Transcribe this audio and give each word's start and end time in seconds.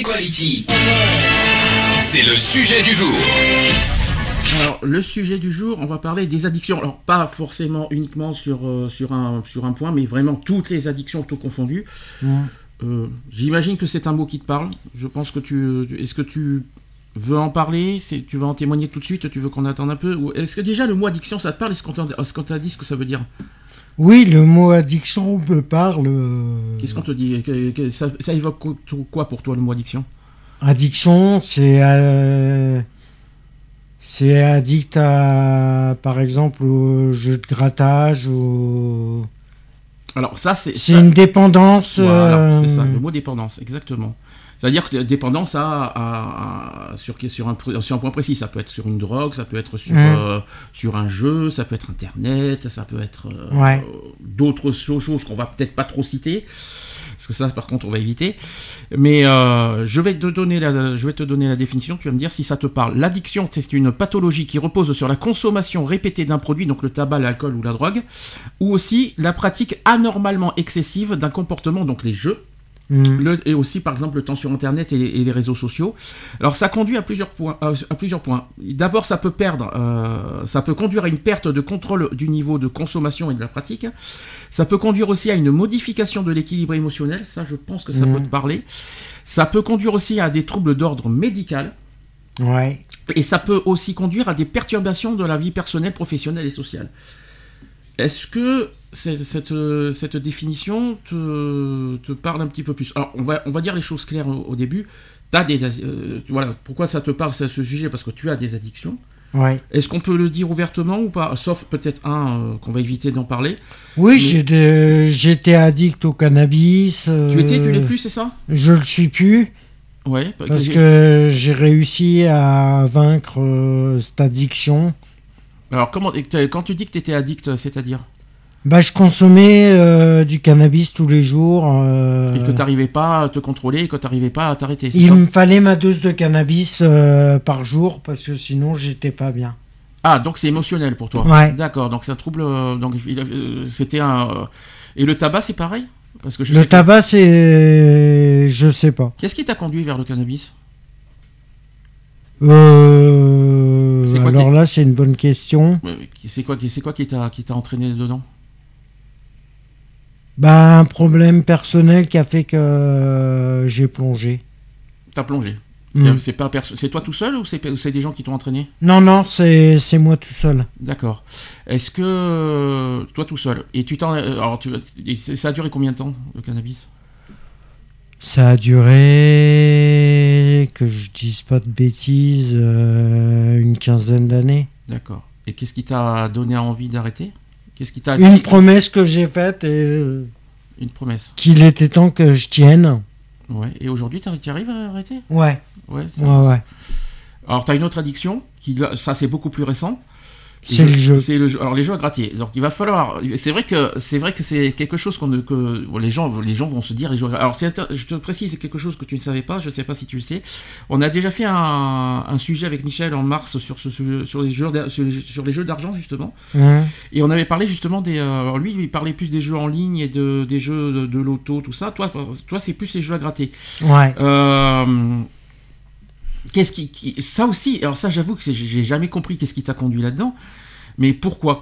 Equality. 0.00 0.64
C'est 2.00 2.22
le 2.22 2.34
sujet 2.34 2.80
du 2.82 2.94
jour. 2.94 3.12
Alors, 4.58 4.78
le 4.82 5.02
sujet 5.02 5.36
du 5.36 5.52
jour, 5.52 5.76
on 5.78 5.84
va 5.84 5.98
parler 5.98 6.26
des 6.26 6.46
addictions. 6.46 6.78
Alors, 6.78 6.96
pas 7.00 7.26
forcément 7.26 7.86
uniquement 7.90 8.32
sur, 8.32 8.66
euh, 8.66 8.88
sur, 8.88 9.12
un, 9.12 9.42
sur 9.44 9.66
un 9.66 9.72
point, 9.72 9.92
mais 9.92 10.06
vraiment 10.06 10.36
toutes 10.36 10.70
les 10.70 10.88
addictions, 10.88 11.22
tout 11.22 11.36
confondu. 11.36 11.84
Euh, 12.82 13.08
J'imagine 13.30 13.76
que 13.76 13.84
c'est 13.84 14.06
un 14.06 14.12
mot 14.12 14.24
qui 14.24 14.38
te 14.40 14.46
parle. 14.46 14.70
Je 14.94 15.06
pense 15.06 15.32
que 15.32 15.38
tu. 15.38 15.82
Est-ce 15.98 16.14
que 16.14 16.22
tu 16.22 16.62
veux 17.14 17.38
en 17.38 17.50
parler? 17.50 18.00
Tu 18.26 18.38
veux 18.38 18.46
en 18.46 18.54
témoigner 18.54 18.88
tout 18.88 19.00
de 19.00 19.04
suite? 19.04 19.30
Tu 19.30 19.38
veux 19.38 19.50
qu'on 19.50 19.66
attende 19.66 19.90
un 19.90 19.96
peu? 19.96 20.14
Ou 20.14 20.32
Est-ce 20.32 20.56
que 20.56 20.62
déjà 20.62 20.86
le 20.86 20.94
mot 20.94 21.08
addiction, 21.08 21.38
ça 21.38 21.52
te 21.52 21.58
parle? 21.58 21.72
Est-ce 21.72 21.82
qu'on 21.82 21.92
t'a 21.92 22.06
est-ce 22.18 22.32
qu'on 22.32 22.42
t'a 22.42 22.58
dit 22.58 22.70
ce 22.70 22.78
que 22.78 22.86
ça 22.86 22.96
veut 22.96 23.04
dire? 23.04 23.20
Oui, 24.02 24.24
le 24.24 24.46
mot 24.46 24.70
addiction 24.70 25.38
me 25.46 25.60
parle. 25.60 26.06
euh, 26.06 26.78
Qu'est-ce 26.78 26.94
qu'on 26.94 27.02
te 27.02 27.10
dit? 27.12 27.42
Que- 27.42 27.68
que- 27.70 27.90
ça, 27.90 28.06
ça 28.18 28.32
évoque 28.32 28.58
quoi- 28.58 28.74
quoi 29.10 29.28
pour 29.28 29.42
toi 29.42 29.54
le 29.54 29.60
mot 29.60 29.72
addiction? 29.72 30.04
Addiction, 30.62 31.38
c'est. 31.40 31.80
euh, 31.82 32.80
C'est 34.02 34.42
addict 34.42 34.96
à, 34.96 35.96
par 36.02 36.18
exemple, 36.18 36.64
au 36.64 37.12
jeu 37.12 37.36
de 37.38 37.46
grattage, 37.46 38.26
au... 38.26 39.24
Alors, 40.16 40.36
ça, 40.38 40.54
c'est. 40.54 40.76
C'est 40.78 40.98
une 40.98 41.10
dépendance. 41.10 41.98
Voilà, 42.00 42.36
euh, 42.38 42.62
c'est 42.62 42.74
ça, 42.74 42.84
le 42.84 42.98
mot 42.98 43.10
dépendance, 43.10 43.58
exactement. 43.60 44.14
C'est-à-dire 44.60 44.90
que 44.90 44.98
dépendance 44.98 45.54
à, 45.54 45.84
à- 45.84 46.92
à- 46.92 46.96
sur, 46.98 47.14
sur, 47.28 47.48
un, 47.48 47.54
pr- 47.54 47.80
sur 47.80 47.96
un 47.96 47.98
point 47.98 48.10
précis, 48.10 48.34
ça 48.34 48.46
peut 48.46 48.60
être 48.60 48.68
sur 48.68 48.86
une 48.86 48.98
drogue, 48.98 49.32
ça 49.32 49.44
peut 49.46 49.56
être 49.56 49.78
sur, 49.78 49.94
Mm. 49.94 49.98
euh, 49.98 50.38
sur 50.74 50.96
un 50.96 51.08
jeu, 51.08 51.48
ça 51.48 51.64
peut 51.64 51.74
être 51.74 51.88
Internet, 51.90 52.68
ça 52.68 52.82
peut 52.84 53.00
être 53.00 53.28
euh, 53.28 53.54
Ouais. 53.58 53.86
d'autres 54.20 54.70
choses 54.70 55.24
qu'on 55.24 55.34
va 55.34 55.46
peut-être 55.46 55.74
pas 55.74 55.84
trop 55.84 56.02
citer, 56.02 56.44
parce 57.16 57.26
que 57.26 57.32
ça, 57.32 57.48
par 57.48 57.66
contre, 57.66 57.86
on 57.86 57.90
va 57.90 57.98
éviter. 57.98 58.36
Mais 58.96 59.24
euh, 59.24 59.86
je, 59.86 60.00
vais 60.02 60.14
te 60.18 60.26
donner 60.26 60.60
la, 60.60 60.94
je 60.94 61.06
vais 61.06 61.12
te 61.14 61.22
donner 61.22 61.48
la 61.48 61.56
définition, 61.56 61.96
tu 61.96 62.08
vas 62.08 62.12
me 62.14 62.18
dire 62.18 62.30
si 62.32 62.44
ça 62.44 62.58
te 62.58 62.66
parle. 62.66 62.98
L'addiction, 62.98 63.48
c'est 63.50 63.72
une 63.72 63.92
pathologie 63.92 64.46
qui 64.46 64.58
repose 64.58 64.92
sur 64.92 65.08
la 65.08 65.16
consommation 65.16 65.86
répétée 65.86 66.26
d'un 66.26 66.38
produit, 66.38 66.66
donc 66.66 66.82
le 66.82 66.90
tabac, 66.90 67.18
l'alcool 67.18 67.54
ou 67.54 67.62
la 67.62 67.72
drogue, 67.72 68.02
ou 68.60 68.72
aussi 68.74 69.14
la 69.16 69.32
pratique 69.32 69.78
anormalement 69.86 70.52
excessive 70.56 71.14
d'un 71.14 71.30
comportement, 71.30 71.86
donc 71.86 72.04
les 72.04 72.12
jeux, 72.12 72.44
mm. 72.90 73.02
le- 73.20 73.48
et 73.48 73.54
aussi 73.54 73.80
par 73.80 73.92
exemple 73.94 74.16
le 74.16 74.22
temps 74.22 74.34
sur 74.34 74.50
internet 74.52 74.92
et, 74.92 75.20
et 75.20 75.24
les 75.24 75.32
réseaux 75.32 75.54
sociaux. 75.54 75.94
Alors 76.40 76.56
ça 76.56 76.68
conduit 76.68 76.96
à 76.96 77.02
plusieurs 77.02 77.30
points. 77.30 77.56
à- 77.60 77.72
à 77.88 77.94
plusieurs 77.94 78.20
points. 78.20 78.46
D'abord 78.58 79.04
ça 79.06 79.16
peut 79.16 79.30
perdre, 79.30 79.70
euh, 79.74 80.44
ça 80.46 80.60
peut 80.62 80.74
conduire 80.74 81.04
à 81.04 81.08
une 81.08 81.18
perte 81.18 81.48
de 81.48 81.60
contrôle 81.60 82.10
du 82.14 82.28
niveau 82.28 82.58
de 82.58 82.66
consommation 82.66 83.30
et 83.30 83.34
de 83.34 83.40
la 83.40 83.48
pratique. 83.48 83.86
Ça 84.50 84.64
peut 84.64 84.78
conduire 84.78 85.08
aussi 85.08 85.30
à 85.30 85.34
une 85.34 85.50
modification 85.50 86.22
de 86.22 86.32
l'équilibre 86.32 86.74
émotionnel. 86.74 87.24
Ça 87.24 87.44
je 87.44 87.56
pense 87.56 87.84
que 87.84 87.92
ça 87.92 88.04
Mhm. 88.06 88.14
peut 88.16 88.22
te 88.22 88.28
parler. 88.28 88.64
Ça 89.24 89.46
peut 89.46 89.62
conduire 89.62 89.94
aussi 89.94 90.18
à 90.20 90.28
des 90.30 90.44
troubles 90.44 90.74
d'ordre 90.74 91.08
médical. 91.08 91.72
Ouais. 92.40 92.84
Et 93.16 93.22
ça 93.22 93.38
peut 93.38 93.60
aussi 93.66 93.92
conduire 93.94 94.28
à 94.28 94.34
des 94.34 94.44
perturbations 94.44 95.14
de 95.14 95.24
la 95.24 95.36
vie 95.36 95.50
personnelle, 95.50 95.92
professionnelle 95.92 96.46
et 96.46 96.50
sociale. 96.50 96.88
Est-ce 98.00 98.26
que 98.26 98.70
cette, 98.92 99.22
cette, 99.22 99.52
euh, 99.52 99.92
cette 99.92 100.16
définition 100.16 100.98
te, 101.08 101.96
te 101.98 102.12
parle 102.12 102.42
un 102.42 102.46
petit 102.46 102.62
peu 102.62 102.74
plus? 102.74 102.92
Alors, 102.96 103.12
on 103.16 103.22
va, 103.22 103.42
on 103.46 103.50
va 103.50 103.60
dire 103.60 103.74
les 103.74 103.80
choses 103.80 104.04
claires 104.04 104.28
au, 104.28 104.44
au 104.48 104.56
début. 104.56 104.86
T'as 105.30 105.44
des, 105.44 105.62
euh, 105.62 106.18
voilà, 106.28 106.56
pourquoi 106.64 106.88
ça 106.88 107.00
te 107.00 107.10
parle, 107.12 107.32
ce 107.32 107.46
ce 107.46 107.62
sujet? 107.62 107.88
Parce 107.88 108.02
que 108.02 108.10
tu 108.10 108.30
as 108.30 108.36
des 108.36 108.54
addictions. 108.56 108.96
Ouais. 109.32 109.60
Est-ce 109.70 109.88
qu'on 109.88 110.00
peut 110.00 110.16
le 110.16 110.28
dire 110.28 110.50
ouvertement 110.50 110.98
ou 110.98 111.08
pas? 111.08 111.36
Sauf 111.36 111.62
peut-être 111.70 112.04
un 112.04 112.40
euh, 112.40 112.54
qu'on 112.56 112.72
va 112.72 112.80
éviter 112.80 113.12
d'en 113.12 113.22
parler. 113.22 113.54
Oui, 113.96 114.14
Mais- 114.14 115.12
j'étais- 115.12 115.54
addict 115.54 116.04
au 116.04 116.12
cannabis. 116.12 117.04
euh, 117.06 117.30
Tu 117.30 117.38
étais, 117.38 117.62
tu 117.62 117.70
l'es 117.70 117.82
plus, 117.82 117.98
c'est 117.98 118.08
ça? 118.10 118.32
Je 118.48 118.72
le 118.72 118.82
suis 118.82 119.06
plus 119.08 119.52
Ouais. 120.04 120.34
parce 120.36 120.64
j'ai- 120.64 120.72
que 120.72 121.30
j'ai 121.32 121.52
réussi 121.52 122.24
à 122.24 122.86
vaincre 122.90 123.38
cette 124.02 124.20
addiction. 124.20 124.94
Alors, 125.72 125.90
comment, 125.90 126.12
quand 126.50 126.62
tu 126.62 126.74
dis 126.74 126.86
que 126.86 126.90
tu 126.92 126.98
étais 126.98 127.14
addict, 127.14 127.54
c'est-à-dire 127.56 128.00
Bah, 128.64 128.80
je 128.80 128.92
consommais 128.92 129.70
euh, 129.72 130.24
du 130.24 130.40
cannabis 130.40 130.92
tous 130.92 131.06
les 131.06 131.22
jours. 131.22 131.64
euh, 131.66 132.34
Et 132.34 132.38
que 132.40 132.46
tu 132.46 132.52
n'arrivais 132.52 132.88
pas 132.88 133.22
à 133.22 133.28
te 133.28 133.38
contrôler 133.38 133.80
et 133.84 133.88
que 133.88 133.96
tu 133.96 134.04
n'arrivais 134.04 134.30
pas 134.30 134.48
à 134.48 134.56
t'arrêter. 134.56 134.90
il 134.94 135.12
me 135.14 135.26
fallait 135.26 135.60
ma 135.60 135.76
dose 135.76 136.00
de 136.00 136.10
cannabis 136.10 136.78
euh, 136.82 137.38
par 137.38 137.64
jour 137.64 138.00
parce 138.00 138.22
que 138.22 138.34
sinon 138.34 138.74
j'étais 138.74 139.12
pas 139.12 139.30
bien. 139.30 139.54
Ah, 140.02 140.18
donc 140.18 140.38
c'est 140.38 140.48
émotionnel 140.48 140.96
pour 140.96 141.08
toi. 141.10 141.26
Ouais. 141.26 141.52
D'accord, 141.52 141.88
donc 141.90 142.04
ça 142.04 142.16
trouble. 142.16 142.40
donc 142.80 142.94
il 143.06 143.20
a- 143.20 143.24
c'était 143.68 144.00
un. 144.00 144.48
Et 144.96 145.04
le 145.04 145.16
tabac, 145.16 145.42
c'est 145.42 145.52
pareil? 145.52 145.84
Parce 146.22 146.36
que 146.36 146.42
je 146.44 146.52
Le 146.52 146.60
sais 146.60 146.64
que- 146.66 146.70
tabac, 146.70 147.02
c'est. 147.02 148.48
Je 148.50 148.70
sais 148.72 148.92
pas. 148.92 149.12
Qu'est-ce 149.18 149.34
qui 149.34 149.44
t'a 149.44 149.54
conduit 149.54 149.84
vers 149.84 149.96
le 149.98 150.04
cannabis? 150.04 150.52
Euh, 152.42 153.69
quoi 154.20 154.28
alors 154.30 154.48
qui- 154.48 154.54
là, 154.54 154.66
c'est 154.66 154.82
une 154.82 154.94
bonne 154.94 155.16
question. 155.16 155.80
C'est 156.26 156.42
quoi, 156.42 156.56
qui- 156.56 156.68
c'est 156.68 156.80
quoi 156.80 156.92
qui 156.92 157.06
t'a 157.06 157.30
qui 157.30 157.44
t'a 157.44 157.54
entraîné 157.54 157.92
dedans? 157.94 158.22
Bah, 160.38 160.78
un 160.78 160.84
problème 160.84 161.44
personnel 161.44 162.08
qui 162.08 162.16
a 162.16 162.24
fait 162.24 162.44
que 162.44 162.56
euh, 162.56 163.68
j'ai 163.68 163.88
plongé. 163.88 164.40
T'as 165.14 165.24
plongé? 165.24 165.56
Mm. 165.94 166.18
C'est 166.18 166.32
pas 166.32 166.48
perso- 166.48 166.76
c'est 166.76 166.88
toi 166.88 167.00
tout 167.00 167.12
seul 167.12 167.34
ou 167.36 167.44
c'est 167.44 167.90
des 167.90 168.00
gens 168.00 168.12
qui 168.12 168.22
t'ont 168.22 168.32
entraîné? 168.32 168.68
Non, 168.80 169.00
non, 169.00 169.24
c'est 169.24 169.78
c'est 169.80 169.98
moi 169.98 170.16
tout 170.16 170.32
seul. 170.32 170.64
D'accord. 170.78 171.24
Est-ce 171.66 171.90
que 171.90 172.00
euh, 172.02 173.04
toi 173.12 173.24
tout 173.24 173.36
seul 173.36 173.64
et 173.74 173.84
tu 173.84 173.98
t'en 173.98 174.14
euh, 174.14 174.34
alors 174.34 174.60
tu 174.60 174.70
ça 175.34 175.48
a 175.48 175.52
duré 175.52 175.68
combien 175.68 175.90
de 175.90 175.96
temps 175.96 176.14
le 176.34 176.42
cannabis? 176.42 176.88
Ça 178.22 178.50
a 178.50 178.56
duré, 178.56 178.90
que 180.74 180.88
je 180.88 181.10
dise 181.10 181.42
pas 181.42 181.58
de 181.58 181.68
bêtises, 181.68 182.52
euh, 182.54 183.58
une 183.58 183.78
quinzaine 183.78 184.28
d'années. 184.28 184.68
D'accord. 184.88 185.22
Et 185.46 185.54
qu'est-ce 185.54 185.72
qui 185.72 185.84
t'a 185.84 186.28
donné 186.28 186.56
envie 186.56 186.88
d'arrêter? 186.88 187.32
Qu'est-ce 187.74 187.92
qui 187.92 188.02
t'a 188.02 188.16
Une 188.16 188.42
promesse 188.42 188.88
que 188.90 189.06
j'ai 189.06 189.26
faite 189.26 189.64
et 189.64 190.22
une 190.80 190.90
promesse. 190.90 191.32
qu'il 191.36 191.62
était 191.62 191.88
temps 191.88 192.10
que 192.10 192.34
je 192.34 192.48
tienne. 192.48 193.00
Ouais. 193.48 193.72
Et 193.80 193.88
aujourd'hui, 193.88 194.20
t'y 194.20 194.50
arrives 194.50 194.68
à 194.70 194.90
arrêter? 194.90 195.20
Ouais, 195.30 195.60
Ouais. 195.88 196.04
ouais, 196.18 196.46
ouais. 196.46 196.62
Alors, 197.48 197.64
tu 197.64 197.72
as 197.72 197.74
une 197.74 197.84
autre 197.84 197.98
addiction, 197.98 198.42
qui, 198.60 198.78
ça 198.96 199.14
c'est 199.14 199.26
beaucoup 199.28 199.50
plus 199.50 199.64
récent. 199.64 199.98
C'est 200.62 200.84
le 200.84 200.94
jeu. 200.94 201.16
C'est 201.18 201.38
le 201.38 201.48
jeu. 201.48 201.58
Alors 201.60 201.74
les 201.74 201.82
jeux 201.82 201.94
à 201.94 201.96
gratter. 201.96 202.34
Donc 202.36 202.50
il 202.54 202.60
va 202.60 202.68
falloir. 202.70 203.20
C'est 203.36 203.50
vrai 203.50 203.64
que 203.64 203.92
c'est 203.96 204.18
vrai 204.18 204.32
que 204.34 204.42
c'est 204.42 204.72
quelque 204.72 204.96
chose 204.98 205.16
qu'on 205.16 205.40
que 205.40 205.86
bon, 205.86 205.98
les 205.98 206.10
gens 206.10 206.38
les 206.40 206.54
gens 206.54 206.66
vont 206.66 206.82
se 206.82 206.92
dire 206.92 207.10
les 207.10 207.16
jeux. 207.16 207.28
à- 207.32 207.36
Alors 207.38 207.54
je 207.58 208.04
te 208.06 208.14
précise 208.16 208.50
c'est 208.50 208.56
quelque 208.58 208.76
chose 208.78 208.96
que 208.96 209.04
tu 209.06 209.14
ne 209.14 209.20
savais 209.20 209.40
pas. 209.42 209.58
Je 209.58 209.66
ne 209.66 209.70
sais 209.70 209.84
pas 209.84 209.94
si 209.94 210.04
tu 210.06 210.16
le 210.16 210.22
sais. 210.22 210.42
On 210.90 211.00
a 211.00 211.08
déjà 211.08 211.30
fait 211.30 211.44
un, 211.46 212.24
un 212.28 212.38
sujet 212.38 212.66
avec 212.66 212.84
Michel 212.84 213.14
en 213.14 213.22
mars 213.22 213.58
sur 213.58 213.78
ce 213.78 213.88
sur 213.90 214.42
les 214.42 214.50
jeux 214.50 214.70
sur 214.88 215.44
les, 215.44 215.52
jeux 215.52 215.64
d'argent 215.64 215.92
justement. 215.92 216.34
Et 217.12 217.22
on 217.22 217.30
avait 217.30 217.46
parlé 217.46 217.66
justement 217.66 218.02
des. 218.02 218.18
euh, 218.18 218.42
alors 218.42 218.58
lui 218.58 218.74
il 218.78 218.90
parlait 218.90 219.14
plus 219.14 219.28
des 219.28 219.40
jeux 219.40 219.56
en 219.56 219.66
ligne 219.66 219.96
et 219.98 220.08
de 220.08 220.44
des 220.46 220.60
jeux 220.60 220.92
de, 220.92 221.06
de 221.06 221.18
loto 221.18 221.62
tout 221.62 221.72
ça. 221.72 221.90
Toi 221.90 222.12
toi 222.46 222.58
c'est 222.58 222.74
plus 222.74 222.92
les 222.94 223.02
jeux 223.02 223.14
à 223.14 223.18
gratter. 223.18 223.50
Ouais. 223.82 224.14
Euh, 224.20 224.84
Qu'est-ce 226.52 226.72
qui, 226.72 226.88
qui- 226.88 227.22
ça 227.22 227.46
aussi 227.46 227.78
alors 227.82 227.96
ça 227.96 228.10
j'avoue 228.10 228.34
que 228.34 228.42
j'ai 228.52 228.82
jamais 228.84 229.08
compris 229.08 229.36
qu'est-ce 229.38 229.54
qui 229.54 229.62
t'a 229.62 229.74
conduit 229.74 230.02
là-dedans 230.02 230.34
mais 231.00 231.14
pourquoi? 231.14 231.60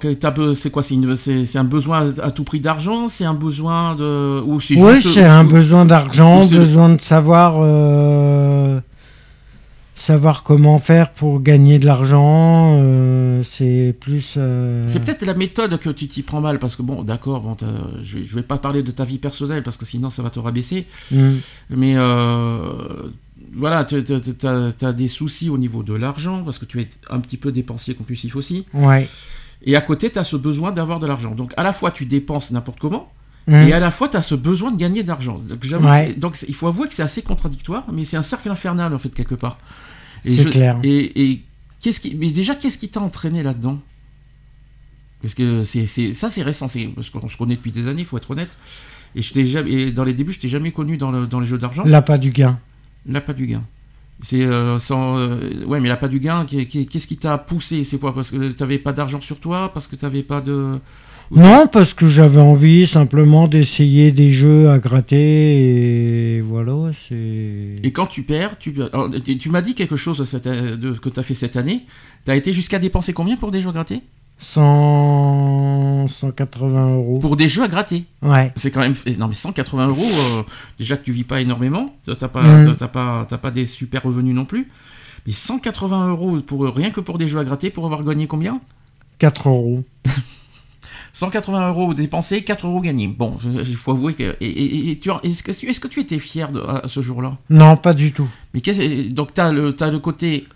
C'est 0.53 0.69
quoi? 0.69 0.83
C'est 0.83 1.57
un 1.57 1.63
besoin 1.63 2.13
à 2.21 2.31
tout 2.31 2.43
prix 2.43 2.59
d'argent? 2.59 3.07
C'est 3.07 3.23
un 3.23 3.33
besoin 3.33 3.95
de 3.95 4.41
ou 4.41 4.59
Oui, 4.75 5.01
c'est 5.01 5.23
un 5.23 5.45
besoin 5.45 5.85
d'argent, 5.85 6.45
besoin 6.45 6.89
de 6.89 6.99
savoir 6.99 7.55
euh, 7.59 8.81
savoir 9.95 10.43
comment 10.43 10.77
faire 10.77 11.13
pour 11.13 11.41
gagner 11.41 11.79
de 11.79 11.85
l'argent. 11.85 12.79
euh, 12.79 13.41
c'est 13.43 13.95
plus. 13.97 14.35
euh, 14.35 14.83
c'est 14.87 15.03
peut-être 15.03 15.25
la 15.25 15.35
méthode 15.35 15.79
que 15.79 15.89
tu 15.89 16.09
t'y 16.09 16.21
prends 16.21 16.41
mal 16.41 16.59
parce 16.59 16.75
que 16.75 16.81
bon 16.81 17.03
d'accord 17.03 17.39
bon 17.39 17.55
je, 18.01 18.19
je 18.23 18.35
vais 18.35 18.43
pas 18.43 18.57
parler 18.57 18.83
de 18.83 18.91
ta 18.91 19.05
vie 19.05 19.19
personnelle 19.19 19.63
parce 19.63 19.77
que 19.77 19.85
sinon 19.85 20.09
ça 20.09 20.21
va 20.21 20.29
te 20.29 20.39
rabaisser 20.39 20.85
hmm. 21.13 21.35
mais 21.69 21.95
voilà 23.53 23.85
tu 23.85 23.95
as, 23.95 24.93
des 24.93 25.07
soucis 25.07 25.49
au 25.49 25.57
niveau 25.57 25.83
de 25.83 25.93
l'argent 25.93 26.43
parce 26.43 26.59
que 26.59 26.65
tu 26.65 26.79
es 26.81 26.89
un 27.09 27.19
petit 27.19 27.37
peu 27.37 27.51
dépensier 27.51 27.95
compulsif 27.95 28.35
aussi 28.35 28.65
Ouais. 28.73 29.07
Et 29.63 29.75
à 29.75 29.81
côté, 29.81 30.09
tu 30.09 30.17
as 30.19 30.23
ce 30.23 30.35
besoin 30.37 30.71
d'avoir 30.71 30.99
de 30.99 31.07
l'argent. 31.07 31.31
Donc 31.35 31.53
à 31.57 31.63
la 31.63 31.73
fois, 31.73 31.91
tu 31.91 32.05
dépenses 32.05 32.51
n'importe 32.51 32.79
comment, 32.79 33.11
Mmh. 33.47 33.53
Et 33.53 33.73
à 33.73 33.79
la 33.79 33.89
fois, 33.89 34.07
tu 34.07 34.15
as 34.15 34.21
ce 34.21 34.35
besoin 34.35 34.69
de 34.71 34.77
gagner 34.77 35.01
de 35.01 35.07
l'argent. 35.07 35.37
Donc, 35.39 35.63
Ouais. 35.81 36.15
il 36.47 36.53
faut 36.53 36.67
avouer 36.67 36.87
que 36.87 36.93
c'est 36.93 37.01
assez 37.01 37.23
contradictoire, 37.23 37.83
mais 37.91 38.05
c'est 38.05 38.17
un 38.17 38.21
cercle 38.21 38.47
infernal, 38.51 38.93
en 38.93 38.99
fait, 38.99 39.09
quelque 39.09 39.33
part. 39.33 39.57
C'est 40.23 40.51
clair. 40.51 40.77
Et, 40.83 41.31
et 41.31 41.41
qu'est-ce 41.81 41.99
qui, 41.99 42.13
mais 42.15 42.29
déjà, 42.29 42.53
qu'est-ce 42.53 42.77
qui 42.77 42.89
t'a 42.89 42.99
entraîné 42.99 43.41
là-dedans? 43.41 43.79
Parce 45.21 45.33
que 45.33 45.63
c'est, 45.63 45.87
ça, 46.13 46.29
c'est 46.29 46.43
récent, 46.43 46.67
c'est, 46.67 46.85
parce 46.95 47.09
qu'on 47.09 47.27
se 47.27 47.37
connaît 47.37 47.55
depuis 47.55 47.71
des 47.71 47.87
années, 47.87 48.01
il 48.01 48.05
faut 48.07 48.17
être 48.17 48.29
honnête. 48.29 48.55
Et, 49.15 49.23
je 49.23 49.43
jamais, 49.45 49.71
et 49.71 49.91
dans 49.91 50.03
les 50.03 50.13
débuts, 50.13 50.33
je 50.33 50.39
t'ai 50.41 50.49
jamais 50.49 50.71
connu 50.71 50.97
dans, 50.97 51.09
le- 51.09 51.25
dans 51.25 51.39
les 51.39 51.47
jeux 51.47 51.57
d'argent. 51.57 51.83
L'appât 51.85 52.19
du 52.19 52.31
gain. 52.31 52.59
L'appât 53.09 53.33
du 53.33 53.47
gain. 53.47 53.63
C'est 54.21 54.41
euh, 54.43 54.79
sans, 54.79 55.17
euh, 55.17 55.65
ouais, 55.65 55.79
mais 55.79 55.87
l'appât 55.89 56.09
du 56.09 56.19
gain, 56.19 56.45
qui- 56.45 56.67
qui- 56.67 56.85
qu'est-ce 56.87 57.07
qui 57.07 57.17
t'a 57.17 57.37
poussé? 57.37 57.83
C'est 57.83 57.97
quoi? 57.97 58.13
Parce 58.13 58.31
que 58.31 58.51
t'avais 58.51 58.77
pas 58.77 58.91
d'argent 58.93 59.21
sur 59.21 59.39
toi? 59.39 59.71
Parce 59.73 59.87
que 59.87 59.95
t'avais 59.95 60.23
pas 60.23 60.41
de. 60.41 60.79
Non, 61.31 61.67
parce 61.67 61.93
que 61.93 62.07
j'avais 62.07 62.41
envie 62.41 62.87
simplement 62.87 63.47
d'essayer 63.47 64.11
des 64.11 64.29
jeux 64.29 64.69
à 64.71 64.79
gratter 64.79 66.37
et 66.37 66.41
voilà, 66.41 66.91
c'est. 67.07 67.75
Et 67.83 67.91
quand 67.91 68.07
tu 68.07 68.23
perds, 68.23 68.57
tu, 68.57 68.73
alors, 68.91 69.09
tu, 69.39 69.49
m'as 69.49 69.61
dit 69.61 69.75
quelque 69.75 69.95
chose 69.95 70.23
cette- 70.23 70.47
de, 70.47 70.91
que 70.93 71.09
tu 71.09 71.19
as 71.19 71.23
fait 71.23 71.35
cette 71.35 71.55
année. 71.55 71.85
Tu 72.25 72.31
as 72.31 72.35
été 72.35 72.51
jusqu'à 72.51 72.79
dépenser 72.79 73.13
combien 73.13 73.37
pour 73.37 73.51
des 73.51 73.61
jeux 73.61 73.69
à 73.69 73.73
gratter? 73.73 74.01
100... 74.39 76.07
180 76.07 76.95
euros. 76.95 77.19
Pour 77.19 77.35
des 77.35 77.47
jeux 77.49 77.63
à 77.63 77.67
gratter. 77.67 78.05
Ouais. 78.21 78.51
C'est 78.55 78.71
quand 78.71 78.79
même. 78.81 78.95
Non, 79.17 79.27
mais 79.27 79.33
180 79.35 79.87
euros, 79.87 80.01
euh, 80.03 80.43
déjà 80.77 80.97
que 80.97 81.03
tu 81.03 81.11
vis 81.11 81.23
pas 81.23 81.41
énormément, 81.41 81.95
t'as 82.05 82.15
pas, 82.27 82.43
t'as 82.77 82.87
pas, 82.87 83.25
t'as 83.27 83.37
pas 83.37 83.51
des 83.51 83.65
super 83.65 84.03
revenus 84.03 84.33
non 84.35 84.45
plus. 84.45 84.69
Mais 85.27 85.33
180 85.33 86.09
euros 86.09 86.39
pour, 86.41 86.63
rien 86.73 86.91
que 86.91 87.01
pour 87.01 87.17
des 87.17 87.27
jeux 87.27 87.39
à 87.39 87.43
gratter, 87.43 87.69
pour 87.69 87.85
avoir 87.85 88.03
gagné 88.03 88.27
combien? 88.27 88.59
4 89.19 89.49
euros. 89.49 89.83
180 91.13 91.69
euros 91.69 91.93
dépensés, 91.93 92.43
4 92.43 92.67
euros 92.67 92.79
gagnés. 92.81 93.07
Bon, 93.07 93.37
il 93.43 93.75
faut 93.75 93.91
avouer 93.91 94.13
que. 94.13 94.35
et- 94.39 94.45
et- 94.47 94.91
et 94.91 94.99
tu, 94.99 95.09
est-ce, 95.23 95.43
que 95.43 95.51
tu, 95.51 95.67
est-ce 95.67 95.79
que 95.79 95.87
tu 95.87 95.99
étais 95.99 96.19
fier 96.19 96.51
de, 96.51 96.61
à 96.61 96.83
ce 96.87 97.01
jour-là? 97.01 97.37
Non, 97.49 97.75
pas 97.77 97.93
du 97.93 98.13
tout. 98.13 98.27
Mais 98.53 98.61
qu'est-ce- 98.61 99.09
donc, 99.09 99.33
tu 99.33 99.41
as 99.41 99.51
le, 99.51 99.73
t'as 99.75 99.91
le 99.91 99.99
côté 99.99 100.47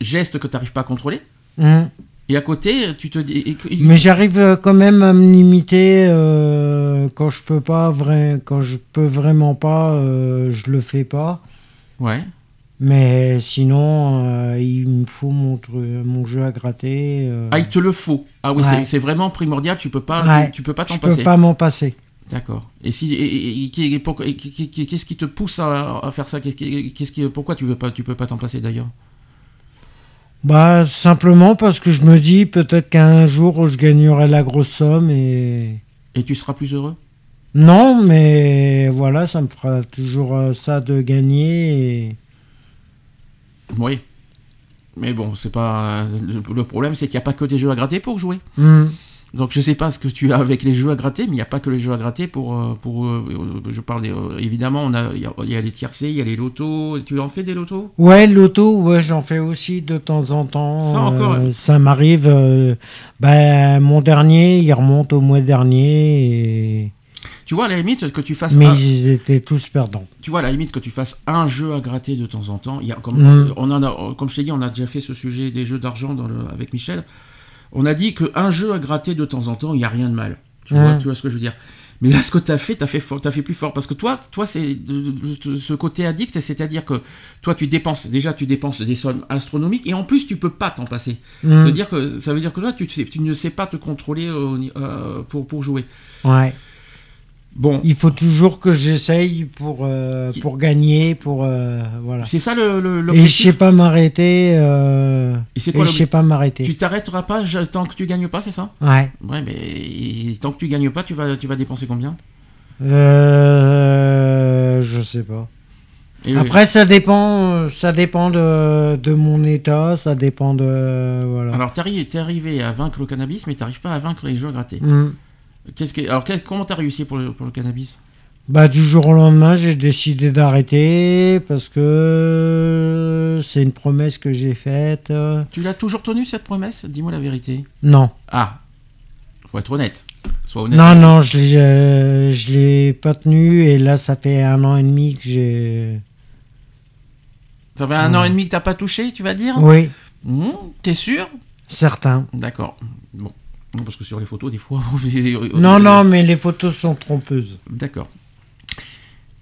geste 0.00 0.38
que 0.38 0.46
tu 0.46 0.54
n'arrives 0.56 0.72
pas 0.72 0.80
à 0.80 0.84
contrôler? 0.84 1.20
Hum. 1.60 1.90
Et 2.30 2.36
à 2.36 2.40
côté, 2.42 2.94
tu 2.98 3.08
te 3.08 3.18
dis. 3.18 3.56
Mais 3.80 3.96
j'arrive 3.96 4.38
euh, 4.38 4.56
quand 4.56 4.74
même 4.74 5.02
à 5.02 5.12
me 5.14 5.32
limiter 5.32 6.06
euh, 6.08 7.08
quand 7.14 7.30
je 7.30 7.42
peux 7.42 7.60
pas 7.60 7.88
vrai, 7.90 8.40
quand 8.44 8.60
je 8.60 8.76
peux 8.76 9.06
vraiment 9.06 9.54
pas, 9.54 9.92
euh, 9.92 10.50
je 10.50 10.70
le 10.70 10.80
fais 10.80 11.04
pas. 11.04 11.42
Ouais. 12.00 12.22
Mais 12.80 13.40
sinon, 13.40 14.24
euh, 14.26 14.60
il 14.60 14.88
me 14.88 15.06
faut 15.06 15.30
mon, 15.30 15.58
mon 15.72 16.26
jeu 16.26 16.44
à 16.44 16.52
gratter. 16.52 17.28
Ah, 17.50 17.58
il 17.58 17.68
te 17.68 17.78
le 17.78 17.92
faut. 17.92 18.26
Ah 18.42 18.52
oui, 18.52 18.62
Ouais. 18.62 18.84
c'est, 18.84 18.98
vraiment 18.98 19.30
primordial. 19.30 19.78
Tu 19.78 19.88
peux 19.88 20.00
pas, 20.02 20.24
Ouais. 20.24 20.46
tu, 20.46 20.52
tu 20.52 20.62
peux 20.62 20.74
pas 20.74 20.84
t'en 20.84 20.94
je 20.94 21.00
peux 21.00 21.08
passer. 21.08 21.22
pas 21.22 21.36
m'en 21.36 21.54
passer. 21.54 21.94
D'accord. 22.30 22.68
Et 22.84 22.92
si, 22.92 23.14
et, 23.14 23.64
et- 23.64 23.70
qu'est-ce 23.70 25.04
qui 25.06 25.16
te 25.16 25.24
pousse 25.24 25.58
à, 25.60 25.98
à 26.00 26.10
faire 26.12 26.28
ça? 26.28 26.40
Qu'est-ce 26.40 27.10
qui- 27.12 27.22
pourquoi 27.30 27.56
tu 27.56 27.64
veux 27.64 27.74
pas, 27.74 27.90
tu 27.90 28.02
peux 28.04 28.14
pas 28.14 28.26
t'en 28.26 28.36
passer 28.36 28.60
d'ailleurs? 28.60 28.88
Bah 30.44 30.86
simplement 30.86 31.56
parce 31.56 31.80
que 31.80 31.90
je 31.90 32.02
me 32.02 32.18
dis 32.18 32.46
peut-être 32.46 32.88
qu'un 32.90 33.26
jour 33.26 33.66
je 33.66 33.76
gagnerai 33.76 34.28
la 34.28 34.42
grosse 34.42 34.68
somme 34.68 35.10
et 35.10 35.80
Et 36.14 36.22
tu 36.22 36.34
seras 36.34 36.54
plus 36.54 36.72
heureux? 36.74 36.94
Non, 37.54 38.02
mais 38.02 38.88
voilà, 38.88 39.26
ça 39.26 39.40
me 39.40 39.48
fera 39.48 39.82
toujours 39.82 40.36
euh, 40.36 40.52
ça 40.52 40.80
de 40.80 41.00
gagner. 41.00 42.06
Et... 42.08 42.16
Oui. 43.78 43.98
Mais 44.96 45.12
bon, 45.12 45.34
c'est 45.34 45.50
pas. 45.50 46.06
Le 46.54 46.64
problème, 46.64 46.94
c'est 46.94 47.06
qu'il 47.06 47.14
n'y 47.14 47.22
a 47.22 47.24
pas 47.24 47.32
que 47.32 47.44
des 47.44 47.58
jeux 47.58 47.70
à 47.70 47.74
gratter 47.74 48.00
pour 48.00 48.18
jouer. 48.18 48.38
Hum. 48.58 48.90
Donc 49.34 49.50
je 49.52 49.60
sais 49.60 49.74
pas 49.74 49.90
ce 49.90 49.98
que 49.98 50.08
tu 50.08 50.32
as 50.32 50.38
avec 50.38 50.62
les 50.62 50.72
jeux 50.72 50.90
à 50.90 50.94
gratter, 50.94 51.24
mais 51.24 51.32
il 51.32 51.34
n'y 51.34 51.40
a 51.42 51.44
pas 51.46 51.60
que 51.60 51.68
les 51.68 51.78
jeux 51.78 51.92
à 51.92 51.96
gratter 51.98 52.26
pour. 52.28 52.56
euh, 52.56 52.74
pour 52.80 53.04
euh, 53.06 53.24
euh, 53.30 53.70
je 53.70 53.80
parle 53.82 54.00
des, 54.02 54.12
évidemment, 54.38 54.82
on 54.84 54.94
a, 54.94 55.12
il 55.14 55.20
y, 55.20 55.26
a, 55.26 55.32
il 55.44 55.50
y 55.50 55.56
a 55.56 55.60
les 55.60 55.70
tiercés, 55.70 56.08
il 56.08 56.16
y 56.16 56.20
a 56.22 56.24
les 56.24 56.36
lotos. 56.36 56.98
Tu 57.04 57.20
en 57.20 57.28
fais 57.28 57.42
des 57.42 57.52
lotos? 57.54 57.92
Ouais, 57.98 58.26
l'auto, 58.26 58.80
ouais, 58.80 59.02
j'en 59.02 59.20
fais 59.20 59.38
aussi 59.38 59.82
de 59.82 59.98
temps 59.98 60.30
en 60.30 60.46
temps. 60.46 60.80
Ça 60.80 61.00
encore, 61.00 61.34
euh, 61.34 61.52
ça 61.52 61.78
m'arrive. 61.78 62.26
euh, 62.26 62.74
ben, 63.20 63.80
mon 63.80 64.00
dernier, 64.00 64.60
il 64.60 64.72
remonte 64.72 65.12
au 65.12 65.20
mois 65.20 65.40
dernier, 65.40 66.82
et... 66.84 66.92
Tu 67.44 67.54
vois, 67.54 67.64
à 67.66 67.68
la 67.68 67.76
limite, 67.76 68.12
que 68.12 68.20
tu 68.20 68.34
fasses. 68.34 68.56
mais 68.56 68.66
un- 68.66 68.74
ils 68.76 69.08
étaient 69.08 69.40
tous 69.40 69.68
perdants. 69.68 70.06
tu 70.22 70.30
vois, 70.30 70.40
à 70.40 70.42
la 70.42 70.52
limite, 70.52 70.70
que 70.72 70.78
tu 70.78 70.90
fasses 70.90 71.20
un 71.26 71.46
jeu 71.46 71.72
à 71.74 71.80
gratter 71.80 72.16
de 72.16 72.26
temps 72.26 72.48
en 72.48 72.58
temps. 72.58 72.78
Il 72.80 72.88
y 72.88 72.92
a, 72.92 72.96
comme, 72.96 73.18
Mm. 73.22 73.52
on 73.56 73.70
en 73.70 73.82
a, 73.82 74.14
comme 74.16 74.28
je 74.28 74.36
t'ai 74.36 74.42
dit, 74.44 74.52
on 74.52 74.60
a 74.62 74.68
déjà 74.68 74.86
fait 74.86 75.00
ce 75.00 75.14
sujet 75.14 75.50
des 75.50 75.64
jeux 75.64 75.78
d'argent 75.78 76.14
avec 76.52 76.72
Michel. 76.72 77.04
On 77.72 77.86
a 77.86 77.94
dit 77.94 78.14
qu'un 78.14 78.50
jeu 78.50 78.72
à 78.72 78.78
gratter 78.78 79.14
de 79.14 79.24
temps 79.24 79.48
en 79.48 79.54
temps, 79.56 79.74
il 79.74 79.78
n'y 79.78 79.84
a 79.84 79.88
rien 79.88 80.08
de 80.08 80.14
mal. 80.14 80.38
Tu, 80.64 80.74
Mm. 80.74 80.78
vois, 80.78 80.94
tu 80.98 81.04
vois 81.04 81.14
ce 81.14 81.22
que 81.22 81.28
je 81.28 81.34
veux 81.34 81.40
dire 81.40 81.54
mais 82.00 82.10
là, 82.10 82.22
ce 82.22 82.30
que 82.30 82.38
tu 82.38 82.52
as 82.52 82.58
fait, 82.58 82.76
tu 82.76 82.84
as 82.84 82.86
fait, 82.86 83.00
fort- 83.00 83.20
fait 83.20 83.42
plus 83.42 83.54
fort. 83.54 83.72
Parce 83.72 83.88
que 83.88 83.94
toi, 83.94 84.20
toi 84.30 84.46
c'est 84.46 84.78
ce 85.56 85.74
côté 85.74 86.06
addict, 86.06 86.38
c'est-à-dire 86.38 86.84
que 86.84 87.00
toi, 87.42 87.56
tu 87.56 87.66
dépenses, 87.66 88.06
déjà, 88.06 88.32
tu 88.32 88.46
dépenses 88.46 88.80
des 88.80 88.94
sommes 88.94 89.24
astronomiques 89.28 89.84
et 89.84 89.94
en 89.94 90.04
plus, 90.04 90.24
tu 90.26 90.36
peux 90.36 90.50
pas 90.50 90.70
t'en 90.70 90.84
passer. 90.84 91.16
Hum. 91.42 91.50
Ça, 91.58 91.64
veut 91.64 91.72
dire 91.72 91.88
que, 91.88 92.20
ça 92.20 92.32
veut 92.32 92.38
dire 92.40 92.52
que 92.52 92.60
toi, 92.60 92.72
tu, 92.72 92.86
ne 93.20 93.32
sais 93.32 93.50
pas 93.50 93.66
te 93.66 93.76
contrôler 93.76 94.26
euh, 94.28 94.68
euh, 94.76 95.22
pour, 95.28 95.48
pour 95.48 95.64
jouer. 95.64 95.86
Ouais. 96.22 96.54
Bon, 97.58 97.80
Il 97.82 97.96
faut 97.96 98.10
toujours 98.10 98.60
que 98.60 98.72
j'essaye 98.72 99.44
pour, 99.44 99.78
euh, 99.82 100.30
pour 100.40 100.58
gagner, 100.58 101.16
pour 101.16 101.42
euh, 101.42 101.82
voilà. 102.04 102.24
c'est 102.24 102.38
ça 102.38 102.54
le, 102.54 102.80
le- 102.80 103.12
Et 103.12 103.26
je 103.26 103.42
sais 103.42 103.52
pas 103.52 103.72
m'arrêter. 103.72 104.52
euh, 104.54 105.36
Et 105.56 105.60
c'est 105.60 105.70
et 105.70 105.74
quoi 105.74 105.84
je 105.84 105.90
sais 105.90 106.06
pas 106.06 106.22
m'arrêter. 106.22 106.62
Tu 106.62 106.76
t'arrêteras 106.76 107.22
pas 107.24 107.42
tant 107.70 107.84
que 107.84 107.96
tu 107.96 108.06
gagnes 108.06 108.28
pas, 108.28 108.40
c'est 108.40 108.52
ça? 108.52 108.72
Ouais. 108.80 109.10
Ouais, 109.28 109.42
mais 109.42 110.34
tant 110.40 110.52
que 110.52 110.58
tu 110.58 110.68
gagnes 110.68 110.90
pas, 110.90 111.02
tu 111.02 111.14
vas, 111.14 111.36
tu 111.36 111.48
vas 111.48 111.56
dépenser 111.56 111.88
combien? 111.88 112.16
Euh, 113.38 114.82
je 114.82 115.00
sais 115.00 115.22
pas. 115.24 115.48
Et 116.26 116.34
oui. 116.34 116.38
Après, 116.40 116.66
ça 116.66 116.84
dépend, 116.84 117.68
ça 117.70 117.92
dépend 117.92 118.30
de, 118.30 118.96
de 118.96 119.14
mon 119.14 119.42
état, 119.44 119.96
ça 119.96 120.14
dépend 120.14 120.54
de 120.54 121.24
voilà. 121.28 121.54
Alors, 121.54 121.72
t'es 121.72 121.80
arrivé, 121.80 122.06
arrivé 122.18 122.62
à 122.62 122.72
vaincre 122.72 123.00
le 123.00 123.06
cannabis, 123.06 123.46
mais 123.46 123.54
t'arrives 123.54 123.80
pas 123.80 123.92
à 123.92 123.98
vaincre 123.98 124.26
les 124.26 124.36
jeux 124.36 124.48
à 124.48 124.52
gratter. 124.52 124.80
Hmm. 125.68 125.72
Qu'est-ce 125.74 125.94
que, 125.94 126.00
alors, 126.02 126.24
quel- 126.24 126.42
comment 126.42 126.64
t'as 126.64 126.74
réussi 126.76 127.04
pour 127.04 127.18
le, 127.18 127.32
pour 127.32 127.46
le 127.46 127.52
cannabis? 127.52 127.98
Bah 128.48 128.66
du 128.66 128.82
jour 128.82 129.06
au 129.08 129.12
lendemain, 129.12 129.56
j'ai 129.56 129.74
décidé 129.76 130.30
d'arrêter 130.30 131.38
parce 131.40 131.68
que 131.68 133.40
c'est 133.44 133.62
une 133.62 133.72
promesse 133.72 134.16
que 134.16 134.32
j'ai 134.32 134.54
faite. 134.54 135.12
Tu 135.50 135.62
l'as 135.62 135.74
toujours 135.74 136.02
tenu 136.02 136.24
cette 136.24 136.44
promesse? 136.44 136.86
Dis-moi 136.86 137.12
la 137.12 137.20
vérité. 137.20 137.64
Non, 137.82 138.08
Ah, 138.28 138.60
faut 139.46 139.58
être 139.58 139.70
honnête. 139.72 140.06
Sois 140.46 140.62
honnête. 140.62 140.78
non, 140.78 140.94
non, 140.94 141.20
je 141.20 141.36
l'ai, 141.36 141.56
euh, 141.58 142.32
je 142.32 142.52
l'ai 142.54 142.92
pas 142.94 143.14
tenu 143.14 143.64
et 143.64 143.76
là, 143.78 143.98
ça 143.98 144.16
fait 144.16 144.42
un 144.42 144.64
an 144.64 144.76
et 144.78 144.82
demi 144.82 145.12
que 145.12 145.22
j'ai. 145.24 146.00
Ça 147.76 147.86
fait 147.86 147.94
un 147.94 148.10
Hmm. 148.12 148.16
an 148.16 148.24
et 148.24 148.30
demi 148.30 148.46
que 148.46 148.50
t'as 148.50 148.60
pas 148.60 148.74
touché, 148.74 149.12
tu 149.12 149.22
vas 149.22 149.34
dire? 149.34 149.56
Oui, 149.58 149.90
Mmh, 150.24 150.50
T'es 150.82 150.94
sûr? 150.94 151.28
Certain. 151.68 152.26
D'accord. 152.32 152.76
Bon. 153.12 153.30
Non, 153.76 153.82
parce 153.84 153.96
que 153.96 154.04
sur 154.04 154.18
les 154.18 154.26
photos, 154.26 154.50
des 154.50 154.58
fois. 154.58 154.80
Non, 155.54 155.78
non, 155.78 156.04
mais 156.04 156.22
les 156.22 156.36
photos 156.36 156.74
sont 156.76 156.94
trompeuses. 156.94 157.58
D'accord. 157.70 158.08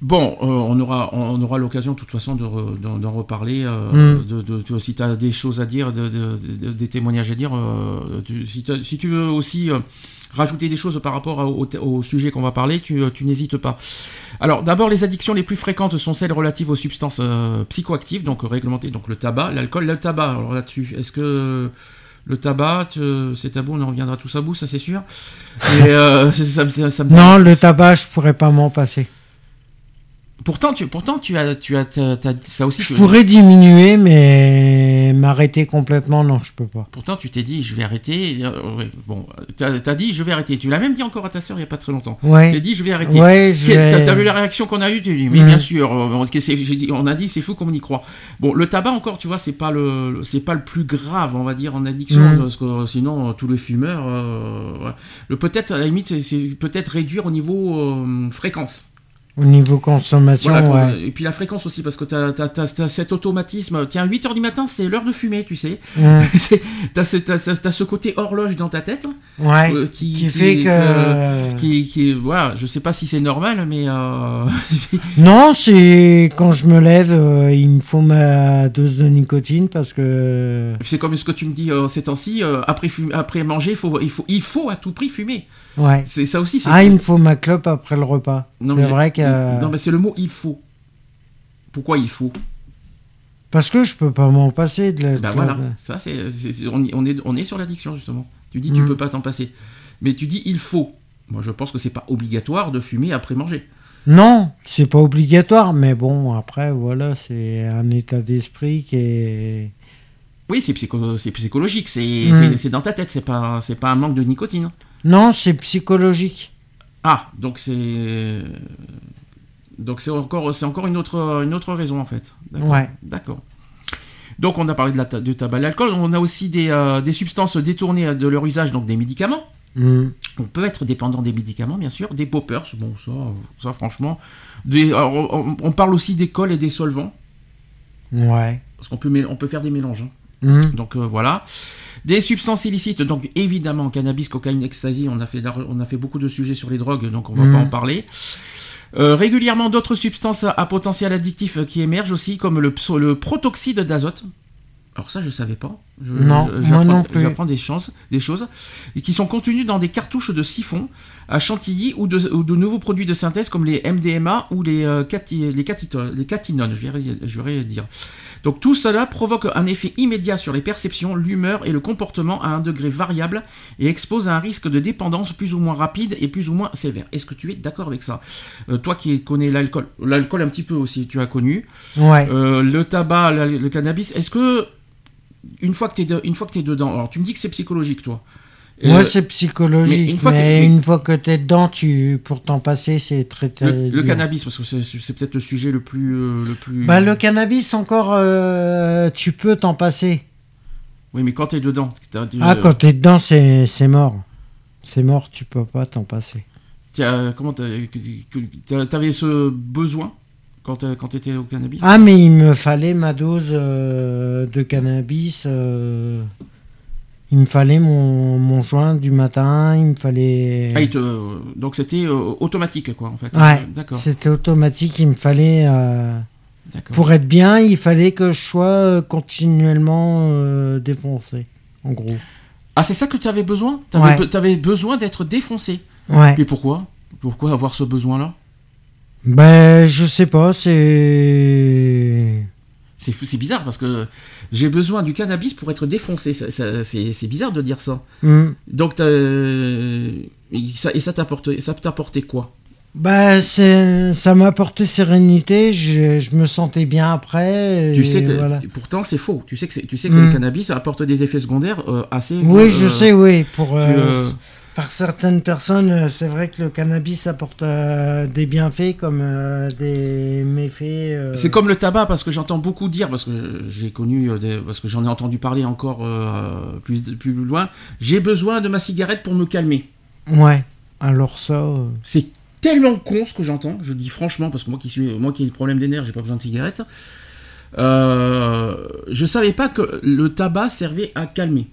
Bon, 0.03 0.37
euh, 0.43 0.47
on 0.47 0.79
aura, 0.79 1.09
on 1.15 1.41
aura 1.41 1.57
l'occasion 1.57 1.93
de 1.95 1.99
toute 1.99 2.11
façon 2.11 2.35
de 2.35 2.45
d'en 2.99 3.11
reparler. 3.13 3.63
euh, 3.65 4.19
Mm. 4.19 4.27
de, 4.27 4.43
de- 4.43 4.63
de- 4.63 4.79
si 4.79 4.95
tu 4.95 5.03
as 5.03 5.17
des 5.17 5.33
choses 5.33 5.59
à 5.61 5.65
dire, 5.67 5.91
de- 5.93 6.09
de- 6.11 6.37
de- 6.37 6.73
des 6.73 6.89
témoignages 6.89 7.31
à 7.31 7.35
dire, 7.35 7.53
euh, 7.57 8.21
tu- 8.23 8.47
si, 8.47 8.63
tu 8.99 9.09
veux 9.09 9.25
aussi 9.29 9.71
rajouter 10.33 10.69
des 10.69 10.77
choses 10.77 11.01
par 11.03 11.15
rapport 11.15 11.41
à- 11.41 11.47
au, 11.47 11.67
au 11.81 12.03
sujet 12.03 12.31
qu'on 12.31 12.43
va 12.43 12.53
parler, 12.53 12.81
tu, 12.81 13.01
tu 13.15 13.25
n'hésites 13.25 13.57
pas. 13.57 13.79
Alors, 14.39 14.63
d'abord, 14.63 14.91
les 14.91 15.03
addictions 15.03 15.33
les 15.33 15.43
plus 15.43 15.57
fréquentes 15.57 15.97
sont 15.97 16.13
celles 16.13 16.33
relatives 16.33 16.69
aux 16.69 16.75
substances 16.77 17.23
psychoactives, 17.71 18.23
donc 18.23 18.43
réglementées, 18.43 18.91
donc 18.91 19.09
le 19.09 19.17
tabac, 19.17 19.53
l'alcool, 19.53 19.87
le 19.87 19.97
tabac. 19.99 20.31
Alors 20.33 20.53
là-dessus, 20.53 20.95
est-ce 20.99 21.11
que 21.11 21.71
le 22.27 22.37
tabac, 22.37 22.89
c'est 23.35 23.51
tabou, 23.51 23.75
on 23.77 23.83
en 23.83 23.87
reviendra 23.87 24.17
tous 24.17 24.35
à 24.37 24.41
bout, 24.41 24.55
ça 24.55 24.67
c'est 24.67 24.79
sûr. 24.81 25.03
Et, 25.79 25.83
euh, 25.85 26.33
ça, 26.33 26.69
ça- 26.71 26.91
ça 26.91 27.05
me- 27.05 27.11
Non, 27.11 27.39
le 27.39 27.57
tabac, 27.57 27.95
je 27.97 28.07
pourrais 28.13 28.35
pas 28.35 28.51
m'en 28.51 28.69
passer. 28.71 29.07
Pourtant, 30.45 30.75
tu, 30.75 30.87
pourtant, 30.87 31.19
tu 31.19 31.37
as, 31.37 31.55
tu 31.57 31.77
as, 31.77 31.87
ça 32.47 32.67
aussi. 32.67 32.83
Je 32.83 32.89
tu- 32.89 32.95
pourrais 32.95 33.25
diminuer, 33.25 33.97
mais 33.97 35.13
m'arrêter 35.15 35.67
complètement, 35.67 36.23
non, 36.25 36.41
je 36.45 36.53
peux 36.55 36.67
pas. 36.67 36.87
Pourtant, 36.93 37.17
tu 37.17 37.31
t'es 37.31 37.43
dit, 37.43 37.63
je 37.63 37.75
vais 37.75 37.83
arrêter. 37.83 38.39
euh, 38.43 38.77
ouais, 38.77 38.91
bon, 39.09 39.27
t'as 39.57 39.73
as 39.85 39.95
dit, 39.95 40.13
je 40.13 40.23
vais 40.23 40.33
arrêter. 40.33 40.59
Tu 40.59 40.69
l'as 40.69 40.79
même 40.79 40.95
dit 40.95 41.03
encore 41.03 41.25
à 41.25 41.31
ta 41.31 41.41
soeur 41.41 41.57
il 41.57 41.61
y 41.61 41.65
a 41.65 41.67
pas 41.67 41.79
très 41.79 41.91
longtemps. 41.91 42.19
Tu 42.21 42.29
as 42.29 42.31
Ouais, 42.31 42.61
dit, 42.61 42.75
je 42.75 42.85
vais 42.85 42.93
arrêter. 42.93 43.19
ouais, 43.21 43.55
je 43.59 43.73
T'as 43.73 43.91
vais- 43.99 44.05
t'as 44.05 44.15
vu 44.15 44.25
la 44.25 44.35
réaction 44.35 44.67
qu'on 44.67 44.83
a 44.83 44.91
eue? 44.91 45.03
Tu 45.03 45.17
dis, 45.17 45.29
mais 45.31 45.43
bien 45.43 45.59
sûr. 45.59 45.91
on, 45.91 46.25
dit- 46.25 46.89
on 46.93 47.07
a 47.07 47.15
dit, 47.15 47.29
c'est 47.29 47.41
fou 47.41 47.55
comme 47.55 47.71
on 47.71 47.73
y 47.73 47.81
croit. 47.81 48.03
Bon, 48.39 48.53
le 48.53 48.67
tabac 48.69 48.91
encore, 48.93 49.19
tu 49.19 49.27
vois, 49.27 49.39
c'est 49.39 49.53
pas 49.53 49.73
le, 49.73 50.21
c'est 50.23 50.41
pas 50.41 50.55
le 50.55 50.65
plus 50.65 50.85
grave, 50.85 51.35
on 51.35 51.45
va 51.45 51.55
dire, 51.55 51.75
en 51.75 51.87
addiction, 51.87 52.21
Mhm. 52.21 52.39
parce 52.39 52.57
que 52.57 52.87
sinon, 52.87 53.31
euh, 53.31 53.33
tous 53.33 53.49
les 53.49 53.59
fumeurs, 53.59 54.05
euh, 54.07 54.91
le 55.29 55.37
peut-être 55.37 55.73
à 55.73 55.79
la 55.79 55.87
limite, 55.87 56.09
c'est- 56.09 56.21
c'est 56.21 56.55
peut-être 56.59 56.91
réduire 56.91 57.27
au 57.27 57.31
niveau 57.31 57.81
euh, 57.81 58.31
fréquence. 58.31 58.85
Au 59.39 59.45
niveau 59.45 59.79
consommation, 59.79 60.51
Voilà, 60.51 60.67
quoi. 60.67 60.87
ouais. 60.87 61.09
Et 61.09 61.11
puis 61.11 61.23
la 61.23 61.31
fréquence 61.31 61.67
aussi, 61.67 61.83
parce 61.83 61.97
que 61.97 62.05
tu 62.05 62.15
as, 62.15 62.89
cet 62.89 63.13
automatisme. 63.13 63.87
Tiens, 63.87 64.07
8h 64.07 64.33
du 64.33 64.41
matin, 64.41 64.67
c'est 64.67 64.89
l'heure 64.89 65.05
de 65.05 65.13
fumer, 65.13 65.45
tu 65.45 65.57
sais. 65.57 65.79
Mm. 65.99 66.21
T'as 66.95 67.05
ce, 67.05 67.19
t'as- 67.19 67.39
t'as- 67.39 67.57
t'as 67.57 67.71
ce 67.71 67.85
côté 67.85 68.15
horloge 68.17 68.57
dans 68.57 68.71
ta 68.71 68.81
tête 68.81 69.07
Ouais. 69.39 69.75
euh, 69.75 69.87
qui, 69.87 70.15
qui, 70.15 70.29
fait 70.31 70.57
que. 70.65 71.57
qui, 71.59 71.87
qui- 71.87 72.15
voilà, 72.15 72.55
je 72.57 72.65
sais 72.65 72.81
pas 72.81 72.95
si 72.95 73.07
c'est 73.07 73.21
normal, 73.21 73.67
mais 73.69 73.85
euh, 73.87 74.47
Non, 75.19 75.53
c'est 75.53 76.31
quand 76.37 76.53
je 76.53 76.67
me 76.67 76.79
lève, 76.81 77.13
euh, 77.13 77.53
il 77.53 77.69
me 77.69 77.81
faut 77.81 78.01
ma 78.01 78.71
dose 78.71 78.97
de 78.97 79.05
nicotine 79.05 79.69
parce 79.69 79.93
que. 79.93 80.73
c'est 80.83 80.97
comme 80.99 81.15
ce 81.15 81.25
que 81.25 81.33
tu 81.33 81.45
me 81.45 81.53
dis 81.53 81.71
euh, 81.71 81.89
ces 81.89 82.05
temps-ci. 82.05 82.43
euh, 82.43 82.63
après, 82.67 82.89
après 83.13 83.45
manger, 83.45 83.75
faut, 83.75 84.01
il, 84.01 84.09
faut, 84.09 84.25
il 84.29 84.41
faut 84.41 84.71
à 84.71 84.77
tout 84.77 84.93
prix 84.93 85.11
fumer. 85.11 85.47
Ouais. 85.77 86.03
C'est 86.07 86.27
ça 86.27 86.41
aussi. 86.41 86.63
Ah, 86.67 86.83
il 86.85 86.93
me 86.93 86.99
faut 86.99 87.19
ma 87.19 87.37
clope 87.37 87.67
après 87.67 87.97
le 87.97 88.03
repas. 88.05 88.51
C'est 88.61 88.67
vrai 88.67 89.11
que. 89.11 89.61
Non, 89.61 89.69
mais 89.69 89.79
c'est 89.79 89.91
le 89.91 89.99
mot 89.99 90.15
il 90.17 90.29
faut. 90.31 90.61
Pourquoi 91.73 91.99
il 91.99 92.09
faut? 92.09 92.33
Parce 93.51 93.71
que 93.71 93.85
je 93.85 93.95
peux 93.95 94.11
pas 94.11 94.29
m'en 94.29 94.51
passer 94.51 94.93
de 94.93 95.03
la. 95.03 95.19
Bah 95.19 95.31
voilà, 95.33 95.57
ça 95.77 95.99
c'est, 95.99 96.17
on, 96.73 96.85
est, 96.85 97.21
on 97.25 97.37
est 97.37 97.45
sur 97.45 97.59
l'addiction 97.59 97.95
justement. 97.95 98.27
Tu 98.51 98.61
dis 98.61 98.73
tu 98.73 98.81
Mm. 98.83 98.87
peux 98.89 98.97
pas 98.97 99.09
t'en 99.09 99.21
passer, 99.21 99.53
mais 100.03 100.15
tu 100.15 100.27
dis 100.27 100.43
il 100.47 100.59
faut. 100.59 100.93
Moi 101.29 101.43
je 101.43 101.51
pense 101.51 101.71
que 101.73 101.79
c'est 101.79 101.91
pas 101.91 102.05
obligatoire 102.09 102.71
de 102.73 102.81
fumer 102.81 103.13
après 103.13 103.35
manger. 103.35 103.69
Non, 104.07 104.51
c'est 104.65 104.87
pas 104.87 104.99
obligatoire, 105.01 105.73
mais 105.73 105.95
bon, 105.97 106.35
après, 106.35 106.71
voilà, 106.71 107.15
c'est 107.17 107.67
un 107.67 107.91
état 107.91 108.21
d'esprit 108.21 108.85
qui 108.85 108.97
est. 108.97 109.71
Oui, 110.49 110.61
c'est, 110.61 110.73
psycho- 110.75 111.17
c'est 111.19 111.33
psychologique, 111.33 111.89
c'est, 111.89 112.29
Mm. 112.31 112.57
c'est 112.57 112.71
dans 112.71 112.81
ta 112.81 112.93
tête, 112.93 113.11
c'est 113.11 113.25
pas, 113.25 113.61
c'est 113.61 113.75
pas 113.75 113.91
un 113.91 113.97
manque 113.97 114.15
de 114.15 114.23
nicotine. 114.23 114.71
Non, 115.07 115.33
c'est 115.33 115.55
psychologique. 115.55 116.53
Ah, 117.05 117.31
donc 117.39 117.59
c'est, 117.59 118.43
donc 119.79 120.01
c'est 120.01 120.11
encore, 120.11 120.53
c'est 120.53 120.65
encore 120.67 120.87
une 120.87 120.97
autre, 120.97 121.43
une 121.45 121.55
autre 121.55 121.73
raison 121.75 122.01
en 122.01 122.05
fait. 122.05 122.35
D'accord. 122.51 122.69
Ouais. 122.71 122.91
D'accord. 123.03 123.41
Donc 124.39 124.59
on 124.59 124.69
a 124.69 124.75
parlé 124.75 124.93
de 124.93 124.97
la 124.99 125.05
ta- 125.05 125.21
du 125.21 125.35
tabac, 125.37 125.59
de 125.59 125.63
l'alcool, 125.63 125.91
on 125.95 126.13
a 126.13 126.19
aussi 126.19 126.49
des, 126.49 126.69
euh, 126.69 127.01
des 127.01 127.13
substances 127.13 127.57
détournées 127.57 128.15
de 128.15 128.29
leur 128.29 128.45
usage, 128.45 128.73
donc 128.73 128.85
des 128.87 128.97
médicaments. 128.97 129.45
Mm. 129.77 130.07
On 130.39 130.43
peut 130.45 130.65
être 130.65 130.85
dépendant 130.85 131.23
des 131.23 131.33
médicaments, 131.33 131.79
bien 131.79 131.91
sûr, 131.91 132.13
des 132.13 132.27
poppers, 132.27 132.65
bon, 132.77 132.95
ça, 133.03 133.13
ça 133.63 133.73
franchement. 133.73 134.19
Des, 134.65 134.89
alors, 134.93 135.13
on, 135.33 135.57
on 135.63 135.73
parle 135.73 135.95
aussi 135.95 136.15
des 136.15 136.29
cols 136.29 136.51
et 136.53 136.59
des 136.59 136.71
solvants, 136.71 137.15
Ouais. 138.13 138.61
parce 138.77 138.89
qu'on 138.89 138.97
peut, 138.97 139.27
on 139.29 139.37
peut 139.37 139.47
faire 139.47 139.61
des 139.63 139.71
mélanges. 139.71 140.03
hein. 140.03 140.11
Mm. 140.43 140.61
Donc 140.75 140.97
euh, 140.97 141.07
voilà. 141.07 141.45
Des 142.05 142.21
substances 142.21 142.65
illicites, 142.67 143.03
donc 143.03 143.31
évidemment, 143.35 143.91
cannabis, 143.91 144.29
cocaïne, 144.29 144.63
ecstasy, 144.63 145.09
on 145.11 145.19
a 145.19 145.27
fait, 145.27 145.41
dar- 145.41 145.59
on 145.69 145.81
a 145.81 145.87
fait 145.87 145.97
beaucoup 145.97 146.19
de 146.21 146.29
sujets 146.29 146.55
sur 146.55 146.71
les 146.71 146.79
drogues, 146.79 147.11
donc 147.11 147.31
on 147.31 147.35
va 147.35 147.45
Mhm. 147.45 147.53
pas 147.53 147.59
en 147.59 147.67
parler. 147.67 148.05
Euh, 148.97 149.17
régulièrement, 149.17 149.71
d'autres 149.71 149.95
substances 149.97 150.45
à 150.45 150.67
potentiel 150.67 151.13
addictif 151.13 151.57
euh, 151.57 151.65
qui 151.65 151.81
émergent 151.83 152.13
aussi, 152.13 152.39
comme 152.39 152.61
le, 152.61 152.71
protoxyde 153.17 153.81
d'azote. 153.81 154.23
Alors 154.95 155.11
ça, 155.11 155.21
je 155.21 155.29
savais 155.31 155.57
pas. 155.57 155.77
Je- 156.03 156.13
Non, 156.13 156.49
j'apprends- 156.63 156.85
non 156.85 157.03
plus. 157.03 157.21
J'apprends 157.21 157.45
des 157.45 157.57
choses, 157.57 157.93
des 158.13 158.21
choses, 158.21 158.47
et 158.95 159.03
qui 159.03 159.13
sont 159.13 159.27
contenues 159.27 159.65
dans 159.65 159.79
des 159.79 159.89
cartouches 159.89 160.31
de 160.31 160.43
siphon 160.43 160.89
à 161.29 161.39
chantilly 161.39 161.95
ou 161.97 162.07
de, 162.07 162.33
ou 162.33 162.45
de 162.45 162.55
nouveaux 162.55 162.79
produits 162.79 163.07
de 163.07 163.15
synthèse 163.15 163.49
comme 163.49 163.65
les 163.65 163.83
MDMA 163.85 164.47
ou 164.51 164.63
les, 164.63 164.85
euh, 164.85 165.03
cati- 165.05 165.51
les, 165.53 165.65
catinones, 166.27 166.75
je 166.75 166.89
vais, 166.89 167.03
je 167.23 167.41
vais 167.43 167.65
dire. 167.65 167.87
Donc 168.45 168.61
tout 168.61 168.75
cela 168.75 169.07
provoque 169.07 169.47
un 169.55 169.67
effet 169.67 169.93
immédiat 169.97 170.37
sur 170.37 170.53
les 170.53 170.61
perceptions, 170.63 171.17
l'humeur 171.17 171.67
et 171.67 171.73
le 171.73 171.81
comportement 171.81 172.41
à 172.43 172.49
un 172.49 172.61
degré 172.61 172.91
variable 172.91 173.43
et 173.79 173.89
expose 173.89 174.29
à 174.29 174.37
un 174.37 174.39
risque 174.39 174.69
de 174.69 174.79
dépendance 174.79 175.33
plus 175.33 175.53
ou 175.55 175.59
moins 175.59 175.75
rapide 175.75 176.17
et 176.21 176.29
plus 176.29 176.49
ou 176.49 176.55
moins 176.55 176.71
sévère. 176.75 177.07
Est-ce 177.13 177.27
que 177.27 177.35
tu 177.35 177.51
es 177.51 177.55
d'accord 177.55 177.89
avec 177.89 178.03
ça? 178.03 178.21
Euh, 178.69 178.79
Toi 178.79 178.95
qui 178.95 179.23
connais 179.23 179.51
l'alcool, 179.51 179.87
l'alcool 180.01 180.43
un 180.43 180.49
petit 180.49 180.63
peu 180.63 180.75
aussi, 180.75 181.07
tu 181.09 181.19
as 181.21 181.27
connu. 181.27 181.67
Ouais. 181.97 182.29
Euh, 182.31 182.63
le 182.63 182.85
tabac, 182.85 183.33
le 183.33 183.69
cannabis, 183.69 184.13
est-ce 184.13 184.31
que 184.31 184.67
une 185.61 185.75
fois 185.75 185.89
que 185.89 185.95
tu 185.95 186.03
es, 186.03 186.07
que 186.07 186.53
t'es 186.53 186.63
dedans, 186.63 186.93
alors 186.93 187.11
tu 187.11 187.19
me 187.19 187.25
dis 187.25 187.33
que 187.33 187.39
c'est 187.39 187.49
psychologique 187.49 188.03
toi. 188.03 188.23
Moi, 188.83 189.01
Euh, 189.01 189.05
c'est 189.05 189.23
psychologique. 189.23 189.99
mais 190.07 190.11
une 190.11 190.19
fois 190.19 190.33
que- 190.33 190.37
mais- 190.37 190.67
une 190.67 190.83
fois 190.83 190.99
que 190.99 191.13
t'es 191.13 191.39
dedans, 191.39 191.69
tu, 191.69 192.21
pour 192.23 192.43
t'en 192.43 192.59
passer, 192.61 192.99
c'est 192.99 193.25
très, 193.25 193.49
très 193.49 193.73
le, 193.73 194.03
cannabis, 194.03 194.45
parce 194.45 194.59
que 194.59 194.65
c'est, 194.65 195.15
peut-être 195.15 195.33
le 195.35 195.41
sujet 195.41 195.73
le 195.73 195.81
plus, 195.81 196.15
euh, 196.15 196.45
le 196.47 196.55
plus. 196.55 196.85
Bah, 196.85 197.01
le 197.01 197.15
cannabis, 197.15 197.73
encore, 197.73 198.13
euh, 198.13 199.09
tu 199.15 199.33
peux 199.33 199.57
t'en 199.57 199.73
passer. 199.73 200.23
Oui, 201.15 201.23
mais 201.23 201.33
quand 201.33 201.47
t'es 201.49 201.61
dedans, 201.61 201.95
Ah, 202.43 202.57
quand 202.57 202.75
t'es 202.75 202.93
dedans, 202.93 203.19
c'est 203.19 203.89
mort. 203.89 204.23
C'est 204.85 205.03
mort, 205.03 205.31
tu 205.31 205.45
peux 205.47 205.65
pas 205.65 205.87
t'en 205.87 206.05
passer. 206.05 206.45
comment 207.35 207.55
t'avais 207.55 209.13
ce 209.13 209.49
besoin 209.49 210.13
quand 210.63 210.77
t'étais 211.09 211.35
au 211.37 211.45
cannabis? 211.45 211.81
Ah, 211.83 211.97
mais 211.97 212.19
il 212.23 212.31
me 212.31 212.53
fallait 212.53 212.93
ma 212.93 213.15
dose 213.15 213.53
de 213.53 214.63
cannabis. 214.69 215.47
Il 217.33 217.39
me 217.39 217.47
fallait 217.47 217.79
mon, 217.81 218.39
mon 218.39 218.63
joint 218.63 218.95
du 218.95 219.11
matin, 219.11 219.75
il 219.77 219.87
me 219.87 219.95
fallait. 219.97 220.73
Ah, 220.75 220.81
il 220.81 220.91
te- 220.91 221.39
donc 221.57 221.75
c'était 221.77 222.05
euh, 222.05 222.35
automatique 222.41 222.95
quoi 222.97 223.09
en 223.09 223.17
fait. 223.17 223.37
Ouais, 223.37 223.67
D'accord. 223.75 223.99
c'était 223.99 224.29
automatique, 224.29 224.99
il 224.99 225.09
me 225.09 225.15
fallait. 225.15 225.65
euh, 225.67 226.19
pour 226.93 227.11
être 227.13 227.27
bien, 227.29 227.59
il 227.59 227.77
fallait 227.77 228.13
que 228.13 228.33
je 228.33 228.41
sois 228.41 228.65
euh, 228.67 229.03
continuellement 229.03 230.29
euh, 230.33 230.79
défoncé, 230.81 231.47
en 231.85 231.93
gros. 231.93 232.17
Ah, 232.77 232.83
c'est 232.83 232.95
ça 232.95 233.07
que 233.07 233.17
tu 233.17 233.27
avais 233.29 233.43
besoin? 233.45 233.81
T'avais 233.91 234.05
Ouais. 234.05 234.17
be- 234.27 234.29
t'avais 234.29 234.57
besoin 234.57 234.97
d'être 234.97 235.25
défoncé. 235.25 235.81
Ouais. 236.09 236.35
Mais 236.39 236.45
pourquoi? 236.45 236.87
Pourquoi 237.21 237.51
avoir 237.53 237.75
ce 237.75 237.85
besoin-là? 237.85 238.35
Ben, 239.25 239.87
je 239.87 240.05
sais 240.07 240.27
pas, 240.27 240.53
c'est. 240.53 242.47
C'est 243.07 243.13
fou- 243.13 243.25
c'est 243.25 243.37
bizarre 243.37 243.63
parce 243.63 243.79
que 243.79 244.05
j'ai 244.51 244.69
besoin 244.69 245.05
du 245.05 245.13
cannabis 245.13 245.55
pour 245.55 245.71
être 245.71 245.87
défoncé. 245.87 246.33
C'est 246.33 247.27
bizarre 247.29 247.53
de 247.53 247.63
dire 247.63 247.81
ça. 247.81 248.03
Hmm. 248.25 248.47
Donc, 248.67 248.97
t'as- 248.97 249.09
et 249.09 250.65
ça, 250.75 250.91
et 250.93 250.99
ça 251.01 251.13
t'apportait 251.13 252.23
quoi? 252.23 252.53
C'est, 253.43 254.15
ça 254.15 254.35
m'a 254.35 254.47
apporté 254.47 254.87
sérénité, 254.87 255.73
je, 255.73 256.19
je 256.19 256.35
me 256.35 256.47
sentais 256.47 256.87
bien 256.87 257.13
après. 257.13 257.93
Tu 257.95 258.05
sais 258.05 258.25
que, 258.25 258.33
voilà. 258.39 258.61
pourtant 258.73 259.05
c'est 259.05 259.19
faux. 259.19 259.43
Tu 259.47 259.57
sais 259.57 259.69
que, 259.69 259.79
tu 259.81 259.97
sais 259.97 260.09
que 260.09 260.15
Mm. 260.15 260.27
le 260.27 260.33
cannabis 260.33 260.71
apporte 260.71 261.03
des 261.03 261.23
effets 261.23 261.39
secondaires 261.39 261.83
euh, 261.89 262.03
assez. 262.11 262.37
Oui, 262.43 262.63
euh, 262.63 262.71
je 262.71 262.89
sais, 262.89 263.13
oui. 263.13 263.45
Pour, 263.55 263.69
tu, 263.69 263.75
euh, 263.75 263.99
euh, 263.99 264.31
Par 264.77 264.91
certaines 264.93 265.41
personnes, 265.41 265.91
euh, 265.91 266.09
c'est 266.11 266.27
vrai 266.29 266.51
que 266.51 266.63
le 266.63 266.69
cannabis 266.69 267.27
apporte 267.27 267.63
euh, 267.63 268.27
des 268.27 268.45
bienfaits 268.45 268.99
comme 268.99 269.21
euh, 269.23 269.71
des 269.79 270.45
méfaits. 270.45 270.83
euh, 270.83 271.33
C'est 271.35 271.49
comme 271.49 271.67
le 271.67 271.77
tabac 271.77 272.05
parce 272.05 272.23
que 272.23 272.31
j'entends 272.31 272.59
beaucoup 272.59 272.91
dire 272.91 273.09
parce 273.09 273.25
que 273.25 273.63
j'ai 273.71 273.91
connu 273.91 274.39
des- 274.39 274.59
parce 274.59 274.81
que 274.81 274.87
j'en 274.87 275.03
ai 275.03 275.09
entendu 275.09 275.39
parler 275.39 275.65
encore 275.65 276.07
plus 276.83 277.01
plus 277.17 277.33
loin. 277.33 277.71
J'ai 278.03 278.21
besoin 278.21 278.61
de 278.61 278.69
ma 278.69 278.79
cigarette 278.79 279.23
pour 279.23 279.35
me 279.35 279.47
calmer. 279.47 279.89
Ouais, 280.31 280.63
alors 281.01 281.39
ça. 281.39 281.65
C'est 282.05 282.27
tellement 282.61 282.97
con 282.97 283.25
ce 283.25 283.33
que 283.33 283.43
j'entends. 283.45 283.79
Je 283.81 283.95
dis 283.95 284.11
franchement 284.11 284.51
parce 284.51 284.65
que 284.65 284.71
moi 284.71 284.79
qui 284.79 284.91
suis 284.91 285.15
moi 285.19 285.33
qui 285.33 285.45
ai 285.45 285.47
des 285.47 285.53
problèmes 285.53 285.79
des 285.79 285.89
nerfs, 285.89 286.05
j'ai 286.05 286.13
pas 286.13 286.21
besoin 286.21 286.37
de 286.37 286.43
cigarette. 286.43 286.83
Je 287.79 289.25
savais 289.27 289.55
pas 289.55 289.71
que 289.71 290.01
le 290.03 290.29
tabac 290.35 290.69
servait 290.69 291.13
à 291.15 291.25
calmer. 291.25 291.67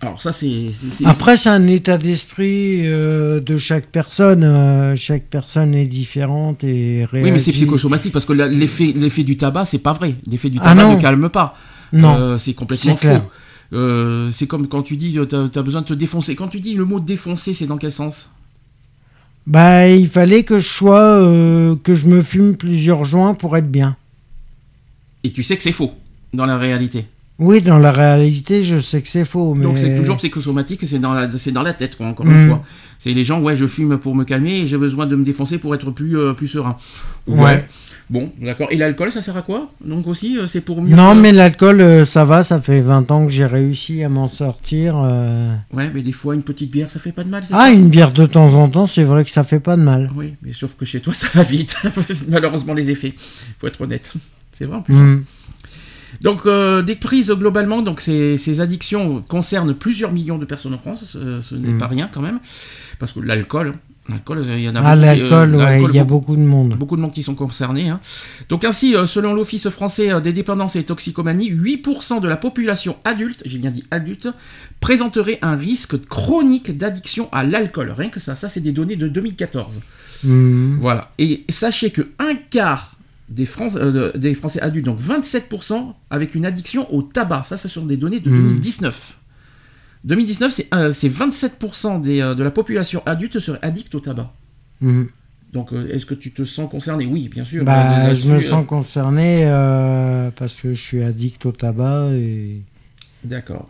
Alors 0.00 0.20
ça 0.20 0.30
c'est 0.30 0.70
Après, 1.06 1.36
c'est 1.38 1.48
un 1.48 1.66
état 1.66 1.96
d'esprit 1.96 2.82
euh, 2.86 3.40
de 3.40 3.56
chaque 3.56 3.86
personne. 3.86 4.44
euh, 4.44 4.94
chaque 4.96 5.24
personne 5.24 5.74
est 5.74 5.86
différente 5.86 6.62
et 6.64 7.06
réagit. 7.10 7.24
oui 7.24 7.32
mais 7.32 7.38
c'est 7.38 7.52
psychosomatique 7.52 8.12
parce 8.12 8.26
que 8.26 8.34
l'effet 8.34 8.92
l'effet 8.94 9.24
du 9.24 9.36
tabac 9.36 9.64
c'est 9.64 9.78
pas 9.78 9.94
vrai. 9.94 10.16
L'effet 10.30 10.50
du 10.50 10.58
Ah 10.60 10.74
tabac 10.74 10.94
ne 10.94 11.00
calme 11.00 11.28
pas. 11.30 11.56
Non, 11.92 12.14
Euh, 12.18 12.38
c'est 12.38 12.52
complètement 12.52 12.96
faux. 12.96 14.28
C'est 14.32 14.46
comme 14.46 14.68
quand 14.68 14.82
tu 14.82 14.96
dis 14.96 15.18
tu 15.28 15.34
as, 15.36 15.62
besoin 15.62 15.80
de 15.80 15.86
te 15.86 15.94
défoncer. 15.94 16.34
Quand 16.36 16.48
tu 16.48 16.60
dis 16.60 16.74
le 16.74 16.84
mot 16.84 17.00
défoncer, 17.00 17.54
c'est 17.54 17.66
dans 17.66 17.78
quel 17.78 17.92
sens? 17.92 18.30
Bah, 19.46 19.88
il 19.88 20.08
fallait 20.08 20.42
que 20.42 20.58
je 20.58 20.68
sois, 20.68 21.20
que 21.82 21.94
je 21.94 22.06
me 22.06 22.20
fume 22.20 22.56
plusieurs 22.56 23.04
joints 23.04 23.34
pour 23.34 23.56
être 23.56 23.70
bien. 23.70 23.96
Et 25.24 25.30
tu 25.32 25.42
sais 25.42 25.56
que 25.56 25.62
c'est 25.62 25.72
faux 25.72 25.92
dans 26.34 26.46
la 26.46 26.58
réalité. 26.58 27.06
Oui, 27.38 27.60
dans 27.60 27.78
la 27.78 27.92
réalité, 27.92 28.62
je 28.62 28.78
sais 28.78 29.02
que 29.02 29.08
c'est 29.08 29.26
faux, 29.26 29.54
mais. 29.54 29.62
Donc 29.64 29.76
c'est 29.78 29.94
toujours 29.94 30.16
psychosomatique 30.16 30.80
c'est 30.86 30.98
dans 30.98 31.12
la 31.12 31.30
c'est 31.32 31.52
dans 31.52 31.62
la 31.62 31.74
tête 31.74 31.96
quoi, 31.96 32.06
encore 32.06 32.24
Mm. 32.26 32.30
une 32.40 32.48
fois. 32.48 32.62
C'est 32.98 33.12
les 33.12 33.24
gens 33.24 33.40
ouais 33.42 33.54
je 33.56 33.66
fume 33.66 33.98
pour 33.98 34.14
me 34.14 34.24
calmer 34.24 34.60
et 34.60 34.66
j'ai 34.66 34.78
besoin 34.78 35.06
de 35.06 35.14
me 35.16 35.24
défoncer 35.24 35.58
pour 35.58 35.74
être 35.74 35.90
plus 35.90 36.18
euh, 36.18 36.32
plus 36.32 36.46
serein. 36.48 36.76
Ouais. 37.26 37.66
Bon 38.08 38.32
d'accord. 38.40 38.68
Et 38.70 38.76
l'alcool 38.76 39.12
ça 39.12 39.20
sert 39.20 39.36
à 39.36 39.42
quoi? 39.42 39.68
Donc 39.84 40.06
aussi 40.06 40.38
euh, 40.38 40.46
c'est 40.46 40.60
pour 40.62 40.80
mieux. 40.80 40.96
Non, 40.96 41.12
que- 41.14 41.20
mais 41.20 41.32
l'alcool, 41.32 41.80
euh, 41.82 42.06
ça 42.06 42.24
va, 42.24 42.42
ça 42.42 42.58
fait 42.60 42.80
20 42.80 43.10
ans 43.10 43.26
que 43.26 43.32
j'ai 43.32 43.44
réussi 43.44 44.02
à 44.02 44.08
m'en 44.08 44.28
sortir. 44.30 44.94
euh. 44.96 45.54
Ouais 45.74 45.90
mais 45.92 46.02
des 46.02 46.12
fois 46.12 46.34
une 46.34 46.42
petite 46.42 46.70
bière 46.70 46.88
ça 46.88 47.00
fait 47.00 47.12
pas 47.12 47.24
de 47.24 47.28
mal. 47.28 47.42
Ah, 47.52 47.66
ça? 47.66 47.70
une 47.70 47.88
bière 47.90 48.12
de 48.12 48.24
temps 48.24 48.54
en 48.54 48.68
temps, 48.70 48.86
c'est 48.86 49.04
vrai 49.04 49.24
que 49.26 49.30
ça 49.30 49.42
fait 49.44 49.60
pas 49.60 49.76
de 49.76 49.82
mal. 49.82 50.10
Oui 50.16 50.34
mais 50.42 50.52
sauf 50.54 50.74
que 50.76 50.86
chez 50.86 51.00
toi 51.00 51.12
ça 51.12 51.26
va 51.34 51.42
vite. 51.42 51.76
Malheureusement 52.30 52.72
les 52.72 52.88
effets. 52.88 53.12
Faut 53.60 53.66
être 53.66 53.80
honnête. 53.82 54.10
C'est 54.52 54.64
vrai 54.64 54.76
en 54.78 54.82
plus. 54.82 54.94
Hmm. 54.94 55.24
Donc, 56.20 56.46
euh, 56.46 56.82
des 56.82 56.94
prises 56.96 57.30
globalement, 57.30 57.82
donc 57.82 58.00
ces, 58.00 58.36
ces 58.38 58.60
addictions 58.60 59.22
concernent 59.28 59.74
plusieurs 59.74 60.12
millions 60.12 60.38
de 60.38 60.44
personnes 60.44 60.74
en 60.74 60.78
France, 60.78 61.04
ce, 61.04 61.40
ce 61.40 61.54
n'est 61.54 61.72
Mm. 61.72 61.78
pas 61.78 61.86
rien 61.88 62.08
quand 62.12 62.22
même, 62.22 62.40
parce 62.98 63.12
que 63.12 63.20
l'alcool, 63.20 63.74
L'alcool, 64.08 64.44
il 64.48 64.60
y 64.60 64.68
en 64.68 64.76
a 64.76 64.82
Ah, 64.84 64.94
beaucoup 64.94 65.00
qui- 65.14 65.20
l'alcool, 65.20 65.54
euh, 65.54 65.58
ouais, 65.58 65.64
l'alcool, 65.64 65.90
il 65.92 65.96
y 65.96 65.98
a 65.98 66.04
beaucoup- 66.04 66.26
beaucoup 66.28 66.36
de 66.40 66.46
monde. 66.46 66.74
Beaucoup 66.78 66.94
de 66.94 67.00
monde 67.00 67.10
qui 67.12 67.24
sont 67.24 67.34
concernés. 67.34 67.88
hein. 67.88 67.98
Donc 68.48 68.64
ainsi, 68.64 68.94
euh, 68.94 69.04
selon 69.04 69.34
l'Office 69.34 69.68
français 69.68 70.12
euh, 70.12 70.20
des 70.20 70.32
dépendances 70.32 70.76
et 70.76 70.84
toxicomanies, 70.84 71.48
8% 71.50 72.20
de 72.20 72.28
la 72.28 72.36
population 72.36 72.94
adulte, 73.02 73.42
j'ai 73.46 73.58
bien 73.58 73.72
dit 73.72 73.82
adulte, 73.90 74.28
présenterait 74.78 75.40
un 75.42 75.56
risque 75.56 76.00
chronique 76.06 76.76
d'addiction 76.78 77.28
à 77.32 77.42
l'alcool. 77.42 77.92
Rien 77.98 78.08
que 78.08 78.20
ça, 78.20 78.36
ça 78.36 78.48
c'est 78.48 78.60
des 78.60 78.70
données 78.70 78.94
de 78.94 79.08
2014. 79.08 79.80
Mhm. 80.22 80.78
Voilà. 80.80 81.10
Et 81.18 81.44
sachez 81.48 81.90
que 81.90 82.02
un 82.20 82.36
quart 82.36 82.92
des, 83.28 83.46
Fran- 83.46 83.74
euh, 83.76 84.12
de- 84.12 84.18
des 84.18 84.34
Français 84.34 84.60
adultes, 84.60 84.86
donc 84.86 84.98
27%, 85.00 85.94
avec 86.10 86.34
une 86.34 86.44
addiction 86.46 86.92
au 86.94 87.02
tabac. 87.02 87.42
Ça, 87.44 87.56
ce 87.56 87.68
sont 87.68 87.84
des 87.84 87.96
données 87.96 88.20
de 88.20 88.30
Mhm. 88.30 88.36
2019. 88.48 89.18
2019, 90.04 90.52
c'est 90.52 90.68
euh, 90.74 90.92
c'est 90.92 91.08
27% 91.08 92.00
des, 92.00 92.20
euh, 92.20 92.34
de 92.34 92.44
la 92.44 92.50
population 92.50 93.02
adulte 93.06 93.38
serait 93.40 93.58
addict 93.62 93.94
au 93.94 94.00
tabac. 94.00 94.32
Mhm. 94.80 95.08
Donc, 95.52 95.72
euh, 95.72 95.88
est-ce 95.90 96.06
que 96.06 96.14
tu 96.14 96.32
te 96.32 96.44
sens 96.44 96.70
concerné? 96.70 97.06
Oui, 97.06 97.28
bien 97.28 97.44
sûr. 97.44 97.64
Bah, 97.64 98.12
je 98.14 98.28
me 98.28 98.34
euh, 98.34 98.40
sens 98.40 98.66
concerné 98.66 99.46
euh, 99.46 100.30
parce 100.36 100.54
que 100.54 100.74
je 100.74 100.80
suis 100.82 101.02
addict 101.02 101.44
au 101.46 101.52
tabac 101.52 102.10
et 102.12 102.60
D'accord. 103.24 103.68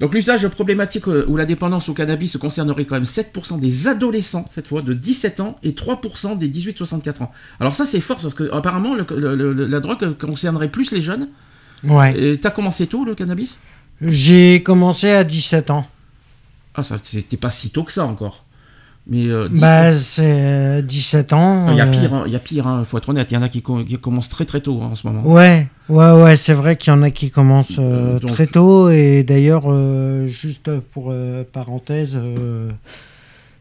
Donc 0.00 0.12
l'usage 0.14 0.46
problématique 0.48 1.08
euh, 1.08 1.24
ou 1.28 1.36
la 1.36 1.46
dépendance 1.46 1.88
au 1.88 1.94
cannabis 1.94 2.36
concernerait 2.36 2.84
quand 2.84 2.96
même 2.96 3.04
7% 3.04 3.58
des 3.58 3.88
adolescents, 3.88 4.46
cette 4.50 4.66
fois, 4.68 4.82
de 4.82 4.92
17 4.92 5.40
ans, 5.40 5.56
et 5.62 5.72
3% 5.72 6.36
des 6.36 6.48
18-64 6.48 7.22
ans. 7.22 7.32
Alors 7.60 7.74
ça 7.74 7.86
c'est 7.86 8.00
fort, 8.00 8.18
parce 8.18 8.34
que 8.34 8.50
apparemment 8.52 8.94
le- 8.94 9.06
le- 9.34 9.52
le- 9.54 9.66
la 9.66 9.80
drogue 9.80 10.16
concernerait 10.18 10.68
plus 10.70 10.90
les 10.92 11.02
jeunes. 11.02 11.28
ouais. 11.84 12.18
Et 12.18 12.38
t'as 12.40 12.50
commencé 12.50 12.86
tôt 12.86 13.04
le 13.04 13.14
cannabis? 13.14 13.58
J'ai 14.02 14.62
commencé 14.62 15.08
à 15.10 15.24
17 15.24 15.70
ans. 15.70 15.86
Ah 16.74 16.82
ça 16.82 16.98
c'était 17.02 17.38
pas 17.38 17.50
si 17.50 17.70
tôt 17.70 17.84
que 17.84 17.92
ça 17.92 18.04
encore. 18.04 18.44
Mais 19.08 19.26
euh, 19.28 19.48
17 19.48 19.60
Bah, 19.60 19.94
c'est 19.94 20.22
euh, 20.26 20.82
17 20.82 21.32
ans. 21.32 21.70
il 21.70 21.76
y 21.76 21.80
a 21.80 21.86
euh, 21.86 21.90
pire, 21.90 22.12
hein, 22.14 22.24
il 22.26 22.32
y 22.32 22.36
a 22.36 22.40
pire, 22.40 22.66
hein, 22.66 22.82
faut 22.84 22.98
être 22.98 23.08
honnête, 23.08 23.28
il 23.30 23.34
y 23.34 23.36
en 23.36 23.42
a 23.42 23.48
qui, 23.48 23.62
com- 23.62 23.84
qui 23.84 23.96
commencent 23.98 24.28
très 24.28 24.44
très 24.44 24.60
tôt 24.60 24.80
hein, 24.82 24.88
en 24.92 24.94
ce 24.96 25.06
moment. 25.06 25.22
Ouais, 25.24 25.68
ouais, 25.88 26.10
ouais, 26.12 26.36
c'est 26.36 26.54
vrai 26.54 26.74
qu'il 26.76 26.92
y 26.92 26.96
en 26.96 27.02
a 27.02 27.10
qui 27.10 27.30
commencent 27.30 27.76
euh, 27.78 28.18
donc- 28.18 28.32
très 28.32 28.46
tôt 28.48 28.90
et 28.90 29.22
d'ailleurs, 29.22 29.64
juste 30.26 30.70
pour 30.92 31.14
parenthèse, 31.52 32.18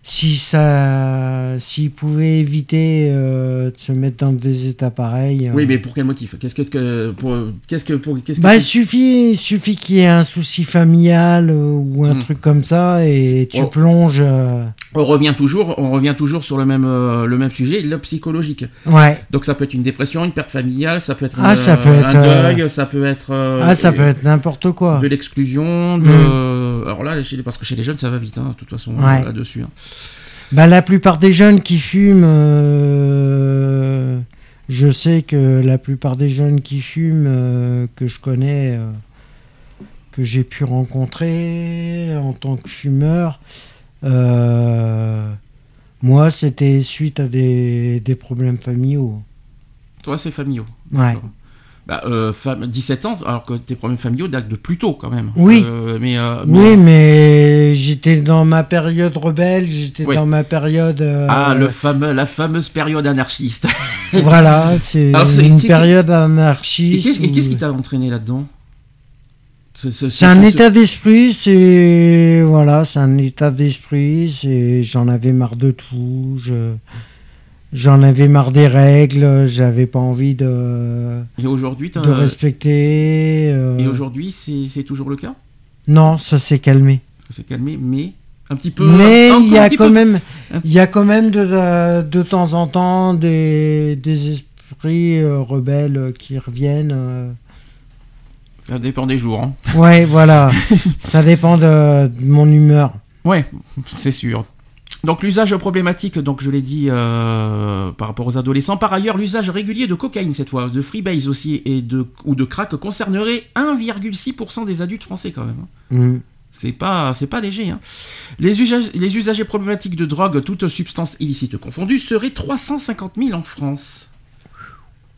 si 0.08 0.38
ça, 0.38 1.56
s'ils 1.58 1.90
pouvaient 1.90 2.40
éviter 2.40 3.08
euh, 3.10 3.72
de 3.72 3.76
se 3.80 3.92
mettre 3.92 4.18
dans 4.18 4.34
des 4.34 4.68
états 4.68 4.92
pareils. 4.92 5.50
Oui, 5.54 5.64
euh, 5.64 5.66
mais 5.68 5.80
pour 5.80 5.96
quel 5.96 6.06
motif? 6.06 6.36
Qu'est-ce 6.40 6.54
que, 6.54 7.10
pour, 7.12 7.36
qu'est-ce 7.68 7.84
que, 7.84 7.94
pour, 7.94 8.16
qu'est-ce 8.24 8.40
que 8.40 8.44
Bah, 8.44 8.56
il 8.56 8.60
tu- 8.62 8.66
suffit, 8.68 9.36
suffit 9.36 9.76
qu'il 9.76 9.96
y 9.96 10.00
ait 10.02 10.06
un 10.08 10.24
souci 10.24 10.64
familial 10.64 11.50
euh, 11.50 11.72
ou 11.72 12.06
un 12.06 12.14
Hmm. 12.14 12.20
truc 12.20 12.40
comme 12.40 12.64
ça 12.64 13.04
et 13.06 13.50
tu 13.52 13.66
plonges. 13.66 14.20
euh, 14.22 14.64
on 14.94 15.06
revient 15.06 15.34
toujours, 15.36 15.74
on 15.80 15.90
revient 15.92 16.14
toujours 16.16 16.44
sur 16.44 16.58
le 16.58 16.66
même, 16.66 16.86
le 16.86 17.38
même 17.38 17.50
sujet, 17.52 17.82
le 17.82 17.98
psychologique. 17.98 18.66
Ouais. 18.86 19.20
Donc 19.32 19.44
ça 19.44 19.56
peut 19.56 19.64
être 19.64 19.74
une 19.74 19.84
dépression, 19.84 20.24
une 20.24 20.32
perte 20.32 20.52
familiale, 20.52 21.02
ça 21.02 21.16
peut 21.16 21.26
être, 21.26 21.38
Ah, 21.42 21.54
une- 21.54 21.58
ça 21.58 21.78
peut 21.78 21.90
un 21.90 22.12
être, 22.12 22.54
deuil, 22.56 22.70
ça 22.70 22.86
peut 22.86 23.04
être 23.06 23.34
ah, 23.34 23.74
ça 23.76 23.92
peut 23.92 24.04
être 24.04 24.24
n'importe 24.24 24.72
quoi. 24.72 25.00
de 25.02 25.08
l'exclusion. 25.08 25.98
De... 25.98 26.04
Mm. 26.06 26.84
Alors 26.86 27.04
là, 27.04 27.20
chez- 27.24 27.42
parce 27.42 27.58
que 27.58 27.66
chez 27.66 27.76
les 27.76 27.84
jeunes, 27.84 27.98
ça 27.98 28.10
va 28.12 28.18
vite, 28.20 28.38
hein, 28.38 28.50
de 28.50 28.54
toute 28.54 28.70
façon, 28.70 28.92
Ouais. 28.94 29.24
là-dessus. 29.26 29.62
hein. 29.64 29.70
Bah, 30.52 30.68
la 30.68 30.82
plupart 30.82 31.18
des 31.18 31.34
jeunes 31.34 31.62
qui 31.62 31.80
fument, 31.80 32.24
euh, 32.24 34.20
je 34.70 34.92
sais 34.92 35.24
que 35.24 35.62
la 35.64 35.78
plupart 35.78 36.16
des 36.16 36.30
jeunes 36.30 36.62
qui 36.62 36.82
fument, 36.82 37.25
euh, 37.28 37.88
que 37.96 38.08
je 38.08 38.20
connais, 38.20 38.78
euh, 38.78 38.92
que 40.12 40.24
j'ai 40.24 40.44
pu 40.44 40.64
rencontrer 40.64 42.16
en 42.16 42.34
tant 42.34 42.58
que 42.58 42.70
fumeur, 42.70 43.40
moi, 46.02 46.30
c'était 46.30 46.82
suite 46.84 47.20
à 47.20 47.28
des, 47.28 48.00
des 48.00 48.16
problèmes 48.16 48.58
familiaux. 48.58 49.24
Toi, 50.04 50.20
c'est 50.20 50.30
familiaux. 50.30 50.68
Ouais. 50.92 51.16
D'accord. 51.88 52.10
Bah, 52.10 52.56
euh, 52.62 52.65
17 52.65 53.06
ans, 53.06 53.15
alors 53.25 53.46
que 53.46 53.54
tes 53.54 53.75
problèmes 53.75 53.98
familiaux 54.00 54.27
datent 54.27 54.48
de 54.50 54.56
plus 54.56 54.77
tôt 54.77 54.94
quand 54.94 55.10
même. 55.12 55.32
Oui. 55.36 55.63
Euh, 55.65 56.00
mais, 56.01 56.18
euh, 56.18 56.44
Oui, 56.48 56.77
mais 56.77 57.75
j'étais 57.75 58.18
dans 58.18 58.44
ma 58.44 58.63
période 58.63 59.15
rebelle, 59.15 59.68
j'étais 59.70 60.04
Oui. 60.06 60.15
dans 60.15 60.25
ma 60.25 60.44
période. 60.44 61.01
Ah, 61.30 61.56
le 61.58 61.68
fameux, 61.70 62.12
la 62.12 62.25
fameuse 62.25 62.70
période 62.70 63.06
anarchiste. 63.06 63.68
Voilà, 64.13 64.75
c'est 64.80 65.12
une 65.44 65.60
période 65.62 66.10
Et 66.10 66.13
anarchiste. 66.13 67.04
qu'est-ce 67.06 67.22
et 67.22 67.32
qu'est-ce 67.32 67.50
qui 67.50 67.58
t'a 67.58 67.72
entraîné 67.72 68.10
là-dedans 68.10 68.46
C'est 69.74 70.26
un 70.26 70.41
état 70.41 70.69
d'esprit, 70.69 71.34
c'est 71.34 72.41
voilà, 72.41 72.86
c'est 72.86 73.00
un 73.00 73.17
état 73.17 73.52
d'esprit. 73.52 74.34
C'est 74.41 74.84
j'en 74.84 75.08
avais 75.10 75.34
marre 75.34 75.58
de 75.58 75.71
tout. 75.71 76.39
Je 76.43 76.71
j'en 77.73 78.01
avais 78.04 78.28
marre 78.28 78.51
des 78.51 78.67
règles. 78.67 79.47
J'avais 79.47 79.86
pas 79.86 79.99
envie 79.99 80.36
de 80.36 81.21
Et 81.41 81.47
aujourd'hui, 81.47 81.89
de 81.89 81.99
respecter. 81.99 83.51
euh, 83.54 83.78
et 83.78 83.88
aujourd'hui, 83.88 84.32
c'est 84.32 84.67
c'est 84.69 84.84
toujours 84.84 85.10
le 85.10 85.15
cas? 85.15 85.36
Non, 85.88 86.17
ça 86.17 86.39
s'est 86.39 86.60
calmé. 86.60 87.01
Ça 87.30 87.38
s'est 87.38 87.43
calmé, 87.43 87.78
mais 87.82 88.12
un 88.49 88.56
petit 88.56 88.71
peu. 88.71 88.86
Mais 88.88 89.30
il 89.39 89.51
y 89.51 89.58
a 89.58 89.69
quand 89.69 89.88
peu. 89.88 89.89
même, 89.89 90.19
il 90.63 90.71
y 90.71 90.80
a 90.80 90.88
quand 90.88 91.06
même 91.06 91.32
de, 91.32 91.45
de, 91.45 92.01
de 92.08 92.23
temps 92.23 92.54
en 92.54 92.67
temps 92.67 93.13
des, 93.13 93.95
des 93.95 94.32
esprits 94.32 95.19
euh, 95.19 95.39
rebelles 95.41 96.13
qui 96.19 96.38
reviennent. 96.38 96.93
euh. 96.95 97.32
Ça 98.67 98.80
dépend 98.80 99.06
des 99.06 99.17
jours. 99.19 99.41
hein. 99.43 99.54
Ouais, 99.75 100.06
voilà. 100.06 100.49
ça 100.99 101.21
dépend 101.21 101.58
de, 101.58 102.08
de 102.08 102.25
mon 102.25 102.51
humeur. 102.51 102.93
Ouais, 103.23 103.45
c'est 103.97 104.12
sûr. 104.12 104.45
Donc 105.06 105.22
l'usage 105.24 105.56
problématique, 105.56 106.18
donc 106.18 106.41
je 106.41 106.50
l'ai 106.50 106.62
dit 106.62 106.88
euh, 106.89 107.91
par 107.91 108.08
rapport 108.08 108.28
aux 108.28 108.38
adolescents. 108.38 108.78
Par 108.78 108.91
ailleurs, 108.91 109.18
l'usage 109.18 109.50
régulier 109.50 109.88
de 109.88 109.94
cocaïne 109.94 110.34
cette 110.34 110.50
fois, 110.50 110.68
de 110.70 110.82
freebase 110.82 111.28
aussi 111.30 111.62
et 111.65 111.82
de 111.82 112.08
ou 112.26 112.36
de 112.36 112.44
crack 112.44 112.76
concernerait 112.76 113.44
1,6% 113.56 114.65
des 114.65 114.82
adultes 114.82 115.04
français 115.04 115.32
quand 115.32 115.46
même. 115.46 115.58
hein. 115.91 115.96
Mm. 115.96 116.20
C'est 116.58 116.72
pas, 116.72 117.13
c'est 117.13 117.28
pas 117.28 117.41
léger. 117.41 117.70
hein. 117.70 117.80
Les, 118.39 118.62
usagers, 118.62 118.89
les 118.94 119.18
usagers 119.18 119.44
problématiques 119.44 119.98
de 119.98 120.06
drogue, 120.06 120.41
toutes 120.41 120.68
substances 120.70 121.18
illicites 121.20 121.58
confondues, 121.58 122.00
seraient 122.00 122.30
350 122.30 123.13
000 123.18 123.34
en 123.38 123.44
France. 123.44 124.10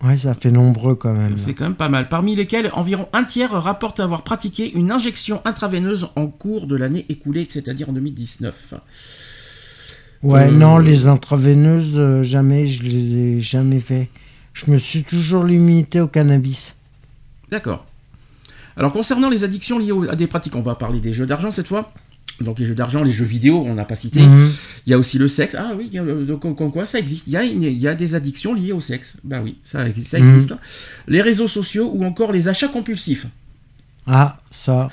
Ouais, 0.04 0.18
ça 0.18 0.34
fait 0.34 0.52
nombreux 0.52 0.96
quand 0.96 1.14
même. 1.14 1.38
C'est 1.38 1.54
quand 1.54 1.66
même 1.66 1.76
pas 1.76 1.90
mal. 1.90 2.10
Parmi 2.10 2.36
lesquels, 2.36 2.72
environ 2.74 3.08
un 3.14 3.24
tiers 3.24 3.52
rapportent 3.52 4.00
avoir 4.00 4.24
pratiqué 4.24 4.72
une 4.74 4.92
injection 4.92 5.42
intraveineuse 5.46 6.08
en 6.16 6.28
cours 6.28 6.66
de 6.68 6.76
l'année 6.76 7.06
écoulée, 7.10 7.48
c'est-à-dire 7.50 7.90
en 7.90 7.94
2019. 7.94 8.74
Ouais, 10.24 10.48
Euh, 10.48 10.52
non, 10.52 10.78
les 10.78 11.06
intraveineuses, 11.08 11.94
euh, 11.96 12.24
jamais, 12.24 12.68
je 12.68 12.84
les 12.84 13.16
ai 13.16 13.40
jamais 13.40 13.80
fait. 13.80 14.10
Je 14.54 14.72
me 14.72 14.78
suis 14.78 15.04
toujours 15.04 15.44
limité 15.44 16.02
au 16.02 16.08
cannabis. 16.08 16.74
D'accord. 17.52 17.86
Alors 18.76 18.92
concernant 18.92 19.30
les 19.30 19.44
addictions 19.44 19.78
liées 19.80 19.94
à 20.10 20.16
des 20.16 20.28
pratiques, 20.28 20.56
on 20.56 20.62
va 20.62 20.76
parler 20.76 21.00
des 21.00 21.14
jeux 21.14 21.26
d'argent 21.26 21.52
cette 21.52 21.68
fois. 21.68 21.92
Donc 22.42 22.60
les 22.60 22.66
jeux 22.66 22.76
d'argent, 22.76 23.04
les 23.04 23.12
jeux 23.12 23.26
vidéo, 23.26 23.64
on 23.66 23.74
n'a 23.74 23.86
pas 23.86 23.96
cité. 23.96 24.22
Mhm. 24.22 24.50
Il 24.86 24.92
y 24.92 24.94
a 24.94 24.98
aussi 25.00 25.18
le 25.18 25.28
sexe. 25.28 25.56
Ah 25.58 25.72
oui, 25.76 25.88
il 25.92 25.96
y 25.96 26.00
a 26.00 26.04
le- 26.04 26.26
donc, 26.26 26.42
comme 26.42 26.72
quoi 26.72 26.86
ça 26.86 27.00
existe. 27.00 27.26
Il 27.28 27.34
y, 27.34 27.38
a 27.38 27.44
une- 27.44 27.64
il 27.64 27.78
y 27.80 27.88
a 27.88 27.96
des 27.96 28.14
addictions 28.14 28.54
liées 28.54 28.74
au 28.74 28.82
sexe. 28.82 29.16
Bah 29.24 29.42
oui, 29.44 29.58
ça, 29.64 29.84
Mhm. 29.84 29.88
existe. 30.14 30.54
Les 31.08 31.22
réseaux 31.22 31.48
sociaux 31.48 31.90
ou 31.94 32.04
encore 32.06 32.32
les 32.32 32.48
achats 32.48 32.68
compulsifs. 32.68 33.26
Ah, 34.06 34.40
ça. 34.52 34.90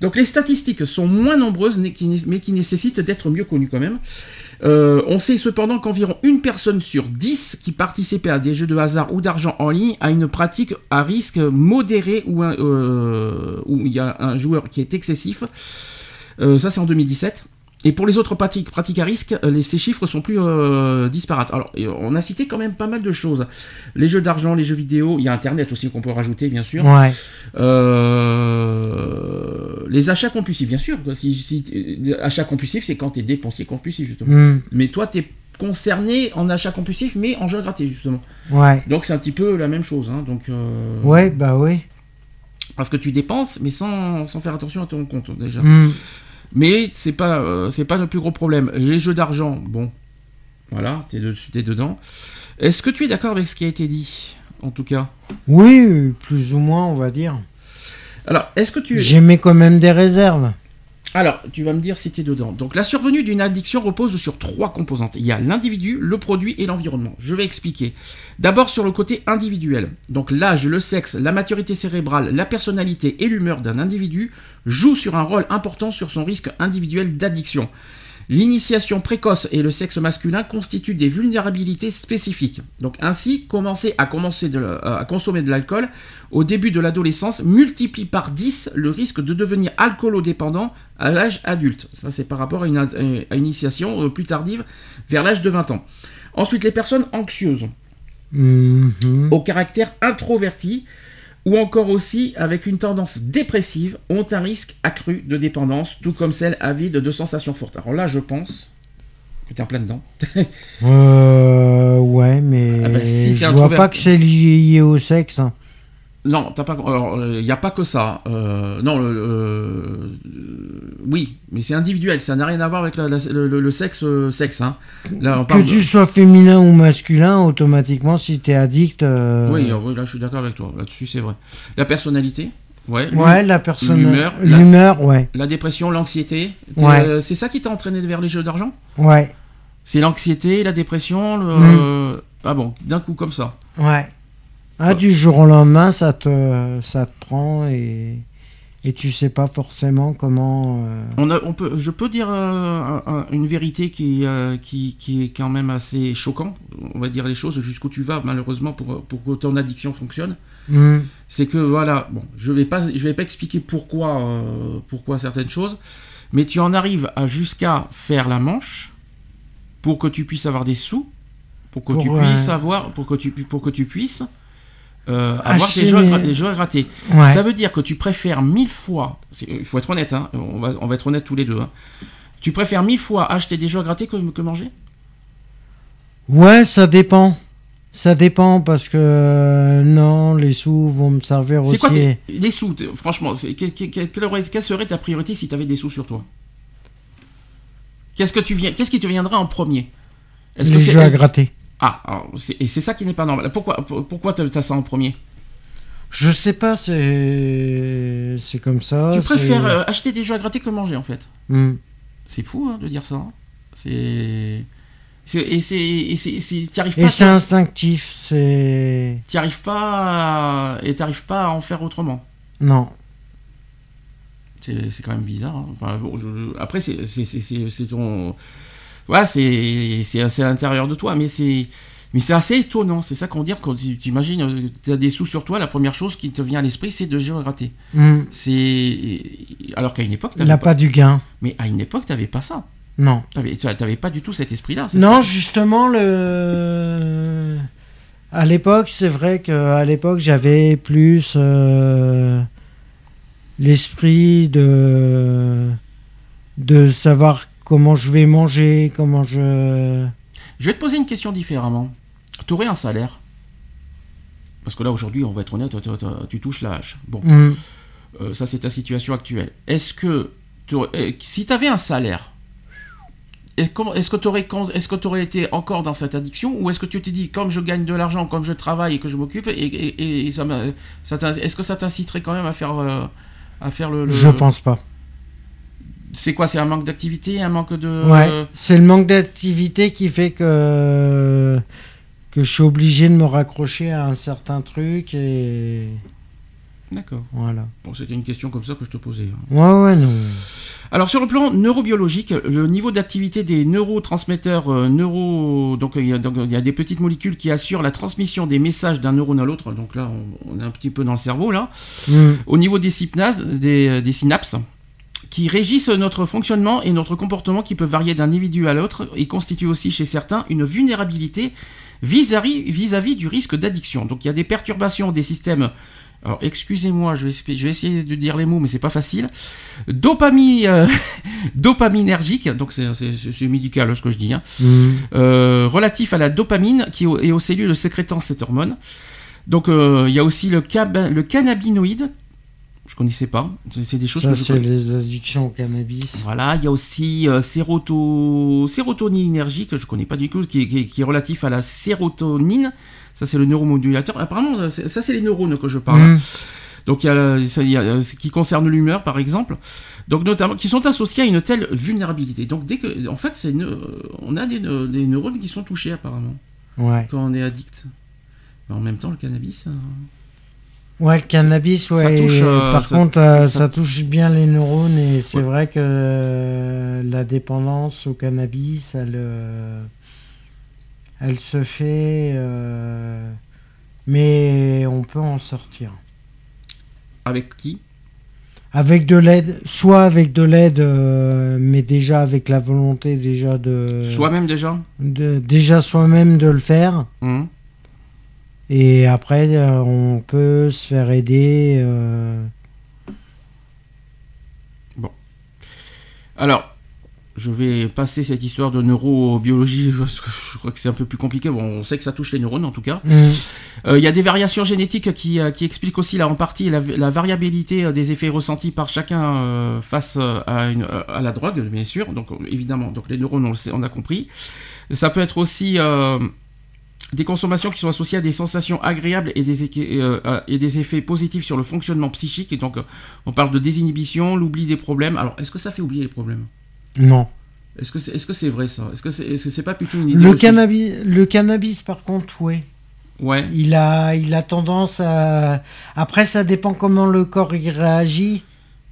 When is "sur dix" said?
6.80-7.56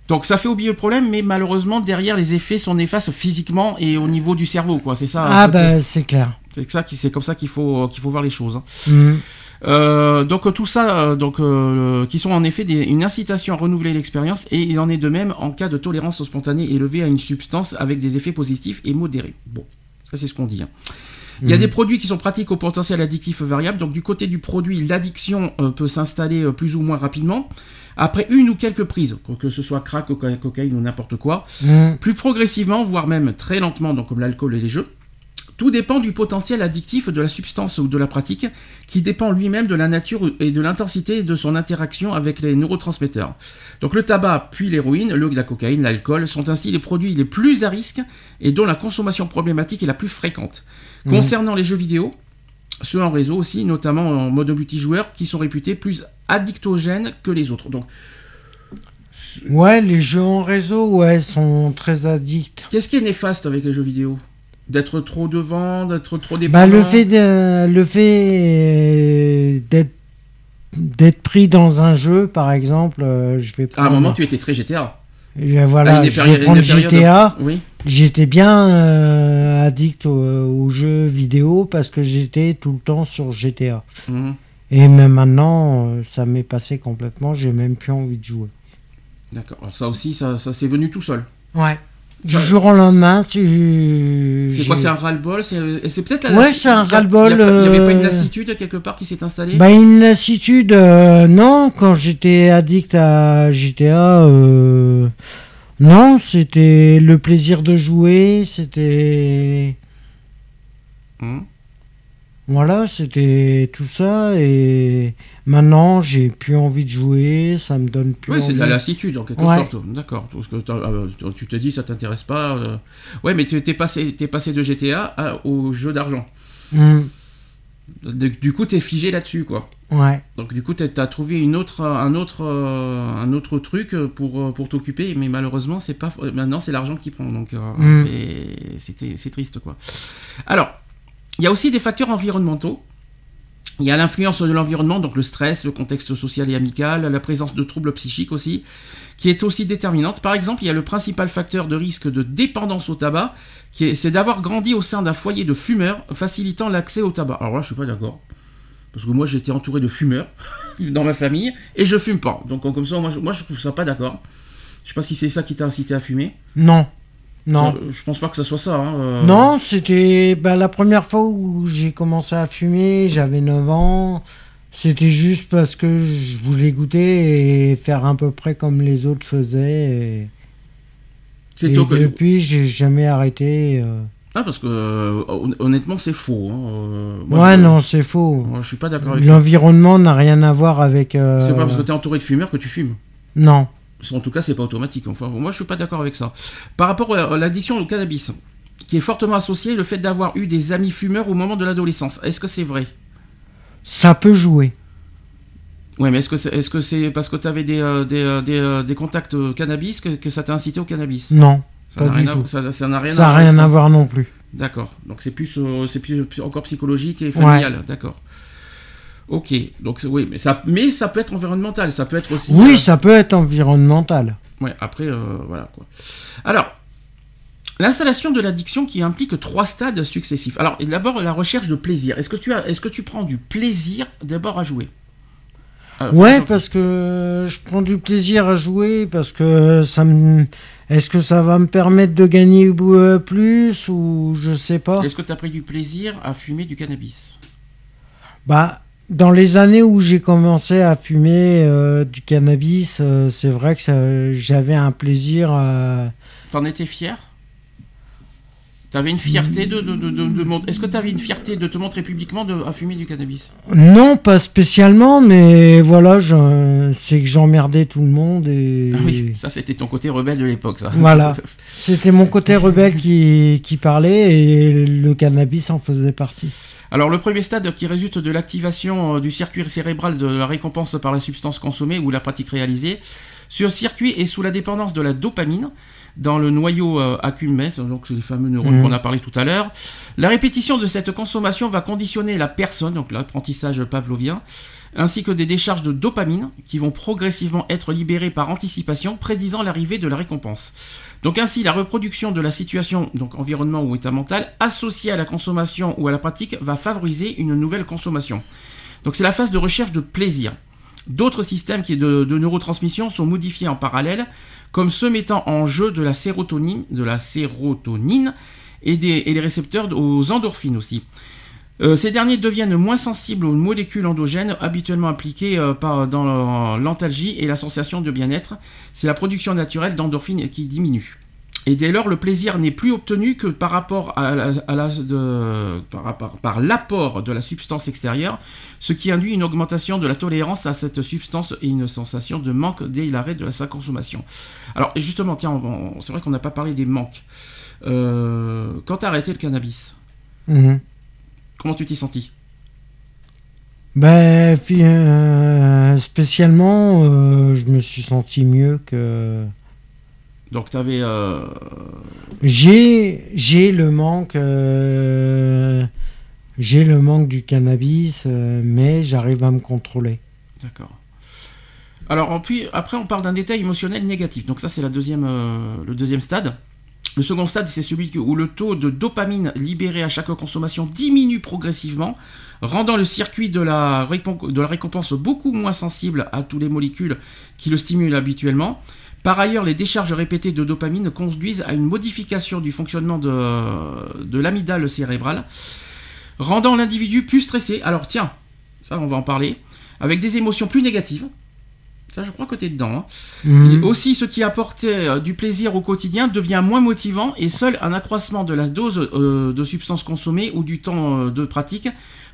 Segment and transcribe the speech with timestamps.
[0.08, 3.96] Donc ça fait oublier le problème, mais malheureusement derrière les effets sont néfastes physiquement et
[3.98, 4.94] au niveau du cerveau, quoi.
[4.94, 5.26] C'est ça.
[5.28, 6.38] Ah, c'est- bah, c'est clair.
[6.56, 8.56] C'est ça qui, c'est comme ça qu'il faut qu'il faut voir les choses.
[8.56, 8.62] hein.
[8.88, 9.18] Mhm.
[9.64, 13.56] Euh, donc tout ça, euh, donc euh, qui sont en effet des- une incitation à
[13.56, 17.06] renouveler l'expérience et il en est de même en cas de tolérance spontanée élevée à
[17.06, 19.34] une substance avec des effets positifs et modérés.
[19.46, 19.64] Bon,
[20.10, 20.62] ça c'est ce qu'on dit.
[20.62, 20.68] hein.
[21.42, 21.60] Il y a Mhm.
[21.62, 23.76] des produits qui sont pratiques au potentiel addictif variable.
[23.78, 27.48] Donc du côté du produit, l'addiction euh, peut s'installer euh, plus ou moins rapidement
[27.98, 31.46] après une ou quelques prises, que ce soit crack, coca- cocaïne ou n'importe quoi.
[31.62, 31.96] Mhm.
[31.98, 34.86] Plus progressivement, voire même très lentement, donc comme l'alcool et les jeux.
[35.56, 38.46] Tout dépend du potentiel addictif de la substance ou de la pratique,
[38.86, 43.34] qui dépend lui-même de la nature et de l'intensité de son interaction avec les neurotransmetteurs.
[43.80, 47.64] Donc le tabac, puis l'héroïne, le, la cocaïne, l'alcool sont ainsi les produits les plus
[47.64, 48.00] à risque
[48.40, 50.64] et dont la consommation problématique est la plus fréquente.
[51.06, 51.12] Mhm.
[51.12, 52.12] Concernant les jeux vidéo,
[52.82, 57.50] ceux en réseau aussi, notamment en mode multijoueur, qui sont réputés plus addictogènes que les
[57.50, 57.70] autres.
[57.70, 57.84] Donc
[59.48, 62.66] Ouais, les jeux en réseau, ouais, sont très addicts.
[62.70, 64.18] Qu'est-ce qui est néfaste avec les jeux vidéo?
[64.68, 69.90] D'être trop devant, d'être trop Bah, dépendant le fait de, le fait euh, d'être
[70.76, 73.88] d'être pris dans un jeu, par exemple, euh, je vais À prendre.
[73.88, 74.98] un moment, tu étais très GTA.
[75.40, 77.36] Je- voilà, À une je vais prendre GTA.
[77.40, 77.60] Oui.
[77.86, 83.32] J'étais bien euh, addict aux, aux jeux vidéo parce que j'étais tout le temps sur
[83.32, 83.84] GTA.
[84.08, 84.34] Mhm.
[84.72, 87.34] Et même maintenant, ça m'est passé complètement.
[87.34, 88.48] J'ai même plus envie de jouer.
[89.32, 89.58] D'accord.
[89.62, 91.24] Alors ça aussi, ça, ça c'est venu tout seul.
[91.54, 91.78] Ouais.
[92.26, 94.52] Du jour au lendemain, tu.
[94.52, 97.68] C'est quoi C'est un ras-le-bol C'est c'est peut-être la Ouais, c'est un ras-le-bol, Il n'y
[97.68, 101.70] avait pas une euh, lassitude quelque part qui s'est installée Bah, une lassitude, euh, non.
[101.70, 105.06] Quand j'étais addict à GTA, euh,
[105.78, 109.76] non, c'était le plaisir de jouer, c'était.
[111.22, 111.44] Mhm.
[112.48, 114.34] Voilà, c'était tout ça.
[114.34, 115.14] Et
[115.46, 119.16] maintenant, j'ai plus envie de jouer, ça me donne plus Oui, c'est de la lassitude
[119.18, 119.56] en quelque Ouais.
[119.56, 119.76] sorte.
[119.92, 120.28] D'accord.
[120.34, 121.06] Euh,
[121.36, 122.56] tu te dis, ça t'intéresse pas.
[122.56, 122.76] euh.
[123.24, 126.26] Ouais, mais tu t'es passé, t'es passé de GTA à- au jeu d'argent.
[126.72, 127.00] Hmm,
[128.02, 129.70] Du coup, t'es figé là-dessus, quoi.
[129.92, 130.20] ouais.
[130.36, 134.40] Donc du coup, t'as as trouvé une autre, un autre, euh, un autre truc pour
[134.40, 138.78] euh, pour t'occuper, mais malheureusement, c'est pas maintenant c'est l'argent qui prend, donc euh, Mm.
[138.78, 139.76] c'était c'est triste quoi.
[140.46, 140.70] Alors,
[141.38, 142.82] il y a aussi des facteurs environnementaux.
[143.78, 147.20] Il y a l'influence de l'environnement, donc le stress, le contexte social et amical, la
[147.20, 148.64] présence de troubles psychiques aussi,
[149.18, 150.20] qui est aussi déterminante.
[150.20, 153.34] Par exemple, il y a le principal facteur de risque de dépendance au tabac,
[153.72, 157.36] qui est, c'est d'avoir grandi au sein d'un foyer de fumeurs, facilitant l'accès au tabac.
[157.40, 158.20] Alors là, je suis pas d'accord.
[158.92, 160.28] Parce que moi, j'étais entouré de fumeurs
[160.80, 162.42] dans ma famille et je fume pas.
[162.48, 164.22] Donc, comme ça, moi, je, moi, trouve ça pas d'accord.
[164.84, 166.34] Je sais pas si c'est ça qui t'a incité à fumer.
[166.54, 166.86] Non.
[167.46, 167.72] Non.
[167.72, 168.74] Ça, je pense pas que ça soit ça.
[168.76, 169.22] hein, euh.
[169.22, 174.22] Non, c'était bah, la première fois où j'ai commencé à fumer, j'avais 9 ans.
[174.72, 179.24] C'était juste parce que je voulais goûter et faire à peu près comme les autres
[179.26, 179.60] faisaient.
[179.62, 180.28] Et,
[181.66, 181.68] et
[182.00, 183.80] depuis, j'ai jamais arrêté.
[183.82, 184.02] euh.
[184.34, 186.50] Ah, parce que euh, hon- honnêtement, c'est faux.
[186.52, 188.44] hein, euh, moi, ouais, je- non, c'est faux.
[188.46, 189.24] Moi, je suis pas d'accord avec.
[189.24, 191.12] L'environnement n'a rien à voir avec.
[191.12, 191.18] C'est
[191.56, 192.96] pas parce que t'es entouré de fumeurs que tu fumes.
[193.34, 193.68] Non.
[194.12, 195.06] En tout cas, c'est pas automatique.
[195.08, 196.32] Enfin, moi, je suis pas d'accord avec ça.
[196.76, 198.32] Par rapport à l'addiction au cannabis,
[198.88, 202.20] qui est fortement associée le fait d'avoir eu des amis fumeurs au moment de l'adolescence.
[202.22, 202.86] Est-ce que c'est vrai?
[203.84, 204.72] Ça peut jouer.
[205.98, 208.22] Ouais, mais est-ce que c'est est -ce c'est parce que tu avais des, euh, des,
[208.22, 211.30] euh, des, euh, des, contacts cannabis que, que ça t'a incité au cannabis?
[211.30, 213.66] Non, ça n'a rien, à, ça, ça n'a rien, Ça n'a à, rien avec à
[213.66, 214.26] voir non plus.
[214.52, 214.92] D'accord.
[215.06, 217.82] Donc c'est plus, c'est plus, plus encore psychologique et familial.
[217.86, 218.20] D'accord.
[219.28, 219.54] Ok.
[219.80, 221.90] Donc oui, mais ça, mais ça peut être environnemental.
[221.90, 222.52] Ça peut être aussi.
[222.54, 224.36] Oui, euh, ça peut être environnemental.
[224.60, 224.74] Ouais.
[224.80, 225.84] Après, euh, voilà quoi.
[226.44, 226.72] Alors.
[227.78, 230.58] L'installation de l'addiction qui implique trois stades successifs.
[230.58, 232.16] Alors, d'abord, la recherche de plaisir.
[232.18, 234.88] Est-ce que tu as, est-ce que tu prends du plaisir d'abord à jouer?
[236.00, 240.46] Euh, Ouais, parce que je prends du plaisir à jouer, parce que ça me...
[240.88, 242.72] Est-ce que ça va me permettre de gagner
[243.26, 246.76] plus ou je sais pas Est-ce que tu as pris du plaisir à fumer du
[246.76, 247.38] cannabis?
[248.46, 253.76] Bah, dans les années où j'ai commencé à fumer euh, du cannabis, euh, c'est vrai
[253.76, 256.10] que j'avais un plaisir à...
[256.50, 257.16] T'en étais fier?
[258.90, 262.44] T'avais une fierté de, de, de, Est-ce que t'avais une fierté de te montrer publiquement
[262.44, 263.50] de, à fumer du cannabis?
[263.74, 266.18] Non, pas spécialement, mais voilà,
[267.02, 268.92] c'est que j'emmerdais tout le monde et...
[268.94, 270.90] Ah oui, ça c'était ton côté rebelle de l'époque, ça.
[270.94, 271.36] Voilà.
[271.78, 276.54] C'était mon côté rebelle qui, qui parlait et le cannabis en faisait partie.
[276.90, 280.96] Alors le premier stade qui résulte de l'activation euh, du circuit cérébral de la récompense
[281.00, 283.00] par la substance consommée ou la pratique réalisée.
[283.48, 285.70] Ce circuit est sous la dépendance de la dopamine
[286.16, 288.82] dans le noyau euh, accumbens, donc c'est les fameux neurones Mhm.
[288.82, 289.70] qu'on a parlé tout à l'heure.
[290.16, 294.40] La répétition de cette consommation va conditionner la personne, donc l'apprentissage pavlovien,
[294.96, 299.98] ainsi que des décharges de dopamine qui vont progressivement être libérées par anticipation, prédisant l'arrivée
[299.98, 300.72] de la récompense.
[301.26, 305.24] Donc ainsi, la reproduction de la situation, donc environnement ou état mental, associée à la
[305.24, 308.44] consommation ou à la pratique, va favoriser une nouvelle consommation.
[309.02, 310.52] Donc c'est la phase de recherche de plaisir.
[311.08, 314.28] D'autres systèmes qui de, de neurotransmission sont modifiés en parallèle,
[314.70, 316.84] comme ceux mettant en jeu de la sérotonine,
[318.84, 321.02] et, des, et les récepteurs aux endorphines aussi.
[321.82, 325.74] Euh, ces derniers deviennent moins sensibles aux molécules endogènes habituellement impliquées euh,
[326.06, 328.54] dans l'antalgie et la sensation de bien-être.
[328.94, 331.18] C'est la production naturelle d'endorphines qui diminue.
[331.68, 334.52] Et dès lors, le plaisir n'est plus obtenu que par rapport à la-
[336.40, 338.38] par, l'apport de la substance extérieure,
[338.78, 342.52] ce qui induit une augmentation de la tolérance à cette substance et une sensation de
[342.52, 344.24] manque dès l'arrêt de sa consommation.
[344.76, 345.60] Alors justement, tiens,
[346.00, 347.24] c'est vrai qu'on n'a pas parlé des manques.
[347.84, 349.94] Euh, quand tu as arrêté le cannabis,
[350.48, 350.78] Mhm.
[351.66, 352.30] Comment tu t'es senti
[353.96, 359.44] Ben, euh, spécialement, euh, je me suis senti mieux que.
[360.52, 361.02] Donc tu avais...
[362.40, 365.84] J'ai, j'ai le manque, euh,
[366.56, 370.20] j'ai le manque du cannabis, euh, mais j'arrive à me contrôler.
[370.62, 370.96] D'accord.
[372.08, 374.46] Alors en puis, après, on parle d'un détail émotionnel négatif.
[374.46, 376.56] Donc ça, c'est la deuxième, euh, le deuxième stade.
[377.16, 381.40] Le second stade, c'est celui où le taux de dopamine libéré à chaque consommation diminue
[381.40, 382.18] progressivement,
[382.60, 386.68] rendant le circuit de la, récomp- de la récompense beaucoup moins sensible à toutes les
[386.68, 387.16] molécules
[387.56, 388.82] qui le stimulent habituellement.
[389.22, 394.38] Par ailleurs, les décharges répétées de dopamine conduisent à une modification du fonctionnement de, de
[394.38, 395.44] l'amygdale cérébrale,
[396.38, 397.80] rendant l'individu plus stressé.
[397.82, 398.30] Alors tiens,
[398.82, 399.56] ça on va en parler,
[400.00, 401.26] avec des émotions plus négatives.
[402.16, 402.92] Ça, je crois que tu es dedans.
[402.96, 403.04] hein.
[403.44, 403.72] Mhm.
[403.72, 407.78] Et aussi, ce qui apportait euh, du plaisir au quotidien devient moins motivant et seul
[407.82, 411.90] un accroissement de la dose euh, de substances consommées ou du temps euh, de pratique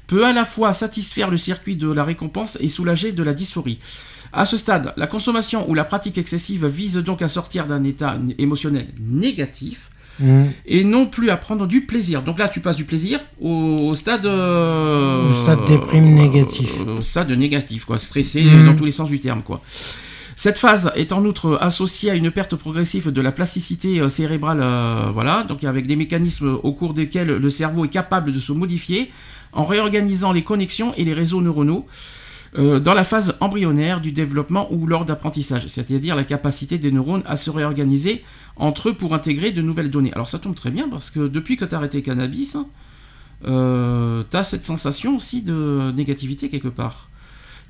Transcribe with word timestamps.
peut 0.06 0.24
à 0.24 0.32
la 0.32 0.44
fois 0.44 0.72
satisfaire 0.72 1.32
le 1.32 1.36
circuit 1.36 1.74
de 1.74 1.90
la 1.90 2.04
récompense 2.04 2.56
et 2.60 2.68
soulager 2.68 3.10
de 3.10 3.24
la 3.24 3.34
dysphorie. 3.34 3.80
À 4.32 4.44
ce 4.44 4.56
stade, 4.56 4.94
la 4.96 5.08
consommation 5.08 5.68
ou 5.68 5.74
la 5.74 5.82
pratique 5.84 6.16
excessive 6.16 6.64
vise 6.66 6.98
donc 6.98 7.20
à 7.20 7.26
sortir 7.26 7.66
d'un 7.66 7.82
état 7.82 8.16
émotionnel 8.38 8.86
négatif 9.00 9.90
Et 10.66 10.84
non 10.84 11.06
plus 11.06 11.30
à 11.30 11.36
prendre 11.36 11.66
du 11.66 11.82
plaisir. 11.82 12.22
Donc 12.22 12.38
là, 12.38 12.48
tu 12.48 12.60
passes 12.60 12.76
du 12.76 12.84
plaisir 12.84 13.20
au, 13.40 13.48
au 13.90 13.94
stade. 13.94 14.26
euh, 14.26 15.30
Au 15.30 15.32
stade 15.32 15.64
déprime 15.66 16.14
négatif. 16.14 16.70
euh, 16.86 16.98
au 16.98 17.00
stade 17.00 17.30
négatif, 17.32 17.84
quoi. 17.84 17.98
Stressé 17.98 18.42
Mhm. 18.42 18.66
dans 18.66 18.74
tous 18.76 18.84
les 18.84 18.90
sens 18.90 19.08
du 19.08 19.18
terme, 19.20 19.42
quoi. 19.42 19.60
Cette 20.36 20.58
phase 20.58 20.90
est 20.96 21.12
en 21.12 21.24
outre 21.24 21.58
associée 21.60 22.10
à 22.10 22.14
une 22.14 22.30
perte 22.30 22.56
progressive 22.56 23.10
de 23.10 23.20
la 23.20 23.30
plasticité 23.32 24.00
euh, 24.00 24.08
cérébrale, 24.08 24.60
euh, 24.60 25.10
voilà, 25.12 25.44
donc 25.44 25.62
avec 25.64 25.86
des 25.86 25.94
mécanismes 25.94 26.58
au 26.62 26.72
cours 26.72 26.94
desquels 26.94 27.28
le 27.36 27.50
cerveau 27.50 27.84
est 27.84 27.88
capable 27.88 28.32
de 28.32 28.40
se 28.40 28.52
modifier 28.52 29.10
en 29.52 29.64
réorganisant 29.64 30.32
les 30.32 30.42
connexions 30.42 30.94
et 30.96 31.04
les 31.04 31.12
réseaux 31.12 31.42
neuronaux 31.42 31.86
euh, 32.58 32.80
dans 32.80 32.92
la 32.92 33.04
phase 33.04 33.34
embryonnaire 33.40 34.00
du 34.00 34.12
développement 34.12 34.70
ou 34.72 34.86
lors 34.86 35.04
d'apprentissage, 35.04 35.66
c'est-à-dire 35.68 36.14
la 36.16 36.24
capacité 36.24 36.76
des 36.78 36.92
neurones 36.92 37.22
à 37.24 37.36
se 37.36 37.50
réorganiser 37.50 38.22
entre 38.56 38.90
eux 38.90 38.94
pour 38.94 39.14
intégrer 39.14 39.52
de 39.52 39.62
nouvelles 39.62 39.90
données. 39.90 40.12
Alors 40.12 40.28
ça 40.28 40.38
tombe 40.38 40.54
très 40.54 40.70
bien 40.70 40.88
parce 40.88 41.10
que 41.10 41.28
depuis 41.28 41.56
que 41.56 41.64
tu 41.64 41.74
as 41.74 41.78
arrêté 41.78 41.98
le 41.98 42.02
cannabis, 42.02 42.54
hein, 42.54 42.66
euh, 43.46 44.22
tu 44.30 44.36
as 44.36 44.44
cette 44.44 44.66
sensation 44.66 45.16
aussi 45.16 45.40
de 45.42 45.92
négativité 45.96 46.48
quelque 46.50 46.68
part. 46.68 47.08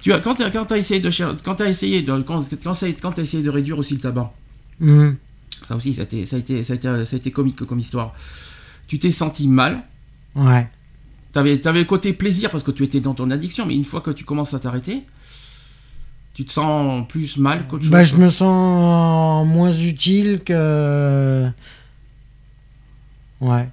Tu 0.01 0.13
as, 0.13 0.19
quand 0.19 0.35
tu 0.35 0.43
as, 0.43 0.77
essayé 0.77 0.99
de 1.01 1.11
quand 1.45 1.55
t'as 1.55 1.69
essayé 1.69 2.03
de 2.03 2.13
quand, 2.23 2.45
quand, 2.63 3.13
t'as 3.13 3.23
essayé 3.23 3.43
de 3.43 3.51
réduire 3.51 3.79
aussi 3.79 3.95
le 3.95 4.01
tabac, 4.01 4.33
Mhm. 4.81 5.17
ça 5.69 5.77
aussi 5.77 5.95
ça 5.95 6.01
a 6.01 6.05
été, 6.05 6.27
ça 6.27 6.37
a 6.37 6.39
été, 6.41 6.65
ça 6.65 6.73
a 6.73 6.77
été, 6.77 7.05
ça 7.05 7.15
a 7.15 7.17
été 7.17 7.31
comique 7.31 7.65
comme 7.65 7.79
histoire. 7.79 8.15
Tu 8.89 8.99
t'es 8.99 9.13
senti 9.13 9.47
mal, 9.47 9.85
Ouais. 10.35 10.67
T'avais 11.33 11.67
avais 11.67 11.81
le 11.81 11.85
côté 11.87 12.13
plaisir 12.13 12.51
parce 12.51 12.63
que 12.63 12.71
tu 12.71 12.85
étais 12.85 13.01
dans 13.01 13.15
ton 13.15 13.31
addiction, 13.31 13.65
mais 13.65 13.75
une 13.75 13.85
fois 13.85 14.01
que 14.01 14.11
tu 14.11 14.25
commences 14.25 14.53
à 14.53 14.59
t'arrêter, 14.59 15.03
tu 16.35 16.45
te 16.45 16.53
sens 16.53 17.07
plus 17.09 17.37
mal 17.39 17.67
qu'autre 17.67 17.85
chose. 17.85 17.93
Bah, 17.93 18.05
je 18.05 18.17
me 18.17 18.29
sens 18.29 19.47
moins 19.47 19.73
utile 19.73 20.41
que. 20.45 21.49
Ouais. 23.41 23.69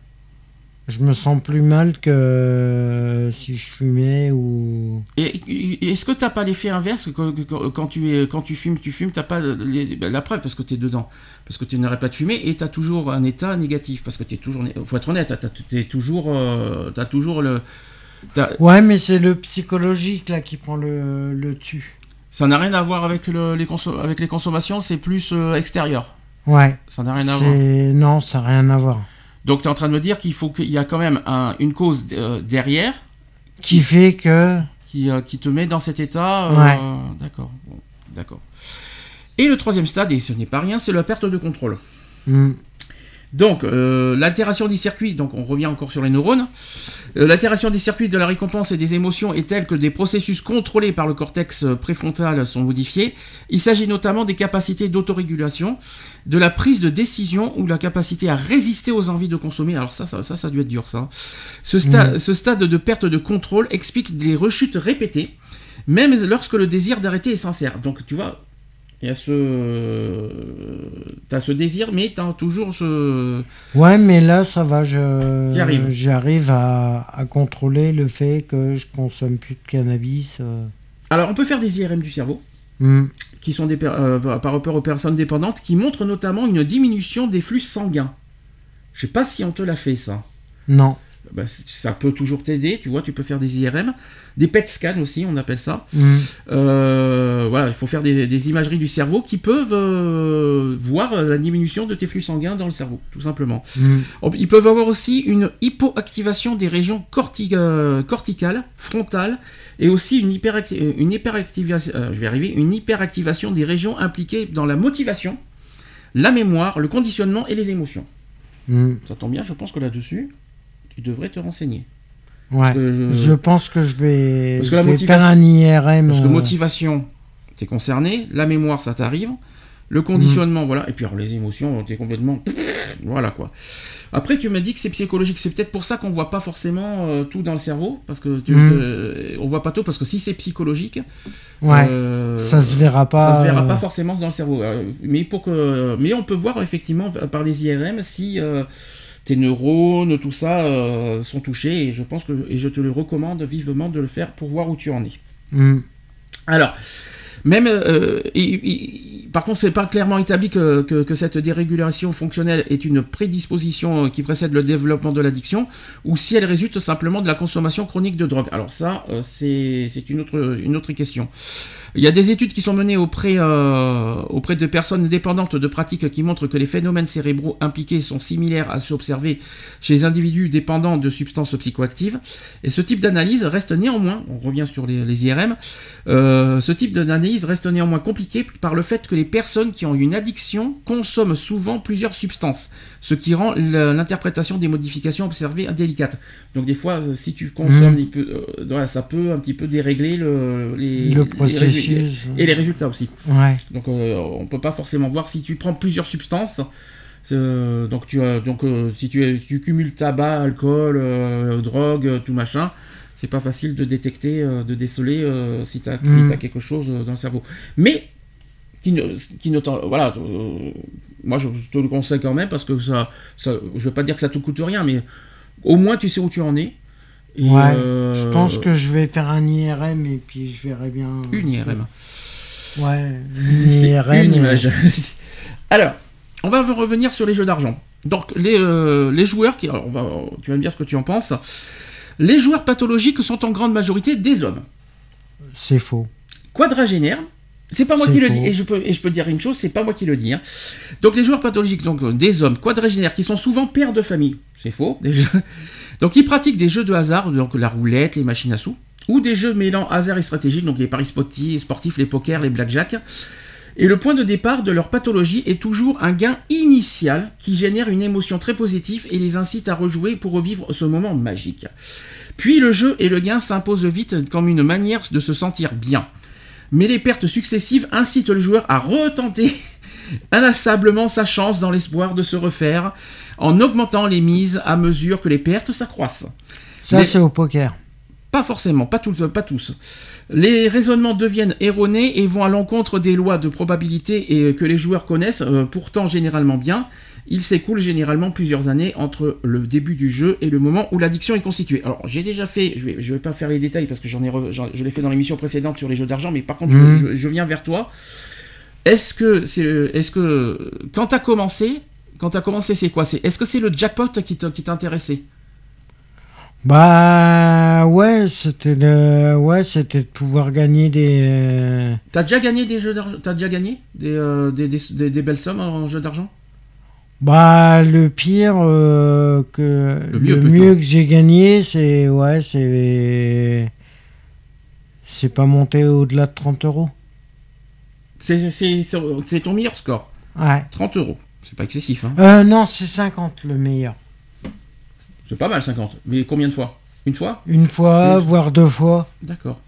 Je 0.90 1.00
me 1.04 1.14
sens 1.14 1.40
plus 1.42 1.62
mal 1.62 2.00
que 2.00 3.30
si 3.34 3.56
je 3.56 3.70
fumais 3.74 4.32
ou. 4.32 5.04
Et, 5.18 5.92
est-ce 5.92 6.04
que 6.04 6.12
t'as 6.12 6.32
pas 6.32 6.44
l'effet 6.44 6.70
inverse 6.70 7.12
que- 7.12 7.70
quand 7.70 7.86
tu 7.88 8.10
es, 8.12 8.28
quand 8.28 8.42
tu 8.42 8.56
fumes, 8.56 8.80
tu 8.80 8.92
fumes, 8.92 9.12
t'as 9.12 9.22
pas 9.24 9.40
les- 9.40 9.96
la 9.96 10.22
preuve 10.22 10.42
parce 10.42 10.56
que 10.56 10.64
tu 10.64 10.74
es 10.74 10.78
dedans, 10.78 11.08
parce 11.46 11.60
que 11.60 11.66
tu 11.66 11.78
n'arrêtes 11.78 12.00
pas 12.00 12.10
de 12.10 12.16
fumer 12.16 12.42
et 12.44 12.56
tu 12.56 12.64
as 12.64 12.68
toujours 12.70 13.12
un 13.12 13.24
état 13.24 13.56
négatif 13.56 14.04
parce 14.04 14.18
que 14.18 14.24
tu 14.24 14.34
es 14.34 14.38
toujours, 14.38 14.64
faut 14.84 14.98
être 14.98 15.10
honnête, 15.10 15.32
tu 15.68 15.78
es 15.78 15.84
toujours, 15.84 16.26
euh, 16.28 16.90
t'as 16.90 17.06
toujours 17.06 17.44
le, 17.44 17.62
t'as- 18.34 18.60
Ouais, 18.60 18.82
mais 18.82 18.98
c'est 18.98 19.20
le 19.20 19.36
psychologique 19.36 20.30
là 20.30 20.42
qui 20.42 20.58
prend 20.58 20.76
le, 20.76 21.34
le 21.36 21.54
dessus. 21.54 22.00
Ça 22.32 22.48
n'a 22.48 22.58
rien 22.58 22.74
à 22.74 22.82
voir 22.82 23.04
avec, 23.04 23.28
le, 23.28 23.54
les, 23.56 23.68
avec 24.02 24.20
les 24.20 24.28
consommations, 24.28 24.80
c'est 24.82 24.98
plus 24.98 25.30
euh, 25.34 25.54
extérieur. 25.54 26.16
Ouais. 26.48 26.78
Ça 26.88 27.04
n'a 27.04 27.14
rien 27.14 27.28
à 27.28 27.38
voir. 27.38 27.52
Non, 27.54 28.20
ça 28.22 28.42
n'a 28.42 28.48
rien 28.48 28.70
à 28.72 28.78
voir. 28.78 29.02
Donc 29.50 29.64
tu 29.64 29.68
es 29.68 29.72
en 29.72 29.74
train 29.74 29.88
de 29.88 29.94
me 29.94 30.00
dire 30.00 30.20
qu'il 30.20 30.36
faut 30.36 30.50
qu'il 30.52 30.70
y 30.70 30.78
a 30.78 30.86
quand 30.86 31.00
même 31.00 31.24
une 31.58 31.74
cause 31.74 32.06
euh, 32.12 32.40
derrière. 32.40 32.94
Qui, 33.64 33.82
fait 33.82 34.14
que. 34.14 34.60
Qui, 34.86 35.10
qui, 35.26 35.40
te 35.40 35.50
met 35.50 35.66
dans 35.66 35.80
cet 35.80 36.00
état. 36.00 36.52
Ouais. 36.52 36.80
D'accord. 37.20 37.50
D'accord. 38.14 38.40
Et 39.40 39.48
le 39.48 39.58
troisième 39.58 39.88
stade, 39.88 40.12
et 40.12 40.20
ce 40.20 40.34
n'est 40.34 40.46
pas 40.46 40.60
rien, 40.60 40.78
c'est 40.78 40.92
la 40.92 41.02
perte 41.02 41.26
de 41.26 41.36
contrôle. 41.36 41.80
Hmm. 42.28 42.52
Donc, 43.32 43.64
euh, 43.64 44.16
l'altération 44.16 44.68
des 44.68 44.78
circuits, 44.78 45.14
donc 45.14 45.36
on 45.36 45.44
revient 45.44 45.68
encore 45.68 45.92
sur 45.92 46.02
les 46.02 46.10
neurones, 46.10 46.48
euh, 47.16 47.28
l'altération 47.28 47.70
des 47.70 47.78
circuits 47.78 48.10
de 48.10 48.18
la 48.18 48.26
récompense 48.26 48.72
et 48.72 48.78
des 48.78 48.96
émotions 48.96 49.34
est 49.36 49.48
telle 49.48 49.68
que 49.68 49.76
des 49.76 49.92
processus 49.92 50.42
contrôlés 50.42 50.92
par 50.92 51.06
le 51.06 51.14
cortex 51.14 51.66
préfrontal 51.80 52.46
sont 52.48 52.62
modifiés. 52.62 53.14
Il 53.52 53.60
s'agit 53.60 53.88
notamment 53.88 54.26
des 54.26 54.36
capacités 54.36 54.90
d'autorégulation, 54.90 55.78
de 56.26 56.38
la 56.40 56.50
prise 56.50 56.80
de 56.80 56.90
décision 56.90 57.58
ou 57.60 57.68
la 57.68 57.78
capacité 57.78 58.30
à 58.30 58.36
résister 58.36 58.92
aux 58.92 59.10
envies 59.10 59.28
de 59.28 59.36
consommer. 59.36 59.76
Alors 59.76 59.94
ça, 59.94 60.08
ça, 60.08 60.24
ça, 60.24 60.36
ça 60.36 60.48
a 60.48 60.52
dû 60.52 60.62
être 60.62 60.68
dur 60.68 60.88
ça. 60.88 61.08
Ce, 61.62 61.78
hmm. 61.78 62.18
ce 62.18 62.34
stade 62.34 62.64
de 62.64 62.78
perte 62.78 63.06
de 63.06 63.18
contrôle 63.18 63.68
explique 63.70 64.18
des 64.18 64.36
rechutes 64.36 64.76
répétées, 64.76 65.36
même 65.86 66.16
lorsque 66.26 66.54
le 66.54 66.66
désir 66.66 67.00
d'arrêter 67.00 67.34
est 67.34 67.38
sincère. 67.38 67.78
Donc 67.80 68.06
tu 68.08 68.16
vois, 68.16 68.44
il 69.02 69.08
y 69.08 69.12
a 69.12 69.16
ce. 69.16 70.30
T'as 71.30 71.40
ce 71.40 71.54
désir, 71.54 71.92
mais 71.94 72.12
t'as 72.14 72.34
toujours 72.34 72.74
ce. 72.74 73.44
Ouais, 73.74 73.98
mais 73.98 74.20
là, 74.20 74.44
ça 74.44 74.64
va. 74.64 74.84
Je... 74.84 75.50
J'arrive 75.90 76.50
à... 76.50 77.08
à, 77.14 77.26
contrôler 77.26 77.94
le 77.94 78.08
fait 78.08 78.46
que 78.48 78.76
je 78.76 78.88
consomme 78.94 79.38
plus 79.38 79.56
de 79.56 79.70
cannabis. 79.70 80.38
Euh. 80.42 80.66
Alors, 81.10 81.30
on 81.30 81.34
peut 81.34 81.46
faire 81.46 81.60
des 81.60 81.80
IRM 81.80 82.02
du 82.02 82.12
cerveau. 82.12 82.42
Hmm. 82.82 83.06
Qui 83.40 83.54
sont 83.54 83.68
des 83.68 83.78
euh, 83.84 84.20
par 84.20 84.52
rapport 84.52 84.76
aux 84.76 84.82
personnes 84.82 85.16
dépendantes, 85.16 85.62
qui 85.62 85.78
montrent 85.78 86.04
notamment 86.04 86.46
une 86.46 86.64
diminution 86.64 87.28
des 87.28 87.40
flux 87.40 87.62
sanguins. 87.62 88.14
Je 88.94 89.02
sais 89.02 89.12
pas 89.14 89.24
si 89.24 89.46
on 89.46 89.52
te 89.52 89.62
l'a 89.62 89.78
fait, 89.78 89.96
ça. 89.96 90.24
Non. 90.68 90.98
Bah, 91.32 91.44
ça 91.46 91.92
peut 91.92 92.12
toujours 92.12 92.42
t'aider, 92.44 92.80
tu 92.82 92.90
vois, 92.90 93.02
tu 93.02 93.12
peux 93.12 93.24
faire 93.24 93.40
des 93.40 93.60
IRM, 93.60 93.94
des 94.38 94.48
PET 94.48 94.68
scans 94.68 95.00
aussi, 95.00 95.26
on 95.28 95.36
appelle 95.38 95.60
ça. 95.60 95.86
Mm. 95.94 96.16
Euh, 96.52 97.48
voilà, 97.50 97.68
il 97.68 97.74
faut 97.74 97.88
faire 97.88 98.02
des, 98.02 98.50
imageries 98.50 98.78
du 98.78 98.88
cerveau 98.88 99.22
qui 99.22 99.38
peuvent 99.38 99.74
euh, 99.74 100.76
voir 100.80 101.22
la 101.22 101.38
diminution 101.38 101.86
de 101.86 101.94
tes 101.94 102.08
flux 102.08 102.22
sanguins 102.22 102.56
dans 102.56 102.66
le 102.66 102.72
cerveau, 102.72 103.00
tout 103.12 103.22
simplement. 103.22 103.64
Mm. 103.76 103.98
Ils 104.34 104.48
peuvent 104.48 104.66
avoir 104.66 104.88
aussi 104.88 105.20
une 105.20 105.52
hypoactivation 105.62 106.56
des 106.56 106.68
régions 106.68 107.06
euh, 107.52 108.02
corticales, 108.02 108.64
frontales, 108.78 109.38
et 109.78 109.90
aussi 109.90 110.20
une, 110.20 110.32
une 110.72 111.12
hyperactivation, 111.12 111.94
je 112.12 112.20
vais 112.20 112.28
arriver, 112.28 112.48
une 112.48 112.74
hyperactivation 112.74 113.52
des 113.52 113.66
régions 113.66 113.98
impliquées 113.98 114.48
dans 114.48 114.66
la 114.66 114.76
motivation, 114.76 115.38
la 116.16 116.32
mémoire, 116.32 116.80
le 116.80 116.88
conditionnement 116.88 117.46
et 117.48 117.56
les 117.56 117.70
émotions. 117.70 118.06
Mm. 118.68 118.94
Ça 119.08 119.16
tombe 119.16 119.32
bien, 119.32 119.44
je 119.44 119.54
pense 119.54 119.72
que 119.72 119.80
là-dessus, 119.80 120.30
tu 121.00 121.10
devrais 121.10 121.30
te 121.30 121.40
renseigner. 121.40 121.86
Ouais, 122.52 122.74
je... 122.74 123.34
pense 123.34 123.70
que 123.70 123.82
je 123.82 123.96
vais, 123.96 124.58
parce 124.58 124.70
que 124.70 124.76
la 124.76 124.98
faire 124.98 125.24
un 125.24 125.40
IRM. 125.40 126.08
Parce 126.08 126.20
que 126.20 126.26
euh, 126.26 126.30
motivation, 126.30 127.06
es 127.62 127.66
concerné, 127.66 128.26
la 128.34 128.46
mémoire, 128.46 128.82
ça 128.82 128.94
t'arrive, 128.94 129.30
le 129.88 130.02
conditionnement, 130.02 130.66
voilà, 130.66 130.90
et 130.90 130.94
puis 130.94 131.06
alors, 131.06 131.18
les 131.18 131.34
émotions, 131.34 131.86
es 131.88 131.96
complètement... 131.96 132.44
Voilà 133.06 133.32
quoi. 133.32 133.50
Après, 134.12 134.38
tu 134.38 134.50
m'as 134.50 134.60
dit 134.60 134.74
que 134.74 134.80
c'est 134.80 134.90
psychologique. 134.90 135.40
C'est 135.40 135.52
peut-être 135.52 135.72
pour 135.72 135.86
ça 135.86 135.96
qu'on 135.96 136.10
voit 136.10 136.30
pas 136.30 136.42
forcément 136.42 137.08
euh, 137.08 137.24
tout 137.24 137.44
dans 137.44 137.54
le 137.54 137.60
cerveau, 137.60 138.02
parce 138.08 138.20
que 138.20 138.40
tu, 138.40 138.54
mm. 138.54 139.40
on 139.40 139.48
voit 139.48 139.62
pas 139.62 139.72
tout, 139.72 139.84
parce 139.84 139.98
que 139.98 140.04
si 140.04 140.20
c'est 140.20 140.34
psychologique, 140.34 141.00
ouais, 141.62 141.88
euh, 141.90 142.38
ça 142.38 142.62
se 142.62 142.76
verra 142.76 143.08
pas. 143.08 143.36
Ça 143.36 143.40
se 143.40 143.46
verra 143.46 143.66
pas 143.66 143.78
forcément 143.78 144.16
dans 144.16 144.26
le 144.26 144.32
cerveau. 144.32 144.62
mais 145.02 145.24
pour 145.24 145.44
que, 145.44 145.96
mais 145.98 146.14
on 146.14 146.24
peut 146.24 146.34
voir 146.34 146.62
effectivement 146.62 147.10
par 147.32 147.44
les 147.44 147.66
IRM 147.68 148.02
si 148.02 148.40
tes 149.30 149.36
neurones, 149.36 150.18
tout 150.18 150.32
ça 150.32 150.66
euh, 150.66 151.22
sont 151.22 151.40
touchés 151.40 151.88
et 151.88 151.92
je 151.94 152.02
pense 152.02 152.24
que 152.24 152.34
et 152.50 152.58
je 152.58 152.68
te 152.68 152.82
le 152.82 152.90
recommande 152.90 153.44
vivement 153.44 153.88
de 153.88 154.00
le 154.00 154.08
faire 154.08 154.32
pour 154.32 154.50
voir 154.50 154.68
où 154.72 154.76
tu 154.76 154.90
en 154.90 155.04
es. 155.06 155.20
Hmm. 155.52 155.82
Alors, 156.48 156.74
même, 157.44 157.68
euh, 157.68 158.22
par 159.32 159.44
contre, 159.44 159.60
c'est 159.60 159.70
pas 159.70 159.86
clairement 159.86 160.18
établi 160.18 160.50
que, 160.50 160.82
que, 160.82 161.14
cette 161.14 161.38
dérégulation 161.38 162.12
fonctionnelle 162.12 162.66
est 162.72 162.84
une 162.86 163.04
prédisposition 163.04 164.06
euh, 164.06 164.10
qui 164.10 164.24
précède 164.24 164.52
le 164.52 164.64
développement 164.64 165.12
de 165.12 165.22
l'addiction, 165.22 165.68
ou 166.06 166.18
si 166.18 166.36
elle 166.36 166.46
résulte 166.46 166.80
simplement 166.80 167.22
de 167.22 167.28
la 167.28 167.36
consommation 167.36 167.86
chronique 167.86 168.18
de 168.18 168.26
drogue. 168.26 168.48
Alors 168.52 168.74
ça, 168.74 169.06
c'est 169.22 170.10
une 170.10 170.22
autre, 170.22 170.58
une 170.60 170.76
autre 170.76 170.92
question. 170.94 171.28
Il 171.96 172.04
y 172.04 172.08
a 172.08 172.12
des 172.12 172.32
études 172.32 172.54
qui 172.54 172.62
sont 172.62 172.74
menées 172.74 172.98
auprès, 172.98 173.36
euh, 173.38 174.22
auprès 174.30 174.56
de 174.56 174.66
personnes 174.66 175.08
dépendantes 175.08 175.56
de 175.56 175.68
pratiques 175.68 176.10
qui 176.12 176.24
montrent 176.24 176.48
que 176.48 176.58
les 176.58 176.66
phénomènes 176.66 177.08
cérébraux 177.08 177.58
impliqués 177.62 178.02
sont 178.02 178.20
similaires 178.20 178.70
à 178.70 178.80
ceux 178.80 178.94
observés 178.94 179.40
chez 179.82 179.94
les 179.94 180.06
individus 180.06 180.50
dépendants 180.50 180.98
de 180.98 181.10
substances 181.10 181.56
psychoactives. 181.58 182.20
Et 182.64 182.70
ce 182.70 182.82
type 182.82 183.00
d'analyse 183.00 183.44
reste 183.44 183.72
néanmoins, 183.72 184.24
on 184.30 184.38
revient 184.38 184.66
sur 184.72 184.86
les, 184.86 185.26
IRM, 185.26 185.56
euh, 186.08 186.62
ce 186.62 186.72
type 186.72 186.94
d'analyse 186.94 187.46
reste 187.46 187.66
néanmoins 187.66 188.00
compliqué 188.00 188.46
par 188.62 188.76
le 188.76 188.82
fait 188.82 189.08
que 189.08 189.16
les 189.16 189.26
personnes 189.26 189.72
qui 189.72 189.86
ont 189.86 189.96
une 189.96 190.14
addiction 190.14 190.76
consomment 190.86 191.36
souvent 191.36 191.80
plusieurs 191.80 192.14
substances, 192.14 192.70
ce 193.02 193.16
qui 193.16 193.34
rend 193.34 193.54
l'interprétation 193.56 194.58
des 194.58 194.68
modifications 194.68 195.26
observées 195.26 195.68
délicate. 195.72 196.20
Donc 196.56 196.66
des 196.66 196.74
fois, 196.74 197.02
si 197.14 197.34
tu 197.34 197.52
consommes, 197.52 197.96
mmh. 197.96 198.10
euh, 198.72 198.86
ça 198.86 199.02
peut 199.02 199.32
un 199.32 199.40
petit 199.40 199.54
peu 199.54 199.68
dérégler 199.68 200.18
le, 200.18 200.76
les, 200.78 201.10
le 201.10 201.26
processus 201.26 201.79
et 202.38 202.46
les 202.46 202.54
résultats 202.54 202.88
aussi. 202.88 203.10
Ouais. 203.28 203.56
Donc 203.72 203.88
euh, 203.88 204.16
on 204.18 204.46
peut 204.48 204.62
pas 204.62 204.72
forcément 204.72 205.10
voir 205.10 205.28
si 205.28 205.42
tu 205.42 205.56
prends 205.56 205.74
plusieurs 205.74 206.06
substances. 206.06 206.62
Euh, 207.32 207.88
donc 207.88 208.08
tu 208.08 208.22
as 208.22 208.40
donc 208.40 208.64
euh, 208.64 208.92
si 208.98 209.10
tu, 209.10 209.42
tu, 209.46 209.60
cumules 209.60 209.94
tabac, 209.94 210.42
alcool, 210.42 211.62
drogue, 211.62 212.22
tout 212.26 212.34
machin, 212.34 212.72
c'est 213.16 213.28
pas 213.28 213.40
facile 213.40 213.76
de 213.76 213.86
détecter, 213.86 214.42
de 214.44 214.76
déceler 214.76 215.62
si 215.66 215.82
tu 215.82 215.90
as, 215.90 215.98
mm. 215.98 216.38
quelque 216.38 216.60
chose 216.60 216.88
dans 216.88 217.12
le 217.12 217.18
cerveau. 217.18 217.44
Mais 217.78 218.08
qui 218.82 218.94
ne, 218.94 219.16
qui 219.40 219.52
ne 219.52 219.60
voilà, 219.88 220.16
moi 221.24 221.38
je, 221.38 221.50
te 221.72 221.78
le 221.78 221.90
conseille 221.90 222.20
quand 222.20 222.34
même 222.34 222.50
parce 222.50 222.64
que 222.64 222.80
ça, 222.80 223.10
ça, 223.36 223.54
je 223.76 223.84
veux 223.84 223.94
pas 223.94 224.04
dire 224.04 224.16
que 224.16 224.22
ça 224.22 224.30
te 224.30 224.38
coûte 224.38 224.62
rien, 224.64 224.84
mais 224.84 225.04
au 225.64 225.76
moins 225.76 225.98
tu 225.98 226.08
sais 226.08 226.22
où 226.22 226.30
tu 226.30 226.42
en 226.42 226.56
es 226.56 226.74
ouais, 227.38 227.74
euh, 227.76 228.14
je 228.14 228.28
pense 228.28 228.58
que 228.58 228.74
je 228.74 228.92
vais 228.92 229.08
faire 229.08 229.30
un 229.30 229.46
IRM 229.46 230.06
et 230.06 230.20
puis 230.26 230.48
je 230.48 230.68
verrai 230.68 230.90
bien. 230.90 231.22
Une 231.32 231.50
IRM. 231.50 231.86
Ouais, 232.78 233.22
une 233.38 233.72
IRM. 233.72 234.24
Une 234.26 234.36
image. 234.36 234.70
Alors, 235.70 235.94
on 236.44 236.50
va 236.50 236.62
revenir 236.62 237.14
sur 237.14 237.26
les 237.26 237.34
jeux 237.34 237.46
d'argent. 237.46 237.80
Donc, 238.06 238.32
les, 238.36 238.58
euh, 238.58 239.12
les 239.12 239.26
joueurs 239.26 239.58
qui. 239.58 239.70
on 239.70 239.90
va, 239.90 240.06
tu 240.42 240.52
vas 240.52 240.58
me 240.58 240.62
dire 240.62 240.72
ce 240.72 240.78
que 240.78 240.84
tu 240.84 240.96
en 240.96 241.04
penses. 241.04 241.34
Les 242.18 242.40
joueurs 242.40 242.66
pathologiques 242.66 243.22
sont 243.22 243.46
en 243.46 243.52
grande 243.52 243.74
majorité 243.74 244.16
des 244.16 244.44
hommes. 244.44 244.62
C'est 245.54 245.80
faux. 245.80 246.08
Quadragénaires. 246.54 247.20
C'est 247.72 247.86
pas 247.86 247.98
moi 247.98 248.08
qui 248.08 248.20
le 248.20 248.32
dis, 248.32 248.48
et 248.48 248.54
je, 248.54 248.64
peux, 248.64 248.82
et 248.84 248.94
je 248.94 249.00
peux 249.00 249.12
dire 249.12 249.28
une 249.28 249.40
chose, 249.40 249.56
c'est 249.56 249.70
pas 249.70 249.84
moi 249.84 249.94
qui 249.94 250.06
le 250.06 250.18
dis. 250.18 250.34
Hein. 250.34 250.42
Donc 251.04 251.16
les 251.16 251.24
joueurs 251.24 251.40
pathologiques, 251.40 251.84
donc 251.84 252.18
des 252.18 252.42
hommes 252.42 252.58
quadragénaires 252.58 253.14
qui 253.14 253.24
sont 253.24 253.38
souvent 253.38 253.68
pères 253.68 253.94
de 253.94 254.02
famille, 254.02 254.38
c'est 254.58 254.72
faux 254.72 254.98
déjà. 255.02 255.28
Donc 256.00 256.16
ils 256.16 256.26
pratiquent 256.26 256.58
des 256.58 256.70
jeux 256.70 256.84
de 256.84 256.94
hasard, 256.94 257.32
donc 257.32 257.56
la 257.56 257.68
roulette, 257.68 258.16
les 258.16 258.24
machines 258.24 258.54
à 258.54 258.58
sous, 258.58 258.78
ou 259.08 259.20
des 259.20 259.36
jeux 259.36 259.54
mêlant 259.54 259.88
hasard 259.90 260.18
et 260.18 260.22
stratégique, 260.22 260.66
donc 260.66 260.78
les 260.78 260.88
paris 260.88 261.06
sportifs, 261.06 261.98
les 261.98 262.06
pokers, 262.06 262.42
les 262.42 262.50
blackjack. 262.50 262.96
Et 263.76 263.88
le 263.88 263.98
point 263.98 264.14
de 264.14 264.24
départ 264.24 264.64
de 264.64 264.72
leur 264.72 264.90
pathologie 264.90 265.44
est 265.46 265.62
toujours 265.62 266.04
un 266.04 266.12
gain 266.12 266.38
initial 266.50 267.32
qui 267.40 267.56
génère 267.56 267.88
une 267.88 268.02
émotion 268.02 268.38
très 268.38 268.54
positive 268.54 269.08
et 269.10 269.20
les 269.20 269.38
incite 269.38 269.70
à 269.70 269.76
rejouer 269.76 270.16
pour 270.16 270.34
revivre 270.34 270.74
ce 270.74 270.86
moment 270.86 271.16
magique. 271.16 271.66
Puis 272.36 272.60
le 272.60 272.72
jeu 272.72 272.96
et 273.00 273.10
le 273.10 273.20
gain 273.20 273.40
s'imposent 273.40 273.86
vite 273.86 274.30
comme 274.30 274.50
une 274.50 274.64
manière 274.64 275.02
de 275.12 275.20
se 275.20 275.34
sentir 275.34 275.74
bien. 275.74 276.08
Mais 276.72 276.88
les 276.88 277.00
pertes 277.00 277.28
successives 277.28 277.88
incitent 277.92 278.30
le 278.30 278.40
joueur 278.40 278.66
à 278.70 278.80
retenter 278.80 279.56
inlassablement 280.32 281.08
sa 281.08 281.26
chance 281.26 281.60
dans 281.60 281.72
l'espoir 281.72 282.16
de 282.16 282.22
se 282.22 282.36
refaire 282.36 282.94
en 283.38 283.60
augmentant 283.62 284.06
les 284.06 284.22
mises 284.22 284.62
à 284.66 284.78
mesure 284.78 285.22
que 285.22 285.30
les 285.30 285.38
pertes 285.40 285.72
s'accroissent. 285.72 286.26
Ça, 286.84 287.04
c'est 287.06 287.20
au 287.20 287.30
poker. 287.30 287.76
Pas 288.32 288.44
forcément, 288.44 288.86
pas, 288.86 289.00
pas 289.00 289.42
tous. 289.42 289.76
Les 290.30 290.68
raisonnements 290.68 291.16
deviennent 291.16 291.56
erronés 291.60 292.20
et 292.20 292.28
vont 292.28 292.44
à 292.44 292.50
l'encontre 292.50 293.00
des 293.00 293.16
lois 293.16 293.40
de 293.40 293.50
probabilité 293.50 294.48
et 294.48 294.56
que 294.56 294.66
les 294.66 294.78
joueurs 294.78 295.06
connaissent 295.06 295.42
euh, 295.42 295.66
pourtant 295.66 296.06
généralement 296.06 296.58
bien. 296.58 296.88
Il 297.28 297.42
s'écoule 297.42 297.80
généralement 297.80 298.30
plusieurs 298.30 298.70
années 298.70 298.94
entre 298.96 299.40
le 299.44 299.60
début 299.60 299.96
du 299.96 300.10
jeu 300.10 300.38
et 300.42 300.50
le 300.50 300.60
moment 300.60 300.88
où 300.92 301.00
l'addiction 301.00 301.36
est 301.36 301.42
constituée. 301.42 301.82
Alors 301.84 302.02
j'ai 302.06 302.22
déjà 302.22 302.46
fait, 302.46 302.74
je 302.76 302.86
vais, 302.86 302.96
je 303.00 303.14
vais 303.14 303.20
pas 303.20 303.34
faire 303.34 303.50
les 303.50 303.60
détails 303.60 303.88
parce 303.88 304.00
que 304.00 304.08
j'en 304.08 304.24
ai, 304.24 304.32
je 304.52 304.84
l'ai 304.84 304.92
fait 304.92 305.02
dans 305.02 305.10
l'émission 305.10 305.36
précédente 305.36 305.78
sur 305.78 305.90
les 305.90 305.96
jeux 305.96 306.06
d'argent, 306.06 306.32
mais 306.32 306.42
par 306.42 306.58
contre 306.58 306.74
je, 306.74 306.78
mmh. 306.78 307.32
viens 307.32 307.46
vers 307.46 307.64
toi. 307.64 307.92
Est-ce 308.86 309.14
que, 309.14 309.46
c'est, 309.46 309.64
est-ce 309.94 310.12
que 310.12 310.72
quand 310.94 311.08
tu 311.08 311.16
as 311.16 311.20
commencé, 311.20 311.82
quand 312.20 312.32
tu 312.32 312.38
as 312.38 312.42
commencé, 312.42 312.76
c'est 312.76 312.90
quoi? 312.90 313.06
C'est, 313.06 313.24
Est-ce 313.26 313.38
que 313.38 313.46
c'est 313.46 313.60
le 313.60 313.72
jackpot 313.72 314.08
qui, 314.24 314.38
qui 314.38 314.64
t'intéressait? 314.64 315.24
Bah 316.66 317.86
ouais, 317.88 318.26
c'était 318.28 318.76
de... 318.76 319.36
ouais, 319.36 319.64
c'était 319.64 320.00
de 320.02 320.06
pouvoir 320.08 320.52
gagner 320.52 320.90
des. 320.90 321.22
euh, 321.24 321.96
T'as 322.12 322.22
déjà 322.24 322.40
gagné 322.40 322.66
des 322.66 322.80
jeux 322.80 322.94
d'argent? 322.94 323.18
T'as 323.22 323.34
déjà 323.34 323.50
gagné 323.50 323.82
des, 323.96 324.12
euh, 324.12 324.52
des, 324.52 324.68
des- 324.68 325.22
belles 325.22 325.38
sommes 325.38 325.60
en 325.60 325.88
jeu 325.88 326.02
d'argent? 326.02 326.30
Bah 327.22 327.84
le 327.84 328.10
pire 328.10 328.56
euh, 328.60 329.44
que 329.52 330.00
Le 330.12 330.20
le 330.20 330.20
mieux, 330.20 330.40
mieux, 330.40 330.40
plutôt. 330.40 330.76
que 330.76 330.82
j'ai 330.82 331.06
gagné, 331.06 331.64
c'est 331.64 332.08
ouais, 332.08 332.42
c'est 332.42 333.70
c'est 335.06 335.28
pas 335.34 335.46
monté 335.46 335.84
au-delà 335.84 336.26
de 336.28 336.34
30 336.34 336.64
euros. 336.64 336.90
C'est 338.20 339.40
ton 339.44 339.54
meilleur 339.54 339.76
score. 339.76 340.10
Ouais. 340.40 340.64
30 340.72 340.98
euros. 340.98 341.18
C'est 341.44 341.56
pas 341.56 341.64
excessif, 341.64 342.04
hein. 342.06 342.14
Euh, 342.20 342.44
non, 342.44 342.66
c'est 342.66 342.86
50 342.86 343.40
le 343.46 343.56
meilleur. 343.56 343.96
C'est 345.28 345.38
pas 345.38 345.48
mal 345.48 345.62
50. 345.62 345.96
Mais 346.06 346.24
combien 346.24 346.48
de 346.48 346.54
fois? 346.54 346.80
Une 347.06 347.14
fois? 347.16 347.42
Une 347.48 347.68
fois, 347.68 348.18
Une- 348.20 348.26
voire 348.28 348.52
deux 348.52 348.68
fois. 348.68 349.08
D'accord. 349.24 349.60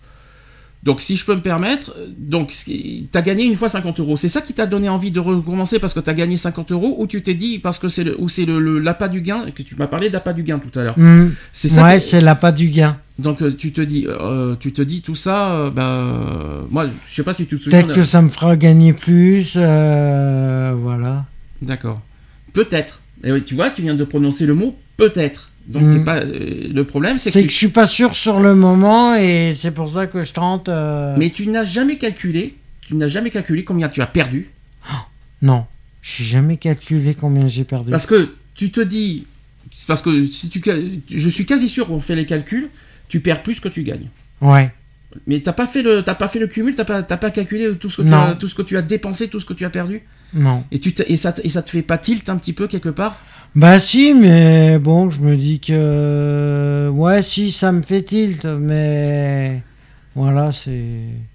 Donc 0.84 1.00
si 1.00 1.16
je 1.16 1.24
peux 1.24 1.36
me 1.36 1.42
permettre, 1.42 1.94
euh, 1.96 2.08
donc 2.18 2.52
tu 2.66 3.08
as 3.14 3.22
gagné 3.22 3.44
une 3.46 3.56
fois 3.56 3.70
50 3.70 4.00
euros. 4.00 4.18
C'est 4.18 4.30
ça 4.30 4.42
qui 4.42 4.54
t'a 4.54 4.66
donné 4.66 4.90
envie 4.90 5.12
de 5.12 5.20
recommencer 5.20 5.78
parce 5.78 5.94
que 5.94 6.00
tu 6.00 6.10
as 6.10 6.14
gagné 6.16 6.38
50 6.38 6.72
euros 6.72 6.96
ou 6.98 7.06
tu 7.06 7.22
t'es 7.22 7.36
dit 7.36 7.60
parce 7.60 7.78
que 7.78 7.88
c'est 7.88 8.04
le, 8.04 8.20
ou 8.20 8.28
c'est 8.30 8.46
le, 8.46 8.60
le- 8.60 8.80
l'appât 8.80 9.08
du 9.08 9.22
gain 9.22 9.46
que 9.54 9.62
tu 9.62 9.76
m'as 9.76 9.86
parlé 9.86 10.10
d'appât 10.10 10.34
du 10.34 10.42
gain 10.42 10.58
tout 10.58 10.78
à 10.80 10.84
l'heure. 10.84 10.98
Hmm. 10.98 11.30
C'est 11.54 11.70
ça. 11.70 11.84
Ouais, 11.84 11.94
que- 11.98 12.00
c'est 12.04 12.20
l'appât 12.20 12.52
du 12.52 12.70
gain. 12.70 12.98
Donc 13.22 13.42
euh, 13.42 13.56
tu 13.56 13.72
te 13.72 13.82
dis, 13.82 14.06
euh, 14.08 14.56
tu 14.60 14.74
te 14.74 14.82
dis 14.82 15.02
tout 15.02 15.16
ça. 15.16 15.52
euh, 15.56 15.70
bah, 15.70 15.84
euh, 15.84 16.62
moi 16.70 16.88
je 17.08 17.14
sais 17.16 17.24
pas 17.24 17.34
si 17.34 17.46
tu 17.46 17.58
te 17.58 17.64
souviens. 17.64 17.84
Peut-être 17.84 17.96
que 17.96 18.04
ça 18.04 18.22
me 18.22 18.30
fera 18.30 18.56
gagner 18.58 18.94
plus. 18.94 19.54
euh, 19.56 20.74
voilà. 20.78 21.26
D'accord. 21.62 22.02
Peut-être. 22.54 23.02
Et 23.24 23.32
oui, 23.32 23.44
tu 23.44 23.56
vois, 23.56 23.70
tu 23.70 23.82
viens 23.84 23.94
de 23.96 24.04
prononcer 24.04 24.46
le 24.46 24.54
mot 24.56 24.78
peut-être. 24.98 25.50
Donc 25.68 25.92
t'es 25.92 26.00
pas. 26.04 26.18
euh, 26.18 26.68
le 26.74 26.84
problème 26.86 27.18
c'est 27.20 27.30
C'est 27.30 27.42
que, 27.44 27.48
que 27.48 27.52
je 27.54 27.58
suis 27.58 27.68
pas 27.70 27.86
sûr 27.88 28.16
sur 28.16 28.40
le 28.40 28.56
moment 28.56 29.16
et 29.16 29.54
c'est 29.56 29.72
pour 29.72 29.94
ça 29.94 30.08
que 30.08 30.24
je 30.24 30.34
tente. 30.34 30.70
euh, 30.70 31.16
mais 31.18 31.30
tu 31.30 31.48
n'as 31.48 31.64
jamais 31.66 31.98
calculé. 31.98 32.56
Tu 32.88 32.96
n'as 32.96 33.08
jamais 33.08 33.30
calculé 33.30 33.64
combien 33.64 33.88
tu 33.90 34.02
as 34.02 34.08
perdu. 34.08 34.50
Non, 35.44 35.66
j'ai 36.04 36.24
jamais 36.24 36.58
calculé 36.58 37.16
combien 37.16 37.48
j'ai 37.48 37.64
perdu. 37.64 37.90
Parce 37.90 38.06
que 38.06 38.36
tu 38.54 38.70
te 38.72 38.80
dis, 38.82 39.26
parce 39.88 40.02
que 40.04 40.28
si 40.28 40.50
tu, 40.50 40.62
je 41.10 41.30
suis 41.30 41.46
quasi 41.48 41.68
sûr 41.68 41.88
qu'on 41.88 42.00
fait 42.00 42.16
les 42.16 42.26
calculs, 42.28 42.70
tu 43.12 43.20
perds 43.20 43.44
plus 43.44 43.60
que 43.60 43.68
tu 43.68 43.84
gagnes. 43.84 44.08
Ouais. 44.40 44.72
Mais 45.28 45.42
t'as 45.42 45.52
pas 45.52 45.68
fait 45.68 45.82
le, 45.84 46.02
t'as 46.02 46.16
pas 46.16 46.30
fait 46.30 46.40
le 46.40 46.48
cumul, 46.48 46.74
t'as 46.74 46.86
pas, 46.86 47.04
t'as 47.04 47.18
pas 47.18 47.30
calculé 47.32 47.76
tout 47.76 47.90
ce 47.90 47.98
que 47.98 48.04
tu 48.04 48.08
Non. 48.08 48.22
as, 48.22 48.36
tout 48.36 48.48
ce 48.48 48.56
que 48.56 48.62
tu 48.62 48.78
as 48.78 48.82
dépensé, 48.82 49.28
tout 49.28 49.42
ce 49.42 49.46
que 49.46 49.54
tu 49.54 49.66
as 49.66 49.70
perdu? 49.70 50.02
Non. 50.34 50.64
Et 50.72 50.80
tu, 50.80 50.94
et 51.06 51.18
ça, 51.18 51.36
et 51.44 51.50
ça 51.50 51.62
te 51.62 51.70
fait 51.70 51.82
pas 51.82 51.98
tilt 51.98 52.30
un 52.30 52.38
petit 52.38 52.54
peu 52.54 52.68
quelque 52.68 52.88
part? 52.88 53.20
Bah 53.54 53.82
si, 53.82 54.14
mais 54.14 54.80
bon, 54.80 55.12
je 55.12 55.20
me 55.20 55.36
dis 55.36 55.60
que 55.60 56.90
ouais, 56.94 57.22
si 57.22 57.52
ça 57.52 57.74
me 57.74 57.82
fait 57.82 58.04
tilt, 58.04 58.46
mais 58.46 59.62
voilà, 60.16 60.54
c'est 60.54 60.86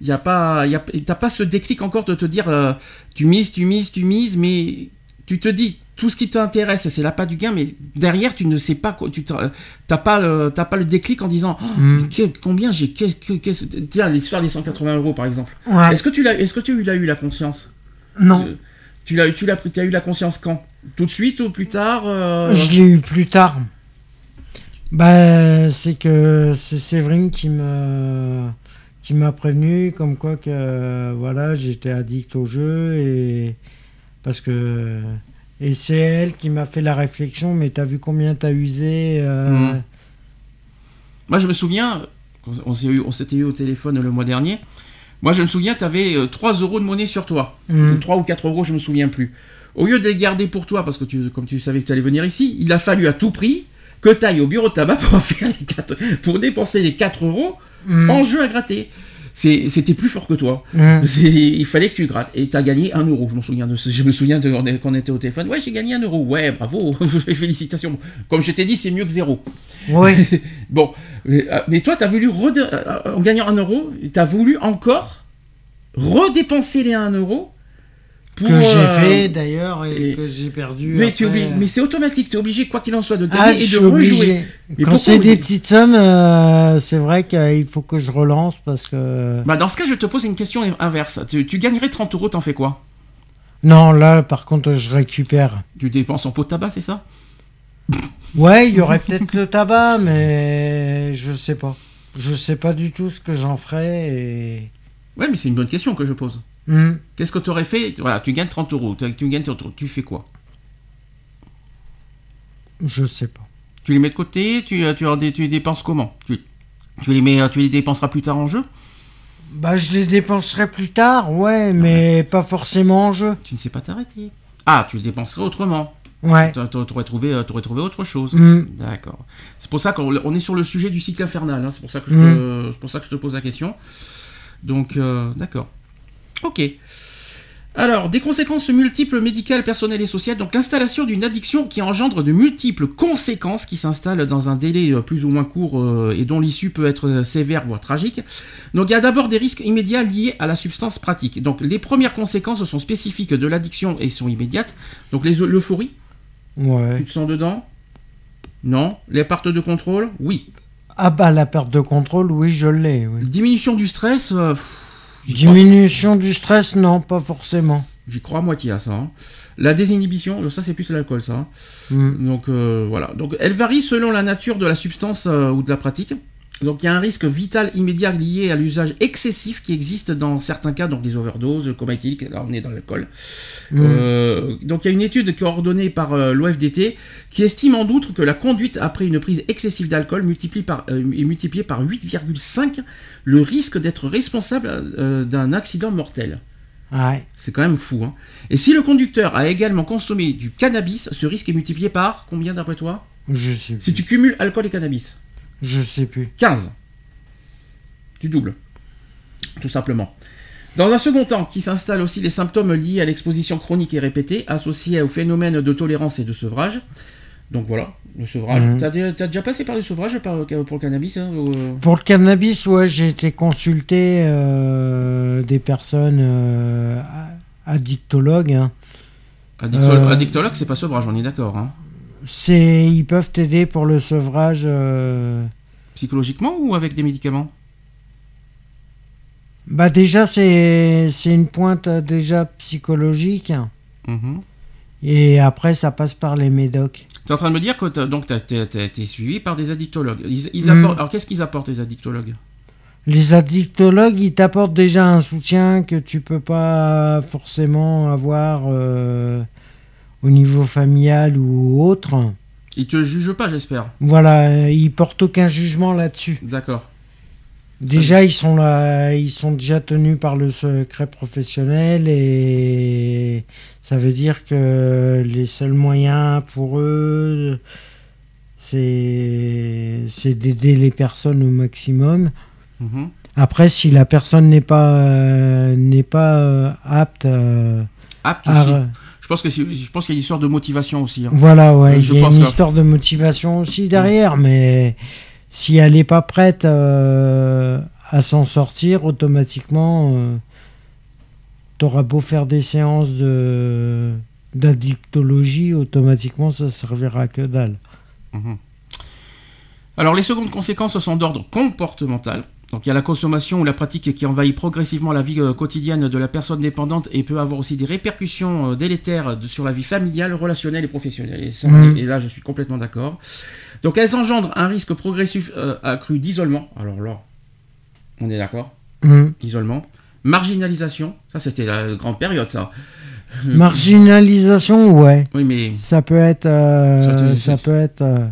Il 0.01 0.07
y 0.07 0.12
a 0.12 0.16
pas, 0.16 0.66
y 0.66 0.74
a, 0.74 0.83
t'as 1.05 1.14
pas 1.14 1.29
ce 1.29 1.43
déclic 1.43 1.83
encore 1.83 2.07
de 2.07 2.14
te 2.14 2.24
dire, 2.24 2.49
euh, 2.49 2.72
tu 3.14 3.27
mises, 3.27 3.53
tu 3.53 3.66
mises, 3.66 3.93
tu 3.93 4.05
mises, 4.05 4.39
mais 4.39 4.89
tu 5.27 5.39
te 5.39 5.51
dis 5.51 5.79
tout 5.97 6.11
ce 6.11 6.16
qui 6.16 6.28
t'intéresse, 6.28 6.88
c'est 6.88 7.03
l'appât 7.03 7.24
du 7.26 7.36
gain, 7.36 7.53
mais 7.53 7.74
derrière 7.94 8.34
tu 8.34 8.47
ne 8.47 8.57
sais 8.59 8.74
pas, 8.74 8.92
quoi, 8.92 9.09
tu 9.11 9.24
t'as 9.24 9.97
pas, 9.97 10.20
le, 10.20 10.53
t'as 10.55 10.66
pas 10.66 10.76
le 10.76 10.84
déclic 10.84 11.22
en 11.22 11.28
disant 11.28 11.57
Oh, 11.61 11.66
que- 12.14 12.38
combien 12.42 12.70
j'ai, 12.70 12.90
qu'est-ce 12.90 13.16
que, 13.16 13.32
qu'est-ce- 13.34 13.64
tiens 13.64 14.09
l'histoire 14.11 14.42
des 14.42 14.49
180 14.51 14.97
euros 14.97 15.14
par 15.14 15.24
exemple. 15.24 15.57
ouais. 15.66 15.92
Est-ce 15.94 16.03
que 16.03 16.11
tu 16.11 16.22
l'as, 16.22 16.38
est-ce 16.38 16.53
que 16.55 16.61
tu 16.61 16.82
l'as 16.82 16.94
eu 16.94 17.07
la 17.07 17.16
conscience? 17.16 17.72
Non. 18.20 18.44
Euh, 18.47 18.55
Tu 19.07 19.14
l'as, 19.16 19.30
tu 19.30 19.47
l'as, 19.47 19.57
as 19.76 19.84
eu 19.84 19.90
la 19.90 20.01
conscience 20.01 20.36
quand? 20.36 20.64
Tout 20.97 21.07
de 21.07 21.11
suite 21.11 21.40
ou 21.40 21.51
plus 21.51 21.66
tard 21.68 22.03
euh, 22.07 22.55
Je 22.55 22.72
l'ai 22.72 22.82
eu 22.94 22.99
plus 22.99 23.26
tard. 23.26 23.59
Bah, 24.92 25.70
c'est 25.70 25.94
que 25.99 26.55
c'est 26.59 26.78
Séverine 26.78 27.30
qui 27.30 27.49
me 27.49 28.49
qui 29.03 29.14
m'a 29.14 29.30
prévenu 29.32 29.92
comme 29.92 30.16
quoi 30.16 30.36
que 30.36 31.12
voilà, 31.12 31.55
j'étais 31.55 31.90
addict 31.90 32.34
au 32.36 32.44
jeu 32.47 32.94
et 32.97 33.55
parce 34.24 34.40
que 34.40 35.01
et 35.61 35.74
c'est 35.74 35.96
elle 35.96 36.32
qui 36.34 36.50
m'a 36.50 36.66
fait 36.66 36.80
la 36.82 36.94
réflexion 36.94 37.54
mais 37.54 37.70
t'as 37.70 37.84
vu 37.84 37.98
combien 37.98 38.34
t'as 38.34 38.50
usé 38.52 39.18
euh, 39.20 39.50
Mhm. 39.50 39.82
Moi, 41.28 41.38
je 41.40 41.46
me 41.48 41.52
souviens, 41.52 42.07
on, 42.66 42.72
eu- 42.74 43.02
s'était 43.12 43.36
eu 43.36 43.42
au 43.44 43.50
téléphone 43.52 44.00
le 44.00 44.11
mois 44.11 44.24
dernier. 44.24 44.59
Moi, 45.22 45.32
je 45.32 45.42
me 45.42 45.46
souviens, 45.48 45.74
tu 45.74 45.82
avais 45.82 46.14
3 46.30 46.52
euros 46.61 46.78
de 46.78 46.84
monnaie 46.84 47.07
sur 47.07 47.26
toi. 47.26 47.59
Mhm. 47.68 47.98
3 47.98 48.16
ou 48.16 48.22
4 48.22 48.46
euros, 48.46 48.62
je 48.62 48.72
me 48.72 48.78
souviens 48.78 49.09
plus. 49.09 49.32
Au 49.74 49.86
lieu 49.86 49.98
de 49.98 50.07
les 50.09 50.14
garder 50.16 50.46
pour 50.46 50.66
toi, 50.66 50.84
parce 50.84 50.98
que 50.98 51.04
tu, 51.04 51.30
comme 51.30 51.46
tu 51.46 51.59
savais 51.59 51.80
que 51.80 51.86
tu 51.86 51.92
allais 51.92 52.00
venir 52.00 52.24
ici, 52.24 52.57
il 52.61 52.72
a 52.72 52.78
fallu 52.78 53.09
à 53.09 53.12
tout 53.12 53.30
prix 53.32 53.64
que 54.00 54.11
tu 54.11 54.24
ailles 54.24 54.40
au 54.40 54.46
bureau 54.46 54.68
de 54.68 54.74
tabac 54.74 54.94
pour, 55.00 55.20
faire 55.20 55.48
les 55.48 55.66
quatre- 55.66 55.96
pour 56.22 56.38
dépenser 56.38 56.80
les 56.80 56.94
4 56.94 57.24
euros 57.24 57.57
Mhm. 57.88 58.11
en 58.11 58.22
jeu 58.24 58.40
à 58.42 58.46
gratter. 58.48 58.88
C'était 59.39 59.93
plus 59.93 60.09
fort 60.09 60.26
que 60.26 60.32
toi. 60.32 60.64
C'est- 61.05 61.20
Il 61.30 61.66
fallait 61.66 61.91
que 61.91 61.95
tu 61.95 62.07
grattes. 62.07 62.30
Et 62.34 62.49
tu 62.49 62.57
as 62.57 62.62
gagné 62.62 62.95
1 62.95 63.05
euro. 63.07 63.28
Je 63.30 63.34
me 63.37 63.43
souviens 63.43 63.66
de 63.66 63.76
ce- 63.76 63.91
Je 63.91 64.03
me 64.03 64.11
souviens 64.11 64.39
de, 64.39 64.51
quand 64.78 64.91
on 64.91 64.95
était 64.95 65.12
au 65.12 65.18
téléphone. 65.18 65.47
Ouais, 65.49 65.61
j'ai 65.61 65.72
gagné 65.72 65.93
1 65.95 66.01
euro. 66.01 66.24
Ouais, 66.24 66.53
bravo. 66.53 66.95
Félicitations. 67.34 67.99
Comme 68.30 68.43
je 68.43 68.51
t'ai 68.53 68.64
dit, 68.64 68.76
c'est 68.76 68.91
mieux 68.91 69.05
que 69.05 69.12
zéro. 69.12 69.41
Oui. 69.91 70.12
Bon, 70.70 70.93
mais, 71.26 71.47
euh, 71.53 71.80
toi, 71.80 71.97
tu 71.97 72.05
as 72.05 72.07
voulu, 72.07 72.30
euh, 72.30 72.99
en 73.14 73.20
gagnant 73.20 73.47
1 73.49 73.57
euro, 73.57 73.91
tu 74.12 74.18
as 74.18 74.24
voulu 74.24 74.57
encore 74.57 75.22
redépenser 75.95 76.82
les 76.82 76.95
1 76.95 77.11
euro 77.11 77.51
pour. 78.37 78.47
que 78.47 78.61
j'ai 78.61 78.66
euh, 78.76 79.01
fait 79.01 79.28
d'ailleurs 79.28 79.84
et, 79.84 80.11
et- 80.11 80.14
que 80.14 80.26
j'ai 80.26 80.51
perdu. 80.51 80.95
Mais, 80.97 81.09
après. 81.09 81.24
obligé- 81.24 81.51
mais 81.59 81.66
c'est 81.66 81.80
automatique, 81.80 82.28
tu 82.30 82.37
es 82.37 82.39
obligé, 82.39 82.68
quoi 82.68 82.80
qu'il 82.80 82.95
en 82.95 83.03
soit, 83.03 83.16
de 83.16 83.28
Ah, 83.32 83.53
gagner 83.53 83.66
je 83.66 83.76
et 83.76 83.80
de 83.80 83.87
rejouer. 83.87 84.45
Mais 84.78 84.84
Quand 84.84 84.97
c'est 84.99 85.18
des 85.18 85.37
petites 85.37 85.66
sommes, 85.66 85.95
euh, 85.95 86.78
c'est 86.78 86.99
vrai 86.99 87.24
qu'il 87.24 87.66
faut 87.66 87.82
que 87.82 87.99
je 87.99 88.12
relance 88.12 88.55
parce 88.64 88.87
que. 88.87 89.43
Bah, 89.45 89.57
dans 89.57 89.68
ce 89.68 89.76
cas, 89.76 89.84
je 89.89 89.95
te 89.95 90.07
pose 90.07 90.24
une 90.24 90.37
question 90.37 90.62
inverse. 90.78 91.20
Tu, 91.28 91.45
tu 91.47 91.59
gagnerais 91.59 91.89
30 91.91 92.14
euros, 92.14 92.28
t'en 92.28 92.41
fais 92.41 92.55
quoi? 92.55 92.82
Non, 93.64 93.91
là, 93.93 94.22
par 94.22 94.45
contre, 94.45 94.74
je 94.74 94.91
récupère. 94.93 95.62
Tu 95.80 95.91
dépenses 95.91 96.26
en 96.26 96.30
pot 96.30 96.45
de 96.45 96.49
tabac, 96.49 96.70
c'est 96.70 96.80
ça? 96.82 97.03
Ouais, 98.37 98.68
il 98.68 98.74
y 98.74 98.80
aurait 98.80 98.99
peut-être 98.99 99.32
le 99.34 99.47
tabac, 99.47 99.99
mais 99.99 101.14
je 101.14 101.32
sais 101.32 101.55
pas. 101.55 101.74
Je 102.18 102.34
sais 102.34 102.57
pas 102.57 102.72
du 102.72 102.93
tout 102.93 103.11
ce 103.11 103.20
que 103.20 103.34
j'en 103.34 103.57
ferais 103.57 104.09
et. 104.09 104.70
Ouais, 105.16 105.28
mais 105.30 105.37
c'est 105.37 105.49
une 105.49 105.55
bonne 105.55 105.68
question 105.68 105.95
que 105.95 106.05
je 106.05 106.12
pose. 106.12 106.41
Hmm. 106.69 106.95
Qu'est-ce 107.17 107.31
que 107.33 107.39
tu 107.39 107.51
aurais 107.51 107.64
fait? 107.64 107.95
Voilà, 107.99 108.21
tu 108.21 108.33
gagnes 108.33 108.49
30 108.49 108.73
euros. 108.73 108.95
Tu, 108.99 109.14
tu 109.14 109.29
gagnes 109.29 109.43
30 109.45 109.62
euros. 109.62 109.73
Tu 109.77 109.87
fais 109.89 110.03
quoi? 110.03 110.27
Je 112.85 113.05
sais 113.07 113.29
pas. 113.29 113.47
Tu 113.85 113.93
les 113.93 113.99
mets 113.99 114.11
de 114.11 114.14
côté? 114.14 114.64
Tu, 114.67 114.85
euh, 114.85 114.95
tu, 114.95 115.05
tu 115.33 115.43
les 115.43 115.49
dépenses 115.49 115.83
comment? 115.83 116.17
Tu, 116.27 116.41
tu 117.03 117.11
les 117.12 117.21
mets, 117.23 117.49
tu 117.51 117.61
les 117.61 117.69
dépenseras 117.69 118.09
plus 118.09 118.23
tard 118.23 118.37
en 118.37 118.47
jeu? 118.47 118.64
Bah, 119.53 119.77
je 119.77 119.93
les 119.93 120.07
dépenserai 120.07 120.69
plus 120.71 120.91
tard, 120.91 121.33
ouais, 121.33 121.73
mais 121.73 122.25
pas 122.25 122.43
forcément 122.43 123.07
en 123.09 123.12
jeu. 123.12 123.37
Tu 123.45 123.55
ne 123.55 123.59
sais 123.59 123.71
pas 123.71 123.81
t'arrêter. 123.81 124.31
Ah, 124.67 124.87
tu 124.91 124.97
les 124.97 125.03
dépenserais 125.05 125.43
autrement. 125.43 125.95
Ouais. 126.23 126.51
T'a- 126.51 126.67
T'aurais 126.67 127.05
trouvé, 127.05 127.33
euh, 127.33 127.43
trouvé 127.45 127.81
autre 127.81 128.03
chose. 128.03 128.33
Hmm. 128.35 128.64
D'accord. 128.79 129.25
C'est 129.61 129.71
pour 129.71 129.79
ça 129.81 129.93
qu'on 129.93 130.17
on 130.25 130.35
est 130.35 130.41
sur 130.41 130.55
le 130.57 130.64
sujet 130.64 130.91
du 130.91 130.99
cycle 130.99 131.23
infernal. 131.23 131.64
hein. 131.64 131.71
C'est 131.71 131.81
pour 131.81 131.91
ça 131.91 132.01
que 132.01 132.11
je 132.11 132.17
Mm. 132.17 132.73
te, 132.73 132.77
pour 132.79 132.91
ça 132.91 132.99
que 132.99 133.05
je 133.05 133.11
te 133.11 133.14
pose 133.17 133.35
la 133.35 133.41
question. 133.41 133.75
Donc, 134.64 134.97
euh, 134.97 135.33
d'accord. 135.37 135.69
Ok. 136.43 136.61
Alors, 137.78 138.09
des 138.09 138.20
conséquences 138.20 138.70
multiples 138.70 139.20
médicales, 139.20 139.62
personnelles 139.62 140.01
et 140.01 140.07
sociales. 140.07 140.39
Donc, 140.39 140.55
l'installation 140.55 141.05
d'une 141.05 141.22
addiction 141.24 141.66
qui 141.66 141.82
engendre 141.82 142.22
de 142.24 142.32
multiples 142.32 142.87
conséquences 142.87 143.66
qui 143.66 143.76
s'installent 143.76 144.26
dans 144.26 144.49
un 144.49 144.57
délai 144.57 144.93
euh, 144.93 145.03
plus 145.03 145.26
ou 145.26 145.28
moins 145.28 145.45
court 145.45 145.78
euh, 145.78 146.16
et 146.18 146.24
dont 146.24 146.41
l'issue 146.41 146.70
peut 146.70 146.87
être 146.87 147.07
euh, 147.07 147.22
sévère, 147.22 147.66
voire 147.66 147.80
tragique. 147.80 148.22
Donc, 148.72 148.89
il 148.89 148.93
y 148.93 148.97
a 148.97 149.01
d'abord 149.01 149.28
des 149.28 149.37
risques 149.37 149.61
immédiats 149.61 150.03
liés 150.05 150.37
à 150.39 150.47
la 150.47 150.57
substance 150.57 150.99
pratique. 150.99 151.43
Donc, 151.43 151.61
les 151.61 151.78
premières 151.78 152.14
conséquences 152.14 152.64
sont 152.64 152.78
spécifiques 152.78 153.34
de 153.34 153.47
l'addiction 153.47 153.99
et 154.01 154.09
sont 154.09 154.28
immédiates. 154.28 154.74
Donc, 155.12 155.26
l'euphorie, 155.26 155.91
tu 156.57 156.62
Ouais. 156.70 157.03
te 157.03 157.12
sens 157.12 157.28
dedans? 157.28 157.66
Non. 158.64 158.97
Les 159.11 159.24
parts 159.24 159.43
de 159.43 159.61
contrôle? 159.61 160.09
Oui. 160.18 160.47
Ah, 160.97 161.11
bah, 161.11 161.30
la 161.30 161.45
perte 161.45 161.68
de 161.68 161.80
contrôle, 161.80 162.32
oui, 162.32 162.51
je 162.53 162.68
l'ai. 162.68 163.07
oui. 163.07 163.28
Diminution 163.28 163.74
du 163.74 163.87
stress 163.87 164.32
euh, 164.32 164.55
pff, 164.55 164.86
crois- 165.35 165.53
Diminution 165.55 166.16
du 166.16 166.33
stress, 166.35 166.77
non, 166.77 167.01
pas 167.01 167.20
forcément. 167.20 167.85
J'y 168.09 168.20
crois 168.20 168.39
à 168.39 168.43
moitié 168.43 168.70
à 168.70 168.79
ça. 168.79 168.93
hein. 168.93 169.11
La 169.59 169.74
désinhibition, 169.74 170.49
ça 170.51 170.62
c'est 170.62 170.74
plus 170.74 170.91
l'alcool 170.91 171.20
ça. 171.20 171.35
hein. 171.35 171.47
Hmm. 171.91 172.24
Donc 172.27 172.49
euh, 172.49 172.87
voilà. 172.89 173.12
Donc 173.16 173.35
elle 173.41 173.53
varie 173.53 173.83
selon 173.83 174.11
la 174.12 174.22
nature 174.22 174.57
de 174.57 174.66
la 174.66 174.74
substance 174.74 175.27
euh, 175.27 175.51
ou 175.51 175.62
de 175.62 175.70
la 175.70 175.77
pratique. 175.77 176.14
Donc 176.62 176.82
il 176.82 176.86
y 176.86 176.88
a 176.88 176.94
un 176.94 177.00
risque 177.00 177.26
vital 177.26 177.70
immédiat 177.74 178.12
lié 178.12 178.50
à 178.50 178.57
l'usage 178.57 178.94
excessif 179.00 179.62
qui 179.62 179.74
existe 179.74 180.11
dans 180.11 180.40
certains 180.40 180.72
cas, 180.72 180.88
donc 180.88 181.04
les 181.04 181.16
overdoses, 181.16 181.66
le 181.66 181.74
coma 181.74 181.94
éthylique, 181.94 182.22
là 182.22 182.44
on 182.48 182.52
est 182.52 182.62
dans 182.62 182.70
l'alcool. 182.70 183.09
Hmm. 183.70 183.80
Euh, 183.80 184.57
donc 184.62 184.84
il 184.84 184.88
y 184.88 184.90
a 184.90 184.94
une 184.94 185.02
étude 185.02 185.38
coordonnée 185.38 185.90
par 185.90 186.14
euh, 186.14 186.32
l'OFDT 186.32 186.96
qui 187.30 187.42
estime 187.42 187.74
en 187.74 187.86
outre 187.86 188.14
que 188.14 188.22
la 188.22 188.32
conduite 188.32 188.78
après 188.80 189.07
une 189.07 189.20
prise 189.20 189.44
excessive 189.48 189.88
d'alcool 189.88 190.22
multiplie 190.22 190.62
par, 190.62 190.86
euh, 190.88 191.00
est 191.12 191.24
multipliée 191.24 191.62
par 191.62 191.84
8,5 191.84 192.82
le 193.24 193.40
risque 193.42 193.76
d'être 193.78 194.09
responsable 194.09 195.26
d'un 195.26 195.52
accident 195.52 195.90
mortel. 195.90 196.40
Ouais. 196.92 197.26
C'est 197.34 197.52
quand 197.52 197.62
même 197.62 197.76
fou. 197.76 198.04
Hein. 198.04 198.14
Et 198.48 198.57
si 198.57 198.72
le 198.72 198.80
conducteur 198.80 199.36
a 199.36 199.48
également 199.48 199.84
consommé 199.84 200.32
du 200.32 200.50
cannabis, 200.50 201.11
ce 201.12 201.26
risque 201.26 201.48
est 201.48 201.52
multiplié 201.52 201.88
par 201.88 202.26
combien 202.30 202.54
d'après 202.54 202.76
toi? 202.76 203.04
Je 203.28 203.52
sais. 203.52 203.76
Si 203.80 203.92
tu 203.92 204.04
cumules 204.04 204.36
alcool 204.38 204.66
et 204.66 204.70
cannabis. 204.70 205.16
Je 205.62 205.80
sais 205.80 206.07
plus. 206.07 206.28
15. 206.36 206.70
Tu 208.20 208.28
doubles. 208.28 208.54
Tout 209.61 209.68
simplement. 209.68 210.14
Dans 210.76 210.92
un 210.92 210.98
second 210.98 211.24
temps, 211.24 211.44
qui 211.46 211.62
s'installent 211.62 212.02
aussi 212.02 212.20
les 212.20 212.28
symptômes 212.30 212.72
liés 212.74 213.00
à 213.00 213.04
l'exposition 213.07 213.59
chronique 213.59 213.94
et 213.94 213.98
répétée, 213.98 214.44
associés 214.46 215.00
au 215.00 215.09
phénomène 215.09 215.61
de 215.62 215.72
tolérance 215.72 216.18
et 216.18 216.24
de 216.24 216.32
sevrage. 216.34 216.82
Donc 217.50 217.64
voilà, 217.66 217.92
le 218.18 218.26
sevrage. 218.26 218.66
Mhm. 218.66 218.78
T'as 218.78 218.90
t'as 219.12 219.26
déjà 219.28 219.40
passé 219.40 219.64
par 219.64 219.76
le 219.76 219.80
sevrage 219.82 220.18
par- 220.18 220.44
pour 220.46 220.76
le 220.76 220.78
cannabis 220.80 221.16
hein, 221.16 221.30
ou, 221.32 221.52
euh, 221.54 221.74
Pour 221.80 221.96
le 221.96 222.02
cannabis, 222.02 222.66
ouais, 222.66 222.88
j'ai 222.88 223.09
été 223.09 223.30
consulté 223.32 224.22
euh, 224.26 225.42
des 225.44 225.61
personnes 225.61 226.18
euh, 226.20 227.00
addictologues. 227.64 228.52
hein. 228.52 228.72
addictolo- 229.61 230.07
Euh. 230.07 230.09
Addictologue, 230.09 230.52
c'est 230.54 230.66
pas 230.66 230.74
sevrage, 230.74 231.07
on 231.07 231.14
est 231.14 231.22
d'accord. 231.22 231.57
hein. 231.57 231.72
C'est, 232.27 232.87
ils 232.87 233.05
peuvent 233.05 233.31
t'aider 233.31 233.66
pour 233.66 233.87
le 233.87 234.01
sevrage. 234.01 234.62
euh, 234.64 235.47
Psychologiquement 235.95 236.57
ou 236.59 236.74
avec 236.74 236.95
des 236.95 237.03
médicaments? 237.03 237.51
Bah 239.68 239.91
déjà, 239.91 240.27
c'est, 240.27 241.09
c'est 241.11 241.35
une 241.35 241.47
pointe 241.49 241.89
euh, 241.89 242.01
déjà 242.01 242.45
psychologique. 242.45 243.53
Mhm. 244.07 244.41
Et 245.03 245.41
après, 245.41 245.74
ça 245.74 245.91
passe 245.91 246.14
par 246.14 246.37
les 246.37 246.51
médocs. 246.51 247.07
Tu 247.27 247.33
es 247.33 247.35
en 247.35 247.37
train 247.39 247.51
de 247.51 247.55
me 247.55 247.61
dire 247.61 247.77
que 247.77 247.87
t'as- 247.87 248.07
donc 248.07 248.27
t'as 248.27 248.41
t'as- 248.41 248.66
t'as 248.66 248.83
été 248.85 249.05
suivi 249.05 249.41
par 249.41 249.57
des 249.57 249.70
addictologues. 249.70 250.20
Ils, 250.24 250.49
ils 250.55 250.70
apportent- 250.70 250.99
Alors 250.99 251.09
qu'est-ce 251.11 251.27
qu'ils 251.27 251.43
apportent 251.43 251.68
les 251.68 251.81
addictologues? 251.81 252.35
Les 253.09 253.35
addictologues, 253.35 254.18
ils 254.18 254.35
t'apportent 254.35 254.74
déjà 254.74 255.07
un 255.07 255.20
soutien 255.20 255.83
que 255.83 255.97
tu 255.97 256.20
peux 256.20 256.41
pas 256.41 257.20
forcément 257.22 258.12
avoir 258.12 258.62
euh, 258.66 259.43
au 260.23 260.31
niveau 260.31 260.64
familial 260.64 261.37
ou 261.37 261.83
autre. 261.83 262.33
Ils 262.77 262.87
te 262.87 263.03
jugent 263.03 263.33
pas, 263.33 263.49
j'espère. 263.49 263.87
Voilà, 264.01 264.71
ils 264.71 264.91
portent 264.91 265.23
aucun 265.23 265.49
jugement 265.49 265.93
là-dessus. 265.93 266.39
D'accord. 266.43 266.89
Déjà, 267.81 268.23
ils 268.25 268.33
sont 268.33 268.57
là, 268.57 269.14
ils 269.14 269.31
sont 269.31 269.53
déjà 269.53 269.81
tenus 269.81 270.19
par 270.19 270.35
le 270.37 270.51
secret 270.51 271.07
professionnel 271.07 272.09
et 272.09 273.45
ça 273.83 273.99
veut 273.99 274.12
dire 274.12 274.45
que 274.47 275.23
les 275.27 275.45
seuls 275.45 275.75
moyens 275.75 276.43
pour 276.55 276.79
eux, 276.79 277.61
c'est 278.59 280.35
d'aider 280.35 280.75
les 280.77 280.91
personnes 280.91 281.43
au 281.43 281.51
maximum. 281.51 282.31
Mhm. 282.81 283.09
Après, 283.37 283.69
si 283.69 283.91
la 283.91 284.07
personne 284.07 284.49
n'est 284.49 284.61
pas 284.62 284.93
euh, 284.95 285.77
n'est 285.77 286.03
pas 286.03 286.37
euh, 286.37 286.73
apte, 286.85 287.27
euh, 287.27 287.83
Apte 288.25 288.47
à- 288.49 288.62
aussi. 288.62 288.73
Je 289.27 289.29
pense 289.29 289.43
que 289.43 289.51
je 289.51 289.91
pense 289.91 290.07
qu'il 290.07 290.14
y 290.14 290.16
a 290.16 290.18
une 290.18 290.20
histoire 290.22 290.39
de 290.39 290.47
motivation 290.47 291.03
aussi. 291.03 291.27
hein. 291.27 291.31
voilà, 291.33 291.77
ouais, 291.77 291.95
Euh, 291.95 291.99
il 291.99 292.14
y 292.14 292.22
a 292.24 292.29
une 292.29 292.39
que- 292.39 292.45
histoire 292.47 292.70
de 292.70 292.83
motivation 292.83 293.59
aussi 293.59 293.89
derrière, 293.89 294.37
mais 294.37 294.95
si 295.51 295.79
elle 295.79 295.95
n'est 295.95 296.05
pas 296.05 296.22
prête 296.22 296.64
euh, 296.64 297.81
à 298.09 298.22
s'en 298.22 298.45
sortir, 298.45 299.05
automatiquement, 299.05 300.14
tu 301.79 301.85
auras 301.87 302.05
beau 302.05 302.20
faire 302.20 302.47
des 302.47 302.62
séances 302.62 303.11
de 303.11 304.12
d'addictologie, 304.55 305.74
automatiquement, 305.74 306.53
ça 306.53 306.70
servira 306.70 307.27
que 307.27 307.43
dalle. 307.43 307.74
Mhm. 308.33 308.57
Alors 309.97 310.14
les 310.14 310.22
secondes 310.22 310.51
conséquences 310.51 310.97
sont 311.01 311.16
d'ordre 311.16 311.45
comportemental. 311.51 312.45
Donc 312.73 312.85
il 312.85 312.89
y 312.89 312.91
a 312.91 312.95
la 312.95 313.03
consommation 313.03 313.61
ou 313.61 313.64
la 313.64 313.73
pratique 313.73 314.12
qui 314.14 314.27
envahit 314.27 314.55
progressivement 314.57 315.12
la 315.12 315.23
vie 315.23 315.41
euh, 315.41 315.53
quotidienne 315.53 316.09
de 316.09 316.19
la 316.19 316.27
personne 316.27 316.59
dépendante 316.61 317.09
et 317.12 317.23
peut 317.23 317.39
avoir 317.39 317.61
aussi 317.61 317.77
des 317.77 317.85
répercussions 317.85 318.73
euh, 318.73 318.75
délétères 318.75 319.39
sur 319.47 319.64
la 319.64 319.71
vie 319.71 319.85
familiale, 319.85 320.35
relationnelle 320.35 320.83
et 320.85 320.89
professionnelle. 320.89 321.45
Et, 321.45 321.51
ça, 321.51 321.69
Mhm. 321.69 321.97
et 321.97 322.05
là 322.05 322.19
je 322.19 322.27
suis 322.27 322.43
complètement 322.43 322.77
d'accord. 322.77 323.19
Donc 323.85 323.99
elles 323.99 324.17
engendrent 324.17 324.51
un 324.57 324.67
risque 324.67 324.95
progressif 324.95 325.53
euh, 325.57 325.77
accru 325.85 326.19
d'isolement. 326.19 326.69
Alors 326.77 327.01
là, 327.01 327.21
on 328.21 328.29
est 328.31 328.39
d'accord? 328.39 328.73
Hum. 329.05 329.33
Isolement. 329.43 329.87
Marginalisation, 330.25 331.14
ça 331.33 331.39
c'était 331.39 331.67
la 331.67 331.95
grande 331.95 332.19
période 332.19 332.51
ça. 332.51 332.71
Marginalisation, 333.45 334.99
ouais. 335.01 335.27
Oui 335.35 335.45
mais 335.45 335.73
Ça 335.79 336.03
peut 336.03 336.17
être. 336.17 336.47
euh, 336.47 337.35
Ça 337.37 337.57
peut 337.57 337.75
être. 337.75 338.03
euh, 338.03 338.27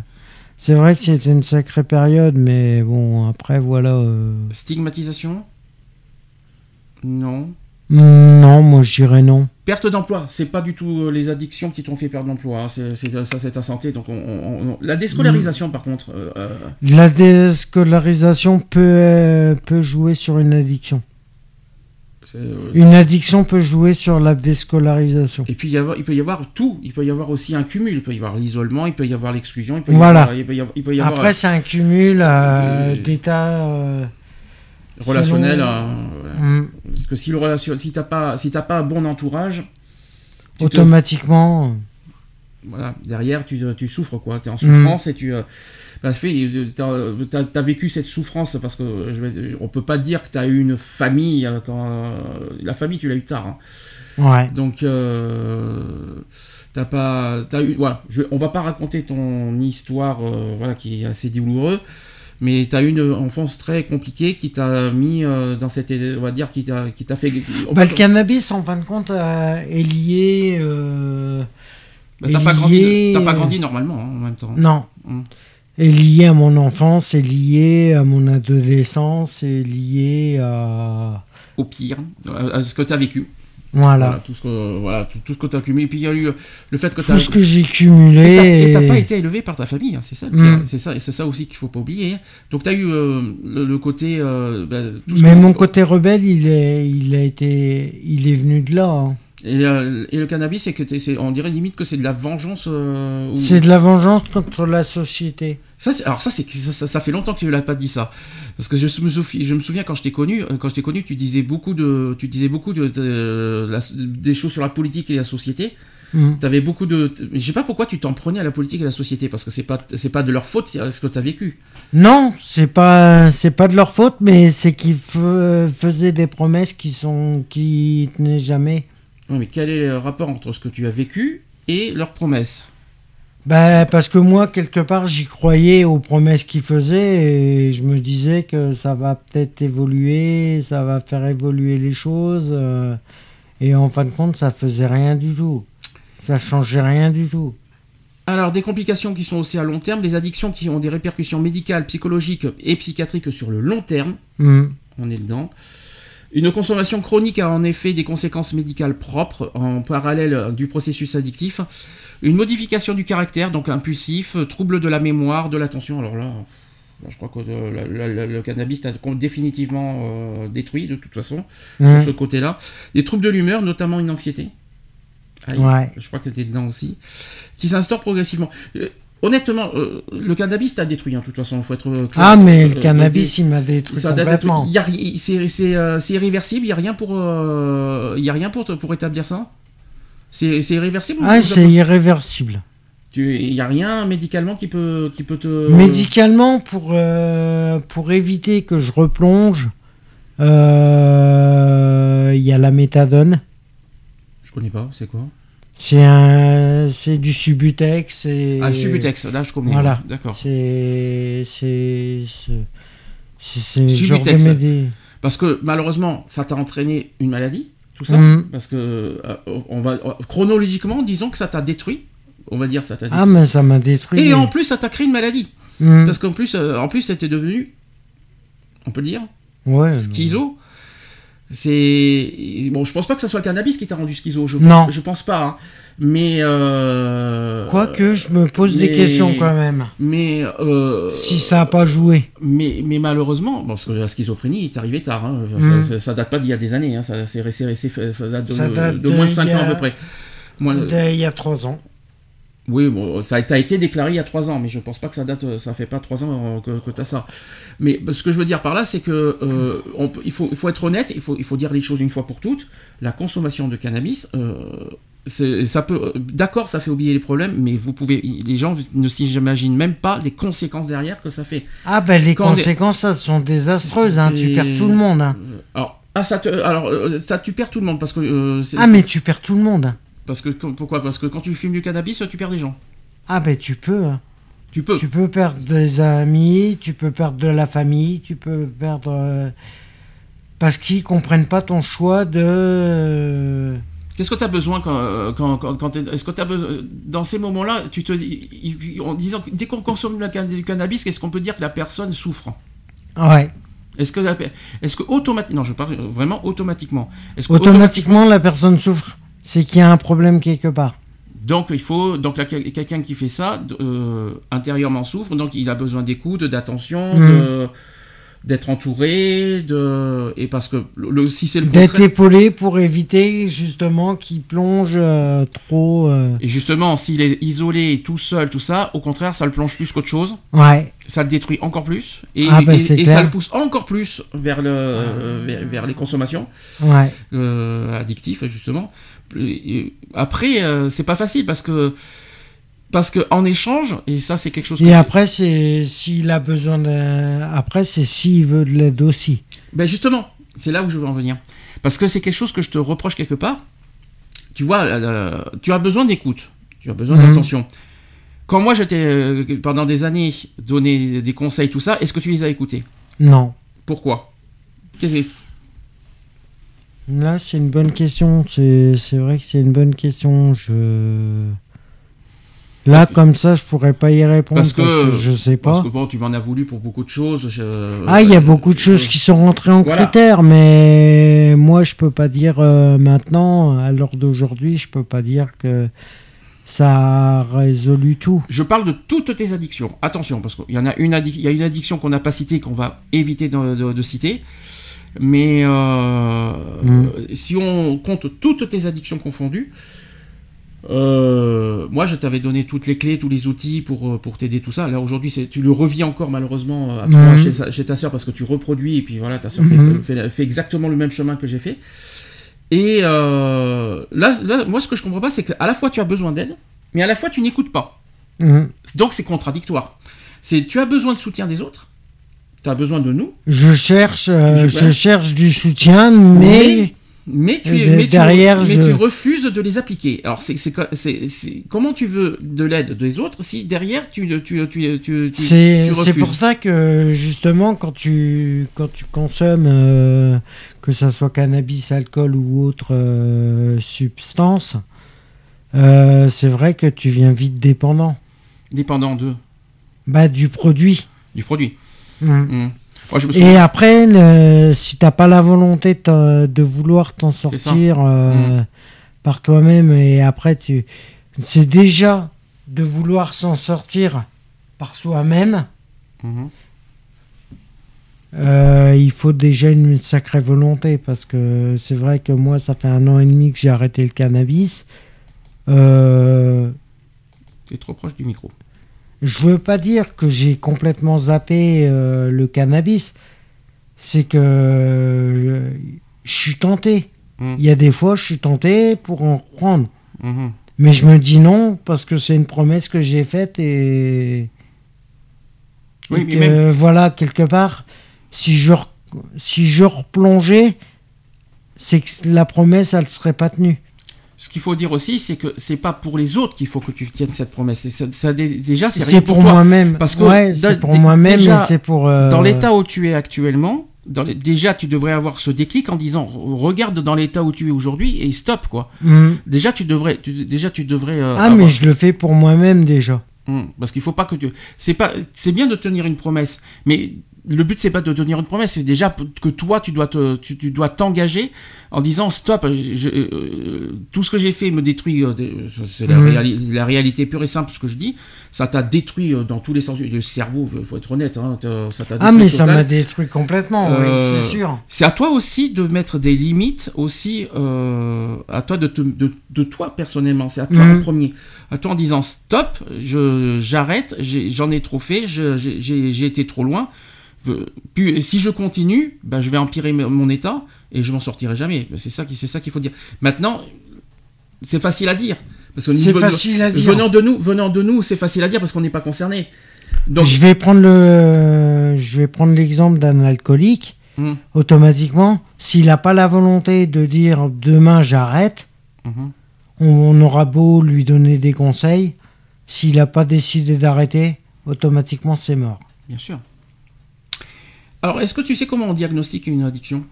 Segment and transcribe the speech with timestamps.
[0.65, 3.91] c'est vrai que c'était une sacrée période, mais bon, après, voilà.
[3.93, 5.43] euh, stigmatisation?
[7.03, 7.49] Non.
[7.91, 9.47] Non, moi je dirais non.
[9.63, 12.67] Perte d'emploi, c'est pas du tout euh, les addictions qui t'ont fait perdre l'emploi, hein,
[12.67, 13.91] c'est, c'est- ça c'est ta santé.
[13.91, 19.83] Donc on- on- on- la déscolarisation par contre, euh, euh, La déscolarisation peut, euh, peut
[19.83, 21.03] jouer sur une addiction.
[22.35, 25.45] Euh, Une addiction peut jouer sur la déscolarisation.
[25.47, 27.55] et puis il, y avoir- il peut y avoir tout, il peut y avoir aussi
[27.55, 30.23] un cumul, il peut y avoir l'isolement, il peut y avoir l'exclusion, y Voilà.
[30.23, 33.65] avoir, il peut y avoir, il peut y avoir, Après, c'est un cumul euh, d'états.
[33.65, 34.05] euh, euh,
[35.05, 35.57] relationnel.
[35.59, 36.35] selon- euh, voilà.
[36.39, 39.63] hum, Parce que si le relation, si t'as pas, si t'as pas un bon entourage,
[40.59, 41.75] te- automatiquement.
[42.67, 44.57] voilà, derrière tu, tu souffres quoi, tu es en Mm.
[44.57, 45.33] souffrance et tu
[46.03, 46.31] ça fait,
[46.75, 50.37] tu as, vécu cette souffrance parce que je vais, on peut pas dire que tu
[50.37, 52.11] as eu une famille euh, quand
[52.61, 53.47] la famille tu l'as eu tard.
[53.47, 53.57] hein.
[54.17, 54.49] Ouais.
[54.53, 55.81] Donc euh,
[56.73, 61.01] t'as pas t'as eu voilà, je, on va pas raconter ton histoire euh, voilà qui
[61.01, 61.79] est assez douloureuse.
[62.41, 66.21] Mais tu as eu une enfance très compliquée qui t'a mis euh, dans cette on
[66.21, 67.31] va dire qui t'a qui t'a fait
[67.69, 70.59] on Bah, peut- le cannabis, en fin de compte, est lié.
[72.21, 74.53] bah, t'as pas t'as pas grandi normalement hein, en même temps.
[74.57, 74.85] Non.
[75.07, 75.23] Hum.
[75.77, 81.23] Est lié à mon enfance, est lié à mon adolescence, est lié à.
[81.57, 81.97] Au pire,
[82.53, 83.27] à ce que tu as vécu.
[83.73, 84.05] Voilà.
[84.07, 85.83] Voilà, tout ce que voilà, tout, tout ce que tu as cumulé.
[85.83, 86.31] Et puis il y a eu euh,
[86.69, 88.69] le fait que tu Tout ce que j'ai cumulé.
[88.69, 90.61] Et t'as- pas été élevé par ta famille, hein, c'est ça, le Mm.
[90.65, 92.13] c'est ça, et c'est ça aussi qu'il faut pas oublier.
[92.13, 92.19] hein.
[92.51, 95.51] Donc tu as eu euh, le, le côté, euh, bah, tout ce Mais que- mon
[95.51, 98.87] côté rebelle, il est, il a été, il est venu de là.
[98.87, 99.15] hein.
[99.45, 102.11] Et, euh, et le cannabis, c'est que c'est, on dirait limite que c'est de la
[102.11, 102.65] vengeance.
[102.67, 105.59] euh, ou- C'est de la vengeance contre la société.
[105.77, 108.11] Ça, alors ça, c'est ça, fait longtemps que tu l'as pas dit ça,
[108.57, 110.73] parce que je me souviens, je me souviens quand je t'ai connu, euh, quand je
[110.75, 114.61] t'ai connu, tu disais beaucoup de, tu disais beaucoup de, de- la- des choses sur
[114.63, 115.73] la politique et la société.
[116.13, 116.35] Mm.
[116.39, 118.85] T'avais beaucoup de, je sais pas pourquoi tu t'en prenais à la politique et à
[118.85, 121.19] la société, parce que c'est pas, c'est pas de leur faute, c'est ce que t'as
[121.21, 121.59] vécu.
[121.93, 126.91] Non, c'est pas, c'est pas de leur faute, mais c'est qu'ils faisaient des promesses qui
[126.91, 128.85] sont, qui tenaient jamais.
[129.29, 132.69] Oui, mais quel est le rapport entre ce que tu as vécu et leurs promesses?
[133.45, 137.99] Bah, parce que moi, quelque part, j'y croyais aux promesses qu'ils faisaient et je me
[137.99, 142.49] disais que ça va peut-être évoluer, ça va faire évoluer les choses.
[142.51, 142.95] euh,
[143.61, 145.63] et en fin de compte, ça faisait rien du tout.
[146.23, 147.53] Ça changeait rien du tout.
[148.27, 151.39] Alors, des complications qui sont aussi à long terme, les addictions qui ont des répercussions
[151.39, 154.65] médicales, psychologiques et psychiatriques sur le long terme, Hmm.
[154.99, 155.51] on est dedans.
[156.33, 161.61] Une consommation chronique a en effet des conséquences médicales propres en parallèle du processus addictif.
[162.21, 165.99] Une modification du caractère, donc impulsif, trouble de la mémoire, de l'attention.
[165.99, 166.31] Alors là,
[167.09, 171.13] Je crois que euh, le, le- le- le cannabis t'a définitivement euh, détruit de toute
[171.13, 171.43] façon
[171.77, 172.57] sur ce côté-là.
[172.95, 174.49] Des troubles de l'humeur, notamment une anxiété.
[175.45, 175.91] Aïe, Ouais.
[175.97, 176.97] Je crois que tu dedans aussi.
[177.57, 178.49] Qui s'instaure progressivement.
[179.25, 181.61] Honnêtement, euh, le cannabis t'a détruit, hein, de toute façon.
[181.63, 182.25] faut être euh, clair.
[182.25, 184.65] Ah, mais Euh, le cannabis, il m'a détruit ça complètement.
[185.17, 189.51] c'est irréversible, il n'y a rien pour, y a rien pour, pour établir ça?
[190.31, 192.61] C'est irréversible ou Ah, c'est irréversible.
[193.17, 195.69] Il n'y a rien médicalement qui peut, qui peut te...
[195.71, 199.69] Médicalement, pour, euh, pour éviter que je replonge,
[200.39, 203.39] euh, il y a la méthadone.
[204.43, 205.21] Je connais pas, c'est quoi?
[205.77, 208.25] C'est un, c'est du Subutex.
[208.25, 209.71] et- Ah, le Subutex, là je connais.
[209.73, 210.01] Voilà.
[210.07, 210.35] D'accord.
[210.37, 212.23] C'est, c'est,
[213.39, 214.43] c'est, genre Subutex.
[215.21, 218.17] Parce que malheureusement, ça t'a entraîné une maladie, tout ça.
[218.17, 218.43] Mhm.
[218.51, 219.35] Parce que euh,
[219.69, 219.97] on va
[220.27, 222.05] chronologiquement, disons que ça t'a détruit.
[222.51, 223.19] On va dire ça t'a détruit.
[223.21, 224.19] Ah, mais ça m'a détruit.
[224.21, 225.49] Et en plus, ça t'a créé une maladie.
[225.79, 226.05] Mhm.
[226.05, 227.73] Parce qu'en plus, euh, en plus, c'était devenu,
[228.85, 229.21] on peut le dire,
[229.65, 229.97] Ouais.
[229.97, 230.57] schizo.
[231.51, 234.47] C'est bon, je pense pas que ça soit le cannabis qui t'a rendu schizo.
[234.47, 234.85] Je Non.
[234.85, 235.43] pense, je pense pas.
[235.43, 235.55] hein.
[235.99, 239.85] Mais euh, Quoique, je me pose des questions quand même.
[239.99, 242.29] Mais euh, Si ça a pas joué.
[242.41, 245.83] Mais, mais malheureusement, bon, parce que la schizophrénie est arrivée tard, hein, Mhm.
[245.83, 247.43] ça, ça- ça date pas d'il y a des années, hein, ça, c'est-
[248.11, 249.75] ça date de, Ça date de moins de de 5 il y ans à peu
[249.77, 249.93] près.
[250.59, 251.79] Moins- Il y a trois ans.
[252.67, 255.07] Oui, bon, ça a, été déclaré il y a 3 ans, mais je pense pas
[255.07, 257.27] que ça date, ça fait pas 3 ans euh, que, tu as ça.
[257.79, 260.57] Mais ce que je veux dire par là, c'est que euh, on il, faut, il
[260.57, 262.67] faut être honnête, il faut, il faut dire les choses une fois pour toutes.
[263.01, 264.89] La consommation de cannabis, euh,
[265.27, 269.75] ça peut, d'accord, ça fait oublier les problèmes, mais vous pouvez, les gens ne s'imaginent
[269.75, 271.65] même pas les conséquences derrière que ça fait.
[271.85, 274.17] Ah, ben les Quand conséquences, elles sont désastreuses.
[274.17, 274.31] Hein.
[274.35, 275.21] Tu perds tout le monde.
[275.21, 275.35] hein.
[275.73, 278.21] Alors, ah, ça, te- alors euh, ça, tu perds tout le monde parce que.
[278.21, 279.93] euh, Ah, mais tu perds tout le monde.
[280.25, 281.03] Parce que pourquoi?
[281.03, 282.75] Parce que quand tu fumes du cannabis, tu perds des gens.
[283.27, 284.05] Ah, ben tu peux.
[284.05, 284.19] hein.
[284.71, 284.97] Tu peux.
[284.97, 289.11] Tu peux perdre des amis, tu peux perdre de la famille, tu peux perdre.
[289.11, 289.49] euh,
[290.59, 293.77] Parce qu'ils comprennent pas ton choix de.
[294.17, 296.45] Qu'est-ce que tu as besoin quand, euh, quand, quand, quand t'es- est-ce que tu as
[296.45, 296.69] besoin
[297.05, 298.13] dans ces moments-là, tu te
[299.01, 300.17] en disant que dès qu'on consomme
[300.47, 302.49] du cannabis, qu'est-ce qu'on peut dire que la personne souffre?
[303.17, 303.51] Ouais.
[303.97, 304.19] Est-ce que
[304.81, 307.09] est-ce que automatiquement non, je parle vraiment automatiquement.
[307.37, 309.17] Est-ce que Automatiquement, la personne souffre.
[309.47, 310.95] C'est qu'il y a un problème quelque part.
[311.43, 316.01] Donc il faut donc quelqu'un qui fait ça euh, intérieurement souffre, donc il a besoin
[316.01, 317.67] d'écoute, d'attention, de-
[318.43, 324.15] d'être entouré, de et parce que le, si c'est le D'être épaulé pour éviter justement
[324.15, 326.07] qu'il plonge euh, trop.
[326.09, 329.75] euh, Et justement, s'il est isolé, tout seul, tout ça, au contraire, ça le plonge
[329.75, 330.35] plus qu'autre chose.
[330.53, 330.93] Ouais.
[331.07, 332.21] Ça le détruit encore plus.
[332.35, 336.45] Et, Ah, bah, et- ça le pousse encore plus vers, le, vers, vers les consommations
[336.83, 337.11] Ouais.
[337.99, 338.91] addictives, justement.
[340.13, 341.93] Après, euh, c'est pas facile parce que.
[342.91, 346.39] Parce que en échange, et ça c'est quelque chose que Et après, c'est s'il a
[346.39, 347.41] besoin de.
[347.53, 349.43] Après, c'est s'il veut de l'aide aussi.
[349.73, 351.37] Ben justement, c'est là où je veux en venir.
[351.81, 353.59] Parce que c'est quelque chose que je te reproche quelque part.
[354.53, 357.27] Tu vois, euh, tu as besoin d'écoute, tu as besoin Mhm.
[357.27, 357.65] d'attention.
[358.45, 362.29] Quand moi, j'étais euh, pendant des années donné des conseils, tout ça, est-ce que tu
[362.31, 362.83] les as écoutés?
[363.19, 363.53] Non.
[363.85, 364.31] Pourquoi?
[364.99, 365.27] Qu'est-ce que-
[367.07, 368.43] Là, c'est une bonne question.
[368.49, 370.53] C'est vrai que c'est une bonne question.
[370.53, 371.45] Je.
[372.87, 375.83] Là, Parce comme ça, je pourrais pas y répondre Parce que- je sais Parce pas.
[375.83, 377.47] que bon, tu m'en as voulu pour beaucoup de choses.
[377.49, 380.03] je- Ah, il y a beaucoup de choses qui sont rentrées en Voilà.
[380.03, 385.23] critères, mais moi, je peux pas dire euh, maintenant, à l'heure d'aujourd'hui, je peux pas
[385.23, 385.87] dire que
[386.67, 388.43] ça a résolu tout.
[388.49, 389.93] Je parle de toutes tes addictions.
[390.03, 392.31] Attention, parce qu'il y en a une, il y a une addiction qu'on n'a pas
[392.31, 394.43] citée, qu'on va éviter de, de- de citer.
[395.19, 396.53] Mais euh,
[396.83, 397.09] Mm.
[397.33, 399.71] si on compte toutes tes addictions confondues,
[400.89, 404.59] euh, moi je t'avais donné toutes les clés, tous les outils pour, euh, pour t'aider
[404.59, 404.87] tout ça.
[404.87, 407.71] Là aujourd'hui, tu le revis encore malheureusement à toi, Mhm.
[407.71, 410.01] chez, ta soeur parce que tu reproduis et puis voilà, ta soeur Mhm.
[410.03, 411.77] fait, fait- fait exactement le même chemin que j'ai fait.
[412.71, 415.99] Et euh, là, là, moi ce que je comprends pas, c'est qu'à la fois tu
[416.01, 416.55] as besoin d'aide,
[416.93, 417.99] mais à la fois tu n'écoutes pas.
[418.39, 418.69] Mhm.
[418.95, 419.97] Donc c'est contradictoire.
[420.43, 421.87] C'est tu as besoin de soutien des autres,
[422.65, 426.95] tu as besoin de nous, Je cherche, euh, je cherche du soutien, mais,
[427.27, 430.21] mais tu, de- mais tu- derrière, mais je- tu refuses de les appliquer.
[430.23, 434.09] Alors c'est c'est co- c'est- c'est- comment tu veux de l'aide des autres si derrière
[434.09, 436.15] tu tu tu tu, tu, c'est tu c'est refuses.
[436.17, 440.39] pour ça que justement, quand tu, quand tu consommes, euh,
[440.81, 444.75] que ce soit cannabis, alcool ou autre euh, substance,
[445.75, 448.17] euh, c'est vrai que tu viens vite dépendant.
[448.71, 449.33] dépendant de
[450.07, 451.07] Bah, du produit.
[451.35, 451.73] du produit.
[452.25, 457.31] Moi, je me souviens- Et après, le- si t'as pas la volonté de, vouloir t'en
[457.31, 458.65] sortir euh, Mm.
[459.23, 460.85] par toi-même, et après, tu,
[461.39, 462.29] c'est déjà
[462.67, 464.25] de vouloir s'en sortir
[464.77, 465.65] par soi-même.
[468.37, 472.87] Euh, il faut déjà une sacrée volonté parce que c'est vrai que moi, ça fait
[472.89, 474.85] un an et demi que j'ai arrêté le cannabis.
[475.69, 476.69] Euh,
[477.67, 478.51] T'es trop proche du micro.
[479.25, 483.13] Je veux pas dire que j'ai complètement zappé euh, le cannabis.
[483.97, 485.71] C'est que euh,
[486.23, 487.09] je suis tenté.
[487.39, 487.55] Mm.
[487.59, 489.87] Il y a des fois, je suis tenté pour en reprendre.
[490.23, 490.51] Mhm.
[490.77, 494.49] Mais je me dis non parce que c'est une promesse que j'ai faite et,
[496.09, 497.85] Oui, et mais que, même- voilà quelque part
[498.31, 498.73] si je
[499.37, 500.75] si je replongeais
[501.77, 503.81] c'est que la promesse elle serait pas tenue.
[504.37, 506.91] Ce qu'il faut dire aussi, c'est que c'est pas pour les autres qu'il faut que
[506.91, 507.87] tu tiennes cette promesse.
[507.89, 509.97] Ça, ça, dé- déjà, c'est rien pour, pour moi-même.
[509.97, 513.87] Parce que ouais, c'est pour moi-même c'est pour euh, Dans l'état où tu es actuellement,
[514.05, 517.69] dans les- déjà, tu devrais avoir ce déclic en disant regarde dans l'état où tu
[517.69, 518.91] es aujourd'hui et stop quoi.
[519.01, 519.35] Hmm.
[519.47, 521.19] Déjà, tu devrais, tu- déjà, tu devrais.
[521.19, 523.23] euh, Ah avoir- mais je le fais pour moi-même déjà.
[523.47, 524.49] Hum, parce qu'il faut pas que tu.
[524.77, 525.13] C'est pas.
[525.31, 527.13] C'est bien de tenir une promesse, mais
[527.47, 530.35] le but c'est pas de tenir une promesse, c'est déjà que toi tu dois te,
[530.37, 531.51] tu, tu dois t'engager
[531.91, 532.65] en disant stop.
[532.71, 535.23] je- euh, tout ce que j'ai fait me détruit.
[535.23, 535.33] euh,
[535.87, 536.27] c'est la, Mhm.
[536.29, 538.15] réali- la réalité pure et simple ce que je dis.
[538.51, 540.69] Ça t'a détruit euh, dans tous les sens du du cerveau.
[540.77, 541.37] Il faut être honnête.
[541.37, 541.57] Hein,
[541.91, 544.79] ça t'a Ah mais ça m'a détruit complètement, Euh, oui, c'est sûr.
[544.87, 549.63] C'est à toi aussi de mettre des limites aussi, à toi de, te- de, de
[549.63, 550.97] toi personnellement, c'est à toi Mhm.
[550.97, 551.33] en premier.
[551.71, 556.89] À toi en disant stop, je, j'arrête, j'en ai trop fait, j'ai été trop loin.
[557.93, 561.87] Puis, si je continue, ben, je vais empirer mon état et je m'en sortirai jamais.
[561.97, 562.91] C'est ça, qui, c'est ça qu'il faut dire.
[563.21, 563.61] Maintenant,
[564.61, 565.37] c'est facile à dire.
[565.73, 566.89] Parce que C'est niveau- facile à dire.
[566.89, 569.47] Venant de nous, venant de nous, c'est facile à dire parce qu'on n'est pas concerné.
[570.07, 573.97] Donc, je vais prendre le, je vais prendre l'exemple d'un alcoolique.
[574.17, 574.37] Mhm.
[574.53, 578.67] Automatiquement, s'il n'a pas la volonté de dire demain j'arrête,
[579.05, 579.31] Mhm.
[579.81, 582.13] on, on aura beau lui donner des conseils,
[582.65, 585.79] s'il n'a pas décidé d'arrêter, automatiquement c'est mort.
[586.07, 586.39] Bien sûr.
[588.05, 590.05] Alors, est-ce que tu sais comment on diagnostique une addiction?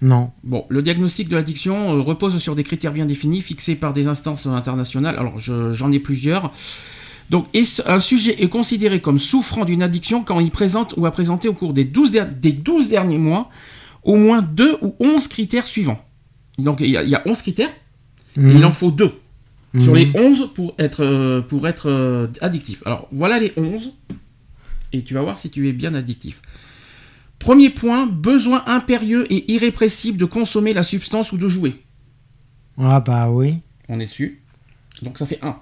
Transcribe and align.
Non. 0.00 0.30
Bon, 0.44 0.64
le 0.70 0.80
diagnostic 0.80 1.28
de 1.28 1.36
l'addiction 1.36 1.94
euh, 1.94 2.00
repose 2.00 2.38
sur 2.38 2.54
des 2.54 2.62
critères 2.62 2.94
bien 2.94 3.04
définis, 3.04 3.42
fixés 3.42 3.74
par 3.74 3.92
des 3.92 4.06
instances 4.08 4.46
internationales. 4.46 5.14
Alors, 5.18 5.38
je- 5.38 5.74
j'en 5.74 5.92
ai 5.92 5.98
plusieurs. 5.98 6.50
Donc, 7.28 7.44
un 7.84 7.98
sujet 7.98 8.42
est 8.42 8.48
considéré 8.48 9.02
comme 9.02 9.18
souffrant 9.18 9.66
d'une 9.66 9.82
addiction 9.82 10.24
quand 10.24 10.40
il 10.40 10.50
présente 10.50 10.94
ou 10.96 11.04
a 11.04 11.10
présenté 11.10 11.48
au 11.48 11.52
cours 11.52 11.74
des 11.74 11.84
12, 11.84 12.12
der- 12.12 12.30
des 12.32 12.52
12 12.52 12.88
derniers 12.88 13.18
mois 13.18 13.50
au 14.04 14.16
moins 14.16 14.40
2 14.40 14.78
ou 14.80 14.94
11 14.98 15.28
critères 15.28 15.66
suivants? 15.66 16.02
Donc, 16.56 16.78
il 16.80 16.88
y 16.88 16.96
a, 16.96 17.02
il 17.02 17.10
y 17.10 17.14
a 17.14 17.20
11 17.26 17.42
critères, 17.42 17.68
et 18.38 18.40
Mhm. 18.40 18.56
il 18.56 18.64
en 18.64 18.70
faut 18.70 18.90
2 18.90 19.12
sur 19.82 19.92
Mhm. 19.92 19.98
les 19.98 20.10
11 20.14 20.48
pour 20.54 20.74
être, 20.78 21.04
euh, 21.04 21.42
pour 21.42 21.68
être 21.68 21.90
euh, 21.90 22.26
addictif. 22.40 22.82
Alors, 22.86 23.06
voilà 23.12 23.38
les 23.38 23.52
11, 23.58 23.92
et 24.94 25.02
tu 25.02 25.12
vas 25.12 25.20
voir 25.20 25.38
si 25.38 25.50
tu 25.50 25.68
es 25.68 25.72
bien 25.74 25.92
addictif. 25.92 26.40
Premier 27.38 27.70
point, 27.70 28.06
besoin 28.06 28.64
impérieux 28.66 29.26
et 29.32 29.52
irrépressible 29.52 30.18
de 30.18 30.24
consommer 30.24 30.72
la 30.74 30.82
substance 30.82 31.32
ou 31.32 31.38
de 31.38 31.48
jouer. 31.48 31.76
Ah 32.78 33.00
bah 33.00 33.30
oui. 33.30 33.58
On 33.88 33.98
est 34.00 34.06
dessus. 34.06 34.42
Donc 35.02 35.18
ça 35.18 35.26
fait 35.26 35.38
1. 35.42 35.56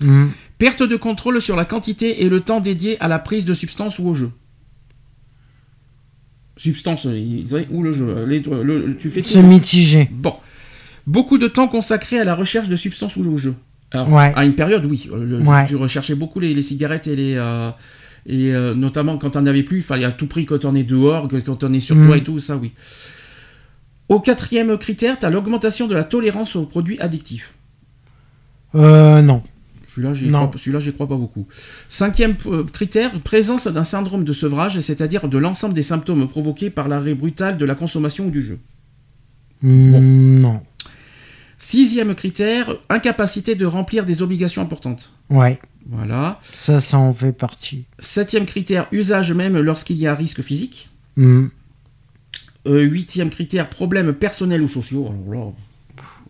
Mhm. 0.00 0.30
Perte 0.58 0.82
de 0.82 0.96
contrôle 0.96 1.40
sur 1.42 1.54
la 1.56 1.64
quantité 1.64 2.22
et 2.24 2.28
le 2.28 2.40
temps 2.40 2.60
dédié 2.60 2.98
à 3.00 3.08
la 3.08 3.18
prise 3.18 3.44
de 3.44 3.52
substance 3.54 3.98
ou 3.98 4.06
au 4.08 4.14
jeu. 4.14 4.30
Substance 6.56 7.06
euh, 7.06 7.64
ou 7.70 7.82
le 7.82 7.92
jeu. 7.92 8.24
Les- 8.26 8.40
le- 8.40 8.96
tu 8.96 9.10
fais. 9.10 9.22
C'est 9.22 9.42
mitigé. 9.42 10.08
Bon. 10.10 10.34
Beaucoup 11.06 11.38
de 11.38 11.46
temps 11.46 11.68
consacré 11.68 12.18
à 12.18 12.24
la 12.24 12.34
recherche 12.34 12.68
de 12.68 12.76
substances 12.76 13.16
ou 13.16 13.24
au 13.30 13.36
jeu. 13.38 13.54
Alors, 13.92 14.10
Ouais. 14.12 14.32
à 14.34 14.44
une 14.44 14.54
période, 14.54 14.84
oui. 14.84 15.08
Euh, 15.12 15.24
le- 15.24 15.40
Ouais. 15.40 15.66
Tu 15.66 15.76
recherchais 15.76 16.14
beaucoup 16.14 16.40
les, 16.40 16.52
les 16.54 16.62
cigarettes 16.62 17.06
et 17.06 17.14
les. 17.16 17.34
euh, 17.36 17.70
et 18.28 18.52
euh, 18.54 18.74
notamment 18.74 19.16
quand 19.18 19.30
t'en 19.30 19.46
avais 19.46 19.62
plus, 19.62 19.78
il 19.78 19.82
fallait 19.82 20.04
à 20.04 20.12
tout 20.12 20.26
prix 20.26 20.44
quand 20.46 20.64
on 20.64 20.74
est 20.74 20.84
dehors, 20.84 21.26
quand 21.44 21.64
on 21.64 21.72
est 21.72 21.80
sur 21.80 21.96
Mm. 21.96 22.06
toi 22.06 22.16
et 22.18 22.22
tout, 22.22 22.38
ça 22.38 22.56
oui. 22.56 22.72
Au 24.08 24.20
quatrième 24.20 24.76
critère, 24.78 25.18
tu 25.18 25.26
as 25.26 25.30
l'augmentation 25.30 25.86
de 25.88 25.94
la 25.94 26.04
tolérance 26.04 26.54
aux 26.54 26.64
produits 26.64 26.98
addictifs. 27.00 27.54
Euh 28.74 29.22
non. 29.22 29.42
Celui-là, 29.88 30.14
j'y 30.14 30.28
crois, 30.30 30.92
crois 30.92 31.08
pas 31.08 31.16
beaucoup. 31.16 31.46
Cinquième 31.88 32.36
euh, 32.46 32.62
critère, 32.64 33.18
présence 33.22 33.66
d'un 33.66 33.82
syndrome 33.84 34.22
de 34.22 34.32
sevrage, 34.32 34.78
c'est-à-dire 34.80 35.28
de 35.28 35.38
l'ensemble 35.38 35.74
des 35.74 35.82
symptômes 35.82 36.28
provoqués 36.28 36.70
par 36.70 36.86
l'arrêt 36.88 37.14
brutal 37.14 37.56
de 37.56 37.64
la 37.64 37.74
consommation 37.74 38.26
ou 38.26 38.30
du 38.30 38.40
jeu. 38.42 38.58
Mm, 39.62 40.40
Non. 40.40 40.62
Sixième 41.70 42.14
critère, 42.14 42.76
incapacité 42.88 43.54
de 43.54 43.66
remplir 43.66 44.06
des 44.06 44.22
obligations 44.22 44.62
importantes. 44.62 45.12
Ouais. 45.28 45.58
Voilà. 45.86 46.40
Ça, 46.54 46.80
ça 46.80 46.96
en 46.96 47.12
fait 47.12 47.32
partie. 47.32 47.84
Septième 47.98 48.46
critère, 48.46 48.86
usage 48.90 49.34
même 49.34 49.58
lorsqu'il 49.60 49.98
y 49.98 50.06
a 50.06 50.14
risque 50.14 50.40
physique. 50.40 50.88
Mhm. 51.18 51.50
Euh, 52.66 52.80
huitième 52.84 53.28
critère, 53.28 53.68
problèmes 53.68 54.14
personnels 54.14 54.62
ou 54.62 54.68
sociaux. 54.68 55.10
Alors 55.10 55.34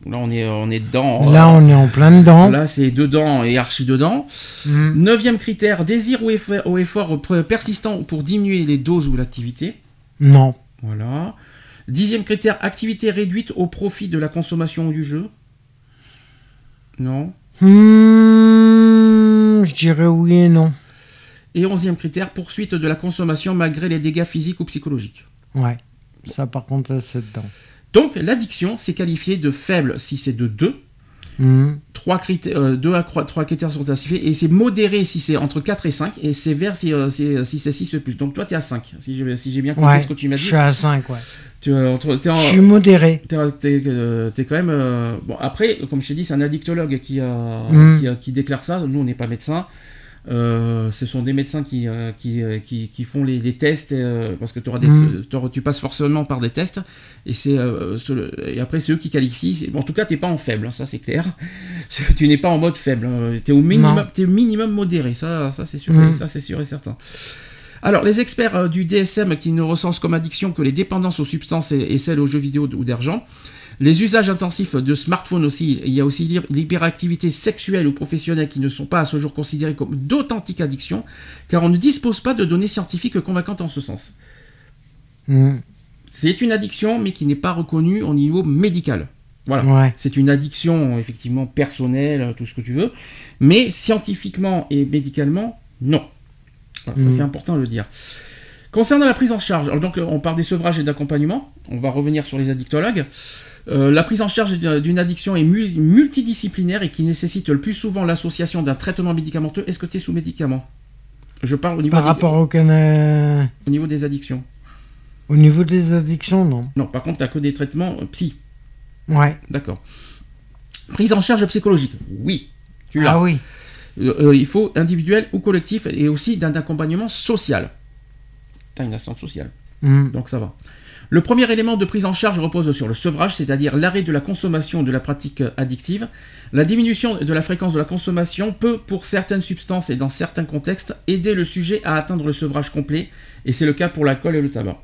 là, 0.07 0.11
là, 0.11 0.17
on 0.21 0.29
est, 0.29 0.49
on 0.49 0.71
est 0.73 0.81
dedans. 0.81 1.31
Là, 1.31 1.49
on 1.49 1.69
est 1.69 1.75
en 1.75 1.87
plein 1.87 2.11
dedans. 2.19 2.49
Là, 2.49 2.67
c'est 2.67 2.91
dedans 2.91 3.45
et 3.45 3.59
archi 3.59 3.85
dedans. 3.85 4.27
Mhm. 4.67 4.95
Neuvième 4.97 5.37
critère, 5.39 5.85
désir 5.85 6.21
ou 6.25 6.31
effort, 6.31 6.67
ou 6.67 6.79
effort 6.79 7.17
pr- 7.19 7.45
persistant 7.45 8.03
pour 8.03 8.25
diminuer 8.25 8.65
les 8.65 8.77
doses 8.77 9.07
ou 9.07 9.17
l'activité. 9.17 9.75
Non. 10.19 10.57
Voilà. 10.83 11.37
Dixième 11.89 12.23
critère, 12.23 12.63
activité 12.63 13.11
réduite 13.11 13.53
au 13.57 13.67
profit 13.67 14.09
de 14.09 14.19
la 14.19 14.29
consommation 14.29 14.91
du 14.91 15.03
jeu. 15.03 15.31
Non. 16.99 17.33
Hmm, 17.63 19.65
je 19.65 19.75
dirais 19.75 20.07
oui 20.07 20.35
et 20.35 20.49
non. 20.51 20.71
Et 21.55 21.65
onzième 21.65 21.97
critère, 21.97 22.31
poursuite 22.31 22.75
de 22.75 22.87
la 22.87 22.95
consommation 22.95 23.55
malgré 23.55 23.89
les 23.89 23.99
dégâts 23.99 24.25
physiques 24.25 24.61
ou 24.61 24.67
psychologiques. 24.67 25.25
Ouais. 25.55 25.79
Ça, 26.27 26.47
par 26.47 26.67
contre, 26.67 27.01
c'est 27.01 27.27
dedans. 27.27 27.47
Donc, 27.95 28.17
l'addiction, 28.17 28.77
c'est 28.77 28.93
qualifié 28.93 29.39
de 29.39 29.51
faible 29.51 29.99
si 29.99 30.19
c'est 30.19 30.35
de 30.35 30.47
2. 30.47 30.79
Mhm. 31.39 31.79
3 31.93 32.19
critères, 32.19 32.57
euh, 32.59 32.77
deux 32.77 32.95
à 32.95 33.03
3, 33.03 33.25
critères 33.45 33.71
sont 33.73 33.85
classifiés. 33.85 34.29
Et 34.29 34.33
c'est 34.35 34.49
modéré 34.49 35.05
si 35.05 35.21
c'est 35.21 35.37
entre 35.37 35.61
4 35.61 35.87
et 35.87 35.91
5. 35.91 36.15
Et 36.23 36.33
sévère 36.33 36.77
si, 36.77 36.93
euh, 36.93 37.09
c'est- 37.09 37.45
si 37.45 37.59
c'est 37.59 37.73
6 37.73 37.93
et 37.95 38.01
plus. 38.01 38.17
Donc, 38.17 38.35
toi, 38.35 38.45
tu 38.45 38.55
es 38.55 38.57
à 38.57 38.61
5. 38.61 38.95
Si 38.99 39.15
j'ai 39.15 39.37
si 39.37 39.61
bien 39.63 39.75
compris 39.75 39.95
Ouais. 39.97 40.01
ce 40.01 40.07
que 40.09 40.15
tu 40.15 40.29
m'as 40.29 40.37
Je 40.37 40.43
dit. 40.43 40.47
suis 40.49 40.57
à 40.57 40.73
5, 40.73 41.09
ouais. 41.11 41.19
Tu 41.61 41.71
es 41.71 41.87
entre- 41.87 42.15
t'es 42.17 42.31
en- 42.31 42.35
Je 42.35 42.47
suis 42.53 42.61
modéré. 42.61 43.23
T'es, 43.29 43.37
t'es, 43.59 43.83
euh, 43.87 44.31
t'es 44.31 44.45
quand 44.45 44.55
même. 44.57 44.71
euh, 44.71 45.17
Bon, 45.27 45.37
après, 45.41 45.79
comme 45.91 46.01
je 46.03 46.09
t'ai 46.09 46.15
dit, 46.15 46.25
c'est 46.25 46.35
un 46.35 46.41
addictologue 46.41 47.01
qui, 47.01 47.21
a, 47.21 47.65
Mm. 47.71 48.01
qui, 48.01 48.07
a- 48.09 48.15
qui 48.15 48.33
déclare 48.33 48.65
ça. 48.65 48.85
Nous, 48.87 48.99
on 49.01 49.05
n'est 49.05 49.15
pas 49.15 49.27
médecin. 49.27 49.67
Euh, 50.29 50.91
ce 50.91 51.07
sont 51.07 51.23
des 51.23 51.33
médecins 51.33 51.63
qui, 51.63 51.89
euh, 51.89 52.13
qui, 52.13 52.43
euh, 52.43 52.59
qui, 52.59 52.89
qui 52.89 53.05
font 53.05 53.25
les, 53.25 53.39
les 53.39 53.55
tests 53.57 53.95
parce 54.39 54.53
que 54.53 54.61
des, 54.61 55.23
t'auras- 55.31 55.49
tu 55.49 55.63
passes 55.63 55.79
forcément 55.81 56.25
par 56.27 56.41
des 56.41 56.51
tests 56.51 56.81
et 57.25 57.33
c'est 57.33 57.57
après 58.61 58.81
c'est 58.81 58.93
eux 58.93 58.97
qui 58.97 59.09
qualifient 59.11 59.69
bon, 59.73 59.79
en 59.79 59.83
tout 59.83 59.93
cas 59.95 60.05
t'es 60.05 60.17
pas 60.19 60.27
en 60.29 60.37
faible 60.37 60.67
hein, 60.67 60.71
ça 60.71 60.85
c'est 60.87 60.99
clair. 60.99 61.25
Tu 62.17 62.29
n'es 62.29 62.37
pas 62.37 62.51
en 62.51 62.59
mode 62.59 62.77
faible 62.77 63.09
tu 63.45 63.53
es 63.53 63.55
au 63.55 63.63
minimum 63.63 64.07
au 64.19 64.27
minimum 64.27 64.71
modéré 64.73 65.15
ça 65.15 65.51
ça 65.51 65.65
c'est 65.65 65.79
sûr 65.79 65.95
ça 66.13 66.27
c'est 66.29 66.41
sûr 66.43 66.61
et 66.61 66.65
certain. 66.67 66.97
Alors, 67.81 68.03
les 68.03 68.19
experts 68.19 68.69
du 68.69 68.85
DSM 68.85 69.37
qui 69.37 69.53
ne 69.53 69.63
recensent 69.63 70.01
comme 70.01 70.13
addiction 70.13 70.51
que 70.51 70.63
les 70.63 70.73
dépendances 70.73 71.21
aux 71.21 71.25
substances 71.25 71.71
et, 71.71 71.79
et 71.79 71.99
celles 71.99 72.19
aux 72.19 72.27
jeux 72.27 72.41
vidéo 72.41 72.69
ou 72.77 72.83
d'argent, 72.85 73.25
les 73.81 74.03
usages 74.03 74.29
intensifs 74.31 74.75
de 74.75 74.95
smartphones 74.95 75.45
aussi, 75.45 75.81
il 75.85 75.93
y 75.93 76.01
a 76.01 76.05
aussi 76.05 76.25
l'hyper- 76.25 76.47
l'hyperactivité 76.51 77.31
sexuelle 77.31 77.87
ou 77.87 77.93
professionnelle 77.93 78.49
qui 78.49 78.61
ne 78.61 78.69
sont 78.69 78.87
pas 78.87 79.01
à 79.01 79.05
ce 79.05 79.19
jour 79.19 79.33
considérées 79.33 79.75
comme 79.75 79.95
d'authentiques 79.95 80.61
addictions, 80.61 81.05
car 81.49 81.63
on 81.63 81.69
ne 81.69 81.77
dispose 81.77 82.21
pas 82.21 82.35
de 82.35 82.45
données 82.45 82.67
scientifiques 82.69 83.21
convaincantes 83.21 83.61
en 83.61 83.69
ce 83.69 83.81
sens. 83.81 84.15
Mm. 85.29 85.57
C'est 86.11 86.41
une 86.41 86.53
addiction, 86.53 86.99
mais 86.99 87.13
qui 87.13 87.27
n'est 87.27 87.35
pas 87.37 87.53
reconnue 87.53 88.03
au 88.03 88.15
niveau 88.15 88.43
médical. 88.43 89.09
Voilà. 89.47 89.65
Ouais. 89.65 89.93
C'est 89.97 90.17
une 90.17 90.29
addiction, 90.29 90.99
effectivement, 90.99 91.47
personnelle, 91.47 92.35
tout 92.37 92.47
ce 92.47 92.55
que 92.55 92.61
tu 92.61 92.73
veux. 92.73 92.93
Mais 93.41 93.71
scientifiquement 93.71 94.67
et 94.71 94.85
médicalement, 94.85 95.59
non. 95.81 96.03
Ça, 96.85 96.93
Mhm. 96.97 97.13
c'est 97.13 97.21
important 97.23 97.55
de 97.57 97.61
le 97.61 97.67
dire. 97.67 97.87
Concernant 98.73 99.07
la 99.07 99.15
prise 99.15 99.33
en 99.33 99.39
charge, 99.39 99.69
alors 99.69 99.81
donc 99.81 99.99
on 99.99 100.21
parle 100.21 100.37
des 100.37 100.43
sevrages 100.43 100.79
et 100.79 100.83
d'accompagnement. 100.83 101.53
On 101.71 101.79
va 101.79 101.91
revenir 101.91 102.27
sur 102.27 102.39
les 102.39 102.51
addictologues. 102.51 103.07
Euh, 103.69 103.91
la 103.91 104.03
prise 104.03 104.23
en 104.23 104.29
charge 104.29 104.59
d'une 104.59 104.99
addiction 104.99 105.37
est 105.37 105.45
mu- 105.45 105.71
multidisciplinaire 105.71 106.83
et 106.83 106.91
qui 106.91 107.03
nécessite 107.03 107.49
le 107.51 107.61
plus 107.61 107.75
souvent 107.75 108.05
l'association 108.05 108.63
d'un 108.63 108.75
traitement 108.75 109.13
médicamenteux. 109.13 109.65
Est-ce 109.67 109.79
que 109.79 109.87
tu 109.87 109.99
es 109.99 110.01
sous 110.01 110.13
médicament? 110.13 110.67
Je 111.43 111.55
parle 111.55 111.79
au 111.79 111.83
niveau, 111.83 111.93
Par 111.93 112.03
des- 112.03 112.09
rapport 112.09 112.35
au, 112.35 112.47
cana- 112.47 113.49
au 113.67 113.71
niveau 113.71 113.87
des 113.87 114.05
addictions. 114.05 114.43
au 115.29 115.37
niveau 115.37 115.65
des 115.65 115.93
addictions, 115.93 116.45
non. 116.45 116.69
Non, 116.77 116.87
par 116.87 117.03
contre, 117.03 117.19
tu 117.25 117.29
que 117.31 117.39
des 117.39 117.53
traitements 117.53 117.97
euh, 118.01 118.07
psy. 118.07 118.37
Ouais. 119.09 119.39
D'accord. 119.51 119.83
Prise 120.93 121.13
en 121.13 121.21
charge 121.21 121.45
psychologique. 121.47 121.93
Oui. 122.21 122.49
Tu 122.91 123.01
l'as. 123.01 123.13
Ah 123.13 123.21
oui. 123.21 123.39
Euh, 124.01 124.29
euh, 124.29 124.35
il 124.37 124.47
faut 124.47 124.73
individuel 124.77 125.29
ou 125.33 125.41
collectif 125.41 125.87
et 125.91 126.09
aussi 126.09 126.37
d'un 126.39 126.55
accompagnement 126.55 127.09
social. 127.09 127.71
Tu 128.75 128.83
as 128.83 128.85
une 128.87 128.95
assistante 128.95 129.19
sociale, 129.19 129.51
Mm. 129.83 130.11
donc 130.13 130.29
ça 130.31 130.39
va. 130.39 130.55
Le 131.11 131.23
premier 131.23 131.51
élément 131.51 131.77
de 131.77 131.85
prise 131.87 132.05
en 132.05 132.13
charge 132.13 132.39
repose 132.39 132.71
sur 132.77 132.87
le 132.87 132.93
sevrage, 132.95 133.37
c'est-à-dire 133.37 133.77
l'arrêt 133.77 134.03
de 134.03 134.13
la 134.13 134.21
consommation 134.21 134.83
de 134.83 134.93
la 134.93 135.01
pratique 135.01 135.43
addictive. 135.57 136.09
La 136.53 136.65
diminution 136.65 137.17
de 137.17 137.33
la 137.33 137.41
fréquence 137.43 137.73
de 137.73 137.79
la 137.79 137.85
consommation 137.87 138.53
peut, 138.53 138.79
pour 138.79 139.07
certaines 139.07 139.41
substances 139.41 139.89
et 139.89 139.97
dans 139.97 140.11
certains 140.11 140.45
contextes, 140.45 140.95
aider 141.07 141.35
le 141.35 141.45
sujet 141.45 141.81
à 141.85 141.97
atteindre 141.97 142.27
le 142.27 142.33
sevrage 142.33 142.71
complet, 142.71 143.09
et 143.47 143.53
c'est 143.53 143.65
le 143.67 143.73
cas 143.73 143.89
pour 143.89 144.05
l'alcool 144.05 144.37
et 144.37 144.43
le 144.43 144.51
tabac. 144.51 144.79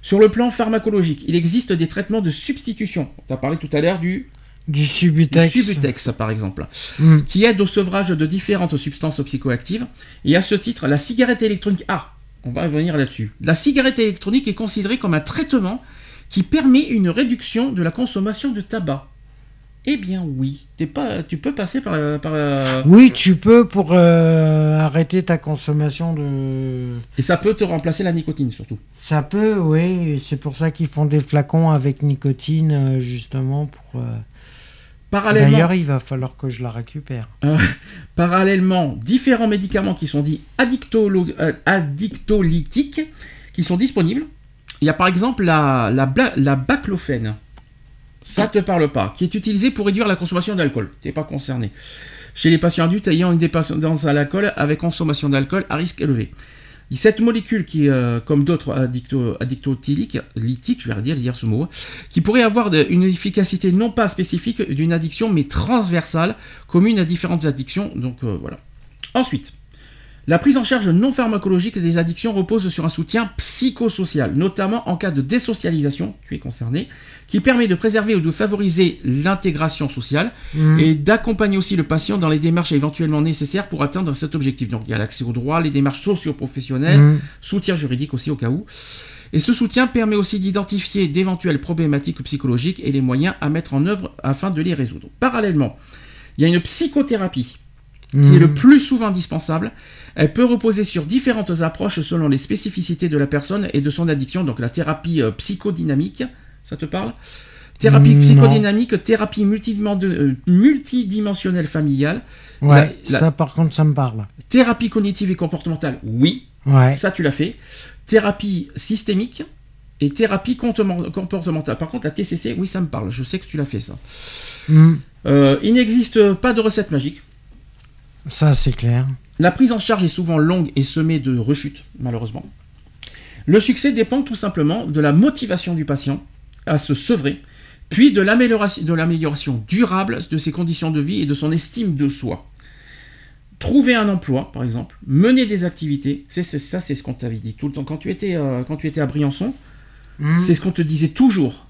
Sur 0.00 0.18
le 0.18 0.30
plan 0.30 0.50
pharmacologique, 0.50 1.24
il 1.28 1.34
existe 1.36 1.72
des 1.72 1.88
traitements 1.88 2.20
de 2.22 2.30
substitution. 2.30 3.08
Tu 3.26 3.32
as 3.32 3.36
parlé 3.36 3.56
tout 3.58 3.70
à 3.72 3.80
l'heure 3.80 3.98
du, 4.00 4.30
Du 4.66 4.80
du 4.80 4.86
Subutex. 4.86 5.52
Subutex, 5.52 6.08
par 6.16 6.30
exemple 6.30 6.66
Mm. 6.98 7.20
qui 7.24 7.44
aide 7.44 7.60
au 7.60 7.66
sevrage 7.66 8.08
de 8.08 8.26
différentes 8.26 8.76
substances 8.78 9.22
psychoactives. 9.22 9.86
Et 10.24 10.36
à 10.36 10.42
ce 10.42 10.54
titre, 10.54 10.86
la 10.86 10.96
cigarette 10.96 11.42
électronique. 11.42 11.84
Ah, 11.88 12.13
on 12.44 12.50
va 12.50 12.62
revenir 12.64 12.96
là-dessus. 12.96 13.32
La 13.40 13.54
cigarette 13.54 13.98
électronique 13.98 14.48
est 14.48 14.54
considérée 14.54 14.98
comme 14.98 15.14
un 15.14 15.20
traitement 15.20 15.82
qui 16.28 16.42
permet 16.42 16.82
une 16.82 17.08
réduction 17.08 17.72
de 17.72 17.82
la 17.82 17.90
consommation 17.90 18.52
de 18.52 18.60
tabac. 18.60 19.08
Eh 19.86 19.98
bien 19.98 20.24
oui, 20.26 20.66
T'es 20.76 20.86
pas, 20.86 21.22
tu 21.22 21.36
peux 21.36 21.54
passer 21.54 21.80
par... 21.80 21.92
par 22.20 22.32
euh, 22.34 22.82
Oui, 22.86 23.12
tu 23.14 23.36
peux 23.36 23.68
pour 23.68 23.92
euh, 23.92 24.78
arrêter 24.78 25.22
ta 25.22 25.36
consommation 25.38 26.14
de. 26.14 26.96
Et 27.18 27.22
ça 27.22 27.36
peut 27.36 27.54
te 27.54 27.62
remplacer 27.64 28.02
la 28.02 28.12
nicotine 28.12 28.50
surtout. 28.50 28.78
Ça 28.98 29.22
peut, 29.22 29.58
oui. 29.58 30.18
C'est 30.20 30.40
pour 30.40 30.56
ça 30.56 30.70
qu'ils 30.70 30.88
font 30.88 31.04
des 31.04 31.20
flacons 31.20 31.70
avec 31.70 32.02
nicotine, 32.02 32.72
euh, 32.72 33.00
justement. 33.00 33.66
Pour. 33.66 34.00
euh, 34.00 34.06
Parallèlement, 35.14 35.50
D'ailleurs, 35.52 35.74
il 35.74 35.84
va 35.84 36.00
falloir 36.00 36.36
que 36.36 36.48
je 36.48 36.62
la 36.62 36.70
récupère. 36.70 37.28
parallèlement, 38.16 38.98
différents 39.02 39.48
médicaments 39.48 39.94
qui 39.94 40.06
sont 40.06 40.22
dits 40.22 40.40
addictolo- 40.58 41.34
euh, 41.40 41.52
addictolytiques 41.66 43.00
qui 43.52 43.64
sont 43.64 43.76
disponibles. 43.76 44.24
Il 44.80 44.86
y 44.86 44.90
a 44.90 44.94
par 44.94 45.06
exemple 45.06 45.44
la, 45.44 45.90
la, 45.92 46.06
bla- 46.06 46.32
la 46.36 46.56
baclofène. 46.56 47.34
Ça 48.22 48.46
te 48.48 48.58
parle 48.58 48.88
pas. 48.90 49.12
Qui 49.16 49.24
est 49.24 49.34
utilisée 49.34 49.70
pour 49.70 49.86
réduire 49.86 50.06
la 50.08 50.16
consommation 50.16 50.54
d'alcool. 50.54 50.90
Tu 51.02 51.08
n'es 51.08 51.12
pas 51.12 51.24
concerné. 51.24 51.70
Chez 52.34 52.50
les 52.50 52.58
patients 52.58 52.86
adultes 52.86 53.06
ayant 53.08 53.30
une 53.32 53.38
dépendance 53.38 54.06
à 54.06 54.12
l'alcool 54.12 54.52
avec 54.56 54.78
consommation 54.80 55.28
d'alcool 55.28 55.66
à 55.68 55.76
risque 55.76 56.00
élevé. 56.00 56.32
Et 56.90 56.96
Cette 56.96 57.20
molécule 57.20 57.64
qui, 57.64 57.88
euh, 57.88 58.20
comme 58.20 58.44
d'autres 58.44 58.72
addicto, 58.72 59.36
lithiques, 60.36 60.82
je 60.82 60.88
vais 60.88 60.94
redire 60.94 61.16
dire 61.16 61.36
ce 61.36 61.46
mot, 61.46 61.68
qui 62.10 62.20
pourrait 62.20 62.42
avoir 62.42 62.72
une 62.74 63.02
efficacité 63.02 63.72
non 63.72 63.90
pas 63.90 64.08
spécifique 64.08 64.62
d'une 64.62 64.92
addiction, 64.92 65.32
mais 65.32 65.44
transversale, 65.44 66.36
commune 66.66 66.98
à 66.98 67.04
différentes 67.04 67.46
addictions. 67.46 67.90
Donc 67.96 68.18
euh, 68.22 68.36
voilà. 68.40 68.58
Ensuite, 69.14 69.54
la 70.26 70.38
prise 70.38 70.56
en 70.56 70.64
charge 70.64 70.88
non 70.88 71.12
pharmacologique 71.12 71.78
des 71.78 71.98
addictions 71.98 72.32
repose 72.32 72.68
sur 72.68 72.84
un 72.84 72.88
soutien 72.88 73.30
psychosocial, 73.36 74.34
notamment 74.34 74.88
en 74.88 74.96
cas 74.96 75.10
de 75.10 75.20
désocialisation, 75.20 76.14
tu 76.26 76.34
es 76.34 76.38
concerné, 76.38 76.88
qui 77.26 77.40
permet 77.40 77.68
de 77.68 77.74
préserver 77.74 78.14
ou 78.14 78.20
de 78.20 78.30
favoriser 78.30 79.00
l'intégration 79.04 79.88
sociale 79.88 80.32
Mm. 80.54 80.78
et 80.78 80.94
d'accompagner 80.94 81.56
aussi 81.58 81.76
le 81.76 81.82
patient 81.82 82.16
dans 82.18 82.28
les 82.28 82.38
démarches 82.38 82.72
éventuellement 82.72 83.20
nécessaires 83.20 83.68
pour 83.68 83.82
atteindre 83.82 84.14
cet 84.14 84.34
objectif. 84.34 84.68
Donc 84.68 84.82
il 84.86 84.90
y 84.90 84.94
a 84.94 84.98
l'accès 84.98 85.24
au 85.24 85.32
droit, 85.32 85.60
les 85.60 85.70
démarches 85.70 86.00
socio-professionnelles, 86.02 87.00
Mm. 87.00 87.20
soutien 87.40 87.74
juridique 87.76 88.14
aussi 88.14 88.30
au 88.30 88.36
cas 88.36 88.48
où. 88.50 88.64
Et 89.32 89.40
ce 89.40 89.52
soutien 89.52 89.86
permet 89.88 90.16
aussi 90.16 90.38
d'identifier 90.38 91.08
d'éventuelles 91.08 91.60
problématiques 91.60 92.22
psychologiques 92.22 92.80
et 92.84 92.92
les 92.92 93.00
moyens 93.00 93.34
à 93.40 93.48
mettre 93.50 93.74
en 93.74 93.84
œuvre 93.86 94.12
afin 94.22 94.50
de 94.50 94.62
les 94.62 94.74
résoudre. 94.74 95.08
Parallèlement, 95.18 95.76
il 96.38 96.42
y 96.42 96.44
a 96.44 96.48
une 96.48 96.60
psychothérapie 96.60 97.56
qui 98.22 98.36
est 98.36 98.38
le 98.38 98.54
plus 98.54 98.78
souvent 98.80 99.06
indispensable. 99.08 99.72
Elle 100.14 100.32
peut 100.32 100.44
reposer 100.44 100.84
sur 100.84 101.04
différentes 101.06 101.60
approches 101.62 102.00
selon 102.00 102.28
les 102.28 102.38
spécificités 102.38 103.08
de 103.08 103.18
la 103.18 103.26
personne 103.26 103.68
et 103.72 103.80
de 103.80 103.90
son 103.90 104.08
addiction. 104.08 104.44
Donc 104.44 104.60
la 104.60 104.70
thérapie 104.70 105.20
euh, 105.20 105.30
psychodynamique, 105.32 106.22
ça 106.62 106.76
te 106.76 106.86
parle? 106.86 107.12
Thérapie 107.78 108.14
Non. 108.14 108.20
psychodynamique, 108.20 109.02
thérapie 109.02 109.44
euh, 109.44 110.32
multidimensionnelle 110.46 111.66
familiale, 111.66 112.22
Ouais, 112.62 112.96
la- 113.08 113.12
la- 113.12 113.18
ça 113.18 113.30
par 113.32 113.52
contre, 113.54 113.74
ça 113.74 113.84
me 113.84 113.92
parle. 113.94 114.26
thérapie 114.48 114.88
cognitive 114.88 115.30
et 115.30 115.34
comportementale, 115.34 115.98
oui, 116.04 116.46
Ouais. 116.66 116.94
ça 116.94 117.10
tu 117.10 117.22
l'as 117.22 117.32
fait. 117.32 117.56
Thérapie 118.06 118.68
systémique 118.76 119.42
et 120.00 120.10
thérapie 120.10 120.56
comportement- 120.56 121.10
comportementale. 121.10 121.76
Par 121.76 121.88
contre, 121.90 122.04
la 122.06 122.10
TCC, 122.12 122.54
oui, 122.58 122.66
ça 122.66 122.80
me 122.80 122.86
parle. 122.86 123.10
Je 123.10 123.24
sais 123.24 123.38
que 123.38 123.46
tu 123.46 123.56
l'as 123.56 123.64
fait 123.64 123.80
ça. 123.80 123.98
Mm. 124.68 124.94
Euh, 125.26 125.56
il 125.62 125.72
n'existe 125.74 126.34
pas 126.34 126.52
de 126.52 126.60
recette 126.60 126.90
magique. 126.90 127.22
Ça, 128.28 128.54
c'est 128.54 128.74
clair. 128.74 129.06
La 129.38 129.50
prise 129.50 129.72
en 129.72 129.78
charge 129.78 130.04
est 130.04 130.08
souvent 130.08 130.38
longue 130.38 130.70
et 130.76 130.82
semée 130.84 131.20
de 131.20 131.36
rechutes, 131.36 131.84
malheureusement. 131.98 132.44
Le 133.46 133.60
succès 133.60 133.92
dépend 133.92 134.22
tout 134.22 134.34
simplement 134.36 134.86
de 134.86 135.00
la 135.00 135.12
motivation 135.12 135.74
du 135.74 135.84
patient 135.84 136.22
à 136.66 136.78
se 136.78 136.94
sevrer, 136.94 137.42
puis 137.90 138.12
de 138.12 138.22
l'amélioration, 138.22 139.62
durable 139.68 140.20
de 140.30 140.38
ses 140.38 140.52
conditions 140.52 140.90
de 140.90 141.00
vie 141.00 141.20
et 141.20 141.26
de 141.26 141.34
son 141.34 141.52
estime 141.52 141.96
de 141.96 142.08
soi. 142.08 142.46
Trouver 143.58 143.94
un 143.94 144.08
emploi, 144.08 144.50
par 144.52 144.64
exemple, 144.64 144.96
mener 145.06 145.46
des 145.46 145.64
activités, 145.64 146.24
c'est, 146.28 146.42
ça 146.42 146.80
c'est 146.80 146.94
ce 146.94 147.02
qu'on 147.02 147.14
t'avait 147.14 147.36
dit 147.36 147.54
tout 147.54 147.68
le 147.68 147.74
temps. 147.74 147.84
Quand 147.84 147.98
tu 147.98 148.10
étais, 148.10 148.34
euh, 148.34 148.62
quand 148.64 148.76
tu 148.76 148.86
étais 148.86 149.00
à 149.00 149.06
Briançon, 149.06 149.54
Mm. 150.18 150.38
c'est 150.44 150.54
ce 150.54 150.60
qu'on 150.60 150.70
te 150.70 150.82
disait 150.82 151.08
toujours. 151.08 151.66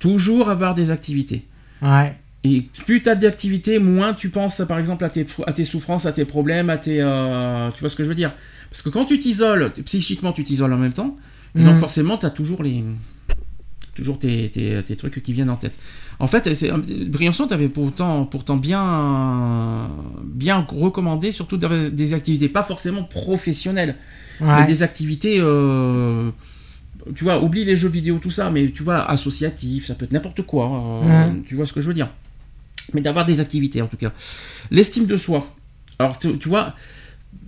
Toujours 0.00 0.50
avoir 0.50 0.74
des 0.74 0.90
activités. 0.90 1.44
Ouais. 1.82 2.14
Et 2.44 2.66
plus 2.84 3.02
tu 3.02 3.08
as 3.08 3.14
d'activités, 3.16 3.78
moins 3.80 4.14
tu 4.14 4.28
penses 4.30 4.62
par 4.68 4.78
exemple 4.78 5.04
à 5.04 5.08
tes, 5.10 5.26
à 5.46 5.52
tes 5.52 5.64
souffrances, 5.64 6.06
à 6.06 6.12
tes 6.12 6.24
problèmes, 6.24 6.70
à 6.70 6.76
tes. 6.78 7.00
euh, 7.00 7.70
tu 7.72 7.80
vois 7.80 7.88
ce 7.88 7.96
que 7.96 8.04
je 8.04 8.08
veux 8.08 8.14
dire? 8.14 8.32
Parce 8.70 8.82
que 8.82 8.88
quand 8.88 9.04
tu 9.04 9.18
t'isoles, 9.18 9.72
psychiquement 9.84 10.32
tu 10.32 10.44
t'isoles 10.44 10.72
en 10.72 10.76
même 10.78 10.92
temps, 10.92 11.16
et 11.58 11.64
donc 11.64 11.74
Mhm. 11.74 11.78
forcément 11.80 12.16
tu 12.18 12.26
as 12.26 12.30
toujours 12.30 12.62
les. 12.62 12.84
Toujours 13.94 14.18
tes, 14.18 14.50
tes- 14.50 14.82
tes 14.82 14.94
trucs 14.94 15.22
qui 15.22 15.32
viennent 15.32 15.48
en 15.48 15.56
tête. 15.56 15.72
En 16.18 16.26
fait, 16.26 16.52
c'est- 16.54 16.70
Briançon 17.06 17.46
t'avais 17.46 17.68
pourtant, 17.70 18.26
pourtant 18.26 18.56
bien, 18.58 19.88
bien 20.22 20.66
recommandé, 20.68 21.30
surtout 21.32 21.56
des 21.56 22.12
activités, 22.14 22.50
pas 22.50 22.62
forcément 22.62 23.02
professionnelles, 23.04 23.96
mais 24.40 24.66
des 24.66 24.82
activités. 24.82 25.38
euh, 25.40 26.30
tu 27.14 27.24
vois, 27.24 27.42
oublie 27.42 27.64
les 27.64 27.76
jeux 27.76 27.88
vidéo, 27.88 28.18
tout 28.18 28.30
ça, 28.30 28.50
mais 28.50 28.70
tu 28.70 28.82
vois, 28.82 29.08
associatif, 29.10 29.86
ça 29.86 29.94
peut 29.94 30.04
être 30.04 30.12
n'importe 30.12 30.42
quoi. 30.42 30.66
euh. 31.02 31.30
Tu 31.46 31.54
vois 31.54 31.64
ce 31.66 31.72
que 31.72 31.80
je 31.80 31.86
veux 31.86 31.94
dire? 31.94 32.08
Mais 32.94 33.00
d'avoir 33.00 33.26
des 33.26 33.40
activités, 33.40 33.82
en 33.82 33.86
tout 33.88 33.96
cas. 33.96 34.12
L'estime 34.70 35.06
de 35.06 35.16
soi. 35.16 35.54
Alors, 35.98 36.18
tu, 36.18 36.38
tu 36.38 36.48
vois, 36.48 36.74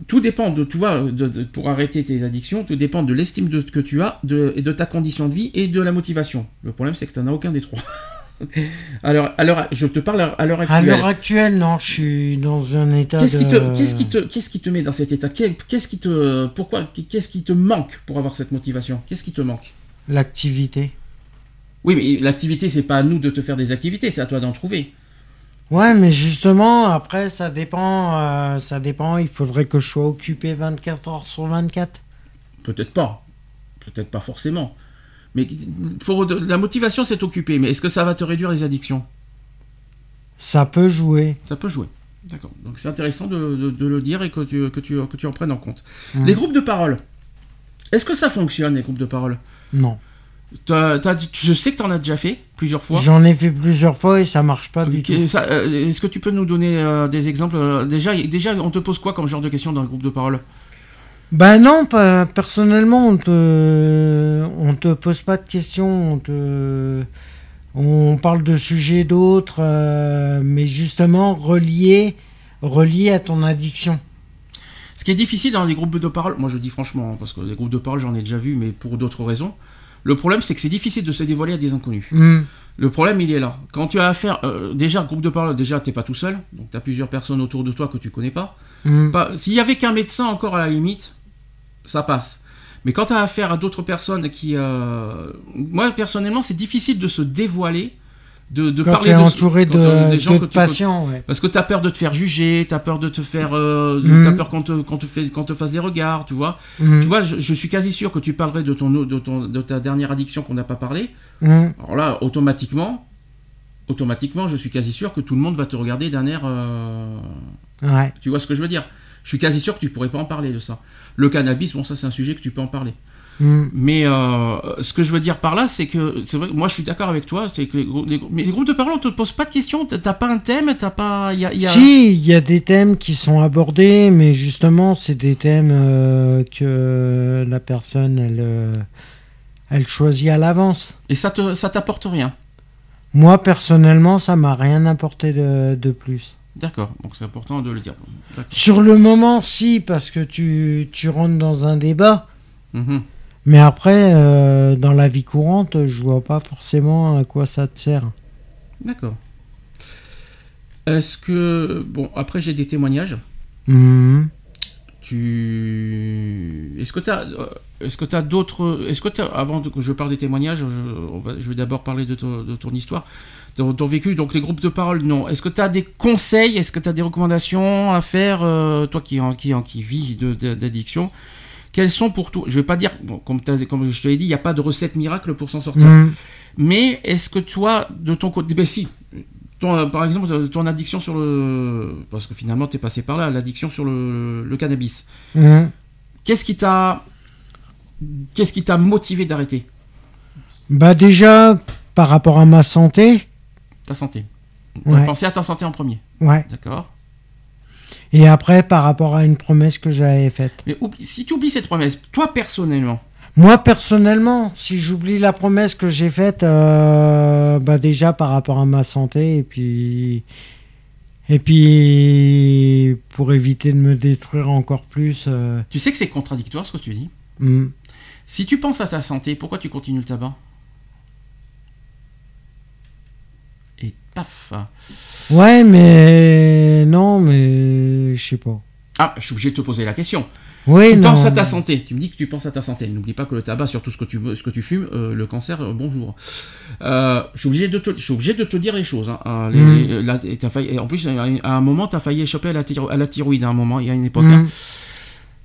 tout 0.06 0.20
dépend 0.20 0.50
de, 0.50 0.64
tu 0.64 0.76
vois, 0.78 1.00
de- 1.02 1.28
de- 1.28 1.44
pour 1.44 1.68
arrêter 1.68 2.02
tes 2.04 2.22
addictions, 2.22 2.64
tout 2.64 2.76
dépend 2.76 3.02
de 3.02 3.12
l'estime 3.12 3.48
de, 3.48 3.60
que 3.60 3.80
tu 3.80 4.02
as, 4.02 4.18
de, 4.24 4.52
et 4.56 4.62
de 4.62 4.72
ta 4.72 4.86
condition 4.86 5.28
de 5.28 5.34
vie 5.34 5.50
et 5.54 5.68
de 5.68 5.80
la 5.80 5.92
motivation. 5.92 6.46
Le 6.62 6.72
problème, 6.72 6.94
c'est 6.94 7.06
que 7.06 7.12
tu 7.12 7.20
n'en 7.20 7.28
as 7.28 7.32
aucun 7.34 7.52
des 7.52 7.60
trois. 7.60 7.78
alors, 9.02 9.30
alors, 9.38 9.64
je 9.72 9.86
te 9.86 9.98
parle 10.00 10.20
à 10.38 10.46
l'heure 10.46 10.60
À 10.60 10.62
actuelle. 10.64 10.86
l'heure 10.86 11.04
actuelle, 11.06 11.58
non, 11.58 11.78
je 11.78 11.92
suis 11.92 12.38
dans 12.38 12.76
un 12.76 12.96
état 12.96 13.18
Qu'est-ce 13.18 13.38
qui, 13.38 13.44
de... 13.46 13.58
te, 13.58 13.76
qu'est-ce, 13.76 13.94
qui 13.96 14.06
te, 14.06 14.18
qu'est-ce 14.18 14.50
qui 14.50 14.60
te 14.60 14.70
met 14.70 14.82
dans 14.82 14.92
cet 14.92 15.12
état? 15.12 15.28
Qu'est- 15.28 15.56
Qu'est-ce 15.66 15.88
qui 15.88 15.98
te, 15.98 16.46
pourquoi, 16.48 16.88
qu'est-ce 17.08 17.28
qui 17.28 17.42
te 17.42 17.52
manque 17.52 18.00
pour 18.06 18.18
avoir 18.18 18.36
cette 18.36 18.52
motivation? 18.52 19.00
Qu'est-ce 19.06 19.24
qui 19.24 19.32
te 19.32 19.40
manque? 19.42 19.72
L'activité. 20.08 20.92
Oui, 21.84 21.94
mais 21.96 22.20
l'activité, 22.22 22.68
c'est 22.68 22.82
pas 22.82 22.98
à 22.98 23.02
nous 23.02 23.18
de 23.18 23.30
te 23.30 23.40
faire 23.42 23.56
des 23.56 23.72
activités, 23.72 24.10
c'est 24.10 24.20
à 24.20 24.26
toi 24.26 24.40
d'en 24.40 24.52
trouver. 24.52 24.92
Ouais, 25.70 25.92
mais 25.94 26.10
justement, 26.10 26.86
après, 26.86 27.28
ça 27.28 27.50
dépend, 27.50 28.18
euh, 28.18 28.58
ça 28.58 28.80
dépend, 28.80 29.18
il 29.18 29.28
faudrait 29.28 29.66
que 29.66 29.78
je 29.80 29.88
sois 29.90 30.06
occupé 30.06 30.54
24 30.54 31.08
heures 31.08 31.26
sur 31.26 31.44
24. 31.46 32.00
Peut-être 32.62 32.92
pas. 32.92 33.24
Peut-être 33.80 34.10
pas 34.10 34.20
forcément. 34.20 34.74
Mais 35.34 35.46
la 36.46 36.56
motivation, 36.56 37.04
c'est 37.04 37.22
occupé. 37.22 37.58
Mais 37.58 37.70
est-ce 37.70 37.82
que 37.82 37.88
ça 37.90 38.04
va 38.04 38.14
te 38.14 38.24
réduire 38.24 38.50
les 38.50 38.62
addictions? 38.62 39.04
Ça 40.38 40.64
peut 40.64 40.88
jouer. 40.88 41.36
Ça 41.44 41.56
peut 41.56 41.68
jouer. 41.68 41.88
D'accord. 42.24 42.50
Donc 42.64 42.78
c'est 42.78 42.88
intéressant 42.88 43.26
de, 43.26 43.56
de- 43.56 43.70
de 43.70 43.86
le 43.86 44.00
dire 44.00 44.22
et 44.22 44.30
que 44.30 44.40
tu, 44.40 44.70
que, 44.70 44.80
tu, 44.80 44.98
que 45.06 45.16
tu 45.16 45.26
en 45.26 45.32
prennes 45.32 45.52
en 45.52 45.56
compte. 45.56 45.84
Les 46.24 46.34
groupes 46.34 46.52
de 46.54 46.60
parole. 46.60 46.98
Est-ce 47.92 48.04
que 48.04 48.14
ça 48.14 48.30
fonctionne, 48.30 48.74
les 48.74 48.82
groupes 48.82 48.98
de 48.98 49.04
parole? 49.06 49.38
Non. 49.72 49.98
Dit- 50.50 51.28
je 51.32 51.52
sais 51.52 51.72
que 51.72 51.76
tu 51.76 51.82
en 51.82 51.90
as 51.90 51.98
déjà 51.98 52.16
fait 52.16 52.38
plusieurs 52.56 52.82
fois. 52.82 53.00
J'en 53.00 53.22
ai 53.22 53.34
fait 53.34 53.50
plusieurs 53.50 53.96
fois 53.96 54.20
et 54.20 54.24
ça 54.24 54.42
marche 54.42 54.70
pas 54.72 54.86
du 54.86 55.02
tout. 55.02 55.12
euh, 55.12 55.86
Est-ce 55.88 56.00
que 56.00 56.06
tu 56.06 56.20
peux 56.20 56.30
nous 56.30 56.46
donner 56.46 56.76
euh, 56.78 57.06
des 57.06 57.28
exemples 57.28 57.56
euh, 57.56 57.84
déjà, 57.84 58.14
déjà, 58.14 58.54
on 58.54 58.70
te 58.70 58.78
pose 58.78 58.98
quoi 58.98 59.12
comme 59.12 59.28
genre 59.28 59.42
de 59.42 59.48
questions 59.50 59.72
dans 59.72 59.82
le 59.82 59.88
groupe 59.88 60.02
de 60.02 60.08
parole? 60.10 60.40
Bah 61.32 61.58
non, 61.58 61.84
pas, 61.84 62.24
personnellement, 62.24 63.08
on 63.08 63.18
te, 63.18 64.46
on 64.58 64.74
te 64.74 64.94
pose 64.94 65.20
pas 65.20 65.36
de 65.36 65.44
questions, 65.44 66.12
on 66.14 66.18
te, 66.18 67.02
on 67.74 68.16
parle 68.16 68.42
de 68.42 68.56
sujets 68.56 69.04
d'autres, 69.04 69.56
euh, 69.60 70.40
mais 70.42 70.66
justement 70.66 71.34
reliés, 71.34 72.16
reliés 72.62 73.10
à 73.10 73.18
ton 73.20 73.42
addiction. 73.42 74.00
Ce 74.96 75.04
qui 75.04 75.10
est 75.10 75.14
difficile 75.14 75.52
dans 75.52 75.66
les 75.66 75.74
groupes 75.74 75.98
de 75.98 76.08
parole, 76.08 76.36
moi 76.38 76.48
je 76.48 76.56
dis 76.56 76.70
franchement, 76.70 77.10
hein, 77.12 77.16
parce 77.18 77.34
que 77.34 77.42
les 77.42 77.54
groupes 77.54 77.68
de 77.70 77.76
parole 77.78 78.00
j'en 78.00 78.14
ai 78.14 78.20
déjà 78.20 78.38
vu, 78.38 78.54
mais 78.56 78.70
pour 78.70 78.96
d'autres 78.96 79.22
raisons. 79.24 79.52
Le 80.08 80.16
problème 80.16 80.40
c'est 80.40 80.54
que 80.54 80.60
c'est 80.64 80.70
difficile 80.78 81.04
de 81.04 81.12
se 81.12 81.22
dévoiler 81.22 81.52
à 81.52 81.58
des 81.58 81.72
inconnus. 81.74 82.06
Hmm. 82.12 82.40
Le 82.78 82.88
problème 82.90 83.20
il 83.20 83.30
est 83.30 83.40
là. 83.40 83.56
Quand 83.74 83.88
tu 83.88 83.98
as 84.00 84.08
affaire, 84.08 84.36
euh, 84.44 84.72
déjà 84.72 85.02
groupe 85.02 85.20
de 85.20 85.28
parole, 85.28 85.54
déjà 85.54 85.80
t'es 85.80 85.92
pas 85.92 86.02
tout 86.02 86.14
seul, 86.14 86.38
donc 86.52 86.70
tu 86.70 86.76
as 86.78 86.80
plusieurs 86.80 87.08
personnes 87.08 87.40
autour 87.42 87.62
de 87.62 87.72
toi 87.72 87.88
que 87.88 87.98
tu 87.98 88.08
connais 88.10 88.30
pas. 88.30 88.56
Hmm. 88.86 89.10
Pas- 89.10 89.36
S'il 89.36 89.52
y 89.52 89.60
avait 89.60 89.76
qu'un 89.76 89.92
médecin 89.92 90.24
encore 90.26 90.54
à 90.56 90.60
la 90.60 90.68
limite, 90.70 91.14
ça 91.84 92.02
passe. 92.02 92.40
Mais 92.84 92.92
quand 92.94 93.06
tu 93.06 93.12
as 93.12 93.20
affaire 93.22 93.52
à 93.52 93.56
d'autres 93.58 93.82
personnes 93.82 94.30
qui... 94.30 94.52
euh, 94.56 95.30
Moi 95.54 95.90
personnellement 95.90 96.42
c'est 96.42 96.54
difficile 96.66 96.98
de 96.98 97.08
se 97.08 97.20
dévoiler, 97.22 97.94
de, 98.50 98.70
de 98.70 98.82
Quand 98.82 98.92
parler 98.92 99.10
tu 99.10 99.14
es 99.14 99.18
de... 99.18 99.22
entouré 99.22 99.66
quand, 99.66 99.78
de, 99.78 100.10
des 100.10 100.18
gens 100.20 100.30
que 100.34 100.38
d'autres 100.40 100.50
tu 100.50 100.54
connais. 100.54 100.66
patients, 100.66 101.06
ouais. 101.08 101.22
Parce 101.26 101.38
que 101.40 101.46
t'as 101.46 101.62
peur 101.62 101.80
de 101.82 101.90
te 101.90 101.98
faire 101.98 102.14
juger, 102.14 102.64
t'as 102.68 102.78
peur 102.78 102.98
de 102.98 103.08
te 103.08 103.20
faire, 103.20 103.50
euh, 103.54 104.00
Mhm. 104.02 104.24
t'as 104.24 104.32
peur 104.32 104.48
qu'on 104.48 104.62
te, 104.62 104.72
qu'on 104.82 104.96
te 104.96 105.06
fait, 105.06 105.28
qu'on 105.28 105.44
te 105.44 105.52
fasse 105.54 105.70
des 105.70 105.78
regards, 105.78 106.24
tu 106.24 106.32
vois. 106.34 106.58
Hmm. 106.80 107.00
Tu 107.00 107.06
vois, 107.06 107.22
je, 107.22 107.36
je 107.40 107.54
suis 107.54 107.68
quasi 107.68 107.92
sûr 107.92 108.10
que 108.10 108.18
tu 108.18 108.32
parlerais 108.32 108.62
de 108.62 108.72
ton, 108.72 108.88
de 108.90 109.18
ton, 109.18 109.42
de 109.46 109.60
ta 109.62 109.80
dernière 109.80 110.10
addiction 110.12 110.42
qu'on 110.42 110.54
n'a 110.54 110.64
pas 110.64 110.76
parlé. 110.76 111.10
Hmm. 111.42 111.68
Alors 111.84 111.96
là, 111.96 112.18
automatiquement, 112.22 113.06
automatiquement, 113.88 114.48
je 114.48 114.56
suis 114.56 114.70
quasi 114.70 114.92
sûr 114.92 115.12
que 115.12 115.20
tout 115.20 115.34
le 115.34 115.40
monde 115.40 115.56
va 115.56 115.66
te 115.66 115.76
regarder 115.76 116.10
d'un 116.10 116.26
air. 116.26 116.42
euh, 116.44 117.16
Ouais. 117.82 118.12
Tu 118.20 118.28
vois 118.28 118.38
ce 118.38 118.46
que 118.46 118.54
je 118.54 118.60
veux 118.62 118.68
dire? 118.68 118.84
Je 119.24 119.28
suis 119.28 119.38
quasi 119.38 119.60
sûr 119.60 119.74
que 119.74 119.80
tu 119.80 119.90
pourrais 119.90 120.08
pas 120.08 120.18
en 120.18 120.24
parler 120.24 120.52
de 120.52 120.58
ça. 120.58 120.78
Le 121.16 121.28
cannabis, 121.28 121.74
bon, 121.74 121.84
ça 121.84 121.96
c'est 121.96 122.06
un 122.06 122.10
sujet 122.10 122.34
que 122.34 122.40
tu 122.40 122.50
peux 122.50 122.60
en 122.62 122.66
parler. 122.66 122.94
Hmm. 123.40 123.66
Mais 123.72 124.04
euh, 124.04 124.82
ce 124.82 124.92
que 124.92 125.02
je 125.04 125.12
veux 125.12 125.20
dire 125.20 125.36
par 125.38 125.54
là, 125.54 125.68
c'est 125.68 125.86
que 125.86 126.22
c'est 126.26 126.36
vrai. 126.38 126.48
Moi, 126.52 126.66
je 126.66 126.74
suis 126.74 126.82
d'accord 126.82 127.08
avec 127.08 127.24
toi. 127.24 127.46
C'est 127.48 127.66
que 127.66 127.76
les, 127.76 128.20
mais 128.30 128.42
les 128.42 128.50
groupes 128.50 128.66
de 128.66 128.72
parole, 128.72 128.94
on 128.96 128.98
te 128.98 129.06
pose 129.08 129.30
pas 129.30 129.44
de 129.44 129.50
questions. 129.50 129.86
T'as 129.86 130.12
pas 130.12 130.28
un 130.28 130.38
thème, 130.38 130.74
t'as 130.76 130.90
pas. 130.90 131.32
il 131.34 131.40
Y 131.40 131.44
a, 131.46 131.52
il 131.54 131.60
y 131.62 131.66
a- 131.66 131.70
Si, 131.70 132.10
il 132.12 132.26
y 132.26 132.34
a 132.34 132.40
des 132.40 132.60
thèmes 132.60 132.96
qui 132.96 133.14
sont 133.14 133.40
abordés, 133.40 134.10
mais 134.10 134.34
justement, 134.34 134.94
c'est 134.96 135.14
des 135.14 135.36
thèmes 135.36 135.70
euh, 135.72 136.42
que 136.44 137.46
la 137.48 137.60
personne, 137.60 138.18
elle, 138.18 138.38
euh, 138.40 138.74
elle 139.70 139.86
choisit 139.86 140.30
à 140.30 140.36
l'avance. 140.38 140.94
Et 141.08 141.14
ça 141.14 141.30
te, 141.30 141.54
ça 141.54 141.68
t'apporte 141.70 142.06
rien? 142.06 142.32
Moi, 143.14 143.40
personnellement, 143.42 144.18
ça 144.18 144.34
m'a 144.34 144.54
rien 144.56 144.84
apporté 144.86 145.32
de, 145.32 145.76
de 145.80 145.90
plus. 145.92 146.36
D'accord. 146.56 146.90
Donc 147.04 147.12
c'est 147.16 147.24
important 147.24 147.62
de 147.62 147.70
le 147.70 147.78
dire. 147.78 147.94
Sur 148.50 148.80
le 148.82 148.98
moment, 148.98 149.42
si, 149.42 149.78
parce 149.78 150.10
que 150.10 150.20
tu, 150.24 150.88
tu 150.90 151.08
rentres 151.08 151.38
dans 151.38 151.64
un 151.66 151.76
débat. 151.76 152.26
Mhm. 152.74 153.02
Mais 153.48 153.58
après, 153.58 154.12
euh, 154.14 154.76
dans 154.76 154.92
la 154.92 155.08
vie 155.08 155.24
courante, 155.24 155.86
je 155.86 156.02
vois 156.02 156.20
pas 156.22 156.38
forcément 156.38 157.16
à 157.16 157.24
quoi 157.24 157.46
ça 157.46 157.66
te 157.66 157.78
sert. 157.78 158.04
D'accord. 158.84 159.14
Est-ce 160.86 161.16
que 161.16 161.82
bon 161.88 162.10
après 162.14 162.40
j'ai 162.42 162.52
des 162.52 162.66
témoignages. 162.66 163.16
Mhm. 163.66 164.28
Tu 165.00 166.74
est-ce 166.78 166.92
que 166.92 167.00
tu 167.00 167.10
as 167.10 167.26
est-ce 167.80 167.96
que 167.96 168.04
tu 168.04 168.16
as 168.16 168.22
d'autres 168.22 168.84
est-ce 168.88 169.00
que 169.00 169.08
tu 169.08 169.22
avant 169.22 169.62
que 169.62 169.80
je 169.80 169.92
parle 169.92 170.10
des 170.10 170.18
témoignages, 170.18 170.58
je, 170.58 170.64
on 171.12 171.18
va- 171.20 171.38
je 171.38 171.48
vais 171.48 171.54
d'abord 171.54 171.82
parler 171.82 172.04
de 172.04 172.14
ton, 172.14 172.42
de 172.42 172.56
ton 172.56 172.70
histoire, 172.70 173.06
de 173.56 173.72
ton 173.72 173.86
vécu 173.86 174.14
donc 174.14 174.34
les 174.34 174.40
groupes 174.42 174.60
de 174.60 174.68
parole 174.68 175.02
non. 175.02 175.26
Est-ce 175.28 175.40
que 175.42 175.48
tu 175.48 175.60
as 175.62 175.68
des 175.70 175.84
conseils, 175.84 176.56
est-ce 176.58 176.72
que 176.72 176.80
tu 176.80 176.88
as 176.88 176.92
des 176.92 177.02
recommandations 177.02 177.92
à 177.92 178.00
faire 178.02 178.40
euh, 178.42 178.86
toi 178.86 179.00
qui 179.00 179.20
en 179.20 179.32
qui 179.34 179.54
en 179.54 179.62
qui 179.62 179.82
vis 179.82 180.16
de- 180.16 180.34
Quelles 181.72 181.90
sont 181.90 182.10
pour 182.10 182.30
toi 182.30 182.44
Je 182.46 182.58
vais 182.60 182.66
pas 182.66 182.76
dire 182.76 182.92
bon, 183.02 183.18
comme, 183.18 183.40
comme 183.68 183.90
je 183.90 184.02
te 184.02 184.08
l'ai 184.08 184.16
dit, 184.16 184.24
il 184.24 184.28
n'y 184.28 184.34
a 184.34 184.38
pas 184.38 184.54
de 184.54 184.60
recette 184.60 184.96
miracle 184.96 185.34
pour 185.34 185.50
s'en 185.50 185.60
sortir. 185.60 185.84
Mhm. 185.86 186.12
Mais 186.56 187.00
est-ce 187.04 187.28
que 187.28 187.38
toi, 187.38 187.86
de 187.90 188.14
ton 188.14 188.30
côté, 188.30 188.54
ben 188.54 188.66
si, 188.66 188.88
ton, 189.60 189.74
euh, 189.76 189.86
par 189.86 190.04
exemple, 190.04 190.26
euh, 190.32 190.46
ton 190.48 190.66
addiction 190.66 190.98
sur 190.98 191.16
le, 191.16 191.94
parce 192.10 192.26
que 192.26 192.34
finalement 192.34 192.66
tu 192.66 192.76
es 192.76 192.80
passé 192.80 193.02
par 193.02 193.16
là, 193.16 193.30
l'addiction 193.30 193.68
sur 193.70 193.84
le, 193.84 194.44
le 194.44 194.56
cannabis. 194.56 195.04
Mhm. 195.34 195.70
Qu'est-ce 196.24 196.44
qui 196.44 196.56
t'a, 196.56 197.04
qu'est-ce 198.34 198.52
qui 198.52 198.62
t'a 198.64 198.76
motivé 198.78 199.24
d'arrêter? 199.24 199.66
Bah 200.70 200.94
déjà, 200.94 201.58
par 201.94 202.08
rapport 202.08 202.38
à 202.38 202.44
ma 202.46 202.62
santé, 202.62 203.28
ta 203.86 203.94
santé 203.94 204.24
T'as 204.84 204.90
Ouais. 204.92 205.06
pensé 205.06 205.26
à 205.26 205.30
ta 205.32 205.42
santé 205.42 205.64
en 205.64 205.72
premier, 205.72 205.98
ouais. 206.20 206.46
d'accord 206.50 206.88
Et 208.12 208.26
après, 208.26 208.62
par 208.62 208.84
rapport 208.84 209.14
à 209.16 209.24
une 209.24 209.36
promesse 209.36 209.78
que 209.78 209.90
j'avais 209.90 210.30
faite. 210.30 210.52
Mais 210.66 210.76
oublie- 210.80 211.04
si 211.04 211.24
tu 211.26 211.34
oublies 211.34 211.50
cette 211.50 211.66
promesse, 211.66 212.00
toi 212.12 212.32
personnellement, 212.32 213.00
Moi, 213.36 213.58
personnellement, 213.58 214.52
si 214.56 214.78
j'oublie 214.80 215.18
la 215.18 215.32
promesse 215.32 215.74
que 215.76 215.88
j'ai 215.90 216.10
faite, 216.10 216.42
euh, 216.42 217.58
bah 217.60 217.78
déjà 217.78 218.12
par 218.12 218.30
rapport 218.30 218.58
à 218.58 218.64
ma 218.64 218.82
santé, 218.82 219.36
et 219.38 219.42
puis, 219.44 220.24
et 221.28 221.38
puis 221.38 222.96
pour 223.10 223.32
éviter 223.32 223.72
de 223.72 223.78
me 223.78 223.94
détruire 223.94 224.48
encore 224.50 224.82
plus. 224.82 225.26
euh, 225.28 225.60
tu 225.70 225.78
sais 225.78 225.92
que 225.92 225.98
c'est 225.98 226.08
contradictoire 226.08 226.64
ce 226.66 226.72
que 226.72 226.78
tu 226.78 226.94
dis. 226.94 227.10
hmm. 227.40 227.66
Si 228.26 228.44
tu 228.44 228.58
penses 228.58 228.80
à 228.80 228.88
ta 228.88 229.02
santé, 229.02 229.34
pourquoi 229.36 229.58
tu 229.58 229.68
continues 229.68 230.00
le 230.00 230.04
tabac? 230.04 230.34
Et 233.80 233.94
paf 234.14 234.52
Ouais, 235.30 235.62
mais 235.64 236.84
non, 236.86 237.20
mais 237.20 238.16
je 238.16 238.28
sais 238.28 238.36
pas. 238.38 238.60
Ah, 238.98 239.14
je 239.18 239.22
suis 239.24 239.32
obligé 239.32 239.50
de 239.50 239.56
te 239.56 239.60
poser 239.60 239.84
la 239.84 239.92
question. 239.92 240.24
Oui, 240.66 240.90
tu 240.90 240.96
non. 240.96 241.10
penses 241.10 241.24
à 241.24 241.30
ta 241.30 241.44
santé. 241.44 241.82
Tu 241.86 241.94
me 241.94 242.00
dis 242.00 242.10
que 242.10 242.16
tu 242.16 242.26
penses 242.26 242.44
à 242.46 242.50
ta 242.50 242.60
santé. 242.60 242.88
N'oublie 242.88 243.14
pas 243.14 243.24
que 243.24 243.34
le 243.34 243.40
tabac, 243.42 243.66
surtout 243.68 243.90
ce 243.90 243.96
que 243.96 244.04
tu, 244.04 244.18
ce 244.34 244.42
que 244.42 244.50
tu 244.50 244.60
fumes, 244.60 244.86
euh, 244.92 245.14
le 245.14 245.26
cancer, 245.26 245.62
euh, 245.62 245.72
bonjour. 245.72 246.14
Euh, 246.82 247.22
je, 247.34 247.40
suis 247.40 247.48
obligé 247.48 247.68
de 247.68 247.78
te, 247.78 247.90
je 247.96 248.02
suis 248.02 248.12
obligé 248.12 248.34
de 248.34 248.44
te 248.44 248.56
dire 248.56 248.74
les 248.74 248.82
choses. 248.82 249.10
hein. 249.24 249.50
Les- 249.52 249.60
Mm. 249.60 249.74
les- 249.86 250.02
là, 250.02 250.18
t'as 250.18 250.50
failli- 250.50 250.74
et 250.74 250.78
en 250.78 250.86
plus, 250.86 251.06
à 251.08 251.56
un 251.56 251.60
moment, 251.62 251.86
tu 251.88 251.96
as 251.96 252.00
failli 252.00 252.22
échapper 252.22 252.48
à 252.48 252.52
la, 252.52 252.62
thyro- 252.62 252.90
à 252.90 252.96
la 252.96 253.06
thyroïde 253.06 253.44
à 253.44 253.48
un 253.48 253.52
moment, 253.54 253.80
il 253.80 253.86
y 253.86 253.90
a 253.90 253.94
une 253.94 254.04
époque. 254.04 254.24
Hein. 254.26 254.46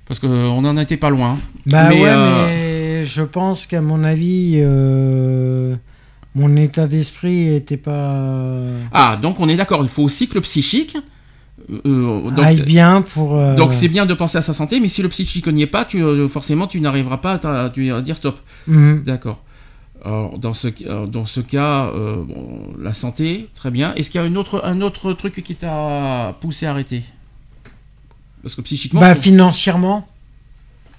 parce 0.06 0.20
qu'on 0.20 0.60
n'en 0.60 0.76
était 0.76 0.98
pas 0.98 1.08
loin. 1.08 1.30
hein. 1.30 1.38
Bah 1.64 1.88
Mais, 1.88 2.02
ouais, 2.02 2.14
mais 2.14 3.04
je 3.06 3.22
pense 3.22 3.66
qu'à 3.66 3.80
mon 3.80 4.04
avis, 4.04 4.56
euh, 4.56 5.74
mon 6.34 6.56
état 6.56 6.86
d'esprit 6.86 7.54
était 7.54 7.76
pas. 7.76 8.56
Ah, 8.92 9.16
donc 9.20 9.38
on 9.40 9.48
est 9.48 9.56
d'accord. 9.56 9.82
Il 9.82 9.88
faut 9.88 10.02
aussi 10.02 10.28
que 10.28 10.34
le 10.34 10.40
psychique. 10.40 10.96
euh, 11.86 12.30
donc, 12.30 12.44
aille 12.44 12.62
bien 12.62 13.02
pour. 13.02 13.36
euh, 13.36 13.54
donc 13.54 13.72
c'est 13.72 13.88
bien 13.88 14.04
de 14.06 14.14
penser 14.14 14.38
à 14.38 14.42
sa 14.42 14.52
santé, 14.52 14.80
mais 14.80 14.88
si 14.88 15.02
le 15.02 15.08
psychique 15.08 15.46
n'y 15.46 15.62
est 15.62 15.66
pas, 15.68 15.84
tu, 15.84 16.02
euh, 16.02 16.26
forcément, 16.28 16.66
tu 16.66 16.80
n'arriveras 16.80 17.18
pas 17.18 17.32
à, 17.34 17.38
t'a- 17.38 17.70
tu- 17.72 17.92
à 17.92 18.00
dire 18.00 18.16
stop. 18.16 18.40
hmm. 18.66 19.02
D'accord. 19.04 19.42
Alors, 20.04 20.38
dans 20.38 20.52
ce, 20.52 20.68
euh, 20.84 21.06
dans 21.06 21.24
ce 21.24 21.40
cas, 21.40 21.86
euh, 21.86 22.16
bon, 22.22 22.74
la 22.78 22.92
santé, 22.92 23.48
très 23.54 23.70
bien. 23.70 23.94
Est-ce 23.94 24.10
qu'il 24.10 24.20
y 24.20 24.24
a 24.24 24.26
un 24.26 24.34
autre, 24.36 24.60
un 24.64 24.82
autre 24.82 25.14
truc 25.14 25.42
qui 25.42 25.54
t'a 25.54 26.36
poussé 26.42 26.66
à 26.66 26.72
arrêter? 26.72 27.04
Parce 28.42 28.54
que 28.54 28.60
psychiquement. 28.60 29.00
Bah 29.00 29.14
financièrement. 29.14 30.06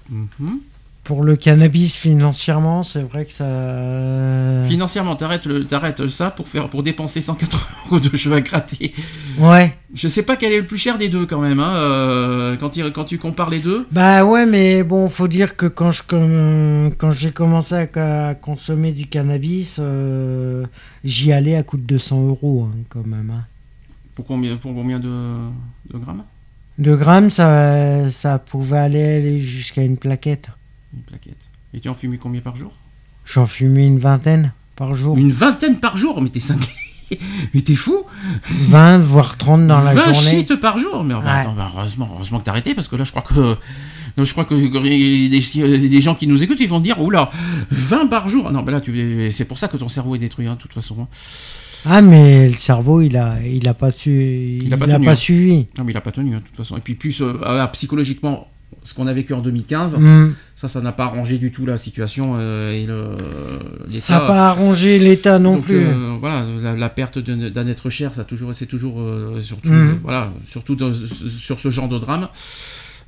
Mhm. 0.10 0.60
Pour 1.06 1.24
le 1.24 1.36
cannabis, 1.36 1.96
financièrement, 1.96 2.82
c'est 2.82 3.04
vrai 3.04 3.26
que 3.26 3.32
ça. 3.32 4.68
Financièrement, 4.68 5.16
t'arrêtes, 5.16 5.46
le, 5.46 5.64
t'arrêtes 5.64 6.08
ça 6.08 6.32
pour, 6.32 6.48
faire, 6.48 6.68
pour 6.68 6.82
dépenser 6.82 7.22
180 7.22 7.60
euros 7.92 8.00
de 8.00 8.18
cheveux 8.18 8.36
à 8.38 8.42
gratter. 8.42 8.92
Ouais. 9.38 9.76
Je 9.94 10.08
sais 10.08 10.24
pas 10.24 10.36
quel 10.36 10.52
est 10.52 10.58
le 10.62 10.66
plus 10.66 10.80
cher 10.80 10.98
des 10.98 11.08
deux 11.10 11.28
quand 11.28 11.40
même, 11.40 11.60
hein, 11.60 11.74
euh, 11.76 12.56
quand, 12.60 12.76
il- 12.76 12.92
quand 12.92 13.04
tu 13.06 13.20
compares 13.20 13.52
les 13.52 13.60
deux. 13.60 13.86
Bah 13.92 14.26
ouais, 14.26 14.48
mais 14.48 14.82
bon, 14.82 15.08
faut 15.08 15.28
dire 15.28 15.56
que 15.56 15.68
quand 15.68 15.92
je 15.92 16.02
com- 16.02 16.92
quand 16.98 17.12
j'ai 17.12 17.32
commencé 17.32 17.76
à, 17.94 18.30
à 18.30 18.34
consommer 18.34 18.92
du 18.92 19.06
cannabis, 19.06 19.78
euh, 19.80 20.66
j'y 21.04 21.32
allais 21.32 21.56
à 21.56 21.62
coût 21.62 21.78
de 21.78 21.84
200 21.84 22.20
euros 22.30 22.68
hein, 22.74 22.78
quand 22.90 23.06
même. 23.06 23.30
hein. 23.30 23.46
Pour 24.16 24.26
combien, 24.26 24.58
pour 24.58 24.74
combien 24.74 24.98
de, 25.00 25.38
de 25.94 25.98
grammes? 26.00 26.24
2 26.80 26.96
grammes, 26.96 27.30
ça, 27.30 28.10
ça 28.10 28.40
pouvait 28.40 28.78
aller 28.80 29.40
jusqu'à 29.40 29.84
une 29.84 29.98
plaquette. 29.98 30.48
Une 30.96 31.02
plaquette. 31.02 31.38
Et 31.74 31.80
tu 31.80 31.90
en 31.90 31.94
fumais 31.96 32.18
combien 32.18 32.42
par 32.42 32.56
jour? 32.56 32.72
J'en 33.26 33.46
fumais 33.46 33.86
une 33.86 34.00
vingtaine 34.00 34.54
par 34.76 34.94
jour. 34.94 35.18
Une 35.18 35.32
vingtaine 35.32 35.80
par 35.80 35.98
jour? 35.98 36.22
Mais 36.22 36.30
t'es 36.30 36.40
cinglé 36.40 36.66
Mais 37.54 37.62
t'es 37.62 37.76
fou 37.76 38.04
20, 38.50 38.98
voire 39.00 39.38
30 39.38 39.68
dans 39.68 39.80
la 39.82 39.94
20 39.94 40.14
journée. 40.14 40.30
shit 40.40 40.56
par 40.56 40.78
jour 40.80 41.04
Mais 41.04 41.14
bah, 41.14 41.20
Ouais. 41.20 41.30
attends, 41.30 41.54
bah, 41.54 41.72
heureusement, 41.76 42.10
heureusement 42.16 42.40
que 42.40 42.46
t'as 42.46 42.52
arrêté 42.52 42.74
parce 42.74 42.88
que 42.88 42.96
là 42.96 43.04
je 43.04 43.12
crois 43.12 43.22
que 43.22 43.56
non, 44.18 44.24
je 44.24 44.32
crois 44.32 44.46
que 44.46 44.56
des, 44.56 45.62
euh, 45.62 45.78
des 45.78 46.02
gens 46.02 46.16
qui 46.16 46.26
nous 46.26 46.42
écoutent 46.42 46.62
ils 46.62 46.70
vont 46.70 46.80
dire 46.80 47.02
oula 47.02 47.30
20 47.70 48.08
par 48.08 48.30
jour 48.30 48.46
Ah 48.48 48.52
non 48.52 48.64
bah 48.64 48.72
là 48.72 48.82
c'est 49.32 49.46
pour 49.46 49.60
ça 49.60 49.68
que 49.68 49.78
ton 49.78 49.90
cerveau 49.90 50.16
est 50.16 50.20
détruit 50.20 50.48
hein, 50.48 50.56
de 50.56 50.60
toute 50.60 50.74
façon 50.74 50.96
hein. 51.02 51.08
Ah, 51.88 52.02
mais 52.02 52.50
le 52.50 52.56
cerveau, 52.56 53.02
il 53.02 53.16
a, 53.16 53.38
il 53.46 53.68
a 53.68 53.76
pas 53.76 53.92
su, 53.92 54.58
il, 54.60 54.74
a 54.74 54.78
pas 54.78 54.86
a 54.86 54.96
tenu, 54.96 55.06
pas 55.06 55.12
hein. 55.12 55.16
suivi. 55.16 55.68
non 55.78 55.84
mais 55.84 55.92
il 55.92 55.98
a 55.98 56.02
pas 56.02 56.12
tenu 56.12 56.34
hein, 56.34 56.40
de 56.40 56.44
toute 56.44 56.56
façon 56.56 56.78
et 56.78 56.80
puis 56.80 56.96
plus 56.96 57.22
euh, 57.22 57.34
voilà, 57.38 57.68
psychologiquement 57.68 58.48
ce 58.84 58.94
qu'on 58.94 59.08
a 59.08 59.14
vécu 59.14 59.34
en 59.34 59.42
2015. 59.42 59.98
Mm. 59.98 60.34
Ça, 60.56 60.68
ça 60.68 60.80
n'a 60.82 60.92
pas 60.92 61.06
arrangé 61.06 61.38
du 61.38 61.52
tout 61.52 61.66
la 61.66 61.78
situation 61.78 62.36
euh, 62.38 62.72
et 62.72 62.86
le. 62.86 63.10
Ça 64.00 64.14
n'a 64.14 64.20
pas 64.22 64.48
arrangé 64.50 65.00
l'État 65.00 65.38
non 65.40 65.56
Donc, 65.56 65.64
plus. 65.66 65.78
euh, 65.80 66.14
voilà, 66.20 66.46
la, 66.62 66.76
la 66.76 66.90
perte 66.90 67.20
de- 67.20 67.50
d'un 67.50 67.68
être 67.68 67.90
cher, 67.90 68.14
ça 68.14 68.24
toujours, 68.24 68.54
c'est 68.56 68.66
toujours, 68.66 69.02
euh, 69.02 69.40
surtout, 69.42 69.70
voilà, 70.04 70.32
surtout 70.50 70.76
dans- 70.76 70.94
sur 71.40 71.60
ce 71.60 71.70
genre 71.70 71.90
de 71.90 71.98
drame. 72.00 72.28